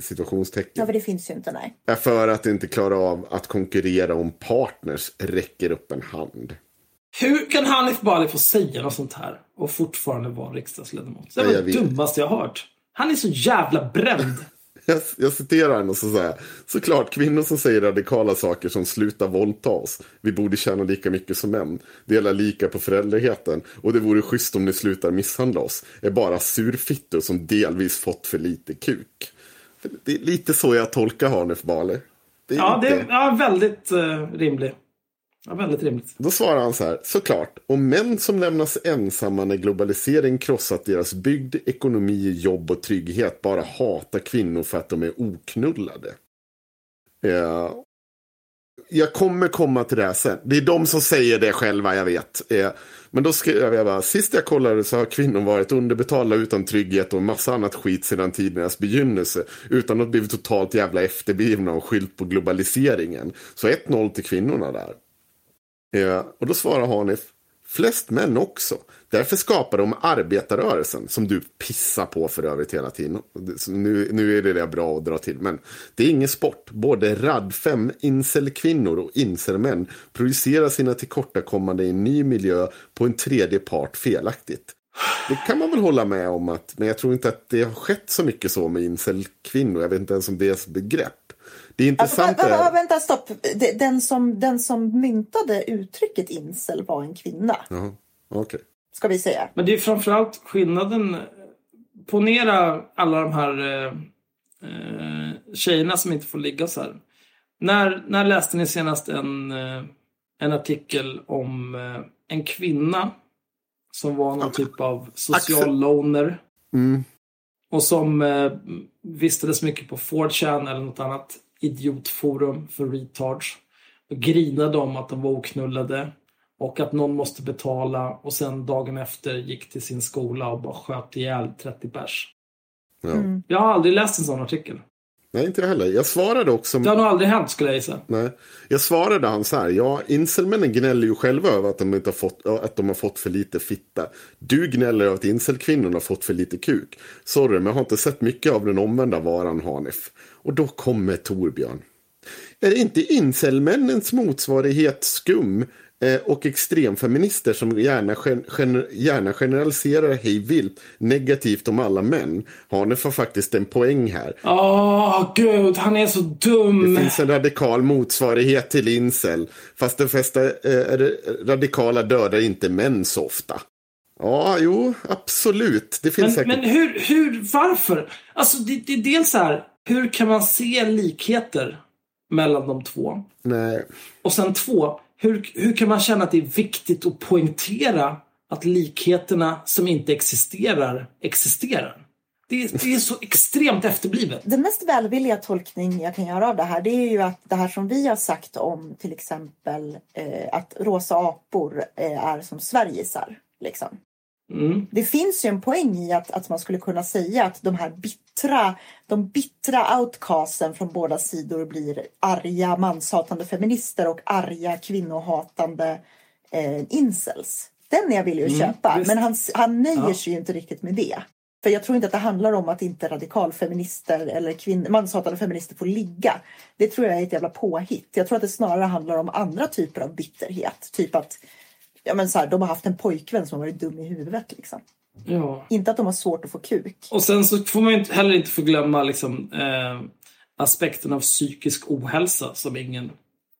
situationstecken 0.00 0.72
Ja, 0.74 0.86
för 0.86 0.92
det 0.92 1.00
finns 1.00 1.30
ju 1.30 1.34
inte, 1.34 1.52
nej. 1.52 1.76
är 1.86 1.94
för 1.94 2.28
att 2.28 2.46
inte 2.46 2.66
klara 2.66 2.98
av 2.98 3.26
att 3.30 3.46
konkurrera 3.46 4.14
om 4.14 4.32
partners 4.32 5.12
räcker 5.18 5.72
upp 5.72 5.92
en 5.92 6.02
hand. 6.02 6.54
Hur 7.18 7.50
kan 7.50 7.66
Hanif 7.66 8.00
Bali 8.00 8.28
få 8.28 8.38
säga 8.38 8.82
något 8.82 8.94
sånt 8.94 9.12
här 9.12 9.40
och 9.56 9.70
fortfarande 9.70 10.28
vara 10.28 10.52
riksdagsledamot? 10.52 11.34
Det 11.34 11.52
jag 11.52 11.64
det 11.64 11.72
dummaste 11.72 12.20
jag 12.20 12.28
har 12.28 12.38
hört. 12.38 12.66
Han 12.92 13.10
är 13.10 13.14
så 13.14 13.28
jävla 13.28 13.90
bränd. 13.94 14.34
Jag, 14.84 15.00
jag 15.16 15.32
citerar 15.32 15.76
henne 15.76 15.90
och 15.90 15.96
så 15.96 16.12
säger 16.12 16.34
Såklart, 16.66 17.10
kvinnor 17.10 17.42
som 17.42 17.58
säger 17.58 17.80
radikala 17.80 18.34
saker 18.34 18.68
som 18.68 18.84
slutar 18.84 19.28
våldta 19.28 19.70
oss. 19.70 20.02
Vi 20.20 20.32
borde 20.32 20.56
tjäna 20.56 20.84
lika 20.84 21.10
mycket 21.10 21.36
som 21.36 21.50
män. 21.50 21.78
Dela 22.04 22.32
lika 22.32 22.68
på 22.68 22.78
föräldraheten. 22.78 23.62
Och 23.82 23.92
det 23.92 24.00
vore 24.00 24.22
schysst 24.22 24.56
om 24.56 24.64
ni 24.64 24.72
slutar 24.72 25.10
misshandla 25.10 25.60
oss. 25.60 25.84
Är 26.02 26.10
bara 26.10 26.38
surfittor 26.38 27.20
som 27.20 27.46
delvis 27.46 27.98
fått 27.98 28.26
för 28.26 28.38
lite 28.38 28.74
kuk. 28.74 29.32
Det 30.04 30.14
är 30.14 30.18
lite 30.18 30.54
så 30.54 30.74
jag 30.74 30.92
tolkar 30.92 31.28
Hanif 31.28 31.62
Bali. 31.62 31.98
Det 32.48 32.54
är 32.54 32.58
Ja, 32.58 32.78
det 32.82 32.88
inte... 32.88 33.00
är 33.00 33.06
ja, 33.08 33.36
väldigt 33.38 33.92
uh, 33.92 34.32
rimligt. 34.32 34.76
Ja, 35.46 35.54
väldigt 35.54 35.82
rimligt. 35.82 36.14
Då 36.18 36.30
svarar 36.30 36.60
han 36.60 36.72
så 36.72 36.84
här, 36.84 37.00
såklart. 37.04 37.58
Och 37.66 37.78
män 37.78 38.18
som 38.18 38.38
lämnas 38.38 38.78
ensamma 38.84 39.44
när 39.44 39.56
globalisering 39.56 40.38
krossat 40.38 40.84
deras 40.84 41.14
bygd, 41.14 41.56
ekonomi, 41.66 42.30
jobb 42.30 42.70
och 42.70 42.82
trygghet 42.82 43.42
bara 43.42 43.62
hatar 43.62 44.18
kvinnor 44.18 44.62
för 44.62 44.78
att 44.78 44.88
de 44.88 45.02
är 45.02 45.12
oknullade. 45.16 46.14
Eh, 47.26 47.70
jag 48.88 49.12
kommer 49.12 49.48
komma 49.48 49.84
till 49.84 49.96
det 49.96 50.04
här 50.04 50.12
sen. 50.12 50.38
Det 50.44 50.56
är 50.56 50.60
de 50.60 50.86
som 50.86 51.00
säger 51.00 51.38
det 51.38 51.52
själva, 51.52 51.96
jag 51.96 52.04
vet. 52.04 52.52
Eh, 52.52 52.70
men 53.10 53.22
då 53.22 53.32
skrev 53.32 53.74
jag 53.74 53.86
bara, 53.86 54.02
sist 54.02 54.34
jag 54.34 54.44
kollade 54.44 54.84
så 54.84 54.96
har 54.96 55.04
kvinnor 55.04 55.40
varit 55.40 55.72
underbetalda 55.72 56.36
utan 56.36 56.64
trygghet 56.64 57.12
och 57.12 57.18
en 57.18 57.24
massa 57.24 57.54
annat 57.54 57.74
skit 57.74 58.04
sedan 58.04 58.32
tidernas 58.32 58.78
begynnelse. 58.78 59.44
Utan 59.70 60.00
att 60.00 60.08
blivit 60.08 60.30
totalt 60.30 60.74
jävla 60.74 61.02
efterblivna 61.02 61.72
och 61.72 61.84
skylt 61.84 62.16
på 62.16 62.24
globaliseringen. 62.24 63.32
Så 63.54 63.68
1-0 63.68 64.12
till 64.12 64.24
kvinnorna 64.24 64.72
där. 64.72 64.94
Eh, 65.92 66.24
och 66.38 66.46
då 66.46 66.54
svarar 66.54 66.86
Hanif, 66.86 67.20
flest 67.66 68.10
män 68.10 68.36
också. 68.36 68.78
Därför 69.10 69.36
skapar 69.36 69.78
de 69.78 69.94
arbetarrörelsen, 70.00 71.08
som 71.08 71.28
du 71.28 71.40
pissar 71.40 72.06
på 72.06 72.28
för 72.28 72.42
övrigt 72.42 72.74
hela 72.74 72.90
tiden. 72.90 73.22
Nu, 73.68 74.08
nu 74.12 74.38
är 74.38 74.42
det 74.42 74.52
det 74.52 74.66
bra 74.66 74.98
att 74.98 75.04
dra 75.04 75.18
till, 75.18 75.38
men 75.40 75.58
det 75.94 76.04
är 76.04 76.10
ingen 76.10 76.28
sport. 76.28 76.70
Både 76.70 77.14
radfem, 77.14 77.92
incelkvinnor 78.00 78.98
och 78.98 79.10
incelmän 79.14 79.86
projicerar 80.12 80.68
sina 80.68 80.94
tillkortakommande 80.94 81.84
i 81.84 81.90
en 81.90 82.04
ny 82.04 82.24
miljö 82.24 82.66
på 82.94 83.04
en 83.04 83.12
tredje 83.12 83.58
part 83.58 83.96
felaktigt. 83.96 84.72
Det 85.28 85.38
kan 85.46 85.58
man 85.58 85.70
väl 85.70 85.80
hålla 85.80 86.04
med 86.04 86.28
om, 86.28 86.48
att, 86.48 86.74
men 86.76 86.88
jag 86.88 86.98
tror 86.98 87.12
inte 87.12 87.28
att 87.28 87.48
det 87.48 87.62
har 87.62 87.74
skett 87.74 88.10
så 88.10 88.24
mycket 88.24 88.52
så 88.52 88.68
med 88.68 88.82
incelkvinnor. 88.82 89.82
Jag 89.82 89.88
vet 89.88 90.00
inte 90.00 90.12
ens 90.14 90.28
om 90.28 90.38
det 90.38 90.48
är 90.48 90.52
ett 90.52 90.66
begrepp. 90.66 91.19
Det 91.76 91.88
är 91.88 91.96
Alltså, 92.02 92.22
intressant. 92.22 92.38
vä- 92.52 92.56
vä- 92.58 92.68
är- 92.68 92.72
vänta, 92.72 93.00
stopp. 93.00 93.30
Den 93.78 94.00
som, 94.00 94.40
den 94.40 94.58
som 94.58 95.00
myntade 95.00 95.70
uttrycket 95.70 96.30
incel 96.30 96.84
var 96.84 97.02
en 97.02 97.14
kvinna, 97.14 97.56
Jaha, 97.70 97.92
okej. 98.28 98.60
ska 98.92 99.08
vi 99.08 99.18
säga. 99.18 99.48
Men 99.54 99.66
det 99.66 99.74
är 99.74 99.78
framförallt 99.78 100.40
skillnaden. 100.44 101.16
Ponera 102.06 102.82
alla 102.94 103.20
de 103.20 103.32
här 103.32 103.58
eh, 103.58 103.92
eh, 104.62 105.54
tjejerna 105.54 105.96
som 105.96 106.12
inte 106.12 106.26
får 106.26 106.38
ligga 106.38 106.66
så 106.66 106.80
här. 106.80 106.96
När, 107.60 108.04
när 108.08 108.24
läste 108.24 108.56
ni 108.56 108.66
senast 108.66 109.08
en, 109.08 109.52
eh, 109.52 109.82
en 110.40 110.52
artikel 110.52 111.20
om 111.26 111.74
eh, 111.74 112.36
en 112.36 112.44
kvinna 112.44 113.10
som 113.92 114.16
var 114.16 114.36
någon 114.36 114.52
typ 114.52 114.80
av 114.80 115.10
social 115.14 115.58
Axel. 115.58 115.80
loner 115.80 116.42
Mm. 116.72 117.04
och 117.70 117.82
som 117.82 118.22
eh, 118.22 118.52
vistades 119.02 119.62
mycket 119.62 119.88
på 119.88 119.96
4chan 119.96 120.70
eller 120.70 120.80
något 120.80 121.00
annat 121.00 121.36
idiotforum 121.60 122.68
för 122.68 122.86
retards. 122.86 123.56
Och 124.10 124.16
grinade 124.16 124.78
om 124.78 124.96
att 124.96 125.08
de 125.08 125.22
var 125.22 125.30
oknullade 125.30 126.12
och 126.58 126.80
att 126.80 126.92
någon 126.92 127.14
måste 127.14 127.42
betala 127.42 128.10
och 128.10 128.32
sen 128.32 128.66
dagen 128.66 128.96
efter 128.96 129.34
gick 129.34 129.70
till 129.70 129.82
sin 129.82 130.02
skola 130.02 130.48
och 130.48 130.60
bara 130.60 130.74
sköt 130.74 131.16
ihjäl 131.16 131.50
30 131.62 131.88
pers. 131.88 132.34
Ja. 133.02 133.10
Mm. 133.10 133.42
Jag 133.46 133.60
har 133.60 133.72
aldrig 133.72 133.94
läst 133.94 134.18
en 134.18 134.24
sån 134.24 134.42
artikel. 134.42 134.80
Nej, 135.32 135.46
inte 135.46 135.60
jag 135.60 135.68
heller. 135.68 135.86
Jag 135.86 136.06
svarade 136.06 136.50
också. 136.50 136.78
Det 136.78 136.88
har 136.88 136.96
nog 136.96 137.06
aldrig 137.06 137.28
hänt 137.28 137.50
skulle 137.50 137.70
jag 137.70 137.74
gissa. 137.74 138.00
Nej. 138.06 138.30
Jag 138.68 138.80
svarade 138.80 139.28
han 139.28 139.44
så 139.44 139.56
här. 139.56 139.68
Ja, 139.68 140.00
incelmännen 140.06 140.72
gnäller 140.72 141.06
ju 141.06 141.14
själva 141.14 141.48
över 141.48 141.68
att 141.68 141.78
de, 141.78 141.94
inte 141.94 142.10
har 142.10 142.14
fått, 142.14 142.46
att 142.46 142.76
de 142.76 142.86
har 142.86 142.94
fått 142.94 143.18
för 143.18 143.30
lite 143.30 143.58
fitta. 143.58 144.06
Du 144.38 144.66
gnäller 144.66 145.04
över 145.04 145.14
att 145.14 145.24
incelkvinnorna 145.24 145.94
har 145.94 146.00
fått 146.00 146.24
för 146.24 146.34
lite 146.34 146.56
kuk. 146.56 146.98
Sorry, 147.24 147.54
men 147.54 147.66
jag 147.66 147.72
har 147.72 147.80
inte 147.80 147.96
sett 147.96 148.20
mycket 148.20 148.52
av 148.52 148.66
den 148.66 148.78
omvända 148.78 149.20
varan 149.20 149.60
Hanif. 149.60 150.10
Och 150.42 150.54
då 150.54 150.66
kommer 150.66 151.16
Torbjörn. 151.16 151.82
Är 152.60 152.70
det 152.70 152.76
inte 152.76 153.12
incelmännens 153.14 154.12
motsvarighet 154.12 155.04
skum 155.04 155.66
eh, 156.04 156.20
och 156.24 156.46
extremfeminister 156.46 157.52
som 157.52 157.78
gärna, 157.78 158.16
gen, 158.26 158.44
gen, 158.58 158.86
gärna 158.92 159.32
generaliserar 159.32 160.14
hej 160.14 160.38
vilt 160.38 160.80
negativt 160.98 161.68
om 161.68 161.78
alla 161.78 162.02
män? 162.02 162.44
Hanif 162.70 163.04
har 163.04 163.10
faktiskt 163.10 163.54
en 163.54 163.64
poäng 163.64 164.12
här. 164.12 164.34
Åh, 164.44 165.32
gud, 165.36 165.76
han 165.76 165.96
är 165.96 166.06
så 166.06 166.20
dum. 166.20 166.94
Det 166.94 167.00
finns 167.00 167.20
en 167.20 167.28
radikal 167.28 167.82
motsvarighet 167.82 168.70
till 168.70 168.88
incel. 168.88 169.48
Fast 169.76 169.98
de 169.98 170.08
flesta 170.08 170.44
eh, 170.44 171.08
radikala 171.44 172.02
dödar 172.02 172.40
inte 172.40 172.68
män 172.68 173.04
så 173.04 173.26
ofta. 173.26 173.60
Ja, 174.22 174.56
jo, 174.60 174.94
absolut. 175.08 176.00
Det 176.02 176.10
finns 176.10 176.26
Men, 176.26 176.32
säkert... 176.34 176.46
men 176.46 176.70
hur, 176.70 176.98
hur, 176.98 177.40
varför? 177.52 178.08
Alltså 178.34 178.58
det, 178.58 178.82
det 178.86 178.92
är 178.92 178.96
dels 178.96 179.30
så 179.30 179.38
här, 179.38 179.64
hur 179.88 180.12
kan 180.12 180.28
man 180.28 180.42
se 180.42 180.84
likheter 180.84 181.82
mellan 182.30 182.68
de 182.68 182.84
två? 182.84 183.24
Nej. 183.42 183.84
Och 184.22 184.32
sen 184.32 184.54
två, 184.54 185.00
hur, 185.16 185.50
hur 185.54 185.76
kan 185.76 185.88
man 185.88 186.00
känna 186.00 186.24
att 186.24 186.30
det 186.30 186.38
är 186.38 186.42
viktigt 186.42 187.06
att 187.06 187.18
poängtera 187.18 188.16
att 188.50 188.64
likheterna 188.64 189.60
som 189.64 189.88
inte 189.88 190.12
existerar, 190.12 191.06
existerar? 191.22 192.06
Det, 192.48 192.62
är- 192.62 192.68
det 192.84 192.94
är 192.94 192.98
så 192.98 193.14
extremt 193.22 193.84
efterblivet. 193.84 194.40
Den 194.44 194.60
mest 194.62 194.88
välvilliga 194.88 195.36
tolkning 195.36 196.00
jag 196.00 196.14
kan 196.14 196.26
göra 196.26 196.48
av 196.48 196.56
det 196.56 196.62
här 196.62 196.80
det 196.82 196.90
är 196.90 197.10
ju 197.10 197.22
att 197.22 197.40
det 197.44 197.54
här 197.54 197.68
som 197.68 197.88
vi 197.88 198.06
har 198.06 198.16
sagt 198.16 198.56
om 198.56 198.94
till 198.98 199.12
exempel 199.12 199.98
eh, 200.14 200.48
att 200.52 200.74
rosa 200.80 201.16
apor 201.16 201.84
eh, 201.96 202.24
är 202.24 202.40
som 202.40 202.60
Sverigesar. 202.60 203.38
Liksom. 203.60 203.88
Mm. 204.50 204.86
Det 204.90 205.04
finns 205.04 205.44
ju 205.44 205.48
en 205.48 205.60
poäng 205.60 205.98
i 205.98 206.12
att, 206.12 206.30
att 206.30 206.48
man 206.48 206.58
skulle 206.58 206.78
kunna 206.78 207.02
säga 207.02 207.44
att 207.44 207.62
de 207.62 207.74
här 207.74 207.90
bittra, 207.90 208.74
de 209.06 209.28
bittra 209.28 209.98
outcasten 210.00 210.74
från 210.74 210.88
båda 210.92 211.18
sidor 211.18 211.64
blir 211.66 212.06
arga 212.20 212.76
manshatande 212.76 213.44
feminister 213.44 214.08
och 214.08 214.20
arga 214.26 214.76
kvinnohatande 214.76 216.00
eh, 216.50 216.82
incels. 216.94 217.70
Den 217.88 218.12
är 218.12 218.16
jag 218.16 218.24
villig 218.24 218.44
att 218.44 218.50
Mm, 218.52 218.60
köpa, 218.60 218.96
visst. 218.98 219.08
men 219.08 219.18
han, 219.18 219.34
han 219.54 219.82
nöjer 219.82 220.08
Ja. 220.08 220.14
sig 220.14 220.32
ju 220.32 220.38
inte 220.38 220.52
riktigt 220.52 220.82
med 220.82 220.94
det. 220.94 221.16
För 221.62 221.70
jag 221.70 221.82
tror 221.84 221.96
inte 221.96 222.06
att 222.06 222.12
det 222.12 222.18
handlar 222.18 222.52
om 222.52 222.68
att 222.68 222.82
inte 222.82 223.08
radikalfeminister 223.08 224.26
eller 224.26 224.52
kvinn, 224.52 224.86
manshatande 224.90 225.38
feminister 225.38 225.74
får 225.76 225.86
ligga. 225.86 226.34
Det 226.76 226.86
tror 226.86 227.06
jag 227.06 227.18
är 227.18 227.22
ett 227.22 227.32
jävla 227.32 227.48
påhitt. 227.48 228.08
Jag 228.14 228.26
tror 228.28 228.36
att 228.36 228.42
det 228.42 228.48
snarare 228.48 228.84
handlar 228.84 229.16
om 229.18 229.28
andra 229.28 229.66
typer 229.66 230.00
av 230.00 230.14
bitterhet. 230.14 230.90
Typ 230.92 231.14
att 231.14 231.38
ja, 232.04 232.14
men 232.14 232.28
så 232.28 232.38
här, 232.38 232.46
de 232.46 232.60
har 232.60 232.68
haft 232.68 232.86
en 232.86 232.96
pojkvän 232.96 233.46
som 233.46 233.58
har 233.58 233.66
varit 233.66 233.80
dum 233.80 233.98
i 233.98 234.04
huvudet. 234.04 234.52
Liksom. 234.56 234.80
Ja. 235.24 235.66
Inte 235.70 235.90
att 235.90 235.96
de 235.96 236.06
har 236.06 236.12
svårt 236.12 236.44
att 236.44 236.50
få 236.50 236.58
kuk. 236.58 237.08
Och 237.10 237.22
sen 237.22 237.44
så 237.44 237.58
får 237.58 237.80
man 237.80 237.92
ju 237.92 237.98
inte, 237.98 238.14
heller 238.14 238.34
inte 238.34 238.50
förglömma 238.50 239.02
liksom, 239.02 239.52
eh, 239.52 240.00
aspekten 240.56 241.12
av 241.12 241.20
psykisk 241.20 241.90
ohälsa 241.90 242.54
som 242.54 242.76
ingen 242.76 243.10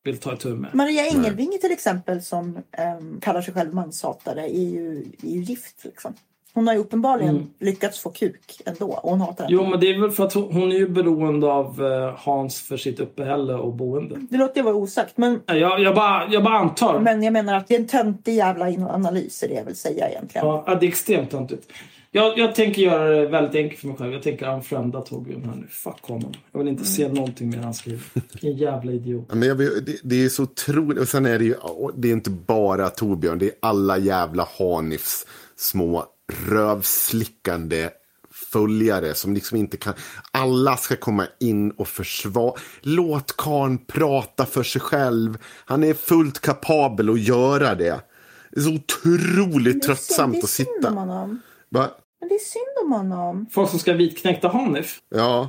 vill 0.04 0.18
ta 0.18 0.34
itu 0.34 0.48
med. 0.48 0.74
Maria 0.74 1.06
Engelvinge 1.06 1.58
till 1.58 1.72
exempel 1.72 2.22
som 2.22 2.58
ehm, 2.72 3.20
kallar 3.20 3.42
sig 3.42 3.54
själv 3.54 3.74
manshatare 3.74 4.56
är 4.56 4.70
ju, 4.70 4.98
är 5.22 5.30
ju 5.30 5.42
gift. 5.42 5.84
Liksom. 5.84 6.14
Hon 6.54 6.66
har 6.66 6.74
ju 6.74 6.80
uppenbarligen 6.80 7.30
Mm. 7.36 7.50
lyckats 7.58 7.98
få 7.98 8.10
kuk 8.10 8.60
ändå 8.66 8.86
och 8.86 9.10
hon 9.10 9.20
hatar 9.20 9.46
Jo, 9.48 9.66
men 9.66 9.80
det 9.80 9.86
är 9.90 10.00
väl 10.00 10.10
för 10.10 10.24
att 10.24 10.32
hon, 10.32 10.52
hon 10.52 10.72
är 10.72 10.76
ju 10.76 10.88
beroende 10.88 11.46
av 11.46 11.84
eh, 11.86 12.14
Hans 12.18 12.60
för 12.60 12.76
sitt 12.76 13.00
uppehälle 13.00 13.54
och 13.54 13.74
boende. 13.74 14.16
Det 14.30 14.36
låter 14.36 14.56
ju 14.56 14.62
vara 14.64 14.74
osagt 14.74 15.16
men, 15.16 15.40
Jag, 15.46 15.80
jag, 15.80 15.94
bara, 15.94 16.28
jag 16.32 16.44
bara 16.44 16.58
antar. 16.58 17.00
men 17.00 17.22
jag 17.22 17.32
menar 17.32 17.54
att 17.56 17.68
det 17.68 17.74
är 17.74 17.80
en 17.80 17.86
töntig 17.86 18.34
jävla 18.34 18.64
analys 18.94 19.42
är 19.42 19.48
det 19.48 19.54
jag 19.54 19.64
vill 19.64 19.76
säga 19.76 20.08
egentligen. 20.08 20.46
Ja, 20.46 20.76
det 20.80 20.86
är 20.86 20.88
extremt 20.88 21.30
töntigt. 21.30 21.72
Jag, 22.12 22.38
jag 22.38 22.54
tänker 22.54 22.82
göra 22.82 23.08
det 23.08 23.26
väldigt 23.26 23.54
enkelt 23.54 23.80
för 23.80 23.88
mig 23.88 23.96
själv. 23.96 24.12
Jag 24.12 24.22
tänker 24.22 24.54
unfrienda 24.54 25.00
Torbjörn 25.00 25.44
här 25.44 25.54
nu. 25.56 25.66
Fuck 25.70 26.02
honom. 26.02 26.32
Jag 26.52 26.58
vill 26.58 26.68
inte 26.68 26.84
se 26.84 27.08
någonting 27.08 27.50
mer 27.50 27.58
han 27.58 27.74
skriver. 27.74 28.02
Vilken 28.32 28.52
jävla 28.56 28.92
idiot. 28.92 29.24
Men 29.34 29.42
jag, 29.48 29.58
det, 29.58 30.00
det 30.02 30.24
är 30.24 30.28
så 30.28 30.42
otroligt. 30.42 30.98
Och 30.98 31.08
sen 31.08 31.26
är 31.26 31.38
det 31.38 31.44
ju, 31.44 31.54
det 31.96 32.08
är 32.08 32.12
inte 32.12 32.30
bara 32.30 32.88
Torbjörn. 32.88 33.38
Det 33.38 33.46
är 33.46 33.52
alla 33.62 33.98
jävla 33.98 34.48
Hanifs 34.58 35.26
små 35.56 36.04
rövslickande 36.48 37.90
följare 38.32 39.14
som 39.14 39.34
liksom 39.34 39.56
inte 39.56 39.76
kan. 39.76 39.94
Alla 40.30 40.76
ska 40.76 40.96
komma 40.96 41.26
in 41.40 41.70
och 41.70 41.88
försvara. 41.88 42.54
Låt 42.80 43.36
karln 43.36 43.78
prata 43.78 44.46
för 44.46 44.62
sig 44.62 44.80
själv. 44.80 45.38
Han 45.64 45.84
är 45.84 45.94
fullt 45.94 46.40
kapabel 46.40 47.10
att 47.10 47.20
göra 47.20 47.74
det. 47.74 48.00
Det 48.50 48.60
är 48.60 48.62
så 48.62 48.74
otroligt 48.74 49.82
det 49.82 49.86
tröttsamt 49.86 50.36
är 50.36 50.42
att 50.42 50.50
synd 50.50 50.68
om 50.68 50.74
sitta. 50.82 50.90
honom. 50.90 51.40
Va? 51.68 51.90
Men 52.20 52.28
det 52.28 52.34
är 52.34 52.38
synd 52.38 52.86
om 52.86 52.92
honom. 52.92 53.46
Folk 53.50 53.70
som 53.70 53.78
ska 53.78 53.92
vitknäckta 53.92 54.48
Hanif. 54.48 54.98
Ja. 55.14 55.48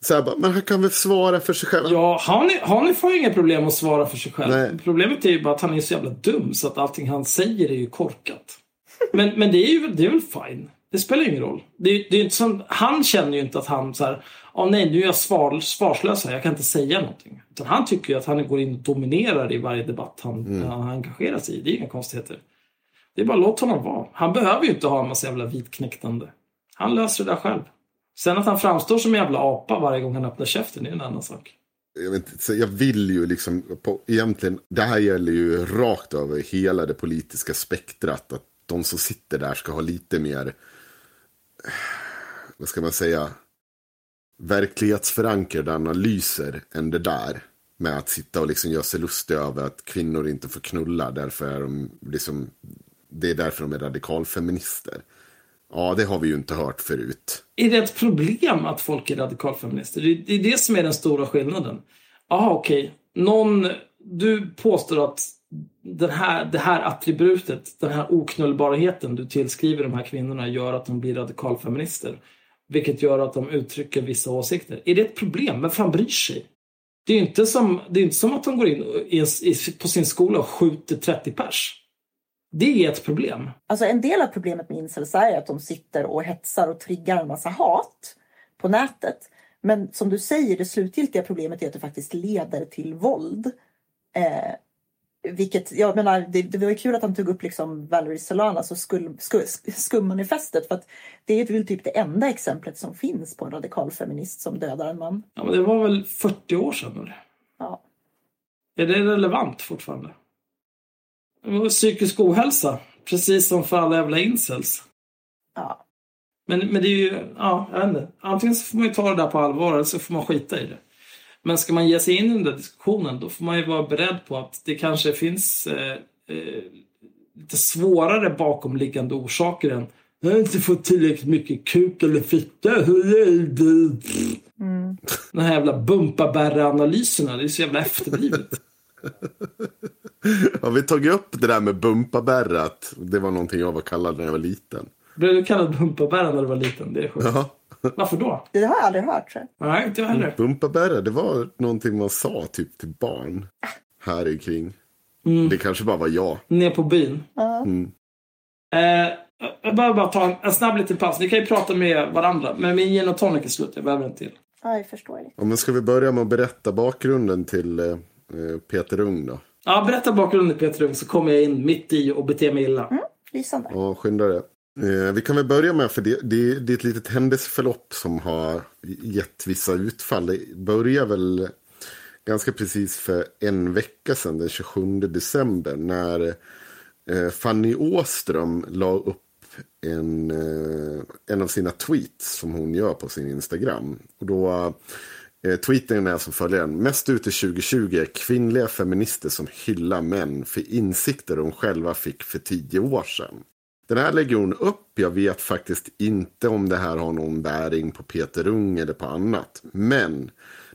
Så 0.00 0.22
bara, 0.22 0.36
men 0.36 0.52
han 0.52 0.62
kan 0.62 0.82
väl 0.82 0.90
svara 0.90 1.40
för 1.40 1.52
sig 1.52 1.68
själv. 1.68 1.92
Ja, 1.92 2.18
Hanif, 2.20 2.62
Hanif 2.62 3.02
har 3.02 3.10
ju 3.10 3.18
inga 3.18 3.30
problem 3.34 3.66
att 3.66 3.74
svara 3.74 4.06
för 4.06 4.16
sig 4.16 4.32
själv. 4.32 4.50
Nej. 4.50 4.78
Problemet 4.84 5.24
är 5.24 5.30
ju 5.30 5.42
bara 5.42 5.54
att 5.54 5.60
han 5.60 5.74
är 5.74 5.80
så 5.80 5.94
jävla 5.94 6.10
dum 6.10 6.54
så 6.54 6.66
att 6.66 6.78
allting 6.78 7.08
han 7.08 7.24
säger 7.24 7.70
är 7.70 7.74
ju 7.76 7.86
korkat. 7.86 8.58
Men, 9.12 9.38
men 9.38 9.52
det 9.52 9.58
är 9.58 9.68
ju 9.68 9.88
det 9.88 10.06
är 10.06 10.10
väl 10.10 10.20
fine. 10.20 10.70
Det 10.92 10.98
spelar 10.98 11.22
ju 11.22 11.30
ingen 11.30 11.42
roll. 11.42 11.62
Det, 11.76 12.06
det 12.10 12.16
är 12.16 12.22
inte 12.24 12.36
som, 12.36 12.62
han 12.68 13.04
känner 13.04 13.32
ju 13.32 13.40
inte 13.40 13.58
att 13.58 13.66
han 13.66 13.94
så 13.94 14.04
här, 14.04 14.24
oh, 14.52 14.70
nej 14.70 14.90
nu 14.90 14.98
är 15.02 15.06
jag 15.06 15.14
svar, 15.14 15.60
svarslös 15.60 16.24
här, 16.24 16.32
jag 16.32 16.42
kan 16.42 16.52
inte 16.52 16.62
säga 16.62 17.00
någonting. 17.00 17.42
Utan 17.50 17.66
han 17.66 17.84
tycker 17.84 18.12
ju 18.12 18.18
att 18.18 18.24
han 18.24 18.48
går 18.48 18.60
in 18.60 18.74
och 18.74 18.80
dominerar 18.80 19.52
i 19.52 19.58
varje 19.58 19.84
debatt 19.84 20.20
han, 20.22 20.62
han 20.62 20.88
engagerar 20.88 21.38
sig 21.38 21.54
i. 21.54 21.60
Det 21.60 21.70
är 21.70 21.76
inga 21.76 21.88
konstigheter. 21.88 22.38
Det 23.16 23.22
är 23.22 23.26
bara 23.26 23.36
låt 23.36 23.60
honom 23.60 23.84
vara. 23.84 24.06
Han 24.12 24.32
behöver 24.32 24.64
ju 24.64 24.70
inte 24.70 24.86
ha 24.86 25.02
en 25.02 25.08
massa 25.08 25.26
jävla 25.26 25.46
vitknäktande. 25.46 26.28
Han 26.74 26.94
löser 26.94 27.24
det 27.24 27.30
där 27.30 27.36
själv. 27.36 27.62
Sen 28.18 28.38
att 28.38 28.46
han 28.46 28.60
framstår 28.60 28.98
som 28.98 29.14
en 29.14 29.20
jävla 29.20 29.38
apa 29.38 29.78
varje 29.78 30.00
gång 30.02 30.14
han 30.14 30.24
öppnar 30.24 30.46
käften, 30.46 30.86
är 30.86 30.90
en 30.90 31.00
annan 31.00 31.22
sak. 31.22 31.54
Jag, 32.04 32.10
vet, 32.10 32.32
inte, 32.32 32.44
så 32.44 32.54
jag 32.54 32.66
vill 32.66 33.10
ju 33.10 33.26
liksom, 33.26 33.62
på, 33.82 34.00
egentligen, 34.06 34.58
det 34.70 34.82
här 34.82 34.98
gäller 34.98 35.32
ju 35.32 35.66
rakt 35.66 36.14
över 36.14 36.42
hela 36.52 36.86
det 36.86 36.94
politiska 36.94 37.54
spektrat. 37.54 38.32
Att 38.32 38.42
de 38.66 38.84
som 38.84 38.98
sitter 38.98 39.38
där 39.38 39.54
ska 39.54 39.72
ha 39.72 39.80
lite 39.80 40.18
mer, 40.18 40.54
vad 42.56 42.68
ska 42.68 42.80
man 42.80 42.92
säga, 42.92 43.30
verklighetsförankrade 44.38 45.74
analyser 45.74 46.62
än 46.74 46.90
det 46.90 46.98
där. 46.98 47.42
Med 47.76 47.98
att 47.98 48.08
sitta 48.08 48.40
och 48.40 48.46
liksom 48.46 48.70
göra 48.70 48.82
sig 48.82 49.00
lustig 49.00 49.34
över 49.34 49.64
att 49.64 49.84
kvinnor 49.84 50.28
inte 50.28 50.48
får 50.48 50.60
knulla. 50.60 51.10
Därför 51.10 51.50
är 51.50 51.60
de 51.60 51.90
liksom, 52.00 52.50
det 53.10 53.30
är 53.30 53.34
därför 53.34 53.62
de 53.62 53.72
är 53.72 53.78
radikalfeminister. 53.78 55.00
Ja, 55.72 55.94
det 55.96 56.04
har 56.04 56.18
vi 56.18 56.28
ju 56.28 56.34
inte 56.34 56.54
hört 56.54 56.80
förut. 56.80 57.44
Är 57.56 57.70
det 57.70 57.76
ett 57.76 57.94
problem 57.94 58.66
att 58.66 58.80
folk 58.80 59.10
är 59.10 59.16
radikalfeminister? 59.16 60.00
Det 60.00 60.34
är 60.34 60.42
det 60.42 60.60
som 60.60 60.76
är 60.76 60.82
den 60.82 60.94
stora 60.94 61.26
skillnaden. 61.26 61.82
Jaha, 62.28 62.50
okej. 62.50 62.94
Någon, 63.14 63.68
du 63.98 64.46
påstår 64.46 65.04
att 65.04 65.20
den 65.82 66.10
här, 66.10 66.44
det 66.44 66.58
här 66.58 66.80
attributet, 66.80 67.80
den 67.80 67.92
här 67.92 68.06
oknullbarheten 68.10 69.14
du 69.14 69.26
tillskriver 69.26 69.82
de 69.82 69.94
här 69.94 70.04
kvinnorna 70.04 70.48
gör 70.48 70.72
att 70.72 70.86
de 70.86 71.00
blir 71.00 71.14
radikalfeminister. 71.14 72.18
Vilket 72.68 73.02
gör 73.02 73.18
att 73.18 73.34
de 73.34 73.48
uttrycker 73.48 74.02
vissa 74.02 74.30
åsikter. 74.30 74.82
Är 74.84 74.94
det 74.94 75.00
ett 75.00 75.16
problem? 75.16 75.62
Vem 75.62 75.70
fan 75.70 75.90
bryr 75.90 76.08
sig? 76.08 76.46
Det 77.06 77.12
är 77.12 77.16
ju 77.16 77.26
inte 77.26 77.46
som, 77.46 77.80
det 77.90 78.00
är 78.00 78.04
inte 78.04 78.14
som 78.14 78.34
att 78.34 78.44
de 78.44 78.56
går 78.56 78.68
in 78.68 78.82
i, 79.06 79.24
i, 79.42 79.54
på 79.78 79.88
sin 79.88 80.06
skola 80.06 80.38
och 80.38 80.46
skjuter 80.46 80.96
30 80.96 81.32
pers. 81.32 81.80
Det 82.52 82.84
är 82.84 82.90
ett 82.90 83.04
problem. 83.04 83.50
Alltså 83.66 83.84
en 83.84 84.00
del 84.00 84.22
av 84.22 84.26
problemet 84.26 84.68
med 84.68 84.78
incels 84.78 85.14
är 85.14 85.38
att 85.38 85.46
de 85.46 85.60
sitter 85.60 86.06
och 86.06 86.24
hetsar 86.24 86.68
och 86.68 86.80
triggar 86.80 87.20
en 87.20 87.28
massa 87.28 87.48
hat 87.48 88.16
på 88.58 88.68
nätet. 88.68 89.18
Men 89.60 89.92
som 89.92 90.10
du 90.10 90.18
säger, 90.18 90.56
det 90.56 90.64
slutgiltiga 90.64 91.22
problemet 91.22 91.62
är 91.62 91.66
att 91.66 91.72
det 91.72 91.80
faktiskt 91.80 92.14
leder 92.14 92.64
till 92.64 92.94
våld. 92.94 93.46
Eh, 94.16 94.54
vilket, 95.24 95.72
jag 95.72 95.96
menar, 95.96 96.26
det, 96.28 96.42
det 96.42 96.58
var 96.58 96.74
kul 96.74 96.94
att 96.94 97.02
han 97.02 97.14
tog 97.14 97.28
upp 97.28 97.42
liksom 97.42 97.86
Valerie 97.86 98.18
Solanas 98.18 98.70
och 98.70 98.78
skul, 98.78 99.16
sku, 99.18 99.40
skummanifestet 99.74 100.68
för 100.68 100.74
att 100.74 100.86
det 101.24 101.40
är 101.40 101.46
väl 101.46 101.66
typ 101.66 101.84
det 101.84 101.98
enda 101.98 102.28
exemplet 102.28 102.78
som 102.78 102.94
finns 102.94 103.36
på 103.36 103.44
en 103.44 103.50
radikalfeminist 103.50 104.40
som 104.40 104.58
dödar 104.58 104.90
en 104.90 104.98
man. 104.98 105.22
Ja, 105.34 105.44
men 105.44 105.52
det 105.52 105.62
var 105.62 105.82
väl 105.82 106.04
40 106.04 106.56
år 106.56 106.72
sedan? 106.72 106.92
Eller? 106.96 107.24
Ja. 107.58 107.80
Är 108.76 108.86
det 108.86 108.94
relevant 108.94 109.62
fortfarande? 109.62 110.10
Psykisk 111.68 112.20
ohälsa, 112.20 112.78
precis 113.04 113.48
som 113.48 113.64
för 113.64 113.76
alla 113.76 113.96
jävla 113.96 114.18
incels. 114.18 114.82
Ja. 115.54 115.86
Men, 116.46 116.58
men 116.58 116.82
det 116.82 116.88
är 116.88 116.96
ju, 116.96 117.34
ja, 117.36 117.68
jag 117.72 117.78
vet 117.78 117.88
inte. 117.88 118.08
Antingen 118.20 118.54
så 118.54 118.64
får 118.64 118.78
man 118.78 118.86
ju 118.86 118.94
ta 118.94 119.10
det 119.10 119.16
där 119.16 119.26
på 119.26 119.38
allvar 119.38 119.74
eller 119.74 119.84
så 119.84 119.98
får 119.98 120.14
man 120.14 120.26
skita 120.26 120.60
i 120.60 120.66
det. 120.66 120.78
Men 121.46 121.58
ska 121.58 121.72
man 121.72 121.88
ge 121.88 122.00
sig 122.00 122.16
in 122.16 122.24
i 122.24 122.28
den 122.28 122.44
där 122.44 122.56
diskussionen 122.56 123.20
då 123.20 123.28
får 123.28 123.44
man 123.44 123.58
ju 123.58 123.66
vara 123.66 123.82
beredd 123.82 124.16
på 124.28 124.36
att 124.36 124.62
det 124.64 124.74
kanske 124.74 125.12
finns 125.12 125.66
eh, 125.66 125.92
eh, 126.28 126.62
lite 127.36 127.56
svårare 127.56 128.30
bakomliggande 128.30 129.14
orsaker 129.14 129.70
än 129.70 129.86
jag 130.20 130.30
har 130.30 130.38
inte 130.38 130.60
fått 130.60 130.84
tillräckligt 130.84 131.28
mycket 131.28 131.64
kuk 131.64 132.02
eller 132.02 132.20
fitta. 132.20 132.76
Mm. 134.60 134.96
De 135.32 135.40
här 135.40 135.54
jävla 135.54 135.78
bumpabärre-analyserna, 135.78 137.36
det 137.36 137.44
är 137.44 137.48
så 137.48 137.62
jävla 137.62 137.80
efterblivet. 137.80 138.50
Har 140.62 140.70
vi 140.70 140.82
tagit 140.82 141.12
upp 141.12 141.28
det 141.30 141.46
där 141.46 141.60
med 141.60 141.76
bumpabärre? 141.76 142.62
Att 142.62 142.94
det 142.96 143.18
var 143.18 143.30
någonting 143.30 143.60
jag 143.60 143.72
var 143.72 143.80
kallad 143.80 144.18
när 144.18 144.24
jag 144.24 144.32
var 144.32 144.38
liten. 144.38 144.86
Blev 145.16 145.34
du 145.34 145.44
kallad 145.44 145.78
bumpabärare 145.78 146.34
när 146.34 146.42
du 146.42 146.48
var 146.48 146.56
liten? 146.56 146.92
Det 146.92 147.04
är 147.04 147.08
sjukt. 147.08 147.26
Ja. 147.34 147.50
Varför 147.96 148.16
då? 148.16 148.46
Det 148.52 148.64
har 148.64 148.76
jag 148.76 148.84
aldrig 148.84 149.04
hört. 149.04 149.32
Så. 149.32 149.38
Nej, 149.60 149.86
inte 149.86 150.00
jag 150.00 150.08
heller. 150.08 150.34
Bumpabärre, 150.36 151.00
det 151.00 151.10
var 151.10 151.48
någonting 151.58 151.98
man 151.98 152.10
sa 152.10 152.46
typ 152.52 152.78
till 152.78 152.88
barn. 152.88 153.46
Här 154.00 154.38
kring. 154.38 154.72
Mm. 155.26 155.48
Det 155.48 155.56
kanske 155.56 155.84
bara 155.84 155.96
var 155.96 156.08
jag. 156.08 156.38
Ner 156.48 156.70
på 156.70 156.82
byn. 156.82 157.24
Mm. 157.64 157.92
Eh, 158.74 159.12
jag 159.62 159.76
behöver 159.76 159.94
bara 159.94 160.06
ta 160.08 160.24
en, 160.24 160.34
en 160.42 160.52
snabb 160.52 160.76
liten 160.76 160.96
paus. 160.96 161.20
Ni 161.20 161.28
kan 161.28 161.38
ju 161.38 161.46
prata 161.46 161.74
med 161.74 162.12
varandra. 162.12 162.54
Men 162.58 162.76
min 162.76 162.88
gin 162.88 163.08
och 163.08 163.18
tonic 163.18 163.44
är 163.44 163.48
slut. 163.48 163.72
Jag 163.74 163.84
behöver 163.84 164.04
en 164.04 164.14
till. 164.14 164.30
Ja, 164.62 164.76
jag 164.76 164.86
förstår 164.86 165.16
det. 165.16 165.30
Ja, 165.36 165.44
men 165.44 165.56
ska 165.56 165.72
vi 165.72 165.80
börja 165.80 166.12
med 166.12 166.22
att 166.22 166.28
berätta 166.28 166.72
bakgrunden 166.72 167.44
till 167.44 167.78
eh, 167.78 167.86
eh, 167.86 167.96
Peter 168.70 169.00
Ung 169.00 169.26
då? 169.26 169.38
Ja, 169.64 169.84
berätta 169.86 170.12
bakgrunden 170.12 170.58
Peter 170.58 170.84
Ung 170.84 170.94
så 170.94 171.06
kommer 171.06 171.32
jag 171.32 171.42
in 171.42 171.66
mitt 171.66 171.92
i 171.92 172.12
och 172.12 172.24
beter 172.24 172.52
mig 172.52 172.62
illa. 172.62 172.98
Lysande. 173.32 173.70
Ja, 173.72 173.94
skynda 173.94 174.26
dig. 174.28 174.42
Eh, 174.82 175.12
vi 175.12 175.20
kan 175.20 175.36
väl 175.36 175.44
börja 175.44 175.72
med, 175.72 175.90
för 175.90 176.02
det, 176.02 176.20
det, 176.22 176.58
det 176.58 176.72
är 176.72 176.76
ett 176.76 176.84
litet 176.84 177.08
händelseförlopp 177.08 177.94
som 177.94 178.18
har 178.18 178.62
gett 179.02 179.46
vissa 179.46 179.72
utfall. 179.72 180.26
Det 180.26 180.56
börjar 180.56 181.06
väl 181.06 181.48
ganska 182.26 182.52
precis 182.52 182.96
för 182.96 183.26
en 183.40 183.72
vecka 183.72 184.14
sedan, 184.14 184.38
den 184.38 184.48
27 184.48 185.00
december, 185.00 185.76
när 185.76 186.34
eh, 187.10 187.30
Fanny 187.30 187.74
Åström 187.74 188.66
la 188.68 188.92
upp 188.92 189.20
en, 189.86 190.30
eh, 190.30 191.02
en 191.30 191.42
av 191.42 191.46
sina 191.46 191.70
tweets 191.70 192.38
som 192.38 192.52
hon 192.52 192.74
gör 192.74 192.94
på 192.94 193.08
sin 193.08 193.30
Instagram. 193.30 193.98
Och 194.18 194.26
då, 194.26 194.74
eh, 195.46 195.56
tweeten 195.56 196.06
är 196.06 196.18
som 196.18 196.32
följer. 196.32 196.66
Mest 196.66 197.08
ute 197.08 197.30
2020 197.30 197.96
är 197.96 198.04
kvinnliga 198.14 198.68
feminister 198.68 199.28
som 199.28 199.46
hyllar 199.66 200.02
män 200.02 200.44
för 200.44 200.72
insikter 200.72 201.36
de 201.36 201.52
själva 201.52 201.94
fick 201.94 202.22
för 202.22 202.38
tio 202.38 202.80
år 202.80 203.02
sedan. 203.02 203.44
Den 203.86 203.98
här 203.98 204.12
lägger 204.12 204.36
hon 204.36 204.54
upp. 204.54 204.90
Jag 204.94 205.10
vet 205.10 205.40
faktiskt 205.40 205.88
inte 205.98 206.48
om 206.48 206.68
det 206.68 206.76
här 206.76 206.96
har 206.96 207.12
någon 207.12 207.42
bäring 207.42 207.90
på 207.90 208.02
Peter 208.02 208.46
Ung 208.48 208.78
eller 208.78 208.92
på 208.92 209.06
annat. 209.06 209.62
Men 209.72 210.30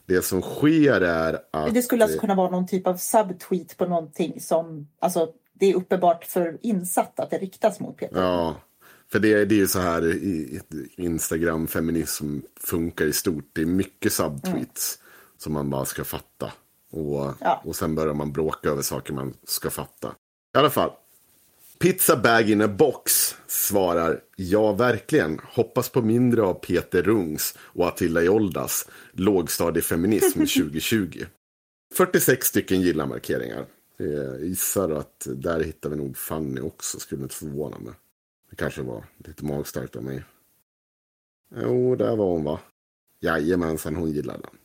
det 0.05 0.21
som 0.21 0.41
sker 0.41 1.01
är 1.01 1.39
att... 1.51 1.73
Det 1.73 1.81
skulle 1.81 2.03
alltså 2.03 2.19
kunna 2.19 2.35
vara 2.35 2.49
någon 2.49 2.67
typ 2.67 2.87
av 2.87 2.95
subtweet 2.97 3.77
på 3.77 3.85
någonting 3.85 4.41
som, 4.41 4.87
alltså 4.99 5.33
det 5.53 5.65
är 5.65 5.75
uppenbart 5.75 6.25
för 6.25 6.57
insatt 6.61 7.19
att 7.19 7.29
det 7.29 7.37
riktas 7.37 7.79
mot 7.79 7.97
Peter. 7.97 8.21
Ja, 8.21 8.55
för 9.11 9.19
det, 9.19 9.45
det 9.45 9.55
är 9.55 9.59
ju 9.59 9.67
så 9.67 9.79
här 9.79 10.05
i 10.05 10.61
Instagram 10.95 11.67
feminism 11.67 12.39
funkar 12.59 13.05
i 13.05 13.13
stort. 13.13 13.49
Det 13.53 13.61
är 13.61 13.65
mycket 13.65 14.13
subtweets 14.13 14.99
som 15.37 15.53
man 15.53 15.69
bara 15.69 15.85
ska 15.85 16.03
fatta. 16.03 16.51
Och, 16.91 17.33
Ja. 17.39 17.61
och 17.65 17.75
sen 17.75 17.95
börjar 17.95 18.13
man 18.13 18.31
bråka 18.31 18.69
över 18.69 18.81
saker 18.81 19.13
man 19.13 19.33
ska 19.43 19.69
fatta. 19.69 20.07
I 20.55 20.57
alla 20.57 20.69
fall. 20.69 20.91
Pizza 21.79 22.15
bag 22.15 22.49
in 22.49 22.61
a 22.61 22.67
box 22.67 23.35
svarar 23.47 24.21
ja 24.35 24.71
verkligen. 24.73 25.39
Hoppas 25.43 25.89
på 25.89 26.01
mindre 26.01 26.41
av 26.41 26.53
Peter 26.53 27.03
Rungs 27.03 27.57
och 27.59 27.87
Attila 27.87 28.21
Joldas 28.21 28.89
lågstadiefeminism 29.11 30.39
2020. 30.39 31.25
46 31.93 32.47
stycken 32.47 32.81
gilla-markeringar. 32.81 33.65
Jag 33.97 34.43
gissar 34.43 34.89
att 34.89 35.27
där 35.35 35.59
hittar 35.59 35.89
vi 35.89 35.95
nog 35.95 36.17
Fanny 36.17 36.61
också, 36.61 36.99
skulle 36.99 37.23
inte 37.23 37.35
förvåna 37.35 37.79
mig. 37.79 37.93
Det 38.49 38.55
kanske 38.55 38.81
var 38.81 39.03
lite 39.17 39.45
magstarkt 39.45 39.95
av 39.95 40.03
mig. 40.03 40.23
Jo, 41.55 41.95
där 41.95 42.15
var 42.15 42.25
hon 42.25 42.43
va? 42.43 42.59
Jajamensan, 43.19 43.95
hon 43.95 44.11
gillar 44.11 44.33
den. 44.33 44.57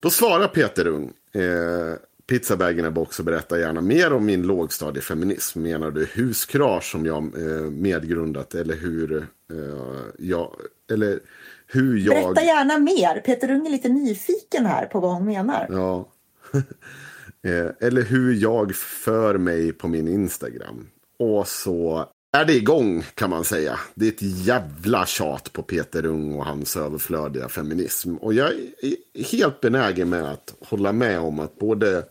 Då 0.00 0.10
svarar 0.10 0.48
Peter 0.48 0.86
Ung. 0.86 1.12
Eh, 1.32 1.94
Pizzabagen 2.30 2.84
är 2.84 2.90
box 2.90 3.18
och 3.18 3.24
berättar 3.24 3.56
gärna 3.56 3.80
mer 3.80 4.12
om 4.12 4.26
min 4.26 4.42
lågstadiefeminism. 4.42 5.62
Menar 5.62 5.90
du 5.90 6.04
huskrasch 6.04 6.90
som 6.90 7.06
jag 7.06 7.16
eh, 7.16 7.70
medgrundat 7.70 8.54
eller 8.54 8.74
hur 8.74 9.16
eh, 9.16 10.00
jag... 10.18 10.50
Eller 10.92 11.20
hur 11.66 11.98
jag... 11.98 12.34
Berätta 12.34 12.46
gärna 12.46 12.78
mer. 12.78 13.20
Peter 13.20 13.50
Ung 13.50 13.66
är 13.66 13.70
lite 13.70 13.88
nyfiken 13.88 14.66
här 14.66 14.86
på 14.86 15.00
vad 15.00 15.12
hon 15.12 15.24
menar. 15.24 15.66
Ja. 15.70 16.08
eh, 17.50 17.88
eller 17.88 18.02
hur 18.02 18.34
jag 18.34 18.74
för 18.74 19.38
mig 19.38 19.72
på 19.72 19.88
min 19.88 20.08
Instagram. 20.08 20.86
Och 21.18 21.48
så 21.48 22.06
är 22.32 22.44
det 22.44 22.54
igång 22.54 23.02
kan 23.14 23.30
man 23.30 23.44
säga. 23.44 23.78
Det 23.94 24.06
är 24.06 24.12
ett 24.12 24.22
jävla 24.22 25.06
tjat 25.06 25.52
på 25.52 25.62
Peter 25.62 26.06
Ung 26.06 26.34
och 26.34 26.46
hans 26.46 26.76
överflödiga 26.76 27.48
feminism. 27.48 28.16
Och 28.16 28.34
jag 28.34 28.48
är 28.48 29.22
helt 29.30 29.60
benägen 29.60 30.08
med 30.08 30.32
att 30.32 30.54
hålla 30.60 30.92
med 30.92 31.20
om 31.20 31.40
att 31.40 31.58
både 31.58 32.04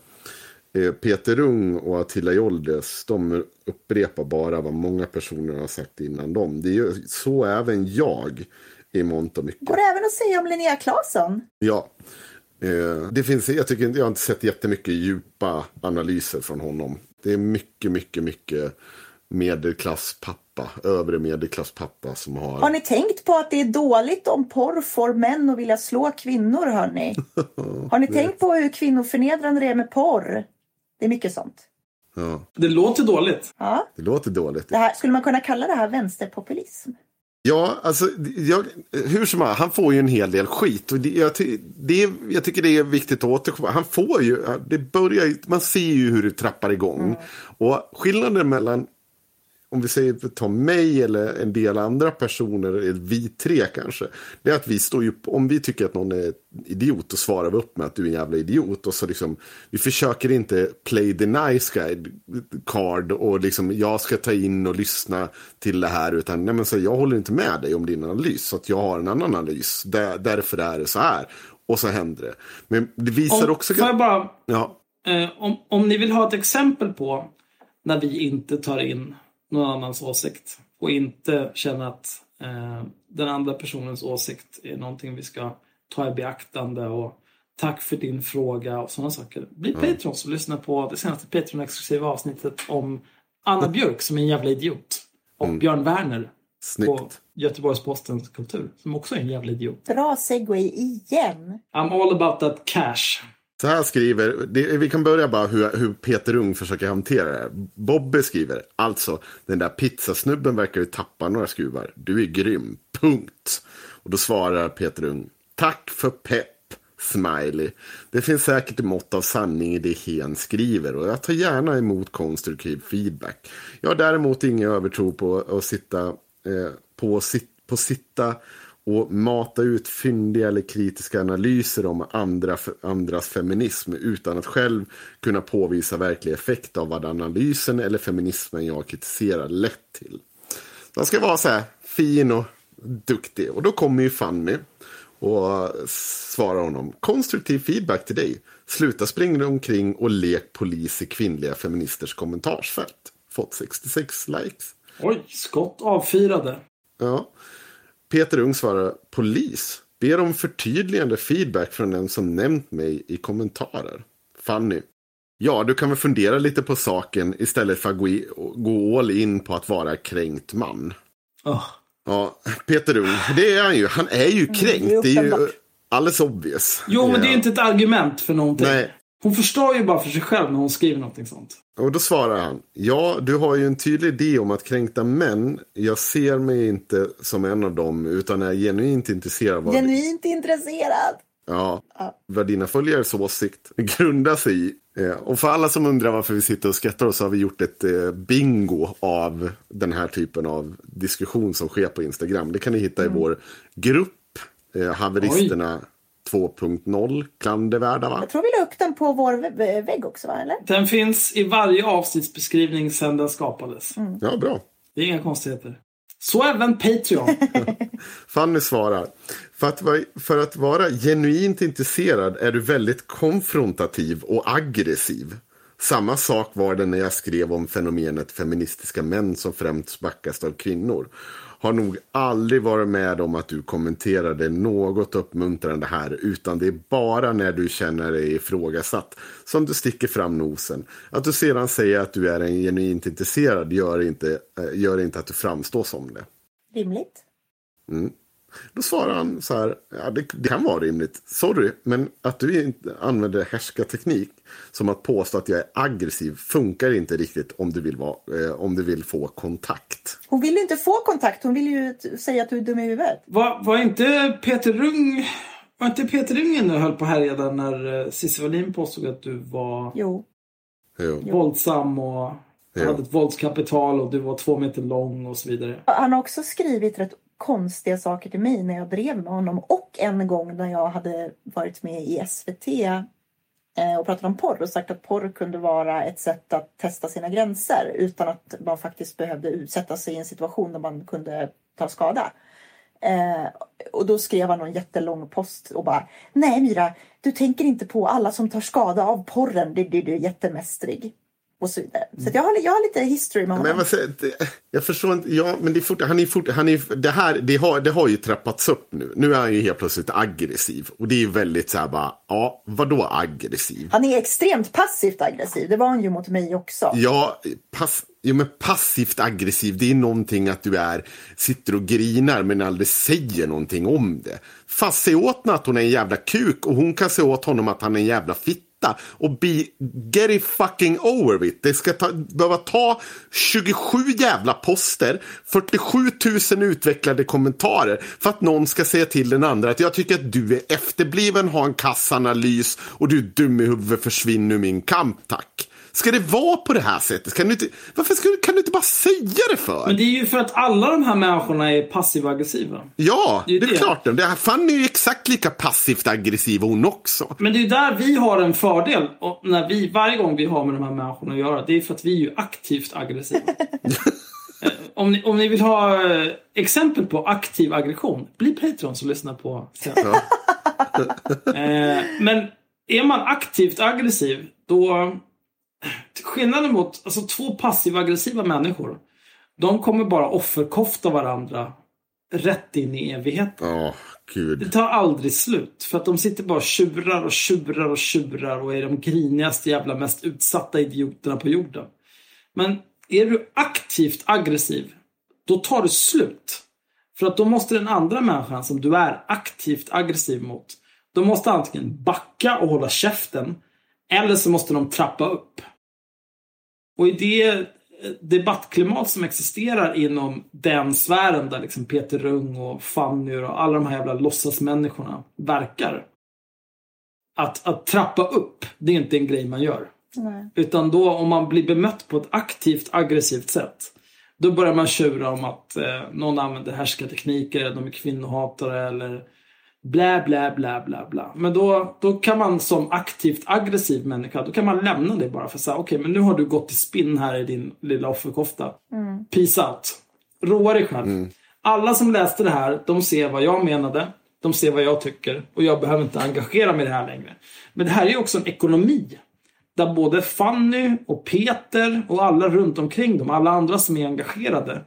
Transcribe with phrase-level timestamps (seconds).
[1.01, 6.61] Peter Ung och Attila Joldes, de upprepar bara vad många personer har sagt innan dem.
[6.61, 8.45] Det är ju så även jag
[8.91, 9.67] i mångt och mycket.
[9.67, 11.41] Går det även att säga om Linnea Claesson?
[11.59, 11.89] Ja.
[12.61, 16.97] Eh, det finns, jag, tycker, jag har inte sett jättemycket djupa analyser från honom.
[17.23, 18.77] Det är mycket, mycket, mycket
[19.29, 22.57] medelklasspappa, övre medelklasspappa som har...
[22.57, 26.11] Har ni tänkt på att det är dåligt om porr får män att vilja slå
[26.11, 27.15] kvinnor, hörni?
[27.91, 30.43] Har ni tänkt på hur kvinnoförnedrande det är med porr?
[30.99, 31.55] Det är mycket sånt.
[32.15, 33.53] Ja, Det låter dåligt.
[33.57, 34.69] Ja, det låter dåligt.
[34.69, 36.91] det här, skulle man kunna kalla det här vänsterpopulism?
[37.41, 38.05] Ja, alltså,
[38.37, 40.91] jag, hur som helst, han får ju en hel del skit.
[40.91, 41.31] Och det, jag,
[41.77, 43.71] det, jag tycker det är viktigt att återkomma.
[43.71, 47.17] Han får ju, det börjar, man ser ju hur det trappar igång.
[47.57, 48.87] Och skillnaden mellan,
[49.71, 54.05] om vi säger ta mig eller en del andra personer, eller vi tre kanske.
[54.41, 56.33] Det är att vi står ju, om vi tycker att någon är
[56.65, 58.87] idiot, då svarar vi upp med att du är en jävla idiot.
[58.87, 59.35] Och så liksom,
[59.69, 62.03] vi försöker inte play the nice guy
[62.65, 65.29] card och liksom jag ska ta in och lyssna
[65.59, 66.11] till det här.
[66.11, 68.45] Utan nej, men så jag håller inte med dig om din analys.
[68.45, 69.83] Så att jag har en annan analys.
[69.83, 71.25] Där, därför är det så här.
[71.67, 72.33] Och så händer det.
[72.67, 73.73] Men det visar Om, också...
[73.73, 77.29] får jag bara, Ja, eh, om, om ni vill ha ett exempel på
[77.85, 79.15] när vi inte tar in
[79.49, 85.23] någon annans åsikt och inte känner att eh, den andra personens åsikt är någonting vi
[85.23, 85.55] ska
[85.95, 87.19] ta i beaktande och
[87.55, 89.47] tack för din fråga och sådana saker.
[89.49, 93.01] Bli Patrons och lyssna på det senaste Patreon-exklusiva avsnittet om
[93.45, 95.01] Anna Björk som är en jävla idiot.
[95.37, 96.89] Och Björn Werner snyggt.
[96.89, 99.85] på Göteborgs-Postens kultur som också är en jävla idiot.
[99.85, 101.59] Bra segway igen.
[101.75, 103.23] I'm all about that cash.
[103.61, 107.37] Så här skriver, det, vi kan börja bara hur, hur Peter Ung försöker hantera det
[107.37, 107.49] här.
[107.75, 111.93] Bobbe skriver, alltså den där pizzasnubben verkar ju tappa några skruvar.
[111.95, 113.61] Du är grym, punkt.
[114.03, 117.71] Och då svarar Peter Ung, tack för pepp, smiley.
[118.11, 121.77] Det finns säkert ett mått av sanning i det Hen skriver och jag tar gärna
[121.77, 123.49] emot konstruktiv feedback.
[123.81, 128.35] Jag har däremot ingen övertro på att sitta eh, på, sit, på sitta
[128.89, 134.85] och mata ut fyndiga eller kritiska analyser om andra, andras feminism utan att själv
[135.19, 140.19] kunna påvisa verklig effekt av vad analysen eller feminismen jag kritiserar lett till.
[140.95, 142.43] Man ska vara så här fin och
[143.05, 143.51] duktig.
[143.51, 144.57] Och då kommer ju Fanny
[145.19, 145.71] och
[146.35, 146.93] svarar honom.
[146.99, 148.41] Konstruktiv feedback till dig.
[148.67, 153.13] Sluta springa omkring och lek polis i kvinnliga feministers kommentarsfält.
[153.31, 154.75] Fått 66 likes.
[154.99, 156.59] Oj, skott avfyrade.
[156.99, 157.31] Ja.
[158.11, 159.81] Peter Ung svarar polis.
[160.01, 164.03] Ber om förtydligande feedback från den som nämnt mig i kommentarer.
[164.41, 164.81] Fanny.
[165.37, 167.97] Ja, du kan väl fundera lite på saken istället för att
[168.55, 170.93] gå, all in på att vara kränkt man.
[171.43, 171.63] Åh.
[172.05, 173.87] Ja, Peter Ung, det är han ju.
[173.87, 175.03] Han är ju kränkt.
[175.03, 175.49] det är ju
[175.89, 176.83] alldeles obvious.
[176.87, 178.67] Jo, men det är inte ett argument för någonting.
[178.67, 178.93] Nej.
[179.23, 181.55] Hon förstår ju bara för sig själv när hon skriver någonting sånt.
[181.79, 182.61] Och då svarar han.
[182.73, 185.59] Ja, du har ju en tydlig idé om att kränkta män.
[185.73, 190.25] Jag ser mig inte som en av dem utan är genuint intresserad av vad, Genuint
[190.25, 191.15] intresserad.
[191.47, 191.81] ja,
[192.27, 194.73] vad dina följares åsikt grundar sig i.
[194.97, 197.61] Eh, Och för alla som undrar varför vi sitter och skrattar så har vi gjort
[197.61, 202.51] ett eh, bingo av den här typen av diskussion som sker på Instagram.
[202.51, 203.39] Det kan ni hitta i vår
[203.75, 204.13] grupp,
[204.75, 205.81] eh, Haveristerna
[206.31, 208.17] 2.0, klandervärda va?
[208.21, 210.41] Jag tror vi la upp den på vår vägg också, va?
[210.41, 210.55] Eller?
[210.67, 213.95] Den finns i varje avsnittsbeskrivning sedan den skapades.
[214.21, 214.59] Ja, bra.
[214.95, 215.79] Det är inga konstigheter.
[216.19, 217.35] Så även Patreon.
[218.27, 219.07] Fanny svarar.
[219.55, 225.35] För att, vara, för att vara genuint intresserad är du väldigt konfrontativ och aggressiv.
[225.81, 230.51] Samma sak var det när jag skrev om fenomenet feministiska män som främst backas av
[230.51, 231.09] kvinnor.
[231.61, 236.79] Har nog aldrig varit med om att du kommenterade något uppmuntrande här utan det är
[236.89, 239.15] bara när du känner dig ifrågasatt
[239.45, 240.85] som du sticker fram nosen.
[241.09, 245.19] Att du sedan säger att du är en genuint intresserad gör inte, eh, gör inte
[245.19, 246.25] att du framstår som det.
[246.79, 247.23] Rimligt.
[248.73, 252.63] Då svarar han så här, ja, det, det kan vara rimligt, sorry, men att du
[252.63, 254.29] inte använder härskarteknik
[254.71, 258.15] som att påstå att jag är aggressiv funkar inte riktigt om du vill, vara,
[258.45, 260.17] eh, om du vill få kontakt.
[260.27, 261.43] Hon vill ju inte få kontakt.
[261.43, 263.21] Hon vill ju säga att du är dum i huvudet.
[263.25, 265.25] Var, var inte Peter Rung...
[265.77, 269.07] Var inte Peter Rung inne och höll på härja där när eh, Cissi Wallin påstod
[269.07, 270.25] att du var Jo.
[270.99, 271.21] Jo.
[271.31, 272.31] våldsam och
[272.73, 272.85] Ja.
[272.85, 275.79] hade ett våldskapital och du var två meter lång och så vidare.
[275.85, 279.59] Han har också skrivit rätt konstiga saker till mig när jag drev med honom.
[279.59, 284.61] Och en gång när jag hade varit med i SVT eh, och pratat om porr
[284.61, 288.77] och sagt att porr kunde vara ett sätt att testa sina gränser utan att man
[288.77, 292.33] faktiskt behövde utsätta sig i en situation där man kunde ta skada.
[293.01, 293.45] Eh,
[293.93, 296.93] och då skrev han någon jättelång post och bara Nej Mira!
[297.21, 299.73] du tänker inte på alla som tar skada av porren.
[299.73, 301.13] Du, du, du är jättemästrig
[301.61, 302.03] och så vidare.
[302.23, 303.77] Så att jag, har, jag har lite history med honom.
[303.77, 303.85] Men
[304.19, 305.35] det- jag förstår inte.
[305.35, 307.91] Ja, men det är fort, han är fort, han är, det här det har, det
[307.91, 309.13] har ju trappats upp nu.
[309.15, 310.89] Nu är han ju helt plötsligt aggressiv.
[310.99, 313.89] Och det är ju väldigt så här bara, ja, vadå aggressiv?
[313.91, 315.69] Han är extremt passivt aggressiv.
[315.69, 316.91] Det var han ju mot mig också.
[316.95, 317.41] Ja,
[317.77, 321.05] pass, jo, men passivt aggressiv, det är någonting att du är,
[321.37, 324.39] sitter och grinar men aldrig säger någonting om det.
[324.67, 327.45] Fast säg åt henne att hon är en jävla kuk och hon kan säga åt
[327.45, 328.61] honom att han är en jävla fitta.
[328.97, 329.65] Och be,
[330.13, 331.57] get it fucking over with.
[331.63, 333.01] Det ska ta, behöva ta
[333.31, 335.97] 27 jävla poster, 47
[336.55, 340.31] 000 utvecklade kommentarer för att någon ska säga till den andra att jag tycker att
[340.31, 344.81] du är efterbliven, har en kassanalys och du är dum i huvudet, försvinn ur min
[344.81, 345.69] kamp, tack.
[345.99, 347.33] Ska det vara på det här sättet?
[347.33, 347.65] Kan du inte,
[347.95, 349.87] varför ska, kan du inte bara säga det för?
[349.87, 352.81] Men det är ju för att alla de här människorna är passiv-aggressiva.
[352.95, 353.77] ja, det det är är det.
[353.77, 354.03] klart.
[354.03, 357.35] Det här Fanny är ju exakt lika passivt aggressiv hon också.
[357.39, 359.09] Men det är ju där vi har en fördel.
[359.19, 361.65] Och när vi, varje gång vi har med de här människorna att göra.
[361.65, 363.41] Det är för att vi är ju aktivt aggressiva.
[364.61, 369.03] Eh, om, ni, om ni vill ha eh, exempel på aktiv aggression, bli Patreon och
[369.07, 369.93] lyssna på sen.
[369.95, 370.21] Ja.
[371.53, 372.47] Eh, men
[372.87, 375.15] är man aktivt aggressiv, då...
[376.23, 378.99] Skillnaden mot alltså, två passiv-aggressiva människor.
[379.57, 381.73] De kommer bara offerkofta varandra
[382.33, 383.67] rätt in i evigheten.
[383.67, 383.93] Ja,
[384.33, 384.59] gud.
[384.59, 385.83] Det tar aldrig slut.
[385.83, 389.69] För att de sitter bara och tjurar och tjurar och tjurar och är de grinigaste
[389.69, 391.85] jävla mest utsatta idioterna på jorden.
[392.55, 392.77] Men
[393.09, 394.93] är du aktivt aggressiv,
[395.47, 396.61] då tar det slut.
[397.19, 400.65] För att då måste den andra människan som du är aktivt aggressiv mot,
[401.15, 403.55] de måste antingen backa och hålla käften,
[404.09, 405.61] eller så måste de trappa upp.
[406.97, 407.65] Och i det eh,
[408.21, 413.85] debattklimat som existerar inom den sfären där liksom Peter Rung och Fanny och alla de
[413.85, 416.05] här jävla låtsasmänniskorna verkar.
[417.35, 419.89] Att, att trappa upp, det är inte en grej man gör.
[420.15, 420.49] Nej.
[420.55, 423.93] Utan då om man blir bemött på ett aktivt aggressivt sätt.
[424.37, 429.23] Då börjar man tjura om att eh, någon använder härskartekniker, de är kvinnohatare eller
[429.83, 431.25] blä, blä, blä, blä, blä.
[431.35, 435.47] Men då, då kan man som aktivt aggressiv människa, då kan man lämna det bara
[435.47, 438.09] för att säga okej, men nu har du gått i spinn här i din lilla
[438.09, 438.73] offerkofta.
[439.35, 440.01] Peace out.
[440.43, 441.07] Roa dig själv.
[441.61, 444.07] Alla som läste det här, de ser vad jag menade.
[444.41, 445.43] De ser vad jag tycker.
[445.53, 447.35] Och jag behöver inte engagera mig i det här längre.
[447.73, 449.19] Men det här är ju också en ekonomi.
[449.77, 454.81] Där både Fanny och Peter och alla runt omkring dem, alla andra som är engagerade.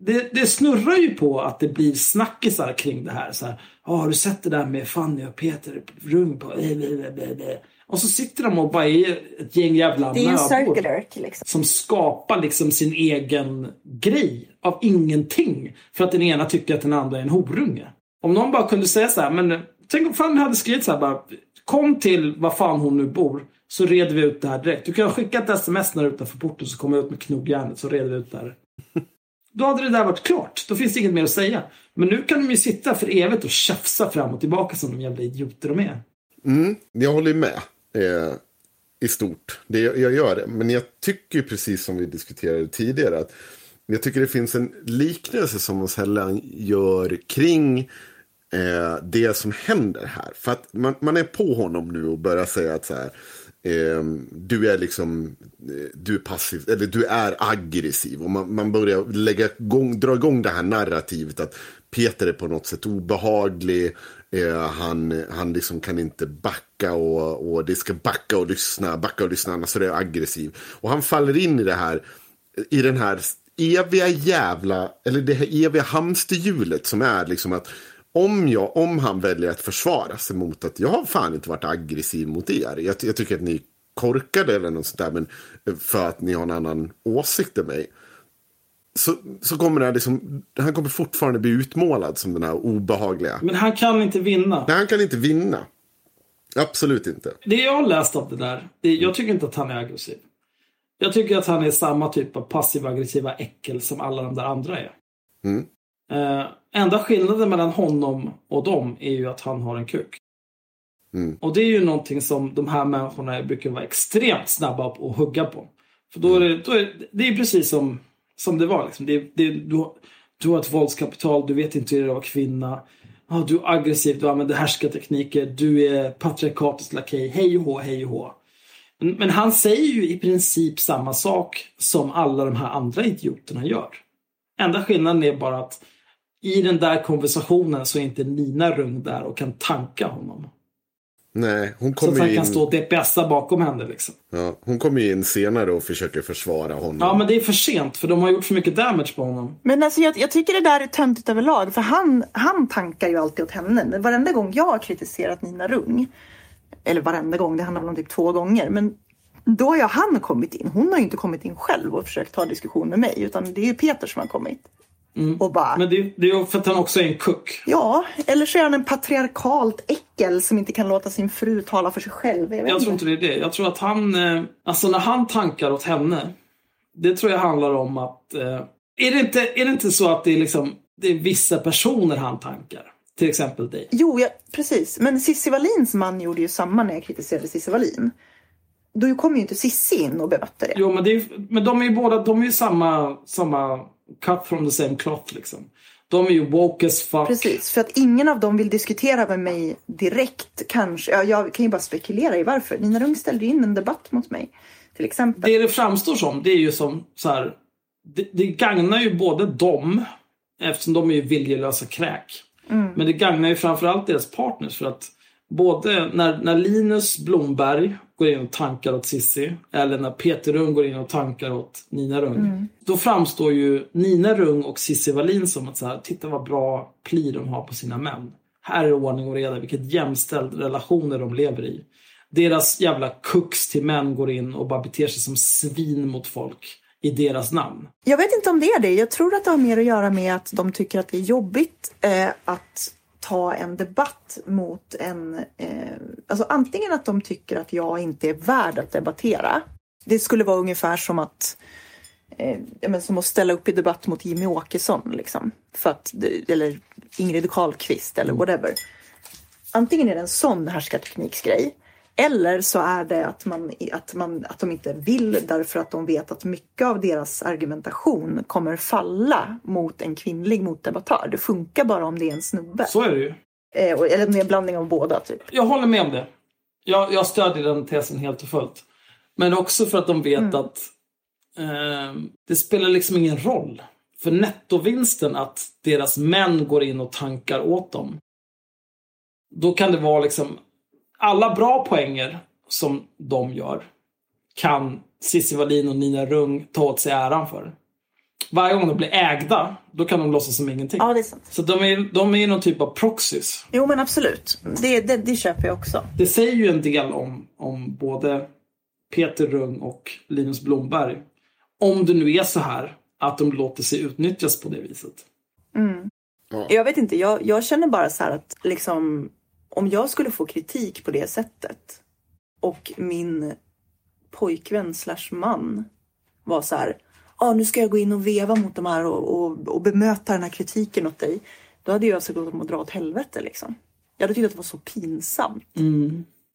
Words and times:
Det, 0.00 0.34
det 0.34 0.46
snurrar 0.46 0.96
ju 0.96 1.14
på 1.14 1.40
att 1.40 1.60
det 1.60 1.68
blir 1.68 1.92
snackisar 1.92 2.72
kring 2.72 3.04
det 3.04 3.10
här. 3.12 3.32
Så 3.32 3.46
här 3.46 3.60
"Ja, 3.86 3.96
har 3.96 4.08
du 4.08 4.14
sett 4.14 4.42
det 4.42 4.50
där 4.50 4.66
med 4.66 4.88
Fanny 4.88 5.26
och 5.26 5.36
Peter 5.36 5.82
Rung 6.02 6.38
på... 6.38 6.52
eh, 6.52 6.76
blä, 6.76 6.96
blä, 6.96 7.10
blä, 7.10 7.34
blä." 7.34 7.58
Och 7.86 7.98
så 7.98 8.06
sitter 8.06 8.44
de 8.44 8.58
och 8.58 8.70
bara 8.72 8.86
är 8.86 9.18
ett 9.40 9.56
gäng 9.56 9.74
jävla 9.74 10.12
Det 10.12 10.24
är 10.24 10.30
en 10.32 10.38
circular 10.38 11.04
liksom. 11.14 11.44
som 11.46 11.64
skapar 11.64 12.40
liksom 12.40 12.70
sin 12.70 12.92
egen 12.92 13.68
grej 13.84 14.48
av 14.62 14.78
ingenting. 14.82 15.76
För 15.92 16.04
att 16.04 16.12
den 16.12 16.22
ena 16.22 16.44
tycker 16.44 16.74
att 16.74 16.80
den 16.80 16.92
andra 16.92 17.18
är 17.18 17.22
en 17.22 17.28
horunge. 17.28 17.86
Om 18.22 18.34
någon 18.34 18.52
bara 18.52 18.68
kunde 18.68 18.88
säga 18.88 19.08
så 19.08 19.20
här, 19.20 19.30
men 19.30 19.60
tänk 19.88 20.06
om 20.06 20.14
Fanny 20.14 20.40
hade 20.40 20.56
skrivit 20.56 20.84
så 20.84 20.92
här 20.92 20.98
bara, 20.98 21.18
kom 21.64 22.00
till 22.00 22.34
var 22.36 22.50
fan 22.50 22.80
hon 22.80 22.96
nu 22.96 23.06
bor, 23.06 23.44
så 23.68 23.86
reder 23.86 24.14
vi 24.14 24.22
ut 24.22 24.40
det 24.40 24.48
här 24.48 24.62
direkt. 24.62 24.86
Du 24.86 24.92
kan 24.92 25.10
skicka 25.10 25.38
ett 25.38 25.50
sms 25.50 25.94
när 25.94 26.02
du 26.02 26.08
är 26.08 26.12
utanför 26.14 26.38
porten 26.38 26.66
så 26.66 26.78
kommer 26.78 26.96
jag 26.96 27.04
ut 27.04 27.10
med 27.10 27.20
knogjärnet 27.20 27.78
så 27.78 27.88
reder 27.88 28.10
vi 28.10 28.16
ut 28.16 28.30
det 28.30 28.38
här. 28.38 28.54
Då 29.58 29.64
hade 29.64 29.82
det 29.82 29.88
där 29.88 30.04
varit 30.04 30.22
klart. 30.22 30.64
Då 30.68 30.76
finns 30.76 30.94
det 30.94 31.00
inget 31.00 31.14
mer 31.14 31.24
att 31.24 31.30
säga. 31.30 31.62
Men 31.94 32.08
nu 32.08 32.22
kan 32.22 32.38
de 32.38 32.50
ju 32.50 32.56
sitta 32.56 32.94
för 32.94 33.16
evigt 33.16 33.44
och 33.44 33.50
tjafsa 33.50 34.10
fram 34.10 34.34
och 34.34 34.40
tillbaka 34.40 34.76
som 34.76 34.90
de 34.90 35.00
jävla 35.00 35.22
idioter 35.22 35.68
de 35.68 35.78
är. 35.78 36.02
Mm, 36.44 36.76
jag 36.92 37.12
håller 37.12 37.34
med. 37.34 37.60
Eh, 37.94 38.34
I 39.00 39.08
stort. 39.08 39.60
Det, 39.66 39.80
jag 39.80 40.12
gör 40.12 40.36
det. 40.36 40.46
Men 40.46 40.70
jag 40.70 40.82
tycker 41.00 41.38
ju 41.38 41.42
precis 41.42 41.84
som 41.84 41.96
vi 41.96 42.06
diskuterade 42.06 42.68
tidigare. 42.68 43.18
att 43.18 43.32
Jag 43.86 44.02
tycker 44.02 44.20
det 44.20 44.26
finns 44.26 44.54
en 44.54 44.72
liknelse 44.84 45.58
som 45.58 45.76
man 45.76 45.88
sällan 45.88 46.40
gör 46.44 47.18
kring 47.26 47.78
eh, 48.52 48.96
det 49.02 49.36
som 49.36 49.52
händer 49.64 50.06
här. 50.06 50.32
För 50.34 50.52
att 50.52 50.72
man, 50.72 50.94
man 51.00 51.16
är 51.16 51.24
på 51.24 51.54
honom 51.54 51.88
nu 51.88 52.06
och 52.06 52.18
börjar 52.18 52.44
säga 52.44 52.74
att 52.74 52.84
så 52.84 52.94
här. 52.94 53.10
Eh, 53.68 54.04
du 54.30 54.70
är 54.70 54.78
liksom 54.78 55.36
eh, 55.68 55.88
du 55.94 56.14
är 56.14 56.18
passiv, 56.18 56.64
eller 56.68 56.86
du 56.86 57.04
är 57.04 57.36
aggressiv. 57.38 58.22
Och 58.22 58.30
man, 58.30 58.54
man 58.54 58.72
börjar 58.72 59.04
lägga 59.12 59.48
igång, 59.58 60.00
dra 60.00 60.14
igång 60.14 60.42
det 60.42 60.50
här 60.50 60.62
narrativet 60.62 61.40
att 61.40 61.54
Peter 61.90 62.26
är 62.26 62.32
på 62.32 62.46
något 62.46 62.66
sätt 62.66 62.86
obehaglig. 62.86 63.96
Eh, 64.30 64.70
han, 64.70 65.24
han 65.30 65.52
liksom 65.52 65.80
kan 65.80 65.98
inte 65.98 66.26
backa 66.26 66.92
och, 66.92 67.52
och 67.52 67.64
det 67.64 67.74
ska 67.74 67.94
backa 67.94 68.38
och 68.38 68.46
lyssna, 68.46 68.96
backa 68.96 69.24
och 69.24 69.30
lyssna, 69.30 69.52
annars 69.52 69.76
är 69.76 69.80
det 69.80 69.94
aggressiv. 69.94 70.56
Och 70.56 70.90
han 70.90 71.02
faller 71.02 71.36
in 71.36 71.60
i 71.60 71.64
det 71.64 71.74
här, 71.74 72.02
i 72.70 72.82
den 72.82 72.96
här 72.96 73.20
eviga 73.58 74.08
jävla, 74.08 74.92
eller 75.04 75.20
det 75.20 75.34
här 75.34 75.64
eviga 75.64 75.82
hamsterhjulet 75.82 76.86
som 76.86 77.02
är 77.02 77.26
liksom 77.26 77.52
att 77.52 77.68
om, 78.14 78.48
jag, 78.48 78.76
om 78.76 78.98
han 78.98 79.20
väljer 79.20 79.50
att 79.50 79.60
försvara 79.60 80.18
sig 80.18 80.36
mot 80.36 80.64
att 80.64 80.80
jag 80.80 80.88
har 80.88 81.04
fan 81.04 81.34
inte 81.34 81.48
varit 81.48 81.64
aggressiv 81.64 82.28
mot 82.28 82.50
er. 82.50 82.76
Jag, 82.76 82.96
jag 83.00 83.16
tycker 83.16 83.34
att 83.34 83.40
ni 83.40 83.54
är 83.54 83.60
korkade 83.94 84.56
eller 84.56 84.70
något 84.70 84.86
sånt 84.86 84.98
där, 84.98 85.10
men 85.10 85.26
för 85.78 86.08
att 86.08 86.20
ni 86.20 86.32
har 86.32 86.42
en 86.42 86.50
annan 86.50 86.92
åsikt 87.04 87.58
än 87.58 87.66
mig. 87.66 87.86
Så, 88.94 89.14
så 89.40 89.58
kommer 89.58 89.80
det 89.80 89.92
liksom, 89.92 90.42
han 90.58 90.74
kommer 90.74 90.88
fortfarande 90.88 91.38
bli 91.38 91.50
utmålad 91.50 92.18
som 92.18 92.32
den 92.32 92.42
här 92.42 92.54
obehagliga. 92.54 93.38
Men 93.42 93.54
han 93.54 93.76
kan 93.76 94.02
inte 94.02 94.20
vinna. 94.20 94.64
Nej, 94.68 94.76
han 94.76 94.86
kan 94.86 95.00
inte 95.00 95.16
vinna. 95.16 95.66
Absolut 96.56 97.06
inte. 97.06 97.32
Det 97.44 97.56
jag 97.56 97.72
har 97.72 97.86
läst 97.86 98.16
av 98.16 98.30
det 98.30 98.36
där, 98.36 98.68
det, 98.80 98.94
jag 98.94 99.14
tycker 99.14 99.32
inte 99.32 99.46
att 99.46 99.54
han 99.54 99.70
är 99.70 99.76
aggressiv. 99.76 100.18
Jag 100.98 101.12
tycker 101.12 101.38
att 101.38 101.46
han 101.46 101.64
är 101.64 101.70
samma 101.70 102.08
typ 102.08 102.36
av 102.36 102.42
passiv-aggressiva 102.42 103.34
äckel 103.34 103.80
som 103.80 104.00
alla 104.00 104.22
de 104.22 104.34
där 104.34 104.44
andra 104.44 104.78
är. 104.78 104.92
Mm. 105.44 105.66
Eh, 106.10 106.46
enda 106.74 106.98
skillnaden 106.98 107.48
mellan 107.48 107.70
honom 107.70 108.30
och 108.48 108.64
dem 108.64 108.96
är 109.00 109.12
ju 109.12 109.26
att 109.26 109.40
han 109.40 109.62
har 109.62 109.76
en 109.76 109.86
kuk. 109.86 110.18
Mm. 111.14 111.36
Och 111.40 111.54
det 111.54 111.60
är 111.60 111.66
ju 111.66 111.84
någonting 111.84 112.20
som 112.20 112.54
de 112.54 112.68
här 112.68 112.84
människorna 112.84 113.42
brukar 113.42 113.70
vara 113.70 113.84
extremt 113.84 114.48
snabba 114.48 114.90
på 114.90 115.10
att 115.10 115.16
hugga 115.16 115.44
på. 115.44 115.68
För 116.12 116.20
då 116.20 116.36
är 116.36 116.40
det, 116.40 116.56
då 116.56 116.72
är, 116.72 117.08
det 117.12 117.28
är 117.28 117.36
precis 117.36 117.68
som, 117.68 118.00
som 118.36 118.58
det 118.58 118.66
var. 118.66 118.86
Liksom. 118.86 119.06
Det, 119.06 119.18
det, 119.34 119.50
du, 119.50 119.84
du 120.42 120.48
har 120.48 120.58
ett 120.60 120.72
våldskapital, 120.72 121.46
du 121.46 121.54
vet 121.54 121.74
inte 121.74 121.96
hur 121.96 122.02
det 122.02 122.06
är 122.06 122.10
att 122.10 122.14
vara 122.14 122.24
kvinna. 122.24 122.80
Ja, 123.30 123.44
du 123.48 123.56
är 123.56 123.70
aggressiv, 123.70 124.20
du 124.20 124.28
använder 124.28 124.54
härskartekniker, 124.54 125.46
du 125.46 125.86
är 125.86 126.10
patriarkatets 126.10 126.92
lakej, 126.92 127.28
hej 127.28 127.58
och 127.58 127.64
hå, 127.64 127.78
hej 127.78 128.04
och 128.04 128.10
hå. 128.10 128.34
Men, 129.00 129.10
men 129.10 129.30
han 129.30 129.52
säger 129.52 129.92
ju 129.92 130.08
i 130.08 130.18
princip 130.18 130.80
samma 130.80 131.12
sak 131.12 131.66
som 131.78 132.10
alla 132.10 132.44
de 132.44 132.56
här 132.56 132.68
andra 132.68 133.04
idioterna 133.04 133.66
gör. 133.66 133.88
Enda 134.60 134.84
skillnaden 134.84 135.22
är 135.22 135.36
bara 135.36 135.58
att 135.58 135.84
i 136.42 136.62
den 136.62 136.78
där 136.78 137.02
konversationen 137.02 137.86
så 137.86 137.98
är 137.98 138.02
inte 138.02 138.24
Nina 138.24 138.70
Rung 138.70 139.02
där 139.02 139.22
och 139.22 139.36
kan 139.36 139.52
tanka 139.52 140.06
honom. 140.06 140.46
Nej, 141.34 141.74
hon 141.78 141.88
Så 141.88 141.94
att 141.94 142.00
kommer 142.00 142.20
han 142.20 142.28
ju 142.28 142.36
kan 142.36 142.44
in, 142.44 142.50
stå 142.50 142.62
och 142.62 142.70
DPSa 142.70 143.28
bakom 143.28 143.62
henne 143.62 143.84
liksom. 143.84 144.14
ja, 144.32 144.56
hon 144.60 144.78
kommer 144.78 145.00
ju 145.00 145.12
in 145.12 145.24
senare 145.24 145.72
och 145.72 145.82
försöker 145.82 146.22
försvara 146.22 146.74
honom. 146.74 146.98
Ja, 147.00 147.14
men 147.18 147.26
det 147.26 147.36
är 147.36 147.40
för 147.40 147.52
sent 147.52 147.96
för 147.96 148.08
de 148.08 148.22
har 148.22 148.30
gjort 148.30 148.44
för 148.44 148.54
mycket 148.54 148.76
damage 148.76 149.12
på 149.16 149.24
honom. 149.24 149.56
Men 149.62 149.82
alltså 149.82 150.00
jag, 150.00 150.18
jag 150.18 150.30
tycker 150.30 150.52
det 150.52 150.60
där 150.60 150.80
är 150.80 150.86
töntigt 150.86 151.28
överlag. 151.28 151.74
För 151.74 151.80
han, 151.80 152.24
han 152.32 152.68
tankar 152.68 153.08
ju 153.08 153.16
alltid 153.16 153.44
åt 153.44 153.50
henne. 153.50 153.84
Men 153.84 154.02
varenda 154.02 154.32
gång 154.32 154.52
jag 154.54 154.64
har 154.64 154.78
kritiserat 154.78 155.42
Nina 155.42 155.68
Rung. 155.68 156.06
Eller 156.84 157.00
varenda 157.00 157.36
gång, 157.36 157.56
det 157.56 157.62
handlar 157.62 157.80
väl 157.80 157.88
om 157.88 157.96
typ 157.96 158.08
två 158.08 158.32
gånger. 158.32 158.70
Men 158.70 158.94
då 159.44 159.68
har 159.68 159.76
ju 159.76 159.82
han 159.82 160.20
kommit 160.20 160.54
in. 160.54 160.70
Hon 160.74 160.88
har 160.88 160.98
ju 160.98 161.04
inte 161.04 161.16
kommit 161.16 161.44
in 161.44 161.56
själv 161.56 161.94
och 161.94 162.04
försökt 162.04 162.34
ta 162.34 162.44
diskussion 162.44 162.88
med 162.88 162.98
mig. 162.98 163.14
Utan 163.16 163.54
det 163.54 163.60
är 163.60 163.66
ju 163.66 163.74
Peter 163.74 164.06
som 164.06 164.20
har 164.20 164.26
kommit. 164.26 164.60
Och 165.38 165.52
bara, 165.52 165.76
Men 165.76 165.90
det, 165.90 166.14
det 166.16 166.30
är 166.30 166.44
för 166.44 166.58
att 166.58 166.66
han 166.66 166.76
också 166.76 167.00
är 167.00 167.04
en 167.04 167.18
kuck. 167.18 167.62
ja, 167.66 168.04
eller 168.26 168.46
så 168.46 168.58
är 168.58 168.62
han 168.62 168.74
en 168.74 168.84
patriarkalt 168.84 169.84
äckel 169.90 170.42
som 170.42 170.58
inte 170.58 170.72
kan 170.72 170.88
låta 170.88 171.10
sin 171.10 171.28
fru 171.28 171.62
tala 171.62 171.90
för 171.90 172.00
sig 172.00 172.12
själv. 172.12 172.54
Jag 172.54 172.68
Jag 172.68 172.80
tror 172.80 172.92
inte. 172.92 173.04
inte 173.10 173.26
det 173.26 173.32
är 173.34 173.34
det. 173.34 173.40
Jag 173.40 173.52
tror 173.52 173.68
att 173.68 173.78
han, 173.78 174.14
eh, 174.14 174.42
alltså 174.64 174.88
när 174.88 174.98
han 174.98 175.26
tankar 175.26 175.70
åt 175.70 175.82
henne, 175.82 176.32
det 176.96 177.16
tror 177.16 177.32
jag 177.32 177.38
handlar 177.38 177.74
om 177.74 177.98
att, 177.98 178.34
eh, 178.34 178.60
är, 178.96 179.10
det 179.10 179.20
inte, 179.20 179.40
är 179.40 179.64
det 179.64 179.70
inte 179.70 179.90
så 179.90 180.08
att 180.08 180.24
det 180.24 180.32
är 180.32 180.38
liksom, 180.38 180.74
det 181.00 181.08
är 181.08 181.14
vissa 181.18 181.58
personer 181.58 182.16
han 182.16 182.40
tankar? 182.40 182.82
Till 183.18 183.28
exempel 183.28 183.70
dig. 183.70 183.88
Jo, 183.90 184.20
ja, 184.20 184.28
precis. 184.52 184.98
Men 185.00 185.20
Cissi 185.20 185.50
Wallins 185.50 185.94
man 185.94 186.20
gjorde 186.20 186.40
ju 186.40 186.48
samma 186.48 186.82
när 186.82 186.94
jag 186.94 187.04
kritiserade 187.04 187.48
Cissi 187.48 187.70
Wallin. 187.70 188.10
Då 188.94 189.14
kom 189.14 189.34
ju 189.34 189.40
inte 189.40 189.54
Cissi 189.54 189.96
in 189.96 190.20
och 190.20 190.28
bemötte 190.28 190.66
det. 190.66 190.72
Jo, 190.76 190.92
men, 190.92 191.04
det 191.04 191.10
är, 191.10 191.22
men 191.50 191.64
de 191.64 191.80
är 191.80 191.84
ju 191.84 191.90
båda, 191.90 192.22
de 192.22 192.40
är 192.40 192.46
ju 192.46 192.52
samma, 192.52 193.16
samma 193.26 193.80
cut 194.20 194.46
from 194.46 194.64
the 194.64 194.70
same 194.70 194.96
cloth 194.96 195.34
liksom. 195.34 195.70
De 196.08 196.26
är 196.26 196.30
ju 196.30 196.50
woke 196.50 196.86
as 196.86 197.02
fuck. 197.02 197.26
Precis, 197.26 197.72
för 197.72 197.80
att 197.80 197.98
ingen 197.98 198.28
av 198.28 198.40
dem 198.40 198.56
vill 198.56 198.68
diskutera 198.68 199.28
med 199.28 199.40
mig 199.40 199.76
direkt 199.86 200.62
kanske. 200.68 201.10
Ja, 201.10 201.22
jag 201.22 201.54
kan 201.54 201.64
ju 201.64 201.70
bara 201.70 201.80
spekulera 201.80 202.36
i 202.36 202.42
varför. 202.42 202.78
Nina 202.78 203.00
Rung 203.00 203.16
ställde 203.16 203.46
in 203.46 203.64
en 203.64 203.74
debatt 203.74 204.12
mot 204.12 204.30
mig. 204.30 204.50
Till 204.96 205.04
exempel. 205.04 205.52
Det 205.52 205.58
det 205.58 205.68
framstår 205.68 206.14
som, 206.14 206.42
det 206.42 206.50
är 206.50 206.56
ju 206.56 206.72
som 206.72 207.04
så 207.14 207.28
här, 207.28 207.54
det, 208.14 208.28
det 208.32 208.46
gagnar 208.46 209.00
ju 209.00 209.14
både 209.14 209.46
dem, 209.46 210.04
eftersom 210.60 210.92
de 210.92 211.10
är 211.10 211.14
ju 211.14 211.22
viljelösa 211.22 211.86
kräk. 211.86 212.42
Men 212.68 213.06
det 213.06 213.12
gagnar 213.12 213.48
ju 213.48 213.56
framförallt 213.56 214.06
deras 214.06 214.30
partners 214.30 214.76
för 214.78 214.86
att 214.86 215.04
både 215.50 216.10
när, 216.14 216.38
när 216.42 216.58
Linus 216.58 217.18
Blomberg 217.18 217.96
går 218.18 218.28
in 218.28 218.40
och 218.40 218.52
tankar 218.52 218.92
åt 218.92 219.06
Sissi 219.06 219.52
eller 219.72 219.98
när 219.98 220.10
Peter 220.10 220.52
Rung 220.52 220.74
går 220.74 220.86
in 220.86 220.96
och 220.96 221.08
tankar 221.08 221.50
åt 221.50 221.86
Nina 221.88 222.20
Rung. 222.20 222.68
Då 222.86 222.96
framstår 222.96 223.52
ju 223.52 223.84
Nina 223.92 224.34
Rung 224.34 224.62
och 224.62 224.78
Cissi 224.78 225.12
Wallin 225.12 225.46
som 225.46 225.68
att 225.68 225.76
så 225.76 225.86
här, 225.86 225.98
titta 225.98 226.28
vad 226.28 226.44
bra 226.44 226.94
pli 227.04 227.30
de 227.30 227.48
har 227.48 227.62
på 227.62 227.74
sina 227.74 227.98
män. 227.98 228.32
Här 228.62 228.84
är 228.84 228.88
det 228.88 228.94
ordning 228.94 229.28
och 229.28 229.34
reda, 229.34 229.60
vilket 229.60 229.92
jämställd 229.92 230.54
relationer 230.54 231.18
de 231.18 231.34
lever 231.34 231.64
i. 231.64 231.84
Deras 232.30 232.80
jävla 232.80 233.08
kux 233.08 233.68
till 233.68 233.84
män 233.84 234.14
går 234.14 234.30
in 234.30 234.54
och 234.54 234.68
bara 234.68 234.80
beter 234.80 235.06
sig 235.06 235.22
som 235.22 235.36
svin 235.36 236.08
mot 236.08 236.26
folk 236.26 236.66
i 237.02 237.10
deras 237.10 237.52
namn. 237.52 237.88
Jag 238.04 238.16
vet 238.16 238.32
inte 238.36 238.50
om 238.50 238.60
det 238.60 238.66
är 238.66 238.80
det. 238.80 238.94
Jag 238.94 239.10
tror 239.10 239.34
att 239.34 239.44
det 239.44 239.50
har 239.50 239.58
mer 239.58 239.78
att 239.78 239.84
göra 239.84 240.10
med 240.10 240.34
att 240.34 240.50
de 240.52 240.72
tycker 240.72 240.98
att 240.98 241.08
det 241.08 241.16
är 241.16 241.22
jobbigt 241.22 241.94
eh, 242.00 242.28
att 242.44 242.94
ta 243.28 243.54
en 243.54 243.76
debatt 243.76 244.38
mot 244.46 244.94
en... 244.94 245.44
Eh, 245.56 245.68
alltså 246.26 246.46
antingen 246.48 246.92
att 246.92 247.04
de 247.04 247.20
tycker 247.20 247.56
att 247.56 247.72
jag 247.72 247.98
inte 247.98 248.28
är 248.28 248.34
värd 248.34 248.78
att 248.78 248.92
debattera. 248.92 249.62
Det 250.04 250.18
skulle 250.18 250.44
vara 250.44 250.56
ungefär 250.56 250.96
som 250.96 251.18
att 251.18 251.56
eh, 252.38 252.58
men 252.88 253.02
som 253.02 253.18
att 253.18 253.24
ställa 253.24 253.52
upp 253.52 253.68
i 253.68 253.72
debatt 253.72 254.06
mot 254.06 254.24
Jimmy 254.24 254.46
Åkesson. 254.46 255.12
Liksom, 255.16 255.50
för 255.74 255.90
att, 255.90 256.14
eller 256.48 256.80
Ingrid 257.18 257.50
Carlqvist 257.50 258.18
eller 258.18 258.32
whatever. 258.32 258.74
Antingen 259.72 260.08
är 260.08 260.14
det 260.14 260.20
en 260.20 260.28
sån 260.28 260.68
härskartekniksgrej. 260.68 261.74
Eller 262.20 262.60
så 262.60 262.78
är 262.78 263.04
det 263.04 263.26
att, 263.26 263.44
man, 263.44 263.72
att, 263.92 264.14
man, 264.14 264.44
att 264.48 264.58
de 264.58 264.70
inte 264.70 264.92
vill 264.92 265.46
därför 265.46 265.80
att 265.80 265.90
de 265.90 266.06
vet 266.06 266.32
att 266.32 266.44
mycket 266.44 266.86
av 266.86 267.00
deras 267.00 267.42
argumentation 267.42 268.44
kommer 268.46 268.76
falla 268.76 269.58
mot 269.62 270.02
en 270.02 270.14
kvinnlig 270.14 270.62
motdebattör. 270.62 271.28
Det 271.30 271.38
funkar 271.38 271.84
bara 271.84 272.06
om 272.06 272.18
det 272.18 272.28
är 272.28 272.32
en 272.32 272.42
snubbe. 272.42 272.86
Så 272.86 273.02
är 273.02 273.10
det 273.10 273.18
ju. 273.18 273.34
Eh, 273.74 273.92
eller 273.92 274.26
om 274.26 274.32
det 274.32 274.38
är 274.38 274.40
en 274.40 274.46
blandning 274.46 274.76
av 274.76 274.88
båda. 274.88 275.20
Typ. 275.20 275.42
Jag 275.50 275.66
håller 275.66 275.86
med 275.86 276.00
om 276.00 276.10
det. 276.10 276.26
Jag, 276.84 277.12
jag 277.12 277.26
stödjer 277.26 277.64
den 277.64 277.86
tesen 277.86 278.18
helt 278.18 278.42
och 278.42 278.48
fullt. 278.48 278.84
Men 279.36 279.58
också 279.58 279.86
för 279.86 279.98
att 279.98 280.06
de 280.06 280.22
vet 280.22 280.54
att 280.54 280.78
eh, 281.58 282.14
det 282.48 282.56
spelar 282.56 282.88
liksom 282.88 283.16
ingen 283.16 283.36
roll. 283.36 283.82
För 284.18 284.30
nettovinsten 284.30 285.36
att 285.36 285.66
deras 285.84 286.18
män 286.18 286.68
går 286.68 286.82
in 286.82 287.00
och 287.00 287.12
tankar 287.12 287.60
åt 287.60 287.92
dem. 287.92 288.18
Då 289.54 289.72
kan 289.72 289.92
det 289.92 289.98
vara 289.98 290.20
liksom 290.20 290.58
alla 291.18 291.54
bra 291.54 291.84
poänger 291.84 292.38
som 292.68 293.06
de 293.16 293.52
gör 293.52 293.84
kan 294.54 295.00
Cissi 295.22 295.56
Wallin 295.56 295.88
och 295.88 295.96
Nina 295.96 296.26
Rung 296.26 296.66
ta 296.72 296.84
åt 296.84 297.00
sig 297.00 297.12
äran 297.12 297.46
för. 297.46 297.74
Varje 298.52 298.74
gång 298.74 298.88
de 298.88 298.96
blir 298.96 299.14
ägda, 299.14 299.76
då 299.92 300.04
kan 300.04 300.20
de 300.20 300.32
låtsas 300.32 300.56
som 300.56 300.68
ingenting. 300.68 300.98
Ja, 301.02 301.14
det 301.14 301.20
är 301.20 301.22
sant. 301.22 301.42
Så 301.50 301.62
de 301.62 301.72
är, 301.72 302.14
de 302.14 302.34
är 302.34 302.46
någon 302.46 302.60
typ 302.60 302.80
av 302.80 302.94
proxys. 302.94 303.66
Jo, 303.72 303.86
men 303.86 304.00
absolut. 304.00 304.58
Det, 304.82 305.00
det, 305.00 305.16
det 305.16 305.36
köper 305.36 305.66
jag 305.66 305.78
också. 305.78 306.04
Det 306.16 306.26
säger 306.26 306.52
ju 306.52 306.68
en 306.68 306.82
del 306.82 307.12
om, 307.12 307.48
om 307.58 307.96
både 307.96 308.48
Peter 309.14 309.46
Rung 309.46 309.76
och 309.76 310.10
Linus 310.28 310.60
Blomberg. 310.60 311.16
Om 311.80 312.04
det 312.04 312.14
nu 312.14 312.32
är 312.32 312.42
så 312.42 312.60
här 312.60 312.96
att 313.20 313.38
de 313.38 313.52
låter 313.52 313.82
sig 313.82 314.00
utnyttjas 314.00 314.60
på 314.60 314.68
det 314.68 314.80
viset. 314.80 315.14
Jag 316.68 316.84
vet 316.84 316.96
inte, 316.96 317.16
jag, 317.16 317.46
jag 317.46 317.64
känner 317.64 317.86
bara 317.86 318.10
så 318.10 318.24
här 318.24 318.30
att 318.30 318.56
liksom, 318.64 319.28
om 319.78 319.88
jag 319.88 320.10
skulle 320.10 320.30
få 320.30 320.46
kritik 320.46 321.04
på 321.04 321.10
det 321.10 321.30
sättet 321.30 322.00
och 322.60 322.92
min 322.96 323.54
pojkvän 324.30 324.94
slash 324.94 325.28
man 325.30 325.84
var 326.44 326.62
så 326.62 326.76
här, 326.76 326.96
ah, 327.36 327.52
nu 327.52 327.64
ska 327.64 327.80
jag 327.80 327.90
gå 327.90 327.98
in 327.98 328.12
och 328.12 328.26
veva 328.26 328.56
mot 328.56 328.74
de 328.74 328.86
här 328.86 329.04
och, 329.06 329.44
och, 329.44 329.68
och 329.68 329.82
bemöta 329.82 330.32
den 330.32 330.42
här 330.42 330.50
kritiken 330.50 331.06
åt 331.06 331.18
dig. 331.18 331.40
Då 331.82 331.92
hade 331.92 332.06
jag 332.06 332.14
alltså 332.14 332.32
gått 332.32 332.54
och 332.54 332.66
dra 332.66 332.76
åt 332.76 332.90
helvete 332.90 333.40
liksom. 333.40 333.74
Jag 334.16 334.24
hade 334.24 334.34
tyckt 334.34 334.44
att 334.44 334.52
det 334.52 334.56
var 334.56 334.62
så 334.62 334.78
pinsamt. 334.78 335.64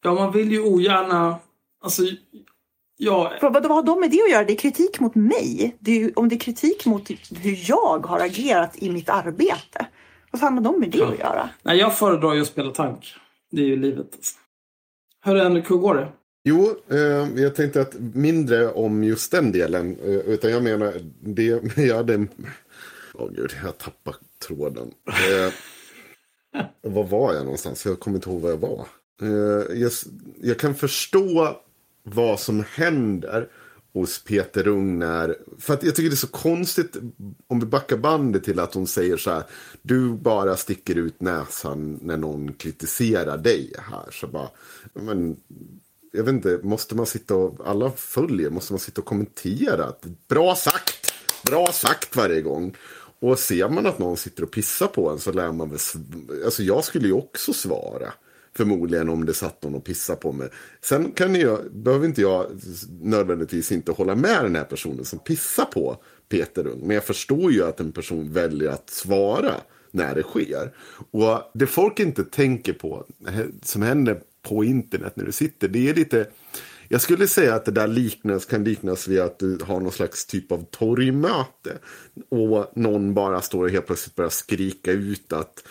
Ja, 0.02 0.14
man 0.14 0.32
vill 0.32 0.52
ju 0.52 0.60
ogärna... 0.60 1.38
Alltså, 1.80 2.02
ja, 2.96 3.32
För 3.40 3.50
vad, 3.50 3.62
vad 3.62 3.72
har 3.72 3.82
de 3.82 4.00
med 4.00 4.10
det 4.10 4.22
att 4.22 4.30
göra? 4.30 4.44
Det 4.44 4.52
är 4.52 4.56
kritik 4.56 5.00
mot 5.00 5.14
mig. 5.14 5.76
Det 5.78 5.90
är 5.90 5.98
ju, 5.98 6.12
om 6.16 6.28
det 6.28 6.34
är 6.34 6.40
kritik 6.40 6.86
mot 6.86 7.10
hur 7.30 7.70
jag 7.70 8.06
har 8.06 8.20
agerat 8.20 8.76
i 8.82 8.90
mitt 8.90 9.08
arbete. 9.08 9.86
Vad 10.34 10.40
fan 10.40 10.54
har 10.54 10.60
de 10.60 10.80
med 10.80 10.90
det 10.90 11.02
att 11.02 11.18
göra? 11.18 11.50
nej, 11.62 11.78
jag 11.78 11.98
föredrar 11.98 12.34
ju 12.34 12.40
att 12.40 12.46
spela 12.46 12.70
tank. 12.70 13.14
Det 13.50 13.62
är 13.62 13.66
ju 13.66 13.76
livet. 13.76 14.06
Alltså. 14.14 14.34
Hörru 15.20 15.38
Henrik, 15.38 15.70
hur 15.70 15.76
går 15.76 15.94
det? 15.94 16.08
Jo, 16.44 16.76
eh, 16.90 17.42
jag 17.42 17.54
tänkte 17.54 17.80
att 17.80 17.94
mindre 17.98 18.72
om 18.72 19.04
just 19.04 19.32
den 19.32 19.52
delen. 19.52 19.96
Eh, 20.04 20.14
utan 20.14 20.50
jag 20.50 20.62
menar, 20.62 20.94
det, 21.20 21.76
jag 21.76 21.96
hade... 21.96 22.26
Åh 23.14 23.30
gud, 23.30 23.50
jag 23.64 23.78
tappade 23.78 24.16
tråden. 24.46 24.90
Eh, 25.06 25.52
var 26.92 27.04
var 27.04 27.34
jag 27.34 27.44
någonstans? 27.44 27.86
Jag 27.86 28.00
kommer 28.00 28.16
inte 28.16 28.30
ihåg 28.30 28.40
var 28.40 28.50
jag 28.50 28.56
var. 28.56 28.86
Eh, 29.22 29.80
jag, 29.80 29.92
jag 30.40 30.58
kan 30.58 30.74
förstå 30.74 31.56
vad 32.02 32.40
som 32.40 32.64
händer 32.74 33.48
hos 33.94 34.24
Peter 34.24 34.68
Ung 34.68 34.98
när... 34.98 35.36
För 35.58 35.74
att 35.74 35.82
jag 35.82 35.94
tycker 35.94 36.10
det 36.10 36.14
är 36.14 36.16
så 36.16 36.26
konstigt 36.26 36.96
om 37.46 37.60
vi 37.60 37.66
backar 37.66 37.96
bandet 37.96 38.44
till 38.44 38.60
att 38.60 38.74
hon 38.74 38.86
säger 38.86 39.16
så 39.16 39.30
här. 39.30 39.42
Du 39.82 40.08
bara 40.08 40.56
sticker 40.56 40.94
ut 40.94 41.20
näsan 41.20 41.98
när 42.02 42.16
någon 42.16 42.52
kritiserar 42.52 43.38
dig 43.38 43.72
här. 43.78 44.10
Så 44.10 44.26
bara, 44.26 44.48
men 44.92 45.36
jag 46.12 46.24
vet 46.24 46.34
inte, 46.34 46.60
måste 46.62 46.94
man 46.94 47.06
sitta 47.06 47.34
och, 47.34 47.68
alla 47.68 47.90
följer, 47.90 48.50
måste 48.50 48.72
man 48.72 48.80
sitta 48.80 49.00
och 49.00 49.06
kommentera? 49.06 49.92
Bra 50.28 50.54
sagt! 50.54 51.14
Bra 51.46 51.72
sagt 51.72 52.16
varje 52.16 52.42
gång. 52.42 52.76
Och 53.20 53.38
ser 53.38 53.68
man 53.68 53.86
att 53.86 53.98
någon 53.98 54.16
sitter 54.16 54.42
och 54.42 54.50
pissar 54.50 54.86
på 54.86 55.10
en 55.10 55.18
så 55.18 55.32
lär 55.32 55.52
man 55.52 55.70
väl, 55.70 55.78
alltså 56.44 56.62
jag 56.62 56.84
skulle 56.84 57.06
ju 57.06 57.12
också 57.12 57.52
svara. 57.52 58.12
Förmodligen 58.56 59.08
om 59.08 59.24
det 59.24 59.34
satt 59.34 59.62
någon 59.62 59.74
och 59.74 59.84
pissade 59.84 60.18
på 60.20 60.32
mig. 60.32 60.48
Sen 60.80 61.12
kan 61.12 61.34
jag, 61.34 61.72
behöver 61.72 62.06
inte 62.06 62.20
jag 62.20 62.46
nödvändigtvis 63.00 63.72
inte 63.72 63.92
hålla 63.92 64.14
med 64.14 64.44
den 64.44 64.56
här 64.56 64.64
personen 64.64 65.04
som 65.04 65.18
pissar 65.18 65.64
på 65.64 65.96
Peter 66.28 66.66
Ung. 66.66 66.80
Men 66.80 66.94
jag 66.94 67.04
förstår 67.04 67.52
ju 67.52 67.64
att 67.64 67.80
en 67.80 67.92
person 67.92 68.32
väljer 68.32 68.70
att 68.70 68.90
svara 68.90 69.54
när 69.90 70.14
det 70.14 70.22
sker. 70.22 70.72
Och 71.10 71.50
det 71.54 71.66
folk 71.66 72.00
inte 72.00 72.24
tänker 72.24 72.72
på, 72.72 73.06
som 73.62 73.82
händer 73.82 74.20
på 74.42 74.64
internet 74.64 75.16
när 75.16 75.24
du 75.24 75.32
sitter, 75.32 75.68
det 75.68 75.88
är 75.88 75.94
lite... 75.94 76.26
Jag 76.88 77.00
skulle 77.00 77.26
säga 77.26 77.54
att 77.54 77.64
det 77.64 77.70
där 77.70 77.88
liknas, 77.88 78.44
kan 78.44 78.64
liknas 78.64 79.08
vid 79.08 79.20
att 79.20 79.38
du 79.38 79.58
har 79.62 79.80
någon 79.80 79.92
slags 79.92 80.26
typ 80.26 80.52
av 80.52 80.64
torgmöte. 80.70 81.78
Och 82.28 82.72
någon 82.76 83.14
bara 83.14 83.40
står 83.40 83.64
och 83.64 83.70
helt 83.70 83.86
plötsligt 83.86 84.14
börjar 84.14 84.30
skrika 84.30 84.92
ut 84.92 85.32
att 85.32 85.64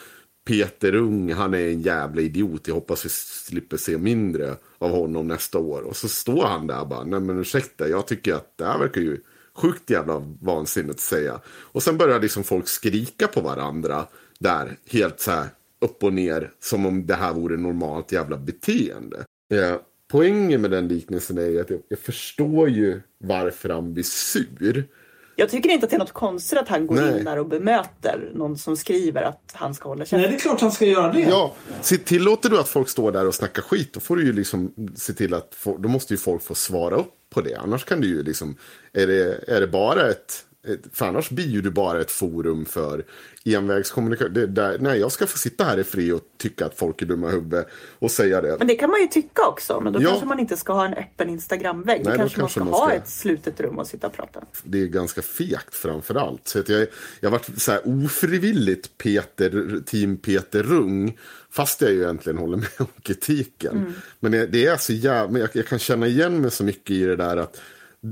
Peter 0.45 0.95
Ung, 0.95 1.33
han 1.33 1.53
är 1.53 1.67
en 1.67 1.81
jävla 1.81 2.21
idiot. 2.21 2.67
Jag 2.67 2.75
hoppas 2.75 3.05
vi 3.05 3.09
slipper 3.09 3.77
se 3.77 3.97
mindre 3.97 4.55
av 4.77 4.89
honom 4.89 5.27
nästa 5.27 5.59
år. 5.59 5.81
Och 5.81 5.95
så 5.95 6.07
står 6.07 6.45
han 6.45 6.67
där 6.67 6.81
och 6.81 6.87
bara, 6.87 7.03
nej 7.03 7.19
men 7.19 7.39
ursäkta, 7.39 7.87
jag 7.87 8.07
tycker 8.07 8.33
att 8.33 8.57
det 8.57 8.65
här 8.65 8.79
verkar 8.79 9.01
ju 9.01 9.19
sjukt 9.55 9.89
jävla 9.89 10.19
vansinnigt 10.41 10.95
att 10.95 10.99
säga. 10.99 11.41
Och 11.47 11.83
sen 11.83 11.97
börjar 11.97 12.19
liksom 12.19 12.43
folk 12.43 12.67
skrika 12.67 13.27
på 13.27 13.41
varandra 13.41 14.07
där, 14.39 14.77
helt 14.89 15.19
så 15.19 15.31
här 15.31 15.47
upp 15.81 16.03
och 16.03 16.13
ner 16.13 16.51
som 16.59 16.85
om 16.85 17.05
det 17.05 17.15
här 17.15 17.33
vore 17.33 17.57
normalt 17.57 18.11
jävla 18.11 18.37
beteende. 18.37 19.25
Ja, 19.47 19.81
poängen 20.11 20.61
med 20.61 20.71
den 20.71 20.87
liknelsen 20.87 21.37
är 21.37 21.61
att 21.61 21.69
jag, 21.69 21.79
jag 21.87 21.99
förstår 21.99 22.69
ju 22.69 23.01
varför 23.17 23.69
han 23.69 23.93
blir 23.93 24.03
sur. 24.03 24.87
Jag 25.35 25.49
tycker 25.49 25.69
inte 25.69 25.83
att 25.85 25.89
det 25.89 25.97
är 25.97 25.99
något 25.99 26.11
konstigt 26.11 26.59
att 26.59 26.67
han 26.67 26.87
går 26.87 26.95
Nej. 26.95 27.19
in 27.19 27.25
där 27.25 27.39
och 27.39 27.47
bemöter 27.47 28.31
någon 28.33 28.57
som 28.57 28.77
skriver 28.77 29.21
att 29.21 29.51
han 29.53 29.73
ska 29.73 29.89
hålla 29.89 29.99
Nej, 29.99 30.07
käften. 30.07 30.31
det 30.31 30.37
är 30.37 30.39
klart 30.39 30.61
han 30.61 30.71
ska 30.71 30.85
göra 30.85 31.13
det. 31.13 31.19
Ja, 31.21 31.53
se, 31.81 31.97
tillåter 31.97 32.49
du 32.49 32.59
att 32.59 32.69
folk 32.69 32.89
står 32.89 33.11
där 33.11 33.27
och 33.27 33.35
snackar 33.35 33.61
skit, 33.61 33.93
då 33.93 33.99
får 33.99 34.15
du 34.15 34.25
ju 34.25 34.33
liksom 34.33 34.73
se 34.95 35.13
till 35.13 35.33
att, 35.33 35.55
få, 35.55 35.77
då 35.77 35.89
måste 35.89 36.13
ju 36.13 36.17
folk 36.17 36.43
få 36.43 36.55
svara 36.55 36.95
upp 36.95 37.13
på 37.29 37.41
det. 37.41 37.55
Annars 37.55 37.85
kan 37.85 38.01
du 38.01 38.07
ju 38.07 38.23
liksom, 38.23 38.57
är 38.93 39.07
det, 39.07 39.43
är 39.47 39.61
det 39.61 39.67
bara 39.67 40.09
ett 40.09 40.45
för 40.93 41.05
annars 41.05 41.29
blir 41.29 41.61
du 41.61 41.71
bara 41.71 42.01
ett 42.01 42.11
forum 42.11 42.65
för 42.65 43.03
envägskommunikation. 43.45 44.33
Där, 44.53 44.77
nej, 44.79 44.99
jag 44.99 45.11
ska 45.11 45.27
få 45.27 45.37
sitta 45.37 45.63
här 45.63 45.79
i 45.79 45.83
fri 45.83 46.11
och 46.11 46.21
tycka 46.37 46.65
att 46.65 46.77
folk 46.77 47.01
är 47.01 47.05
dumma 47.05 47.27
i 47.29 47.31
huvudet 47.31 47.67
och 47.99 48.11
säga 48.11 48.41
det. 48.41 48.55
Men 48.59 48.67
det 48.67 48.75
kan 48.75 48.89
man 48.89 49.01
ju 49.01 49.07
tycka 49.07 49.41
också. 49.47 49.79
Men 49.81 49.93
då 49.93 50.01
Ja. 50.01 50.09
kanske 50.09 50.25
man 50.25 50.39
inte 50.39 50.57
ska 50.57 50.73
ha 50.73 50.85
en 50.85 50.93
öppen 50.93 51.29
Instagramvägg. 51.29 52.01
Nej, 52.05 52.11
då 52.13 52.17
kanske, 52.19 52.39
kanske 52.39 52.59
man 52.59 52.67
man 52.69 52.73
ska 52.77 52.83
ha 52.85 52.89
ska- 52.89 52.97
ett 52.97 53.09
slutet 53.09 53.59
rum 53.59 53.79
och 53.79 53.87
sitta 53.87 54.07
och 54.07 54.13
prata. 54.13 54.41
det 54.63 54.81
är 54.81 54.85
ganska 54.87 55.21
fegt 55.21 55.75
framför 55.75 56.15
allt. 56.15 56.47
Så 56.47 56.57
jag, 56.67 56.87
jag 57.19 57.29
har 57.29 57.31
varit 57.31 57.61
så 57.61 57.71
här 57.71 57.81
ofrivilligt 57.85 58.97
Peter, 58.97 59.81
team 59.85 60.17
Peter 60.17 60.63
Rung. 60.63 61.17
Fast 61.51 61.81
jag 61.81 61.91
ju 61.91 62.01
egentligen 62.01 62.37
håller 62.37 62.57
med 62.57 62.69
om 62.77 62.87
kritiken. 63.01 63.93
Men 64.19 64.31
det, 64.31 64.45
det 64.47 64.65
är 64.65 64.77
så 64.77 64.93
jävla, 64.93 65.39
jag, 65.39 65.49
jag 65.53 65.67
kan 65.67 65.79
känna 65.79 66.07
igen 66.07 66.41
mig 66.41 66.51
så 66.51 66.63
mycket 66.63 66.91
i 66.91 67.05
det 67.05 67.15
där 67.15 67.37
att 67.37 67.61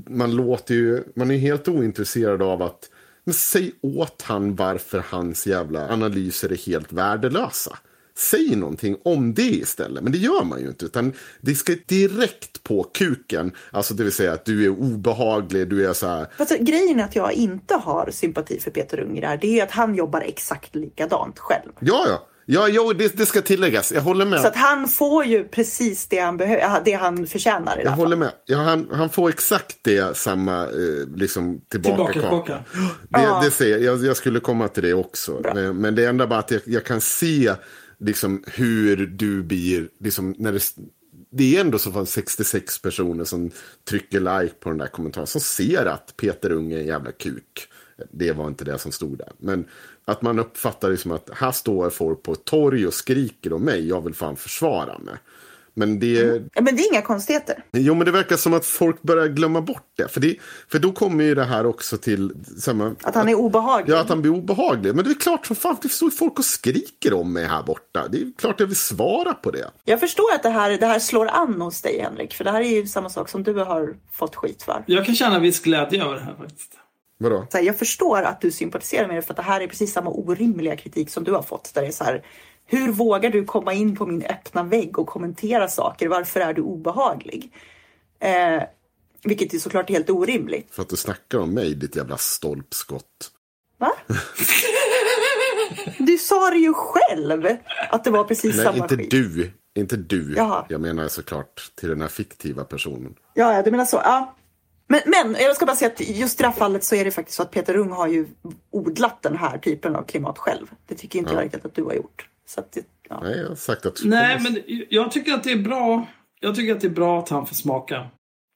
man 0.10 0.36
låter 0.36 0.76
ju, 0.76 1.04
man 1.16 1.32
är 1.32 1.38
helt 1.38 1.68
ointresserad 1.68 2.42
av 2.42 2.62
att 2.62 2.90
men 3.24 3.34
säg 3.34 3.72
åt 3.82 4.22
han 4.22 4.56
varför 4.56 5.04
hans 5.10 5.48
jävla 5.48 5.90
analyser 5.90 6.52
är 6.52 6.56
helt 6.56 6.94
värdelösa. 6.94 7.78
Säg 8.18 8.56
någonting 8.56 8.98
om 9.04 9.34
det 9.34 9.42
istället. 9.42 10.04
Men 10.04 10.12
det 10.12 10.18
gör 10.18 10.44
man 10.44 10.62
ju 10.62 10.68
inte. 10.68 10.86
Utan 10.86 11.14
det 11.42 11.56
ska 11.56 11.76
direkt 11.86 12.64
på 12.64 12.84
kuken. 12.84 13.52
Alltså 13.72 13.94
det 13.94 14.04
vill 14.04 14.12
säga 14.12 14.34
att 14.34 14.46
du 14.46 14.66
är 14.66 14.70
obehaglig, 14.70 15.70
du 15.70 15.88
är 15.88 15.94
så 15.94 16.08
här. 16.08 16.28
Fast 16.38 16.60
grejen 16.60 17.00
är 17.00 17.04
att 17.04 17.16
jag 17.16 17.34
inte 17.34 17.76
har 17.76 18.10
sympati 18.12 18.60
för 18.60 18.72
Peter 18.72 19.00
Ung 19.00 19.18
i 19.18 19.22
det 19.22 19.28
här. 19.28 19.38
Det 19.42 19.60
är 19.60 19.64
att 19.64 19.72
han 19.72 19.96
jobbar 19.96 20.22
exakt 20.22 20.76
likadant 20.76 21.40
själv. 21.40 21.72
Ja, 21.80 22.06
ja. 22.08 22.28
Ja, 22.54 22.68
jo, 22.70 22.94
det, 22.94 23.18
det 23.18 23.26
ska 23.26 23.42
tilläggas. 23.42 23.92
Jag 23.92 24.02
håller 24.02 24.26
med. 24.26 24.42
Så 24.42 24.48
att 24.48 24.56
han 24.56 24.88
får 24.88 25.26
ju 25.26 25.44
precis 25.44 26.08
det 26.08 26.20
han, 26.20 26.40
behö- 26.40 26.82
det 26.86 26.92
han 26.94 27.28
förtjänar 27.28 27.80
i 27.80 27.84
jag 27.84 27.92
håller 27.92 28.16
fallet. 28.16 28.20
med. 28.20 28.32
Ja, 28.46 28.58
han, 28.58 28.88
han 28.92 29.10
får 29.10 29.30
exakt 29.30 29.78
det 29.82 30.18
samma 30.18 30.64
eh, 30.64 31.08
liksom 31.16 31.62
tillbaka. 31.70 32.14
Tillbaka. 32.14 32.64
Det, 33.10 33.22
Ja. 33.22 33.42
det 33.44 33.52
ser 33.52 33.70
jag. 33.72 33.82
jag. 33.82 34.06
Jag 34.06 34.18
skulle 34.18 34.40
komma 34.40 34.68
till 34.68 34.84
det 34.84 34.94
också. 34.94 35.40
Bra. 35.42 35.54
Men, 35.54 35.78
men 35.78 35.96
det 35.96 36.06
enda 36.06 36.28
bara 36.28 36.40
att 36.40 36.52
jag, 36.52 36.62
jag 36.66 36.86
kan 36.86 37.02
se 37.02 37.54
liksom, 38.00 38.44
hur 38.48 38.98
du 39.08 39.44
blir... 39.44 39.88
Liksom, 40.00 40.36
när 40.38 40.52
det, 40.52 40.62
det 41.32 41.58
är 41.58 41.62
ändå 41.62 41.78
så 41.80 41.92
fall 41.92 42.08
66 42.08 42.82
personer 42.82 43.24
som 43.24 43.52
trycker 43.90 44.42
like 44.42 44.56
på 44.56 44.70
den 44.70 44.78
där 44.78 44.88
kommentaren. 44.88 45.28
Som 45.28 45.42
ser 45.42 45.86
att 45.86 46.14
Peter 46.18 46.52
Ung 46.52 46.72
är 46.72 46.78
en 46.80 46.86
jävla 46.88 47.12
kuk. 47.12 47.68
Det 48.12 48.32
var 48.32 48.48
inte 48.48 48.64
det 48.66 48.78
som 48.80 48.92
stod 48.92 49.18
där. 49.18 49.32
Men 49.38 49.66
att 50.06 50.22
man 50.22 50.40
uppfattar 50.40 50.90
det 50.90 50.98
som 50.98 51.12
att 51.12 51.30
här 51.34 51.52
står 51.52 51.90
folk 51.90 52.24
på 52.24 52.32
ett 52.32 52.46
torg 52.46 52.88
och 52.88 52.94
skriker 52.94 53.54
om 53.54 53.64
mig. 53.64 53.88
Jag 53.88 54.02
vill 54.02 54.16
fan 54.16 54.36
försvara 54.36 54.98
mig. 54.98 55.16
Men 55.74 56.00
det, 56.00 56.08
Ja, 56.54 56.62
Men 56.62 56.76
det 56.76 56.82
är 56.82 56.94
inga 56.94 57.02
konstigheter. 57.02 57.64
Jo, 57.72 57.94
men 57.94 58.06
det 58.06 58.12
verkar 58.12 58.38
som 58.38 58.54
att 58.54 58.66
folk 58.66 59.02
börjar 59.02 59.28
glömma 59.28 59.62
bort 59.62 59.88
det. 59.98 60.08
För, 60.08 60.22
det, 60.22 60.36
för 60.72 60.80
då 60.80 60.92
kommer 60.92 61.24
ju 61.24 61.36
det 61.36 61.44
här 61.44 61.66
också 61.66 61.98
till... 61.98 62.32
Samma, 62.60 62.96
Att 63.02 63.16
han 63.16 63.30
är 63.30 63.36
obehaglig. 63.36 63.94
Ja, 63.94 64.00
att 64.00 64.10
han 64.10 64.22
blir 64.22 64.32
obehaglig. 64.32 64.96
Men 64.96 65.06
det 65.06 65.12
är 65.12 65.20
klart 65.20 65.46
som 65.46 65.56
fan, 65.56 65.78
det 65.82 65.90
står 65.90 66.10
folk 66.10 66.40
och 66.40 66.46
skriker 66.46 67.14
om 67.14 67.34
mig 67.34 67.46
här 67.46 67.64
borta. 67.64 68.08
Det 68.08 68.18
är 68.18 68.32
klart 68.38 68.60
jag 68.60 68.68
vill 68.68 68.76
svara 68.76 69.34
på 69.34 69.52
det. 69.52 69.72
Jag 69.86 70.00
förstår 70.00 70.34
att 70.36 70.44
det 70.44 70.50
här, 70.50 70.78
det 70.78 70.86
här 70.86 71.00
slår 71.00 71.28
an 71.28 71.62
hos 71.62 71.82
dig 71.82 72.02
Henrik. 72.02 72.34
För 72.34 72.44
det 72.44 72.52
här 72.52 72.62
är 72.62 72.70
ju 72.70 72.88
samma 72.88 73.10
sak 73.10 73.30
som 73.30 73.44
du 73.44 73.54
har 73.54 73.96
fått 74.12 74.36
skit 74.36 74.64
för. 74.64 74.84
Jag 74.86 75.06
kan 75.06 75.16
känna 75.16 75.40
viss 75.40 75.60
glädje 75.60 76.04
över 76.04 76.16
det 76.16 76.22
här 76.22 76.36
faktiskt. 76.36 76.78
Vadå? 77.22 77.48
Så 77.52 77.58
här, 77.58 77.66
jag 77.66 77.78
förstår 77.80 78.22
att 78.22 78.42
du 78.42 78.52
sympatiserar 78.52 79.08
med 79.08 79.16
det 79.16 79.22
för 79.22 79.34
att 79.34 79.38
det 79.38 79.44
här 79.44 79.62
är 79.62 79.68
precis 79.68 79.94
samma 79.94 80.10
orimliga 80.10 80.76
kritik 80.76 81.10
som 81.10 81.24
du 81.24 81.32
har 81.32 81.42
fått. 81.42 81.74
Där 81.74 81.82
det 81.82 81.88
är 81.88 81.92
så 81.92 82.04
här, 82.04 82.26
hur 82.66 82.92
vågar 82.92 83.30
du 83.30 83.46
komma 83.46 83.74
in 83.74 83.96
på 83.96 84.06
min 84.06 84.24
öppna 84.26 84.64
vägg 84.64 85.00
och 85.00 85.08
kommentera 85.08 85.68
saker? 85.68 86.08
Varför 86.08 86.40
är 86.40 86.54
du 86.54 86.62
obehaglig? 86.62 87.52
Eh, 88.20 88.64
vilket 89.24 89.54
är 89.54 89.58
såklart 89.58 89.90
helt 89.90 90.10
orimligt. 90.10 90.68
För 90.72 90.82
att 90.82 90.90
du 90.90 90.96
snackar 90.96 91.38
om 91.38 91.54
mig, 91.54 91.76
ditt 91.76 91.96
jävla 91.96 92.18
stolpskott. 92.18 93.32
Va? 93.78 93.92
Du 95.98 96.18
sa 96.18 96.50
det 96.50 96.58
ju 96.58 96.74
själv 96.74 97.58
att 97.90 98.04
det 98.04 98.10
var 98.10 98.24
precis 98.24 98.56
Nej, 98.56 98.66
samma 98.66 98.78
inte 98.78 98.98
skit. 98.98 99.12
du. 99.12 99.52
Inte 99.76 99.98
du. 99.98 100.34
Jaha. 100.38 100.66
Jag 100.70 100.82
menar 100.82 101.08
såklart 101.08 101.72
till 101.76 101.90
den 101.90 102.02
här 102.02 102.08
fiktiva 102.08 102.64
personen. 102.64 103.16
Ja, 103.34 103.54
ja, 103.54 103.62
du 103.62 103.72
menar 103.72 103.86
så. 103.86 104.02
Ja. 104.04 104.36
Men, 104.92 105.02
men 105.06 105.36
jag 105.42 105.56
ska 105.56 105.66
bara 105.66 105.76
säga 105.76 105.92
att 105.92 106.00
just 106.10 106.40
i 106.40 106.44
det 106.44 106.50
här 106.50 106.56
fallet 106.56 106.84
så 106.84 106.96
är 106.96 107.06
det 107.06 107.12
faktiskt 107.12 107.38
så 107.38 107.44
att 107.44 107.52
Peter 107.52 107.76
Ung 107.76 107.92
har 107.92 108.08
ju 108.08 108.28
odlat 108.72 109.22
den 109.22 109.38
här 109.38 109.58
typen 109.58 109.96
av 109.96 110.04
klimat 110.04 110.38
själv. 110.38 110.68
Det 110.88 110.96
tycker 110.96 111.20
inte 111.20 111.32
Ja. 111.32 111.38
jag 111.38 111.46
riktigt 111.46 111.66
att 111.66 111.76
du 111.76 111.84
har 111.84 111.94
gjort. 111.94 112.28
Så 112.46 112.60
att 112.60 112.72
det, 112.72 112.86
ja. 113.10 113.20
Nej, 113.24 113.38
jag 113.38 113.48
har 113.50 113.56
sagt 113.56 113.86
att... 113.86 114.00
Nej, 114.04 114.40
men 114.40 114.62
jag 114.90 115.12
tycker 115.12 115.34
att 115.34 115.44
det 115.44 115.52
är 115.52 115.58
bra. 115.62 116.06
Jag 116.40 116.56
tycker 116.56 116.76
att 116.76 116.82
det 116.82 116.88
är 116.88 116.92
bra 116.92 117.20
att 117.20 117.30
han 117.30 117.48
får 117.48 117.56
smaka. 117.56 118.08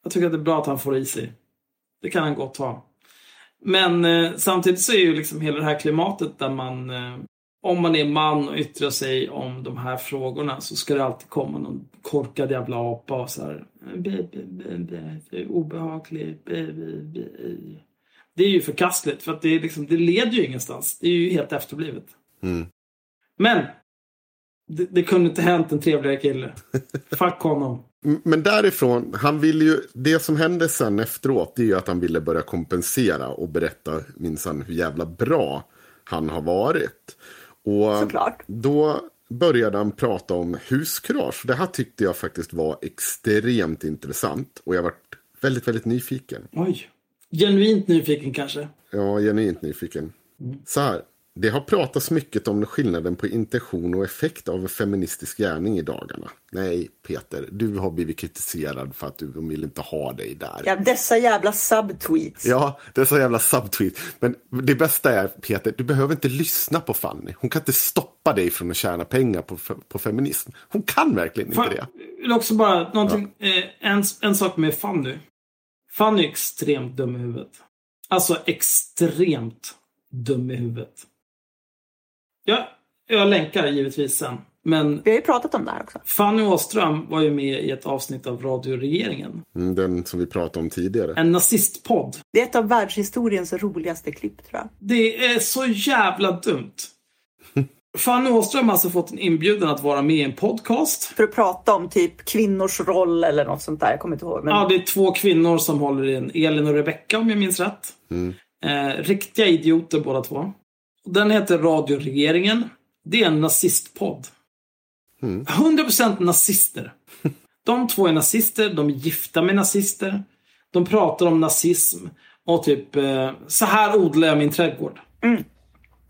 Jag 0.04 0.12
tycker 0.12 0.26
att 0.26 0.32
det 0.34 0.38
är 0.38 0.44
bra 0.44 0.62
att 0.62 0.68
han 0.68 0.80
får 0.80 0.98
i 0.98 1.06
sig. 1.06 1.34
Det 2.02 2.10
kan 2.10 2.24
han 2.24 2.36
gott 2.36 2.58
ha. 2.58 2.86
Men 3.62 4.06
eh, 4.06 4.32
samtidigt 4.38 4.82
så 4.82 4.92
är 4.94 5.00
ju 5.00 5.16
liksom 5.16 5.42
hela 5.42 5.58
det 5.58 5.64
här 5.64 5.80
klimatet 5.80 6.40
där 6.40 6.50
man, 6.50 6.90
eh, 6.90 7.18
om 7.66 7.82
man 7.82 7.96
är 7.96 8.06
man 8.06 8.50
och 8.50 8.58
yttrar 8.58 8.90
sig 8.90 9.30
om 9.30 9.64
de 9.64 9.78
här 9.78 9.98
frågorna 9.98 10.62
så 10.62 10.76
ska 10.76 10.96
det 10.96 11.04
alltid 11.04 11.30
komma 11.30 11.58
någon 11.58 11.88
korkad 12.02 12.52
jävla 12.52 12.78
apa 12.78 13.22
och 13.22 13.30
så 13.30 13.42
här. 13.42 13.66
Obehaglig. 15.50 16.38
Be, 16.46 16.74
be, 16.74 17.02
be. 17.02 17.22
Det 18.36 18.44
är 18.44 18.50
ju 18.50 18.62
förkastligt 18.62 19.24
för 19.24 19.32
att 19.32 19.42
det, 19.42 19.60
liksom, 19.60 19.86
det 19.86 19.98
leder 19.98 20.32
ju 20.32 20.46
ingenstans. 20.46 21.00
Det 21.00 21.08
är 21.08 21.12
ju 21.12 21.30
helt 21.30 21.54
efterblivet. 21.54 22.06
Mm. 22.44 22.68
Men 23.38 23.66
det, 24.68 24.88
det 24.92 25.04
kunde 25.04 25.30
inte 25.30 25.42
hänt 25.42 25.72
en 25.72 25.80
trevligare 25.80 26.18
kille. 26.18 26.54
Fuck 27.10 27.40
honom. 27.40 27.84
Men 28.24 28.44
därifrån, 28.44 29.14
han 29.18 29.40
ville 29.40 29.66
ju, 29.66 29.78
det 29.94 30.20
som 30.20 30.36
hände 30.36 30.70
sen 30.70 31.00
efteråt, 31.00 31.56
det 31.56 31.62
är 31.62 31.66
ju 31.68 31.76
att 31.76 31.88
han 31.88 32.00
ville 32.00 32.22
börja 32.22 32.42
kompensera 32.42 33.28
och 33.28 33.50
berätta 33.50 34.02
minsann 34.16 34.62
hur 34.62 34.74
jävla 34.74 35.06
bra 35.06 35.70
han 36.04 36.30
har 36.30 36.42
varit. 36.42 37.18
Och 37.66 37.98
Såklart. 38.00 38.44
då 38.48 39.02
började 39.30 39.78
han 39.78 39.92
prata 39.92 40.34
om 40.34 40.58
huskurage. 40.68 41.44
Det 41.48 41.54
här 41.56 41.66
tyckte 41.66 42.04
jag 42.04 42.18
faktiskt 42.18 42.54
var 42.54 42.78
extremt 42.82 43.84
intressant. 43.84 44.62
Och 44.64 44.76
jag 44.76 44.84
varit 44.84 45.16
väldigt, 45.42 45.68
väldigt 45.68 45.86
nyfiken. 45.86 46.48
Oj. 46.52 46.90
Genuint 47.32 47.88
nyfiken 47.88 48.34
kanske. 48.34 48.68
Ja, 48.92 49.20
genuint 49.20 49.62
nyfiken. 49.62 50.14
Så 50.66 50.80
här. 50.82 51.02
Det 51.40 51.50
har 51.50 51.62
pratats 51.62 52.12
mycket 52.12 52.48
om 52.48 52.66
skillnaden 52.66 53.16
på 53.16 53.28
intention 53.28 53.96
och 53.96 54.04
effekt 54.04 54.50
av 54.50 54.62
en 54.62 54.70
feministisk 54.70 55.38
gärning 55.38 55.78
i 55.78 55.82
dagarna. 55.82 56.32
Nej, 56.52 56.90
Peter, 57.08 57.50
du 57.52 57.78
har 57.78 57.92
blivit 57.92 58.18
kritiserad 58.18 58.96
för 58.96 59.08
att 59.08 59.18
du 59.18 59.48
vill 59.48 59.64
inte 59.64 59.82
ha 59.82 60.14
dig 60.14 60.36
där. 60.36 60.62
Ja, 60.66 60.76
dessa 60.76 61.18
jävla 61.18 61.52
subtweets. 61.52 62.46
Ja, 62.46 62.80
så 63.08 63.18
jävla 63.18 63.40
subtweet. 63.40 64.00
Men 64.20 64.36
det 64.64 64.76
bästa 64.76 65.12
är, 65.12 65.28
Peter, 65.28 65.74
du 65.78 65.84
behöver 65.84 66.14
inte 66.14 66.28
lyssna 66.28 66.80
på 66.80 66.94
Fanny. 66.94 67.34
Hon 67.38 67.50
kan 67.50 67.62
inte 67.62 67.74
stoppa 67.74 68.34
dig 68.34 68.50
från 68.50 68.72
att 68.72 68.78
tjäna 68.78 69.06
pengar 69.06 69.42
på, 69.42 69.58
på 69.88 70.00
feminism. 70.00 70.52
Hon 70.70 70.82
kan 70.82 71.16
verkligen 71.16 71.50
inte 71.50 71.56
Fan, 71.56 71.70
det. 71.70 71.76
jag 71.76 72.22
vill 72.22 72.32
också 72.32 72.54
bara 72.54 72.94
någonting, 72.94 73.32
eh, 73.40 73.92
en, 73.92 74.04
en 74.22 74.36
sak 74.36 74.58
med 74.58 74.74
Fanny. 74.76 75.18
Fanny 75.92 76.24
är 76.24 76.30
extremt 76.30 76.98
dum 76.98 77.16
i 77.16 77.20
huvudet. 77.20 77.52
Alltså 78.08 78.38
extremt 78.46 79.76
dum 80.12 80.52
i 80.52 80.56
huvudet. 80.56 81.06
Jag, 82.46 82.68
jag 83.08 83.28
länkar 83.28 83.68
givetvis 83.68 84.18
sen. 84.18 84.38
Men 84.68 85.02
Vi 85.06 85.12
har 85.12 85.16
ju 85.18 85.22
pratat 85.22 85.56
om 85.56 85.66
det 85.66 85.72
här 85.72 85.82
också. 85.84 86.00
Fanny 86.06 86.44
Åström 86.44 87.10
var 87.10 87.22
ju 87.22 87.32
med 87.32 87.64
i 87.64 87.72
ett 87.72 87.86
avsnitt 87.86 88.28
av 88.28 88.42
Radio 88.42 88.78
Regeringen. 88.78 89.42
Mm, 89.56 89.76
Den 89.76 90.06
som 90.06 90.20
vi 90.20 90.26
pratade 90.26 90.60
om 90.60 90.70
tidigare. 90.70 91.14
En 91.18 91.32
nazistpodd. 91.32 92.18
Det 92.34 92.42
är 92.42 92.44
ett 92.44 92.56
av 92.56 92.68
världshistoriens 92.68 93.54
roligaste 93.54 94.12
klipp 94.12 94.38
tror 94.38 94.62
jag. 94.62 94.70
Det 94.80 95.26
är 95.26 95.40
så 95.40 95.66
jävla 95.66 96.32
dumt. 96.32 96.74
Fanny 97.98 98.30
Åström 98.30 98.66
har 98.66 98.72
alltså 98.72 98.90
fått 98.90 99.12
en 99.12 99.20
inbjudan 99.20 99.70
att 99.70 99.84
vara 99.84 100.02
med 100.02 100.16
i 100.16 100.22
en 100.22 100.34
podcast. 100.34 101.04
För 101.04 101.24
att 101.24 101.36
prata 101.36 101.76
om 101.76 101.90
typ 101.90 102.26
kvinnors 102.26 102.80
roll 102.80 103.24
eller 103.24 103.46
något 103.46 103.62
sånt 103.62 103.80
där. 103.80 103.92
Jag 103.92 104.00
kommer 104.00 104.16
inte 104.16 104.26
ihåg. 104.26 104.44
Men... 104.44 104.54
Ja, 104.56 104.68
det 104.70 104.76
är 104.76 104.86
två 104.86 105.12
kvinnor 105.12 105.58
som 105.58 105.80
håller 105.80 106.04
i 106.06 106.16
en. 106.16 106.32
Elin 106.34 106.68
och 106.68 106.74
Rebecca 106.74 107.18
om 107.20 107.30
jag 107.30 107.40
minns 107.40 107.60
rätt. 107.60 107.94
Eh, 108.66 109.04
riktiga 109.04 109.46
idioter 109.48 110.00
båda 110.00 110.22
två. 110.22 110.54
Den 111.06 111.32
heter 111.32 111.58
Radio 111.58 112.00
Regeringen. 112.00 112.70
Det 113.06 113.24
är 113.24 113.28
en 113.28 113.42
nazistpodd. 113.42 114.28
100% 115.22 116.20
nazister. 116.20 116.94
De 117.66 117.88
två 117.88 118.08
är 118.08 118.14
nazister, 118.14 118.74
de 118.74 118.90
är 118.90 118.94
gifta 118.94 119.42
med 119.42 119.56
nazister. 119.56 120.24
De 120.72 120.86
pratar 120.86 121.26
om 121.26 121.40
nazism. 121.40 122.08
Och 122.46 122.64
typ, 122.64 122.96
eh, 122.96 123.32
så 123.48 123.66
här 123.66 123.98
odlar 123.98 124.28
jag 124.28 124.38
min 124.38 124.52
trädgård. 124.52 125.00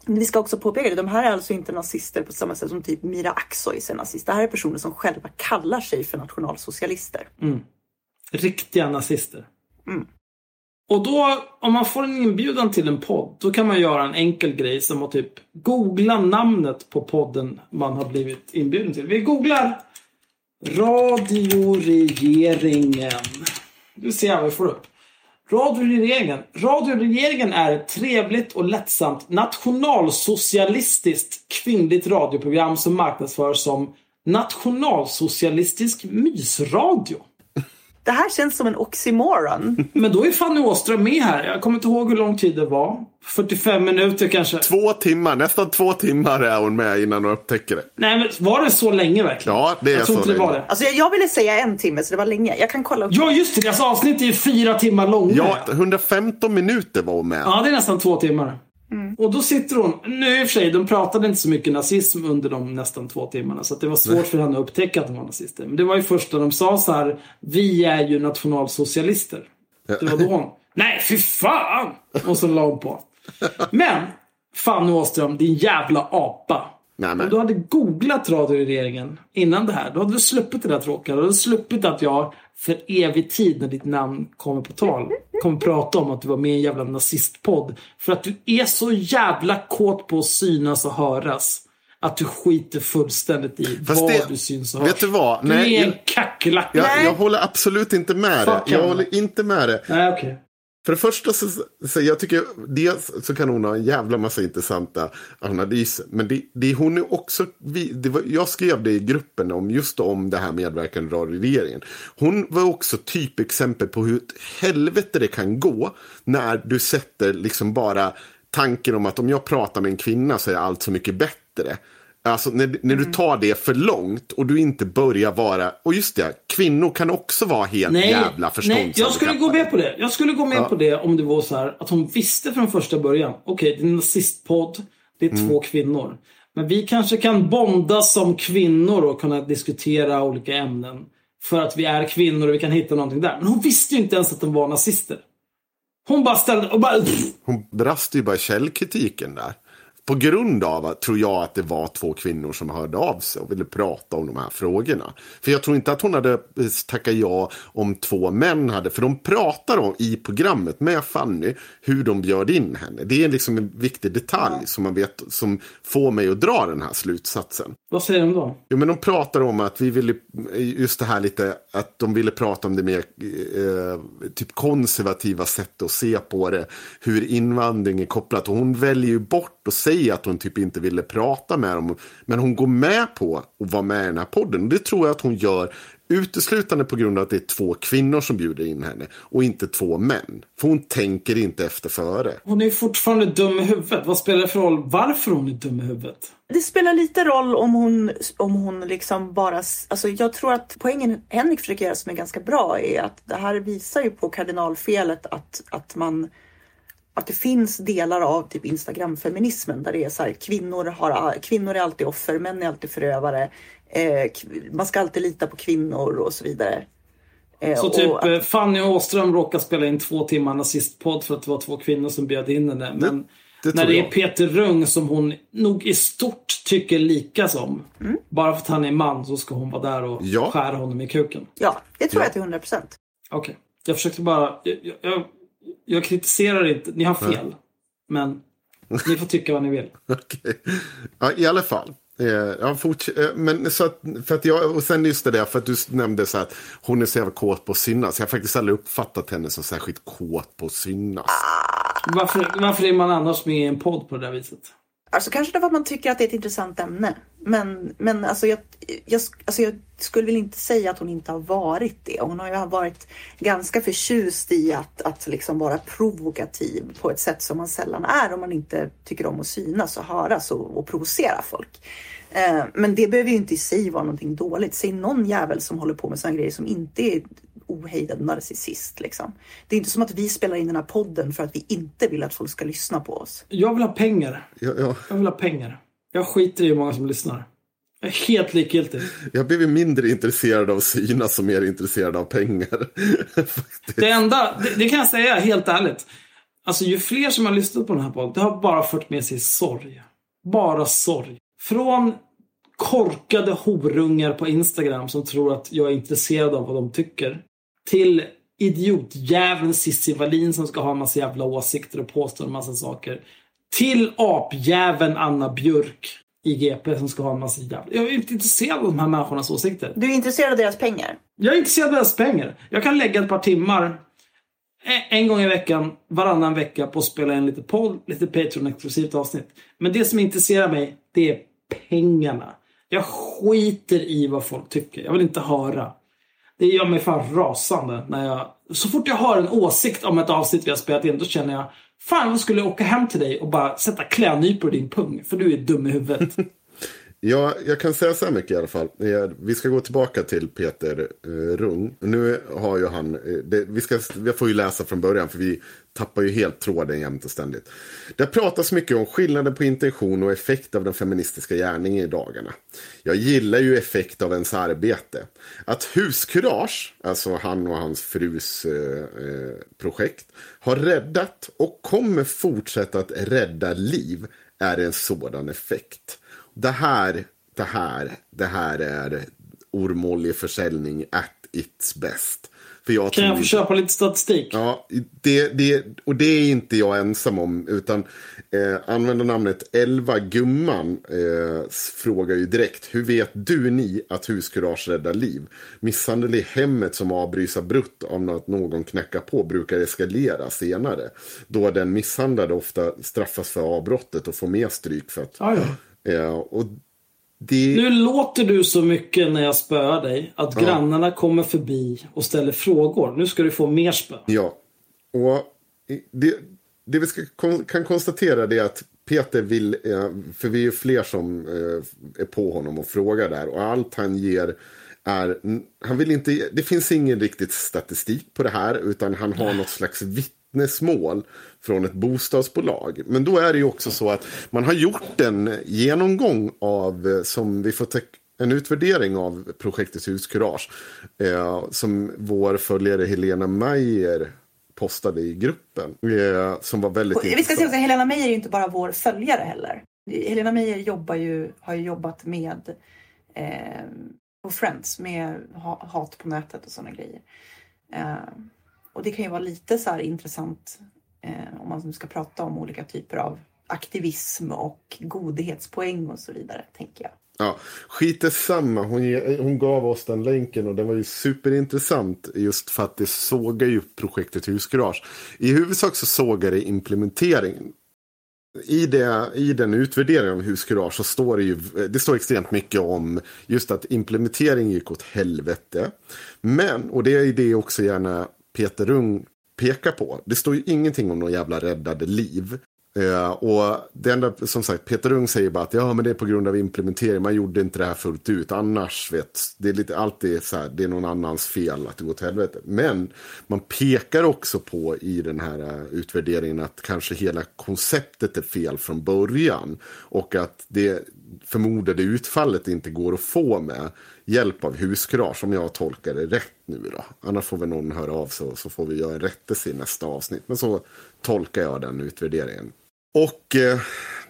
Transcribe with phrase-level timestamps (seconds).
[0.06, 2.82] Vi ska också påpeka det, de här är alltså inte nazister på samma sätt som
[2.82, 4.26] typ Mira Aksois är nazist.
[4.26, 7.28] Det här är personer som själva kallar sig för nationalsocialister.
[8.32, 9.48] Riktiga nazister.
[10.90, 14.16] Och då, om man får en inbjudan till en podd, då kan man göra en
[14.16, 19.08] enkel grej som att typ googla namnet på podden man har blivit inbjuden till.
[19.08, 19.82] Vi googlar
[20.66, 23.12] Radioregeringen.
[23.96, 24.88] Nu ser jag vad vi får upp.
[25.52, 26.40] Radioregeringen.
[26.56, 33.94] Radioregeringen är ett trevligt och lättsamt nationalsocialistiskt kvinnligt radioprogram som marknadsförs som
[34.26, 37.18] nationalsocialistisk mysradio.
[38.06, 39.88] Det här känns som en oxymoron.
[39.94, 41.44] Men då är Fanny Åström med här.
[41.44, 42.98] Jag kommer inte ihåg hur lång tid det var.
[43.26, 44.58] 45 minuter kanske.
[44.58, 47.82] Två timmar, nästan två timmar är hon med innan hon upptäcker det.
[47.98, 49.58] Nej, men var det så länge verkligen?
[49.58, 50.60] Ja, det är jag så inte det var länge.
[50.60, 50.66] det.
[50.68, 52.56] Alltså jag, jag ville säga en timme så det var länge.
[52.60, 53.12] Jag kan kolla upp.
[53.16, 53.62] Ja, just det.
[53.62, 55.34] Deras avsnitt är ju fyra timmar långa.
[55.36, 57.42] Ja, 115 minuter var hon med.
[57.46, 58.58] Ja, det är nästan två timmar.
[59.18, 62.26] Och då sitter hon, nu i och för sig, de pratade inte så mycket nazism
[62.26, 63.64] under de nästan två timmarna.
[63.64, 65.66] Så att det var svårt för henne att upptäcka att de var nazister.
[65.66, 69.44] Men det var ju först när de sa så här, vi är ju nationalsocialister.
[69.88, 71.92] Det var då hon, nej fy fan!
[72.28, 73.02] Och så la hon på.
[73.72, 74.04] Men,
[74.56, 76.66] Fanny Åström, din jävla apa.
[76.98, 77.22] Nej, men.
[77.22, 81.16] Om du hade googlat radioregeringen innan det här, då hade du sluppit det där tråkiga.
[81.16, 85.10] Du hade sluppit att jag för evig tid när ditt namn kommer på tal
[85.42, 87.76] kommer prata om att du var med i en jävla nazistpodd.
[88.00, 91.62] För att du är så jävla kåt på att synas och höras.
[92.00, 94.90] Att du skiter fullständigt i Fast vad det- du syns och hörs.
[94.90, 95.42] vet du vad?
[95.44, 96.78] Du Nej, är en kackerlacka.
[96.78, 98.60] Jag, jag håller absolut inte med dig.
[98.68, 99.82] Jag håller inte med dig.
[99.90, 100.38] Nej, okej.
[100.86, 101.50] För det första så,
[101.88, 105.10] så jag tycker dels så kan hon ha en jävla massa intressanta
[105.40, 106.06] analyser.
[106.10, 109.72] Men det, det hon är också, vi, det var, jag skrev det i gruppen om
[109.72, 111.82] just om det här medverkande i regeringen.
[112.18, 117.74] Hon var också typexempel på hur ett helvete det kan gå när du sätter liksom
[117.74, 118.14] bara
[118.50, 121.78] tanken om att om jag pratar med en kvinna så är allt så mycket bättre.
[122.26, 126.16] Alltså när, när du tar det för långt och du inte börjar vara, och just
[126.16, 129.96] det, kvinnor kan också vara helt Nej, jävla nej, jag skulle gå med på det.
[129.98, 130.64] Jag skulle gå med Ja.
[130.64, 133.34] på det om det var så här att hon visste från första början.
[133.46, 134.78] Okej, det är en nazistpodd.
[135.20, 135.50] Det är Mm.
[135.50, 136.18] två kvinnor.
[136.56, 141.06] Men vi kanske kan bonda som kvinnor och kunna diskutera olika ämnen.
[141.44, 143.38] För att vi är kvinnor och vi kan hitta någonting där.
[143.40, 145.18] Men hon visste ju inte ens att de var nazister.
[146.08, 146.96] Hon bara ställde och bara...
[147.46, 149.54] Hon brast ju bara i källkritiken där.
[150.08, 153.52] På grund av, tror jag, att det var två kvinnor som hörde av sig och
[153.52, 155.14] ville prata om de här frågorna.
[155.42, 156.40] För jag tror inte att hon hade
[156.88, 162.04] tackat ja om två män hade, för de pratar om i programmet med Fanny hur
[162.04, 163.04] de bjöd in henne.
[163.04, 166.82] Det är liksom en viktig detalj som man vet, som får mig att dra den
[166.82, 167.74] här slutsatsen.
[167.96, 168.56] Vad säger de då?
[168.70, 170.14] Jo, men de pratar om att vi ville,
[170.58, 175.82] just det här lite, att de ville prata om det mer eh, typ konservativa sättet
[175.82, 176.68] att se på det.
[177.00, 178.50] Hur invandring är kopplat.
[178.50, 181.96] Och hon väljer ju bort att säga att hon typ inte ville prata med dem.
[182.26, 184.64] Men hon går med på att vara med i den här podden.
[184.64, 185.74] Och det tror jag att hon gör
[186.08, 189.08] uteslutande på grund av att det är två kvinnor som bjuder in henne.
[189.14, 190.44] Och inte två män.
[190.60, 192.34] För hon tänker inte efter före.
[192.44, 194.06] Hon är fortfarande dum i huvudet.
[194.06, 196.32] Vad spelar det för roll varför hon är dum i huvudet?
[196.54, 199.64] Det spelar lite roll om hon, om hon liksom bara...
[199.88, 203.36] Alltså jag tror att poängen Henrik försöker göra som är ganska bra är att det
[203.36, 206.30] här visar ju på kardinalfelet att, att man
[207.18, 211.76] att det finns delar av typ Instagram-feminismen där det är så här kvinnor, har, kvinnor
[211.76, 213.50] är alltid offer, män är alltid förövare.
[213.96, 214.32] Eh,
[214.72, 216.84] man ska alltid lita på kvinnor och så vidare.
[217.60, 221.36] Eh, Så och typ att- eh, Fanny Åström råkar spela in två timmar nazistpodd för
[221.36, 222.94] att det var två kvinnor som bjöd in henne.
[223.00, 223.28] Men
[223.64, 224.12] det när tror det är.
[224.12, 227.84] Peter Rung som hon nog i stort tycker lika som.
[228.02, 228.18] Mm.
[228.30, 230.52] Bara för att han är man så ska hon vara där och Ja.
[230.52, 231.48] skära honom i kuken.
[231.60, 232.26] Ja, det tror Ja.
[232.26, 232.96] jag till 100 procent.
[233.30, 233.58] Okej.
[233.86, 234.60] Jag försökte bara...
[234.64, 235.24] Jag, jag-
[235.86, 236.92] jag, kritiserar inte.
[236.96, 237.56] Ni har fel.
[238.10, 238.42] Men
[239.08, 239.90] ni får tycka vad ni vill.
[240.10, 240.54] Okej.
[241.20, 241.94] Ja, i alla fall.
[242.20, 242.28] Eh,
[242.60, 242.70] ja,
[243.18, 245.76] eh, men så att, för att jag, och sen just det där, för att du
[245.90, 248.20] nämnde så att hon är så jävla kåt på att synas.
[248.20, 251.26] Jag har faktiskt aldrig uppfattat henne som särskilt kåt på att synas.
[252.16, 254.60] Varför, varför är man annars med i en podd på det där viset?
[255.16, 257.16] Alltså kanske det för att man tycker att det är ett intressant ämne.
[257.40, 258.60] Men, men alltså jag,
[259.06, 262.22] jag, alltså jag skulle väl inte säga att hon inte har varit det.
[262.22, 263.08] Hon har ju varit
[263.40, 268.34] ganska förtjust i att, att liksom vara provokativ på ett sätt som man sällan är
[268.34, 271.82] om man inte tycker om att synas och höras och, och provocera folk.
[272.30, 274.74] Eh, men det behöver ju inte i sig vara någonting dåligt.
[274.74, 277.22] Säg någon jävel som håller på med sådana grejer som inte är
[277.68, 279.00] ohejdad narcissist.
[279.00, 279.34] Liksom.
[279.68, 282.08] Det är inte som att vi spelar in den här podden för att vi inte
[282.08, 283.46] vill att folk ska lyssna på oss.
[283.48, 284.50] Jag vill ha pengar.
[284.60, 285.82] Jag, jag, Jag vill ha pengar.
[286.12, 287.46] Jag skiter i hur många som lyssnar.
[288.02, 289.02] Jag är helt likgiltig.
[289.34, 292.90] jag blivit mindre intresserad av synas och mer intresserad av pengar.
[293.96, 296.06] Det enda, det, det kan jag säga helt ärligt.
[296.66, 299.26] Alltså ju fler som har lyssnat på den här podden, det har bara fört med
[299.26, 300.02] sig sorg.
[300.44, 301.38] Bara sorg.
[301.68, 302.14] Från
[302.76, 307.42] korkade horungar på Instagram som tror att jag är intresserad av vad de tycker.
[307.90, 308.24] Till
[308.60, 313.22] idiotjäveln Cissi Wallin som ska ha en massa jävla åsikter och påstå en massa saker.
[313.76, 317.86] Till apjäveln Anna Björk i GP som ska ha en massa jävla...
[317.92, 319.94] Jag är inte intresserad av de här människornas åsikter.
[319.96, 321.18] Du är intresserad av deras pengar?
[321.36, 322.56] Jag är intresserad av deras pengar.
[322.70, 324.02] Jag kan lägga ett par timmar
[325.10, 329.48] en gång i veckan, varannan vecka på att spela in lite podd, lite Patreon-exklusivt avsnitt.
[329.78, 331.40] Men det som intresserar mig, det är
[331.90, 332.56] pengarna.
[332.90, 335.02] Jag skiter i vad folk tycker.
[335.02, 335.92] Jag vill inte höra.
[336.60, 338.48] Det gör mig fan rasande när jag...
[338.74, 341.54] Så fort jag har en åsikt om ett avsnitt vi har spelat in, då känner
[341.54, 341.66] jag
[342.02, 345.24] Fan, jag skulle åka hem till dig och bara sätta klädnypor i din pung.
[345.24, 346.36] För du är dum i huvudet.
[347.28, 348.90] Ja, jag kan säga så här mycket i alla fall.
[349.40, 351.96] Vi ska gå tillbaka till Peter eh, Rung.
[352.00, 355.38] Nu har ju han, eh, det, vi, ska, vi får ju läsa från början för
[355.38, 355.62] vi
[355.94, 357.70] tappar ju helt tråden jämt och ständigt.
[358.16, 362.54] Det pratas mycket om skillnaden på intention och effekt av den feministiska gärningen i dagarna.
[363.04, 365.28] Jag gillar ju effekt av ens arbete.
[365.66, 370.26] Att huskurage, alltså han och hans frus eh, eh projekt,
[370.60, 374.28] har räddat och kommer fortsätta att rädda liv
[374.60, 376.20] är en sådan effekt.
[376.56, 377.24] Det här,
[377.56, 379.26] det här, det här är
[379.72, 382.52] ormoljeförsäljning at its best.
[382.86, 384.50] För jag Kan jag få köpa lite statistik?
[384.52, 384.88] Ja,
[385.22, 387.68] det, det, och det är inte jag ensam om.
[387.68, 388.04] Utan
[388.52, 391.70] eh, användarnamnet Elva Gumman eh,
[392.04, 392.88] frågar ju direkt.
[392.92, 395.48] Hur vet du ni att huskurage räddar liv?
[395.80, 401.10] Misshandel i hemmet som avbryts abrupt av att någon knackar på brukar eskalera senare.
[401.48, 405.36] Då den misshandlade ofta straffas för avbrottet och får mer stryk för att...
[405.40, 405.58] Ja,
[406.06, 406.48] ja.
[406.52, 406.66] Och
[407.38, 407.76] det...
[407.76, 412.52] Nu låter du så mycket när jag spöar dig att grannarna kommer förbi och ställer
[412.52, 413.16] frågor.
[413.18, 414.16] Nu ska du få mer spö.
[414.26, 414.58] Ja,
[415.14, 415.44] och
[416.12, 416.36] det,
[416.86, 417.22] det vi ska,
[417.68, 422.26] kan konstatera är att Peter vill, eh, för vi är ju fler som eh, är
[422.26, 424.56] på honom och frågar där och allt han ger
[425.04, 425.38] är,
[425.86, 429.70] han vill inte, det finns ingen riktigt statistik på det här utan han har något
[429.70, 431.24] slags vittnesmål
[431.66, 433.02] från ett bostadsbolag.
[433.06, 437.24] Men då är det ju också så att man har gjort en genomgång av, eh,
[437.24, 437.86] som vi får
[438.40, 440.70] en utvärdering av projektet Huskurage.
[441.22, 444.32] Eh, som vår följare Helena Mayer
[444.76, 445.96] postade i gruppen.
[446.02, 448.68] Eh, som var väldigt Och Vi ska säga att Helena Meijer är ju inte bara
[448.68, 449.84] vår följare heller.
[450.12, 452.76] Helena Meijer jobbar ju, har ju jobbat med
[453.34, 453.84] eh,
[454.44, 457.22] på Friends med ha, hat på nätet och sådana grejer.
[457.94, 458.16] Eh,
[458.94, 460.80] och det kan ju vara lite så här intressant
[461.26, 466.34] Eh, om man nu ska prata om olika typer av aktivism och godhetspoäng och så
[466.34, 467.12] vidare, tänker jag.
[467.38, 467.58] Ja,
[467.88, 468.84] skit samma.
[468.84, 472.98] Hon, ge- hon gav oss den länken och den var ju superintressant just för att
[472.98, 475.04] det sågar ju projektet Huskurage.
[475.40, 477.74] I huvudsak så sågar det implementeringen.
[478.64, 481.56] I, det, I den utvärderingen av Huskurage så står det ju
[481.90, 485.92] det står extremt mycket om just att implementeringen gick åt helvete.
[486.42, 488.28] Men, och det är det också gärna
[488.58, 489.26] Peter Rung
[489.56, 490.22] pekar på.
[490.26, 492.60] Det står ju ingenting om någon jävla räddade liv.
[493.00, 496.14] Eh, och det enda, som sagt, Peter Ung säger bara att ja, men det är
[496.14, 497.22] på grund av implementering.
[497.22, 498.52] Man gjorde inte det här fullt ut.
[498.52, 502.04] Annars, vet, det är lite alltid så här, det är någon annans fel att det
[502.04, 502.60] går till helvete.
[502.64, 503.14] Men
[503.48, 508.78] man pekar också på i den här eh, utvärderingen att kanske hela konceptet är fel
[508.78, 509.78] från början.
[509.86, 511.08] Och att det
[511.46, 513.92] förmodade utfallet inte går att få med
[514.26, 517.06] hjälp av huskurage, om jag tolkar det rätt nu då.
[517.20, 519.74] Annars får väl någon höra av sig och så får vi göra en rättelse i
[519.74, 520.44] nästa avsnitt.
[520.46, 520.86] Men så
[521.22, 522.72] tolkar jag den utvärderingen.
[523.14, 523.80] Och eh,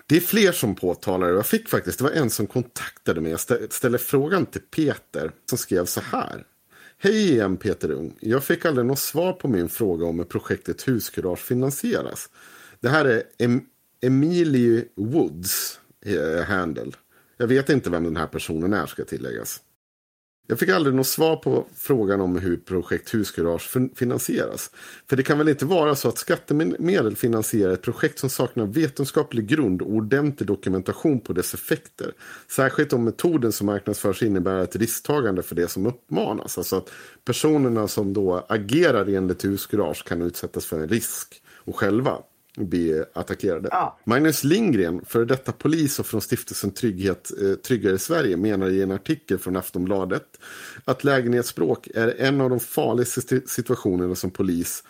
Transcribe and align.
det 0.05 0.17
är 0.17 0.21
fler 0.21 0.51
som 0.51 0.75
påtalar 0.75 1.27
det. 1.27 1.33
Jag 1.33 1.45
fick 1.45 1.69
faktiskt, 1.69 1.97
det 1.97 2.03
var 2.03 2.11
en 2.11 2.29
som 2.29 2.47
kontaktade 2.47 3.21
mig. 3.21 3.31
Jag 3.31 3.39
ställde 3.73 3.97
frågan 3.97 4.45
till 4.45 4.61
Peter 4.61 5.31
som 5.49 5.57
skrev 5.57 5.85
så 5.85 6.01
här. 6.01 6.45
Hej 6.97 7.31
igen 7.31 7.57
Peter 7.57 7.91
Ung. 7.91 8.15
Jag 8.19 8.43
fick 8.43 8.65
aldrig 8.65 8.85
något 8.85 8.99
svar 8.99 9.33
på 9.33 9.47
min 9.47 9.69
fråga 9.69 10.05
om 10.05 10.19
hur 10.19 10.25
projektet 10.25 10.87
Huskurage 10.87 11.39
finansieras. 11.39 12.29
Det 12.79 12.89
här 12.89 13.05
är 13.05 13.23
em- 13.37 13.65
Emilie 14.01 14.85
Woods 14.95 15.79
eh, 16.05 16.43
handle. 16.43 16.91
Jag 17.37 17.47
vet 17.47 17.69
inte 17.69 17.89
vem 17.89 18.03
den 18.03 18.17
här 18.17 18.27
personen 18.27 18.73
är 18.73 18.85
ska 18.85 19.03
tilläggas. 19.03 19.61
Jag 20.47 20.59
fick 20.59 20.69
aldrig 20.69 20.95
något 20.95 21.07
svar 21.07 21.35
på 21.35 21.65
frågan 21.75 22.21
om 22.21 22.37
hur 22.37 22.57
projekt 22.57 23.13
Huskurage 23.13 23.77
finansieras. 23.95 24.71
För 25.09 25.15
det 25.15 25.23
kan 25.23 25.37
väl 25.37 25.49
inte 25.49 25.65
vara 25.65 25.95
så 25.95 26.09
att 26.09 26.17
skattemedel 26.17 27.15
finansierar 27.15 27.73
ett 27.73 27.81
projekt 27.81 28.19
som 28.19 28.29
saknar 28.29 28.65
vetenskaplig 28.65 29.47
grund 29.47 29.81
och 29.81 29.93
ordentlig 29.93 30.47
dokumentation 30.47 31.19
på 31.19 31.33
dess 31.33 31.53
effekter. 31.53 32.13
Särskilt 32.51 32.93
om 32.93 33.03
metoden 33.03 33.51
som 33.51 33.65
marknadsförs 33.65 34.23
innebär 34.23 34.59
ett 34.59 34.75
risktagande 34.75 35.43
för 35.43 35.55
det 35.55 35.67
som 35.67 35.85
uppmanas. 35.85 36.57
Alltså 36.57 36.75
att 36.75 36.91
personerna 37.25 37.87
som 37.87 38.13
då 38.13 38.45
agerar 38.49 39.09
enligt 39.09 39.45
Huskurage 39.45 40.03
kan 40.07 40.21
utsättas 40.21 40.65
för 40.65 40.79
en 40.79 40.89
risk 40.89 41.41
och 41.55 41.75
själva 41.75 42.17
bli 42.57 43.03
attackerade. 43.13 43.69
Ja. 43.71 43.99
Magnus 44.03 44.43
Lindgren, 44.43 45.05
före 45.05 45.25
detta 45.25 45.51
polis 45.51 45.99
och 45.99 46.05
från 46.05 46.21
stiftelsen 46.21 46.71
Trygghet, 46.71 47.31
eh, 47.41 47.53
Tryggare 47.53 47.97
Sverige, 47.97 48.37
menar 48.37 48.69
i 48.69 48.81
en 48.81 48.91
artikel 48.91 49.37
från 49.37 49.55
Aftonbladet 49.55 50.39
att 50.85 51.03
lägenhetsbråk 51.03 51.87
är 51.95 52.15
en 52.17 52.41
av 52.41 52.49
de 52.49 52.59
farligaste 52.59 53.41
situationerna 53.45 54.15
som 54.15 54.31
polis. 54.31 54.83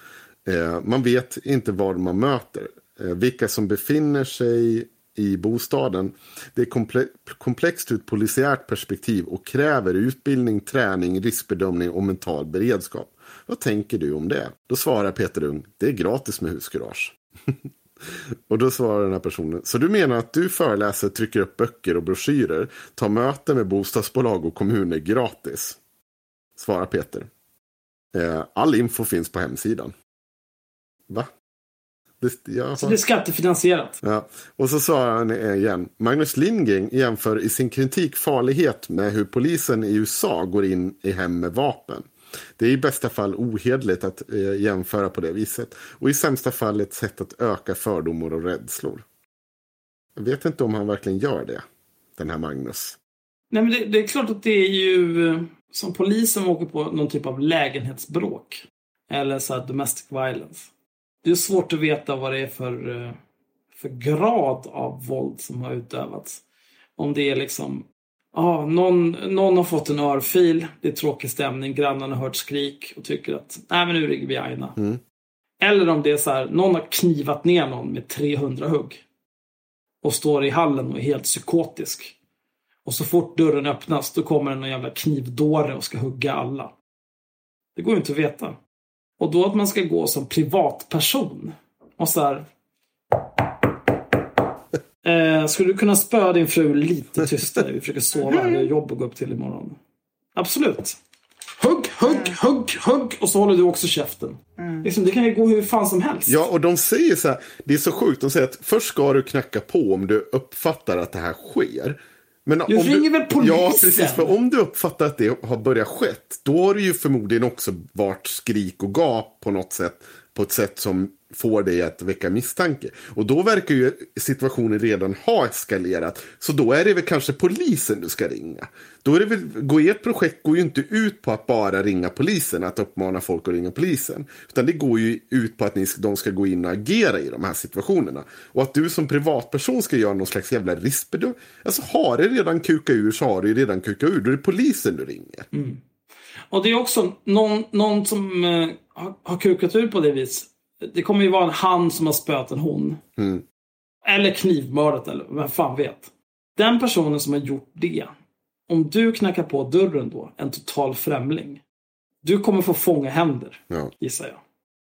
Eh, 0.48 0.82
man 0.84 1.04
vet 1.04 1.38
inte 1.38 1.72
vad 1.72 2.00
man 2.00 2.20
möter. 2.20 2.68
Eh, 3.00 3.06
vilka 3.06 3.48
som 3.48 3.68
befinner 3.68 4.24
sig 4.24 4.88
i 5.18 5.38
bostaden. 5.38 6.12
Det 6.54 6.62
är 6.62 6.66
komple- 6.66 7.08
komplext 7.38 7.92
ur 7.92 7.96
ett 7.96 8.06
polisiärt 8.06 8.68
perspektiv 8.68 9.26
och 9.26 9.46
kräver 9.46 9.94
utbildning, 9.94 10.60
träning, 10.60 11.22
riskbedömning 11.22 11.90
och 11.90 12.04
mental 12.04 12.46
beredskap. 12.46 13.12
Vad 13.46 13.60
tänker 13.60 13.98
du 13.98 14.14
om 14.14 14.28
det? 14.28 14.50
Då 14.68 14.76
svarar 14.76 15.12
Peter 15.12 15.44
Ung, 15.44 15.66
det 15.78 15.88
är 15.88 15.92
gratis 15.92 16.42
med 16.42 16.52
huskurage. 16.52 17.14
Och 18.48 18.58
då 18.58 18.72
svarar 18.72 19.04
den 19.04 19.12
här 19.12 19.20
personen. 19.20 19.62
Så 19.64 19.78
du 19.78 19.90
menar 19.90 20.16
att 20.16 20.34
du 20.34 20.50
föreläser, 20.50 21.10
trycker 21.10 21.40
upp 21.40 21.58
böcker 21.58 21.98
och 21.98 22.04
broschyrer, 22.04 22.70
tar 22.96 23.10
möten 23.10 23.58
med 23.58 23.68
bostadsbolag 23.68 24.46
och 24.46 24.56
kommuner 24.56 24.98
gratis? 24.98 25.78
Svarar 26.58 26.86
Peter. 26.86 27.28
Eh, 28.18 28.44
all 28.56 28.76
info 28.76 29.04
finns 29.04 29.32
på 29.32 29.40
hemsidan. 29.40 29.94
Va? 31.08 31.26
Det, 32.22 32.54
jag 32.54 32.80
Så 32.80 32.88
det 32.88 32.96
är 32.96 32.98
skattefinansierat. 32.98 34.00
Ja. 34.02 34.28
Och 34.56 34.70
så 34.70 34.80
svarar 34.80 35.18
han 35.18 35.32
igen. 35.32 35.90
Magnus 35.98 36.38
Lindgren 36.38 36.90
jämför 36.92 37.40
i 37.40 37.50
sin 37.50 37.70
kritik 37.70 38.16
farlighet 38.16 38.90
med 38.90 39.12
hur 39.12 39.26
polisen 39.26 39.84
i 39.84 39.96
USA 39.96 40.46
går 40.46 40.66
in 40.66 40.96
i 41.02 41.12
hem 41.12 41.40
med 41.40 41.54
vapen. 41.54 42.04
Det 42.58 42.66
är 42.66 42.70
i 42.70 42.78
bästa 42.78 43.10
fall 43.10 43.36
ohederligt 43.36 44.04
att 44.04 44.34
eh, 44.34 44.62
jämföra 44.62 45.10
på 45.10 45.22
det 45.22 45.32
viset. 45.32 45.76
Och 46.00 46.10
i 46.10 46.14
sämsta 46.14 46.52
fall 46.52 46.82
ett 46.82 46.94
sätt 46.94 47.22
att 47.22 47.42
öka 47.42 47.76
fördomar 47.76 48.34
och 48.34 48.44
rädslor. 48.44 49.04
Jag 50.16 50.24
vet 50.24 50.46
inte 50.46 50.64
om 50.64 50.74
han 50.74 50.88
verkligen 50.88 51.18
gör 51.18 51.46
det. 51.46 51.62
Den 52.18 52.30
här 52.30 52.38
Magnus. 52.38 52.98
Nej, 53.52 53.64
men 53.64 53.72
det, 53.72 53.86
det 53.86 54.04
är 54.04 54.08
klart 54.08 54.30
att 54.30 54.44
det 54.44 54.66
är 54.66 54.70
ju 54.70 55.28
eh, 55.30 55.44
som 55.72 55.94
polisen 55.94 56.48
åker 56.48 56.66
på 56.66 56.84
någon 56.84 57.08
typ 57.08 57.26
av 57.26 57.40
lägenhetsbråk. 57.40 58.68
Eller 59.12 59.40
så 59.40 59.54
här 59.54 59.68
domestic 59.68 60.06
violence. 60.10 60.72
Det 61.24 61.32
är 61.32 61.36
svårt 61.36 61.74
att 61.74 61.80
veta 61.80 62.16
vad 62.16 62.34
det 62.34 62.40
är 62.40 62.48
för, 62.48 63.06
eh, 63.06 63.12
för 63.76 63.90
grad 63.90 64.68
av 64.68 65.06
våld 65.06 65.42
som 65.42 65.62
har 65.62 65.74
utövats. 65.74 66.42
Om 66.96 67.14
det 67.14 67.30
är 67.30 67.36
liksom, 67.36 67.86
ja, 68.36 68.66
någon, 68.66 69.12
någon 69.12 69.58
har 69.58 69.64
fått 69.64 69.90
en 69.90 70.00
örfil, 70.00 70.68
det 70.82 70.88
är 70.88 70.92
tråkig 70.92 71.32
stämning, 71.32 71.74
grannarna 71.74 72.16
har 72.16 72.24
hört 72.24 72.36
skrik 72.36 72.94
och 72.98 73.04
tycker 73.04 73.36
att, 73.36 73.60
nej 73.70 73.86
men 73.86 73.96
nu 73.96 74.08
ringer 74.08 74.28
vi 74.28 74.38
Aina. 74.38 74.74
Mm. 74.78 75.00
Eller 75.62 75.90
om 75.90 76.02
det 76.02 76.12
är 76.12 76.18
så 76.18 76.32
här, 76.32 76.46
någon 76.46 76.76
har 76.76 76.88
knivat 76.92 77.46
ner 77.46 77.68
någon 77.68 77.94
med 77.94 78.08
300 78.08 78.68
hugg. 78.68 79.02
Och 80.04 80.14
står 80.14 80.46
i 80.46 80.50
hallen 80.50 80.92
och 80.92 80.98
är 80.98 81.02
helt 81.02 81.24
psykotisk. 81.24 82.16
Och 82.86 82.94
så 82.94 83.06
fort 83.06 83.38
dörren 83.38 83.66
öppnas 83.66 84.14
då 84.14 84.24
kommer 84.24 84.52
det 84.52 84.58
någon 84.58 84.70
jävla 84.70 84.90
knivdåre 84.90 85.76
och 85.76 85.84
ska 85.84 85.98
hugga 85.98 86.34
alla. 86.34 86.72
Det 87.76 87.82
går 87.82 87.94
ju 87.94 87.98
inte 87.98 88.12
att 88.12 88.18
veta. 88.18 88.56
Och 89.20 89.32
då 89.32 89.46
att 89.46 89.56
man 89.56 89.68
ska 89.68 89.82
gå 89.82 90.08
som 90.08 90.28
privatperson 90.28 91.54
och 91.98 92.10
så 92.10 92.22
här. 92.22 92.46
Eh, 95.06 95.46
skulle 95.48 95.70
du 95.74 95.78
kunna 95.78 95.96
spöa 95.96 96.34
din 96.34 96.48
fru 96.48 96.74
lite 96.74 97.28
tystare? 97.28 97.72
Vi 97.72 97.80
försöker 97.80 98.02
sova. 98.02 98.44
Vi 98.44 98.56
har 98.56 98.64
jobb 98.64 98.92
att 98.92 98.98
gå 98.98 99.06
upp 99.06 99.16
till 99.16 99.32
imorgon. 99.32 99.76
Absolut. 100.36 100.98
Hugg, 101.62 101.88
hugg, 102.00 102.36
hugg, 102.42 102.78
hugg. 102.86 103.18
Och 103.22 103.30
så 103.30 103.40
håller 103.40 103.58
du 103.58 103.64
också 103.64 103.88
käften. 103.88 104.38
Liksom, 104.84 105.06
det 105.06 105.12
kan 105.12 105.24
ju 105.24 105.34
gå 105.36 105.48
hur 105.48 105.62
fan 105.62 105.88
som 105.88 106.02
helst. 106.02 106.28
Ja, 106.28 106.48
och 106.52 106.62
de 106.62 106.78
säger 106.78 107.16
så 107.16 107.28
här. 107.28 107.38
Det 107.66 107.74
är 107.74 107.78
så 107.78 107.92
sjukt. 107.92 108.22
De 108.22 108.30
säger 108.30 108.48
att 108.48 108.58
först 108.62 108.88
ska 108.88 109.14
du 109.14 109.22
knacka 109.22 109.60
på 109.60 109.94
om 109.94 110.08
du 110.08 110.30
uppfattar 110.32 110.98
att 110.98 111.12
det 111.12 111.20
här 111.20 111.34
sker. 111.34 112.02
Men 112.46 112.58
Du 112.68 112.78
om 112.78 112.84
ringer 112.84 113.10
väl 113.10 113.22
polisen? 113.22 113.58
Ja, 113.58 113.70
precis. 113.82 114.12
För 114.12 114.32
om 114.38 114.50
du 114.50 114.58
uppfattar 114.58 115.06
att 115.06 115.18
det 115.18 115.44
har 115.44 115.58
börjat 115.58 115.88
skett, 115.88 116.36
då 116.44 116.66
har 116.66 116.74
det 116.74 116.82
ju 116.82 116.94
förmodligen 116.94 117.44
också 117.44 117.72
varit 117.94 118.28
skrik 118.28 118.84
och 118.84 118.96
gap 118.98 119.40
på 119.44 119.52
något 119.52 119.74
sätt. 119.74 120.04
På 120.36 120.44
ett 120.44 120.52
sätt 120.52 120.80
som 120.80 121.10
får 121.34 121.64
dig 121.64 121.82
att 121.82 122.02
väcka 122.02 122.30
misstanke. 122.30 122.90
Och 122.98 123.26
då 123.26 123.44
verkar 123.44 123.76
ju 123.76 123.92
situationen 124.20 124.80
redan 124.80 125.14
ha 125.14 125.48
eskalerat. 125.48 126.24
Så 126.40 126.52
då 126.52 126.74
är 126.74 126.86
det 126.86 126.94
väl 126.94 127.04
kanske 127.04 127.34
polisen 127.34 128.02
du 128.02 128.10
ska 128.10 128.28
ringa. 128.28 128.68
Då 129.04 129.16
är 129.16 129.20
det 129.20 129.26
väl, 129.26 129.40
går 129.54 129.82
ert 129.82 130.04
projekt 130.04 130.44
går 130.44 130.56
ju 130.56 130.62
inte 130.62 130.84
ut 130.90 131.22
på 131.22 131.32
att 131.32 131.48
bara 131.48 131.84
ringa 131.84 132.10
polisen, 132.10 132.64
att 132.64 132.80
uppmana 132.80 133.22
folk 133.22 133.48
att 133.48 133.54
ringa 133.54 133.72
polisen. 133.72 134.26
Utan 134.50 134.66
det 134.66 134.74
går 134.74 135.00
ju 135.00 135.20
ut 135.30 135.58
på 135.58 135.66
att 135.66 135.76
ni, 135.76 135.86
de 135.98 136.18
ska 136.18 136.32
gå 136.32 136.48
in 136.48 136.66
och 136.66 136.72
agera 136.72 137.20
i 137.20 137.30
de 137.30 137.44
här 137.44 137.54
situationerna. 137.54 138.24
Och 138.30 138.64
att 138.64 138.74
du 138.74 138.90
som 138.90 139.08
privatperson 139.08 139.82
ska 139.82 139.98
göra 139.98 140.14
någon 140.14 140.28
slags 140.28 140.52
jävla 140.52 140.76
riskbedömning. 140.76 141.40
Alltså 141.64 141.82
har 141.82 142.18
det 142.18 142.28
redan 142.28 142.60
kukat 142.60 142.96
ur 142.96 143.12
så 143.12 143.26
har 143.26 143.42
det 143.42 143.48
ju 143.48 143.54
redan 143.54 143.82
kukat 143.82 144.10
ur. 144.10 144.20
Då 144.20 144.32
är 144.32 144.36
det 144.36 144.44
polisen 144.44 144.96
du 144.96 145.06
ringer. 145.06 145.44
Mm. 145.52 145.78
Och 146.50 146.64
det 146.64 146.70
är 146.72 146.80
också 146.80 147.12
någon, 147.24 147.64
någon 147.72 148.06
som 148.06 148.44
eh, 148.44 148.70
har, 148.94 149.14
har 149.24 149.38
kukat 149.38 149.76
ur 149.76 149.88
på 149.88 150.00
det 150.00 150.12
vis. 150.12 150.46
Det 150.94 151.02
kommer 151.02 151.24
ju 151.24 151.30
vara 151.30 151.44
en 151.44 151.50
han 151.50 151.92
som 151.92 152.06
har 152.06 152.14
spöat 152.14 152.52
en 152.52 152.60
hon. 152.60 152.98
Mm. 153.18 153.42
Eller 154.08 154.32
knivmördat 154.34 155.08
eller 155.08 155.26
vem 155.30 155.50
fan 155.50 155.76
vet. 155.76 156.12
Den 156.58 156.80
personen 156.80 157.20
som 157.20 157.34
har 157.34 157.40
gjort 157.40 157.70
det. 157.74 158.06
Om 158.70 158.90
du 158.90 159.12
knackar 159.12 159.44
på 159.44 159.64
dörren 159.64 160.10
då, 160.10 160.32
en 160.38 160.52
total 160.52 160.96
främling. 160.96 161.62
Du 162.22 162.40
kommer 162.40 162.62
få 162.62 162.74
fånga 162.74 163.10
händer, 163.10 163.62
Ja. 163.68 163.92
gissar 164.00 164.28
jag. 164.28 164.38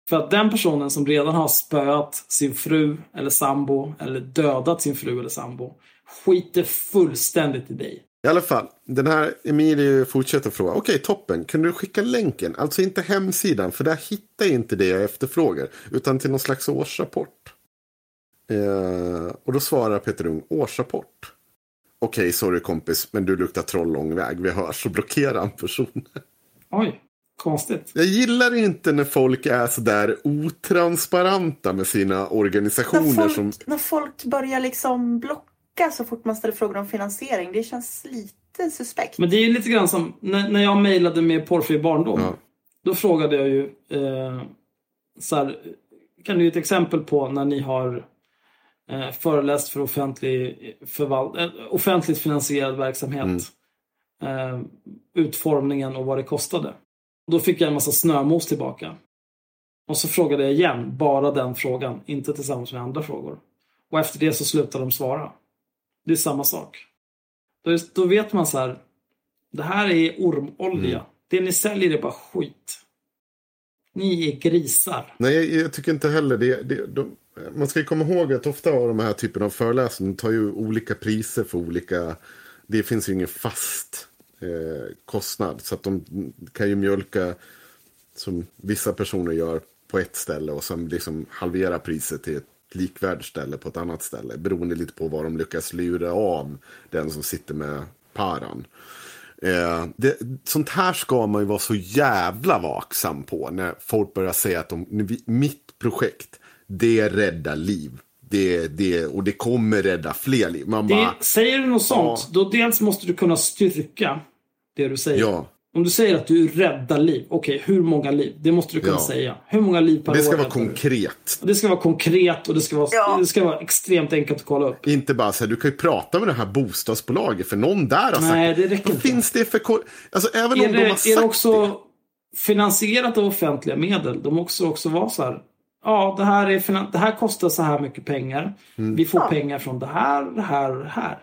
För 0.09 0.17
att 0.17 0.31
den 0.31 0.51
personen 0.51 0.91
som 0.91 1.07
redan 1.07 1.35
har 1.35 1.49
spöat 1.49 2.15
sin 2.15 2.55
fru 2.55 2.97
eller 3.15 3.31
sambo 3.31 3.95
eller 3.99 4.21
dödat 4.21 4.83
sin 4.83 4.95
fru 4.95 5.19
eller 5.19 5.29
sambo 5.29 5.75
skiter 6.25 6.63
fullständigt 6.63 7.71
i 7.71 7.75
dig. 7.75 8.03
I 8.25 8.29
alla 8.29 8.41
fall, 8.41 8.69
den 8.85 9.07
här 9.07 9.35
Emilie 9.45 10.05
fortsätter 10.05 10.51
fråga. 10.51 10.73
Okej, 10.73 10.99
toppen. 10.99 11.45
Kan 11.45 11.63
du 11.63 11.73
skicka 11.73 12.03
länken? 12.03 12.55
Alltså 12.59 12.83
inte 12.83 13.03
hemsidan, 13.03 13.73
för 13.73 13.85
där 13.85 13.97
hittar 13.97 14.45
jag 14.45 14.55
inte 14.55 14.77
det 14.77 14.87
jag 14.87 15.03
efterfrågar. 15.03 15.69
Utan 15.91 16.19
till 16.19 16.31
någon 16.31 16.41
slags 16.41 16.69
årsrapport. 16.69 17.55
Eh, 18.51 19.35
och 19.45 19.53
då 19.53 19.61
svarar 19.61 19.99
Peter 19.99 20.27
Ung, 20.27 20.43
årsrapport. 20.49 21.33
Okej, 21.99 22.33
sorry 22.33 22.61
kompis, 22.61 23.09
men 23.13 23.25
du 23.25 23.37
luktar 23.37 23.63
troll 23.63 23.93
lång 23.93 24.15
väg. 24.15 24.41
Vi 24.41 24.51
hörs 24.51 24.87
och 24.87 24.93
blockerar 24.93 25.43
en 25.43 25.51
person. 25.51 26.05
Oj, 26.71 27.01
konstigt. 27.37 27.91
Jag 27.95 28.05
gillar 28.05 28.55
inte 28.55 28.93
när 28.93 29.05
folk 29.05 29.47
är 29.47 29.67
sådär 29.67 30.17
otransparenta 30.25 31.73
med 31.73 31.87
sina 31.87 32.15
När 32.15 32.33
organisationer 32.33 33.13
folk, 33.13 33.35
som... 33.35 33.53
när 33.67 33.79
folk 33.79 34.25
börjar 34.25 34.61
liksom 34.61 35.21
blocka 35.21 35.52
så 35.93 36.05
fort 36.05 36.25
man 36.25 36.37
ställer 36.37 36.55
frågor 36.55 36.77
om 36.77 36.87
finansiering. 36.87 37.53
Det 37.53 37.63
känns 37.63 38.07
lite 38.11 38.71
suspekt. 38.71 39.19
Men 39.19 39.31
det 39.31 39.37
är 39.37 39.45
ju 39.45 39.53
lite 39.53 39.71
grann 39.71 39.89
som 39.89 40.13
när, 40.21 40.49
när 40.49 40.63
jag 40.63 40.77
mejlade 40.77 41.23
med 41.23 41.47
porrfri 41.47 41.79
barndom. 41.79 42.21
Ja. 42.21 42.35
Då 42.85 42.95
frågade 42.95 43.37
jag 43.37 43.49
ju 43.49 43.65
eh, 43.89 44.43
så 45.21 45.37
här, 45.37 45.59
kan 46.25 46.39
du 46.39 46.45
ge 46.45 46.51
ett 46.51 46.57
exempel 46.57 47.01
på 47.01 47.29
när 47.29 47.45
ni 47.45 47.61
har 47.61 48.07
eh, 48.91 49.11
föreläst 49.11 49.69
för 49.69 49.81
offentlig, 49.81 50.77
förval- 50.81 51.39
eh, 51.39 51.51
offentligt 51.71 52.19
finansierad 52.19 52.77
verksamhet. 52.77 53.43
Eh, 54.23 54.61
utformningen 55.15 55.97
och 55.97 56.07
vad 56.07 56.19
det 56.19 56.23
kostade. 56.23 56.75
Då 57.31 57.41
fick 57.41 57.61
jag 57.61 57.69
en 57.69 57.75
massa 57.75 57.93
snömos 57.93 58.47
tillbaka. 58.47 58.97
Och 59.89 59.97
så 59.97 60.09
frågade 60.09 60.43
jag 60.43 60.53
igen, 60.53 60.97
bara 60.97 61.31
den 61.31 61.55
frågan, 61.55 62.01
inte 62.07 62.33
tillsammans 62.33 62.73
med 62.73 62.83
andra 62.83 63.03
frågor. 63.03 63.39
Och 63.91 64.01
efter 64.01 64.19
det 64.19 64.33
så 64.33 64.45
slutade 64.45 64.85
de 64.85 64.91
svara. 64.91 65.33
Det 66.05 66.13
är 66.13 66.17
samma 66.17 66.45
sak. 66.45 66.87
Då, 67.65 67.79
då 67.93 68.07
vet 68.07 68.33
man 68.33 68.47
så 68.47 68.59
här, 68.59 68.79
det 69.51 69.63
här 69.63 69.91
är 69.91 70.15
ormolja. 70.19 71.07
Det 71.29 71.41
ni 71.41 71.53
säljer 71.53 71.91
är 71.91 72.03
bara 72.03 72.13
skit. 72.13 72.79
Ni 73.95 74.29
är 74.29 74.37
grisar. 74.37 75.15
Nej, 75.19 75.35
jag, 75.35 75.63
jag 75.63 75.73
tycker 75.73 75.93
inte 75.93 76.09
heller 76.09 76.39
det. 76.39 76.63
det 76.63 76.87
de, 76.87 77.17
man 77.55 77.69
ska 77.69 77.79
ju 77.79 77.85
komma 77.85 78.05
ihåg 78.05 78.33
att 78.33 78.47
ofta 78.47 78.71
av 78.71 78.89
de 78.89 78.99
här 78.99 79.13
typen 79.13 79.43
av 79.43 79.51
föreläsningar 79.51 80.15
tar 80.15 80.31
ju 80.31 80.51
olika 80.51 80.95
priser 80.95 81.45
för 81.45 81.59
olika... 81.59 82.17
Det 82.67 82.83
finns 82.83 83.09
ju 83.09 83.13
ingen 83.13 83.29
fast 83.29 84.09
eh, 84.41 84.95
kostnad. 85.05 85.61
Så 85.61 85.75
att 85.75 85.83
de 85.83 86.05
kan 86.53 86.69
ju 86.69 86.77
mjölka 86.77 87.35
som 88.17 88.47
vissa 88.57 88.93
personer 88.93 89.33
gör 89.33 89.61
på 89.89 89.99
ett 89.99 90.17
ställe 90.17 90.53
och 90.53 90.65
sen 90.65 90.89
liksom 90.89 91.27
halvera 91.29 91.79
priset 91.79 92.23
till 92.23 92.37
ett 92.37 92.47
likvärdigt 92.75 93.27
ställe 93.27 93.57
på 93.57 93.69
ett 93.69 93.77
annat 93.77 94.03
ställe. 94.03 94.37
Beroende 94.39 94.75
lite 94.75 94.93
på 94.93 95.09
vad 95.09 95.25
de 95.25 95.37
lyckas 95.39 95.73
lura 95.73 96.13
av 96.13 96.59
den 96.91 97.11
som 97.11 97.23
sitter 97.23 97.55
med 97.55 97.83
paran. 98.15 98.67
Eh, 99.43 99.87
det, 99.97 100.19
sånt 100.45 100.69
här 100.69 100.93
ska 100.93 101.27
man 101.27 101.43
ju 101.43 101.47
vara 101.47 101.59
så 101.59 101.75
jävla 101.75 102.59
vaksam 102.59 103.23
på 103.23 103.51
när 103.53 103.75
folk 103.81 104.15
börjar 104.15 104.33
säga 104.33 104.61
att 104.61 104.69
de, 104.69 104.87
"Vi- 104.91 105.23
mitt 105.27 105.79
projekt, 105.79 106.41
det 106.67 107.09
räddar 107.09 107.57
liv. 107.57 107.93
Det, 108.31 108.69
det, 108.69 109.07
och 109.07 109.25
det 109.25 109.33
kommer 109.33 109.83
rädda 109.83 110.15
fler 110.15 110.51
liv. 110.51 110.69
Man 110.69 110.87
Det, 110.89 110.95
bara, 110.95 111.15
säger 111.21 111.59
du 111.59 111.67
något 111.67 111.83
sånt, 111.83 112.21
Ja. 112.23 112.31
då 112.45 112.51
dels 112.51 112.81
måste 112.81 113.07
du 113.07 113.15
kunna 113.15 113.37
styrka 113.37 114.21
det 114.77 114.89
du 114.89 114.97
säger. 114.97 115.21
ja, 115.21 115.47
Om 115.75 115.85
du 115.85 115.91
säger 115.91 116.15
att 116.15 116.27
du 116.27 116.49
räddar 116.49 116.99
liv, 116.99 117.27
okej, 117.31 117.63
hur 117.65 117.83
många 117.83 118.11
liv? 118.11 118.35
Det 118.41 118.53
måste 118.53 118.75
du 118.75 118.81
kunna 118.81 118.93
Ja. 118.97 119.01
säga. 119.01 119.37
Hur 119.47 119.61
många 119.61 119.81
liv 119.81 120.03
per 120.05 120.15
det 120.15 120.23
ska 120.23 120.33
år 120.35 120.39
vara 120.39 120.49
konkret. 120.51 121.41
Det 121.43 121.55
ska 121.55 121.69
vara 121.69 121.81
konkret 121.81 122.49
och 122.49 122.55
det 122.55 122.61
ska 122.61 122.77
vara, 122.77 122.89
Ja. 122.93 123.17
det 123.19 123.27
ska 123.27 123.45
vara 123.45 123.59
extremt 123.61 124.13
enkelt 124.13 124.41
att 124.41 124.47
kolla 124.47 124.67
upp. 124.69 124.87
Inte 124.87 125.15
bara 125.15 125.33
så 125.33 125.45
här, 125.45 125.49
du 125.51 125.57
kan 125.57 125.71
ju 125.71 125.77
prata 125.77 126.19
med 126.19 126.29
det 126.29 126.33
här 126.33 126.47
bostadsbolaget 126.47 127.49
för 127.49 127.57
någon 127.57 127.89
där 127.89 127.97
har 128.03 128.11
sagt 128.13 128.23
Nej, 128.23 128.55
det 128.55 128.63
räcker 128.63 128.85
Vad 128.85 128.95
inte. 128.95 129.09
finns 129.09 129.31
det 129.31 129.45
för 129.45 129.61
Alltså 130.13 130.37
även 130.39 130.61
Är 130.61 130.67
om 130.67 130.73
det, 130.73 130.79
de 130.79 130.89
har 130.89 130.97
sagt 130.97 131.07
är 131.07 131.15
det 131.17 131.21
det. 131.21 131.27
också 131.27 131.77
finansierat 132.37 133.19
av 133.19 133.25
offentliga 133.27 133.77
medel? 133.77 134.23
De 134.23 134.35
måste 134.35 134.65
också 134.65 134.89
vara 134.89 135.09
så 135.09 135.23
här. 135.23 135.39
Ja, 135.85 136.15
det 136.19 136.25
här, 136.25 136.51
är 136.51 136.93
det 136.93 136.99
här 136.99 137.17
kostar 137.17 137.49
så 137.49 137.63
här 137.63 137.79
mycket 137.81 138.05
pengar. 138.05 138.55
Mm. 138.79 138.97
Vi 138.97 139.05
får 139.05 139.21
Ja. 139.21 139.27
pengar 139.29 139.59
från 139.59 139.79
det 139.79 139.87
här, 139.87 140.25
det 140.25 140.43
här 140.43 140.77
och 140.77 140.83
det 140.83 140.89
här. 140.91 141.19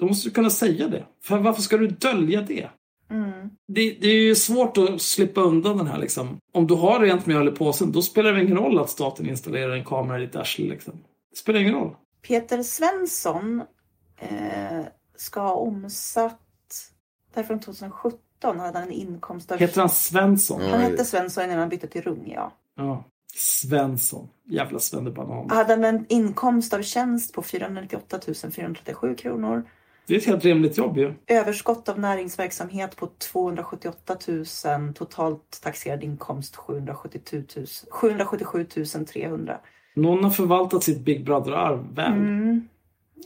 Då 0.00 0.06
måste 0.06 0.28
du 0.28 0.32
kunna 0.34 0.50
säga 0.50 0.88
det. 0.88 1.04
För 1.24 1.38
varför 1.38 1.62
ska 1.62 1.76
du 1.76 1.86
dölja 1.88 2.40
det? 2.42 2.68
Det, 3.66 3.90
det 4.00 4.08
är 4.08 4.22
ju 4.22 4.34
svårt 4.34 4.78
att 4.78 5.02
slippa 5.02 5.40
undan 5.40 5.76
den 5.76 5.86
här 5.86 5.98
liksom. 5.98 6.38
Om 6.52 6.66
du 6.66 6.74
har 6.74 7.00
rent 7.00 7.26
mjöl 7.26 7.48
i 7.48 7.50
påsen, 7.50 7.92
då 7.92 8.02
spelar 8.02 8.32
det 8.32 8.42
ingen 8.42 8.56
roll 8.56 8.78
att 8.78 8.90
staten 8.90 9.28
installerar 9.28 9.72
en 9.72 9.84
kamera 9.84 10.18
i 10.18 10.26
ditt 10.26 10.36
arsle 10.36 10.64
liksom. 10.64 10.94
Det 11.30 11.36
spelar 11.36 11.60
ingen 11.60 11.74
roll. 11.74 11.96
Peter 12.22 12.62
Svensson 12.62 13.62
eh, 14.18 14.86
ska 15.16 15.40
ha 15.40 15.54
omsatt, 15.54 16.40
det 17.34 17.36
här 17.36 17.42
är 17.42 17.46
från 17.46 17.60
2017, 17.60 18.60
hade 18.60 18.78
han 18.78 18.88
en 18.88 18.92
inkomst 18.92 19.52
av... 19.52 19.58
Heter 19.58 19.80
han 19.80 19.90
Svensson? 19.90 20.60
Han 20.60 20.80
hette 20.80 21.04
Svensson 21.04 21.44
innan 21.44 21.58
han 21.58 21.68
bytte 21.68 21.86
till 21.86 22.02
Rung, 22.02 22.32
ja. 22.34 22.52
Ja. 22.76 23.04
Svensson. 23.34 24.28
Jävla 24.44 24.78
svennebanan. 24.78 25.50
Hade 25.50 25.72
han 25.72 25.84
en 25.84 26.06
inkomst 26.08 26.74
av 26.74 26.82
tjänst 26.82 27.34
på 27.34 27.42
498 27.42 28.20
437 28.52 29.14
kronor. 29.14 29.64
Det 30.06 30.14
är 30.14 30.18
ett 30.18 30.26
helt 30.26 30.44
rimligt 30.44 30.78
jobb 30.78 30.98
ju. 30.98 31.14
Överskott 31.26 31.88
av 31.88 32.00
näringsverksamhet 32.00 32.96
på 32.96 33.06
278 33.06 34.16
000. 34.28 34.94
Totalt 34.94 35.60
taxerad 35.62 36.04
inkomst 36.04 36.56
777 36.56 37.44
000, 37.56 37.66
777 37.90 38.66
300. 39.12 39.60
Någon 39.94 40.24
har 40.24 40.30
förvaltat 40.30 40.82
sitt 40.82 41.00
Big 41.00 41.24
Brother-arv 41.24 41.94
väl. 41.94 42.12
Mm. 42.12 42.68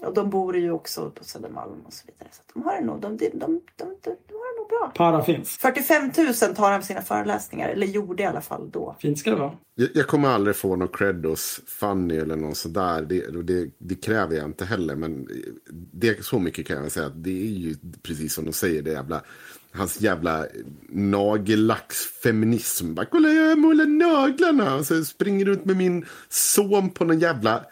Och 0.03 0.15
de 0.15 0.31
bor 0.31 0.57
ju 0.57 0.71
också 0.71 1.11
på 1.11 1.25
Södermalm 1.25 1.81
och 1.87 1.93
så 1.93 2.05
vidare. 2.07 2.29
Så 2.33 2.43
de 2.55 2.63
har 2.63 2.75
det 2.75 2.85
nog, 2.85 3.01
de, 3.01 3.17
de, 3.17 3.29
de, 3.29 3.39
de, 3.39 3.61
de, 3.77 3.85
de 4.03 4.35
har 4.35 4.53
det 4.53 4.59
nog 4.59 4.69
bra. 4.69 4.93
Para 4.95 5.25
finns. 5.25 5.57
45 5.57 6.11
000 6.17 6.35
tar 6.55 6.71
han 6.71 6.83
sina 6.83 7.03
föreläsningar. 7.03 7.69
Eller 7.69 7.87
gjorde 7.87 8.23
i 8.23 8.27
alla 8.27 8.41
fall 8.41 8.71
då. 8.71 8.97
Fint 8.99 9.19
ska 9.19 9.31
det 9.31 9.37
vara. 9.37 9.53
Jag, 9.75 9.89
jag 9.95 10.07
kommer 10.07 10.29
aldrig 10.29 10.57
få 10.57 10.77
någon 10.77 10.89
cred 10.89 11.27
hos 11.27 11.61
Fanny 11.67 12.17
eller 12.17 12.37
någon 12.37 12.55
sådär. 12.55 13.03
Det, 13.03 13.43
det, 13.43 13.71
det 13.79 13.95
kräver 13.95 14.37
jag 14.37 14.45
inte 14.45 14.65
heller. 14.65 14.97
Men 14.97 15.29
det, 15.93 16.25
så 16.25 16.39
mycket 16.39 16.67
kan 16.67 16.83
jag 16.83 16.93
säga 16.93 17.07
att 17.07 17.25
det 17.25 17.43
är 17.43 17.59
ju 17.59 17.77
precis 18.03 18.35
som 18.35 18.45
de 18.45 18.53
säger. 18.53 18.83
Det 18.83 18.91
jävla, 18.91 19.23
hans 19.73 20.01
jävla 20.01 20.47
nagellacksfeminism. 20.89 22.95
Bara, 22.95 23.07
kolla 23.07 23.29
jag 23.29 23.59
målar 23.59 23.87
naglarna. 23.87 24.77
Och 24.77 24.87
så 24.87 25.05
springer 25.05 25.45
runt 25.45 25.65
med 25.65 25.77
min 25.77 26.07
son 26.29 26.91
på 26.91 27.05
någon 27.05 27.19
jävla 27.19 27.65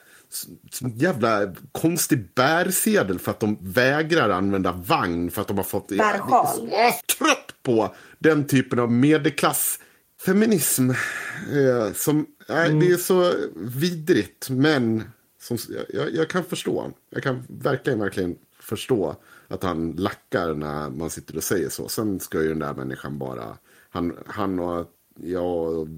jävla 0.95 1.55
konstig 1.73 2.35
bärsedel 2.35 3.19
för 3.19 3.31
att 3.31 3.41
de 3.41 3.59
vägrar 3.61 4.31
använda 4.31 4.73
vagn 4.73 5.31
för 5.31 5.43
att 5.43 5.49
de 5.49 5.57
har 5.57 5.65
fått... 5.65 5.89
Bärsjal. 5.89 6.69
Jag 6.71 6.87
är 6.87 6.93
så 6.93 7.19
trött 7.19 7.55
på 7.63 7.95
den 8.19 8.47
typen 8.47 8.79
av 8.79 8.93
medelklassfeminism. 8.93 10.91
Eh, 10.91 11.93
som, 11.95 12.27
nej, 12.49 12.75
Det 12.75 12.91
är 12.91 12.97
så 12.97 13.33
vidrigt, 13.57 14.51
men 14.51 15.03
som, 15.41 15.59
jag, 15.89 16.15
jag 16.15 16.31
kan 16.31 16.45
förstå. 16.45 16.93
Jag 17.11 17.23
kan 17.23 17.43
verkligen, 17.49 17.99
verkligen 17.99 18.37
förstå 18.61 19.17
att 19.49 19.63
han 19.63 19.93
lackar 19.93 20.55
när 20.55 20.91
man 20.91 21.11
sitter 21.11 21.37
och 21.37 21.45
säger 21.45 21.69
så. 21.69 21.89
Sen 21.89 22.21
ska 22.21 22.43
ju 22.43 22.49
den 22.49 22.59
där 22.59 22.75
människan 22.75 23.19
bara... 23.19 23.59
Han, 23.91 24.17
han 24.27 24.59
och 24.59 24.91
jag 25.17 25.79
och 25.79 25.89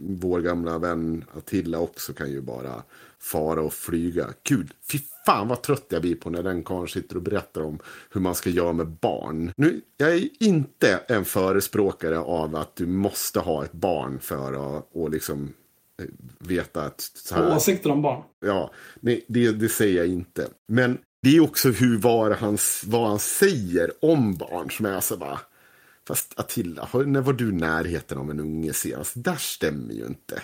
vår 0.00 0.40
gamla 0.40 0.78
vän 0.78 1.24
Attila 1.36 1.78
också 1.78 2.12
kan 2.12 2.30
ju 2.30 2.40
bara 2.40 2.82
fara 3.22 3.62
och 3.62 3.72
flyga. 3.72 4.28
Gud, 4.48 4.70
fy 4.90 4.98
fan 5.26 5.48
vad 5.48 5.62
trött 5.62 5.86
jag 5.88 6.02
blir 6.02 6.14
på 6.14 6.30
när 6.30 6.42
den 6.42 6.64
karln 6.64 6.88
sitter 6.88 7.16
och 7.16 7.22
berättar 7.22 7.60
om 7.60 7.78
hur 8.10 8.20
man 8.20 8.34
ska 8.34 8.50
göra 8.50 8.72
med 8.72 8.86
barn. 8.86 9.52
Nu, 9.56 9.80
jag 9.96 10.14
är 10.14 10.28
inte 10.40 11.00
en 11.08 11.24
förespråkare 11.24 12.18
av 12.18 12.56
att 12.56 12.76
du 12.76 12.86
måste 12.86 13.40
ha 13.40 13.64
ett 13.64 13.72
barn 13.72 14.18
för 14.20 14.78
att 14.78 14.88
och 14.92 15.10
liksom 15.10 15.52
eh, 16.02 16.06
veta 16.38 16.84
att... 16.84 17.00
Så 17.00 17.34
här, 17.34 17.56
Åsikter 17.56 17.90
om 17.90 18.02
barn. 18.02 18.22
Ja, 18.40 18.70
nej, 19.00 19.24
det, 19.28 19.52
det 19.52 19.68
säger 19.68 19.96
jag 19.96 20.06
inte. 20.06 20.48
Men 20.68 20.98
det 21.22 21.36
är 21.36 21.40
också 21.40 21.68
hur 21.70 21.98
var 21.98 22.30
han, 22.30 22.58
vad 22.86 23.08
han 23.08 23.18
säger 23.18 23.92
om 24.04 24.36
barn 24.36 24.70
som 24.70 24.86
är 24.86 25.00
så 25.00 25.16
bara... 25.16 25.40
Fast 26.08 26.40
Attila, 26.40 26.88
när 27.06 27.20
var 27.20 27.32
du 27.32 27.48
i 27.48 27.52
närheten 27.52 28.18
av 28.18 28.30
en 28.30 28.40
unge 28.40 28.72
senast? 28.72 29.12
Där 29.16 29.36
stämmer 29.36 29.94
ju 29.94 30.06
inte. 30.06 30.42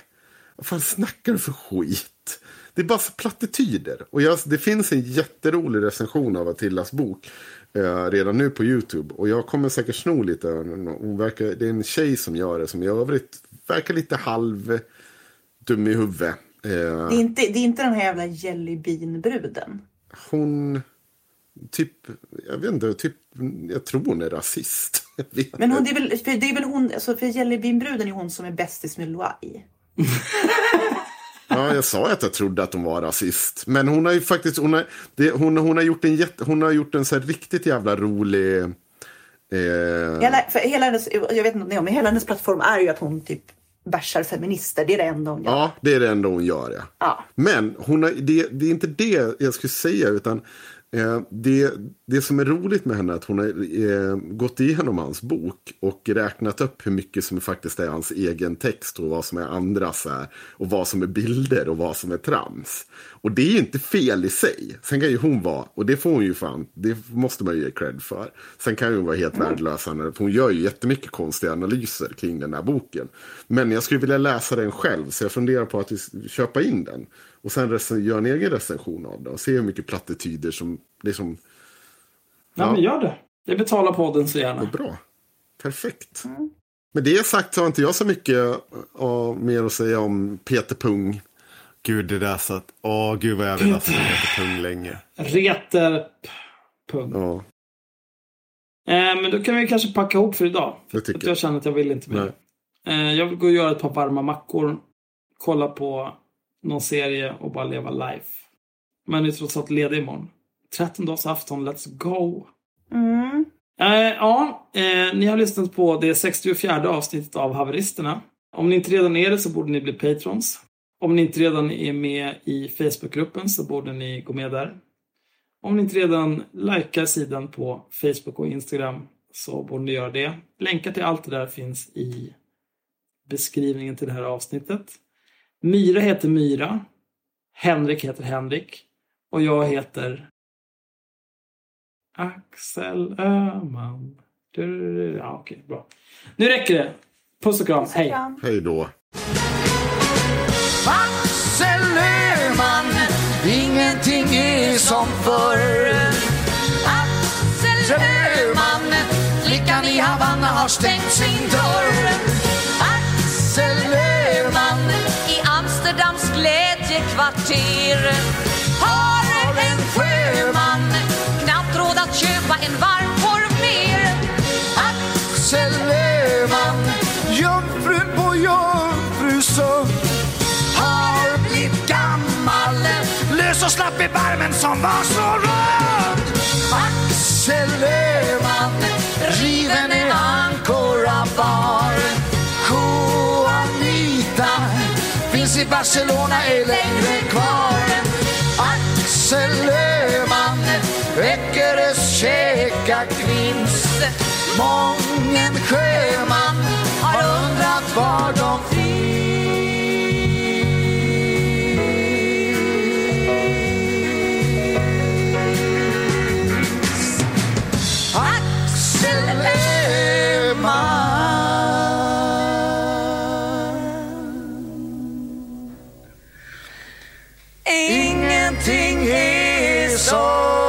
Vad 0.58 0.66
fan 0.66 0.80
snackar 0.80 1.32
du 1.32 1.38
för 1.38 1.52
skit? 1.52 2.40
Det 2.74 2.82
är 2.82 2.86
bara 2.86 2.98
plattityder. 2.98 4.06
Och 4.10 4.22
jag, 4.22 4.38
det 4.46 4.58
finns 4.58 4.92
en 4.92 5.00
jätterolig 5.00 5.82
recension 5.82 6.36
av 6.36 6.48
Attilas 6.48 6.92
bok 6.92 7.30
eh, 7.74 8.04
redan 8.10 8.38
nu 8.38 8.50
på 8.50 8.64
YouTube. 8.64 9.14
Och 9.14 9.28
jag 9.28 9.46
kommer 9.46 9.68
säkert 9.68 9.96
sno 9.96 10.22
lite. 10.22 10.48
Hon 10.48 11.16
verkar, 11.18 11.44
det 11.44 11.66
är 11.66 11.70
en 11.70 11.82
tjej 11.84 12.16
som 12.16 12.36
gör 12.36 12.58
det 12.58 12.66
som 12.66 12.82
i 12.82 12.86
övrigt 12.86 13.36
verkar 13.66 13.94
lite 13.94 14.16
halv 14.16 14.78
dum 15.64 15.86
i 15.86 15.94
huvudet. 15.94 16.34
Eh, 16.64 16.70
Det 16.70 17.14
är 17.16 17.20
inte, 17.20 17.42
det 17.42 17.58
är 17.58 17.64
inte 17.64 17.82
den 17.82 17.92
här 17.92 18.04
jävla 18.04 18.26
jellybean-bruden. 18.26 19.80
hon, 20.30 20.80
typ, 21.70 21.92
jag 22.48 22.58
vet 22.58 22.72
inte, 22.72 22.94
typ, 22.94 23.16
jag 23.68 23.84
tror 23.86 24.04
hon 24.04 24.22
är 24.22 24.30
rasist. 24.30 25.02
Men 25.58 25.70
hon, 25.70 25.84
det, 25.84 25.90
är 25.90 25.94
väl, 25.94 26.18
för 26.18 26.40
det 26.40 26.50
är 26.50 26.54
väl 26.54 26.64
hon, 26.64 26.90
alltså 26.94 27.16
för 27.16 27.26
jellybean-bruden 27.26 28.08
är 28.08 28.12
hon 28.12 28.30
som 28.30 28.46
är 28.46 28.52
bästis 28.52 28.98
med 28.98 29.08
Loai. 29.08 29.64
Ja, 31.50 31.74
jag 31.74 31.84
sa 31.84 32.10
att 32.10 32.22
jag 32.22 32.32
trodde 32.32 32.62
att 32.62 32.72
hon 32.72 32.82
var 32.82 33.02
rasist. 33.02 33.66
Men 33.66 33.88
hon 33.88 34.06
har 34.06 34.12
ju 34.12 34.20
faktiskt, 34.20 34.58
hon 34.58 34.72
har, 34.72 34.86
det, 35.14 35.30
hon, 35.30 35.56
hon 35.56 35.76
har 35.76 35.84
gjort 35.84 36.04
en, 36.04 36.16
jätte, 36.16 36.44
hon 36.44 36.62
har 36.62 36.70
gjort 36.70 36.94
en 36.94 37.04
så 37.04 37.14
här 37.14 37.22
riktigt 37.22 37.66
jävla 37.66 37.96
rolig... 37.96 38.62
Eh, 39.52 40.20
Hela, 40.20 40.44
för 40.50 40.58
hela 40.58 40.84
hennes, 40.84 41.08
jag 41.12 41.42
vet 41.42 41.54
inte 41.54 41.78
om 41.78 41.84
men 41.84 41.94
hela 41.94 42.08
hennes 42.08 42.26
plattform 42.26 42.60
är 42.60 42.78
ju 42.80 42.88
att 42.88 42.98
hon 42.98 43.20
typ 43.20 43.42
bashar 43.84 44.22
feminister. 44.22 44.84
Det 44.86 44.94
är 44.94 44.98
det 44.98 45.04
enda 45.04 45.30
hon 45.30 45.44
gör. 45.44 45.50
Ja, 45.50 45.72
det 45.80 45.94
är 45.94 46.00
det 46.00 46.08
enda 46.08 46.28
hon 46.28 46.44
gör, 46.44 46.70
ja. 46.70 46.82
Ja. 46.98 47.24
Men 47.34 47.74
hon 47.78 48.02
har, 48.02 48.10
det, 48.10 48.48
det 48.50 48.66
är 48.66 48.70
inte 48.70 48.86
det 48.86 49.36
jag 49.38 49.54
skulle 49.54 49.70
säga, 49.70 50.08
utan 50.08 50.40
det, 51.30 51.72
det 52.06 52.22
som 52.22 52.40
är 52.40 52.44
roligt 52.44 52.84
med 52.84 52.96
henne 52.96 53.12
är 53.12 53.16
att 53.16 53.24
hon 53.24 53.38
har 53.38 53.46
eh, 53.46 54.16
gått 54.16 54.60
igenom 54.60 54.98
hans 54.98 55.22
bok 55.22 55.72
och 55.80 56.02
räknat 56.08 56.60
upp 56.60 56.86
hur 56.86 56.92
mycket 56.92 57.24
som 57.24 57.40
faktiskt 57.40 57.80
är 57.80 57.88
hans 57.88 58.10
egen 58.10 58.56
text 58.56 58.98
och 58.98 59.08
vad 59.08 59.24
som 59.24 59.38
är 59.38 59.46
andras 59.46 60.04
här, 60.04 60.26
och 60.34 60.70
vad 60.70 60.88
som 60.88 61.02
är 61.02 61.06
bilder 61.06 61.68
och 61.68 61.76
vad 61.76 61.96
som 61.96 62.12
är 62.12 62.16
trams. 62.16 62.86
Och 63.20 63.32
det 63.32 63.56
är 63.56 63.58
inte 63.58 63.78
fel 63.78 64.24
i 64.24 64.28
sig. 64.28 64.78
Sen 64.82 65.00
kan 65.00 65.10
ju 65.10 65.16
hon 65.16 65.42
vara, 65.42 65.64
och 65.74 65.86
det 65.86 65.96
får 65.96 66.10
hon 66.10 66.24
ju 66.24 66.34
fan, 66.34 66.66
det 66.74 66.96
måste 67.10 67.44
man 67.44 67.54
ju 67.54 67.62
ge 67.62 67.70
cred 67.70 68.02
för. 68.02 68.30
Sen 68.58 68.76
kan 68.76 68.94
hon 68.94 69.04
vara 69.04 69.16
helt 69.16 69.38
värdelös, 69.38 69.82
för 69.82 70.18
hon 70.18 70.30
gör 70.30 70.50
ju 70.50 70.60
jättemycket 70.60 71.10
konstiga 71.10 71.52
analyser 71.52 72.08
kring 72.16 72.40
den 72.40 72.54
här 72.54 72.62
boken. 72.62 73.08
Men 73.46 73.70
jag 73.70 73.82
skulle 73.82 74.00
vilja 74.00 74.18
läsa 74.18 74.56
den 74.56 74.70
själv, 74.70 75.10
så 75.10 75.24
jag 75.24 75.32
funderar 75.32 75.64
på 75.64 75.80
att 75.80 75.92
köpa 76.28 76.62
in 76.62 76.84
den. 76.84 77.06
Och 77.42 77.52
sen 77.52 77.70
rec- 77.72 77.98
göra 78.00 78.18
en 78.18 78.26
egen 78.26 78.50
recension 78.50 79.06
av 79.06 79.22
den 79.22 79.32
och 79.32 79.40
se 79.40 79.52
hur 79.52 79.62
mycket 79.62 79.86
plattityder 79.86 80.50
som, 80.50 80.80
det 81.02 81.08
är 81.08 81.12
som, 81.14 81.36
Ja, 82.54 82.64
Ja. 82.64 82.72
men 82.72 82.82
gör 82.82 83.00
det. 83.00 83.18
Det 83.46 83.56
betalar 83.56 83.92
podden 83.92 84.28
så 84.28 84.38
gärna. 84.38 84.60
Vad 84.60 84.70
bra. 84.70 84.96
Perfekt. 85.62 86.24
Med 86.92 87.04
det 87.04 87.26
sagt 87.26 87.54
så 87.54 87.60
har 87.60 87.66
inte 87.66 87.82
jag 87.82 87.94
så 87.94 88.04
mycket 88.04 88.36
uh, 89.00 89.34
mer 89.36 89.64
att 89.64 89.72
säga 89.72 90.00
om 90.00 90.38
Peter 90.44 90.74
Pung. 90.74 91.20
Gud, 91.82 92.06
det 92.06 92.18
där 92.18 92.36
så 92.36 92.54
att... 92.54 92.74
Åh, 92.82 93.14
gud 93.16 93.38
vad 93.38 93.48
jag 93.48 93.58
vill 93.58 93.72
ha 93.72 93.80
sett 93.80 93.94
Peter 93.94 94.36
Pung 94.42 94.62
länge. 94.62 94.98
Reter... 95.16 95.98
p- 96.22 96.28
Punkt. 96.92 97.12
Ja, 97.16 97.44
Eh, 98.88 99.20
men 99.22 99.30
då 99.30 99.42
kan 99.42 99.56
vi 99.56 99.66
kanske 99.68 99.92
packa 99.94 100.18
ihop 100.18 100.36
för 100.36 100.46
idag. 100.46 100.76
För 100.88 100.98
Det 100.98 101.04
tycker 101.04 101.18
att 101.18 101.24
jag 101.26 101.38
känner 101.38 101.58
att 101.58 101.64
jag 101.64 101.72
vill 101.72 101.90
inte 101.92 102.10
mer. 102.10 102.32
Nej. 102.86 103.10
Eh, 103.10 103.14
jag 103.18 103.26
vill 103.26 103.36
gå 103.38 103.46
och 103.46 103.52
göra 103.52 103.70
ett 103.70 103.78
par 103.80 103.94
varma 103.94 104.22
mackor. 104.22 104.78
Kolla 105.38 105.68
på 105.68 106.16
någon 106.62 106.80
serie 106.80 107.34
och 107.40 107.52
bara 107.52 107.64
leva 107.64 107.90
life. 107.90 108.30
Men 109.06 109.24
jag 109.24 109.32
är 109.32 109.36
trots 109.36 109.56
allt 109.56 109.70
ledig 109.70 109.98
imorgon. 109.98 110.30
13-dagsafton, 110.78 111.68
let's 111.68 111.88
go! 111.96 112.46
Mm. 112.92 113.44
Eh, 113.80 114.14
ja, 114.16 114.70
eh, 114.74 115.18
ni 115.18 115.26
har 115.26 115.36
lyssnat 115.36 115.76
på 115.76 115.96
det 115.96 116.14
64 116.14 116.88
avsnittet 116.88 117.36
av 117.36 117.52
Haveristerna. 117.52 118.22
Om 118.56 118.70
ni 118.70 118.76
inte 118.76 118.90
redan 118.90 119.16
är 119.16 119.30
det 119.30 119.38
så 119.38 119.50
borde 119.50 119.70
ni 119.70 119.80
bli 119.80 119.92
patrons. 119.92 120.60
Om 121.00 121.16
ni 121.16 121.22
inte 121.22 121.40
redan 121.40 121.70
är 121.70 121.92
med 121.92 122.34
i 122.44 122.68
Facebookgruppen 122.68 123.48
så 123.48 123.64
borde 123.64 123.92
ni 123.92 124.20
gå 124.20 124.32
med 124.32 124.50
där. 124.50 124.78
Om 125.62 125.76
ni 125.76 125.82
inte 125.82 125.98
redan 125.98 126.44
likar 126.52 127.06
sidan 127.06 127.50
på 127.50 127.86
Facebook 127.90 128.38
och 128.38 128.46
Instagram 128.46 129.08
så 129.32 129.62
borde 129.62 129.84
ni 129.84 129.92
göra 129.92 130.10
det. 130.10 130.32
Länkar 130.58 130.92
till 130.92 131.02
allt 131.02 131.24
det 131.24 131.30
där 131.30 131.46
finns 131.46 131.96
i 131.96 132.34
beskrivningen 133.28 133.96
till 133.96 134.06
det 134.06 134.12
här 134.12 134.22
avsnittet. 134.22 134.92
Myra 135.62 136.00
heter 136.00 136.28
Myra. 136.28 136.84
Henrik 137.54 138.04
heter 138.04 138.22
Henrik. 138.22 138.84
Och 139.30 139.42
jag 139.42 139.66
heter 139.66 140.30
Axel 142.16 143.20
Öhman. 143.20 144.18
Ja, 145.18 145.38
okej, 145.40 145.64
bra. 145.68 145.86
Nu 146.36 146.48
räcker 146.48 146.74
det. 146.74 146.94
Puss 147.42 147.60
och 147.60 147.66
kram. 147.66 147.86
Hej. 147.94 148.08
Kram. 148.08 148.40
hej 148.42 148.60
då. 148.60 148.88
Axel 150.86 151.98
Öhman, 151.98 152.86
ingenting 153.46 154.24
är 154.36 154.74
som 154.78 155.06
förr. 155.06 155.90
Axel 156.86 157.96
Öhman, 157.96 158.92
flickan 159.44 159.84
i 159.84 159.98
Havanna 159.98 160.46
har 160.46 160.68
stängt 160.68 161.12
sin 161.12 161.48
dörr. 161.50 162.37
pirr. 167.88 168.12
Har 168.80 169.60
en 169.70 169.78
sjöman 169.94 170.92
knappt 171.44 171.76
råd 171.76 171.98
att 171.98 172.16
köpa 172.16 172.56
en 172.66 172.72
varm 172.80 173.12
korv 173.22 173.60
mer? 173.60 174.14
Axel 174.76 175.72
Öhman, 175.90 176.90
jungfru 177.30 178.00
på 178.16 178.36
jungfrusund 178.36 179.92
har 180.76 181.38
blivit 181.48 181.86
gammal, 181.86 182.86
lös 183.32 183.62
och 183.62 183.70
slapp 183.70 184.00
i 184.00 184.08
barmen 184.14 184.52
som 184.52 184.82
var 184.82 185.02
så 185.02 185.20
rund. 185.20 186.22
Axel 186.72 187.84
Öhman, 187.84 188.72
riven 189.40 189.92
i 189.92 190.10
Ankara 190.10 191.26
barn 191.36 191.87
i 195.58 195.64
Barcelona, 195.64 196.44
är 196.44 196.66
längre 196.66 197.20
kvar. 197.30 197.82
Axel 198.58 199.68
Öhman, 199.68 200.64
Eckerös 201.20 202.18
käkakvinst 202.20 204.02
Mången 204.58 205.54
sjöman 205.54 206.56
har 207.02 207.22
undrat 207.22 207.96
var 207.96 208.32
de 208.36 208.76
finns. 208.76 209.27
soul. 230.08 230.67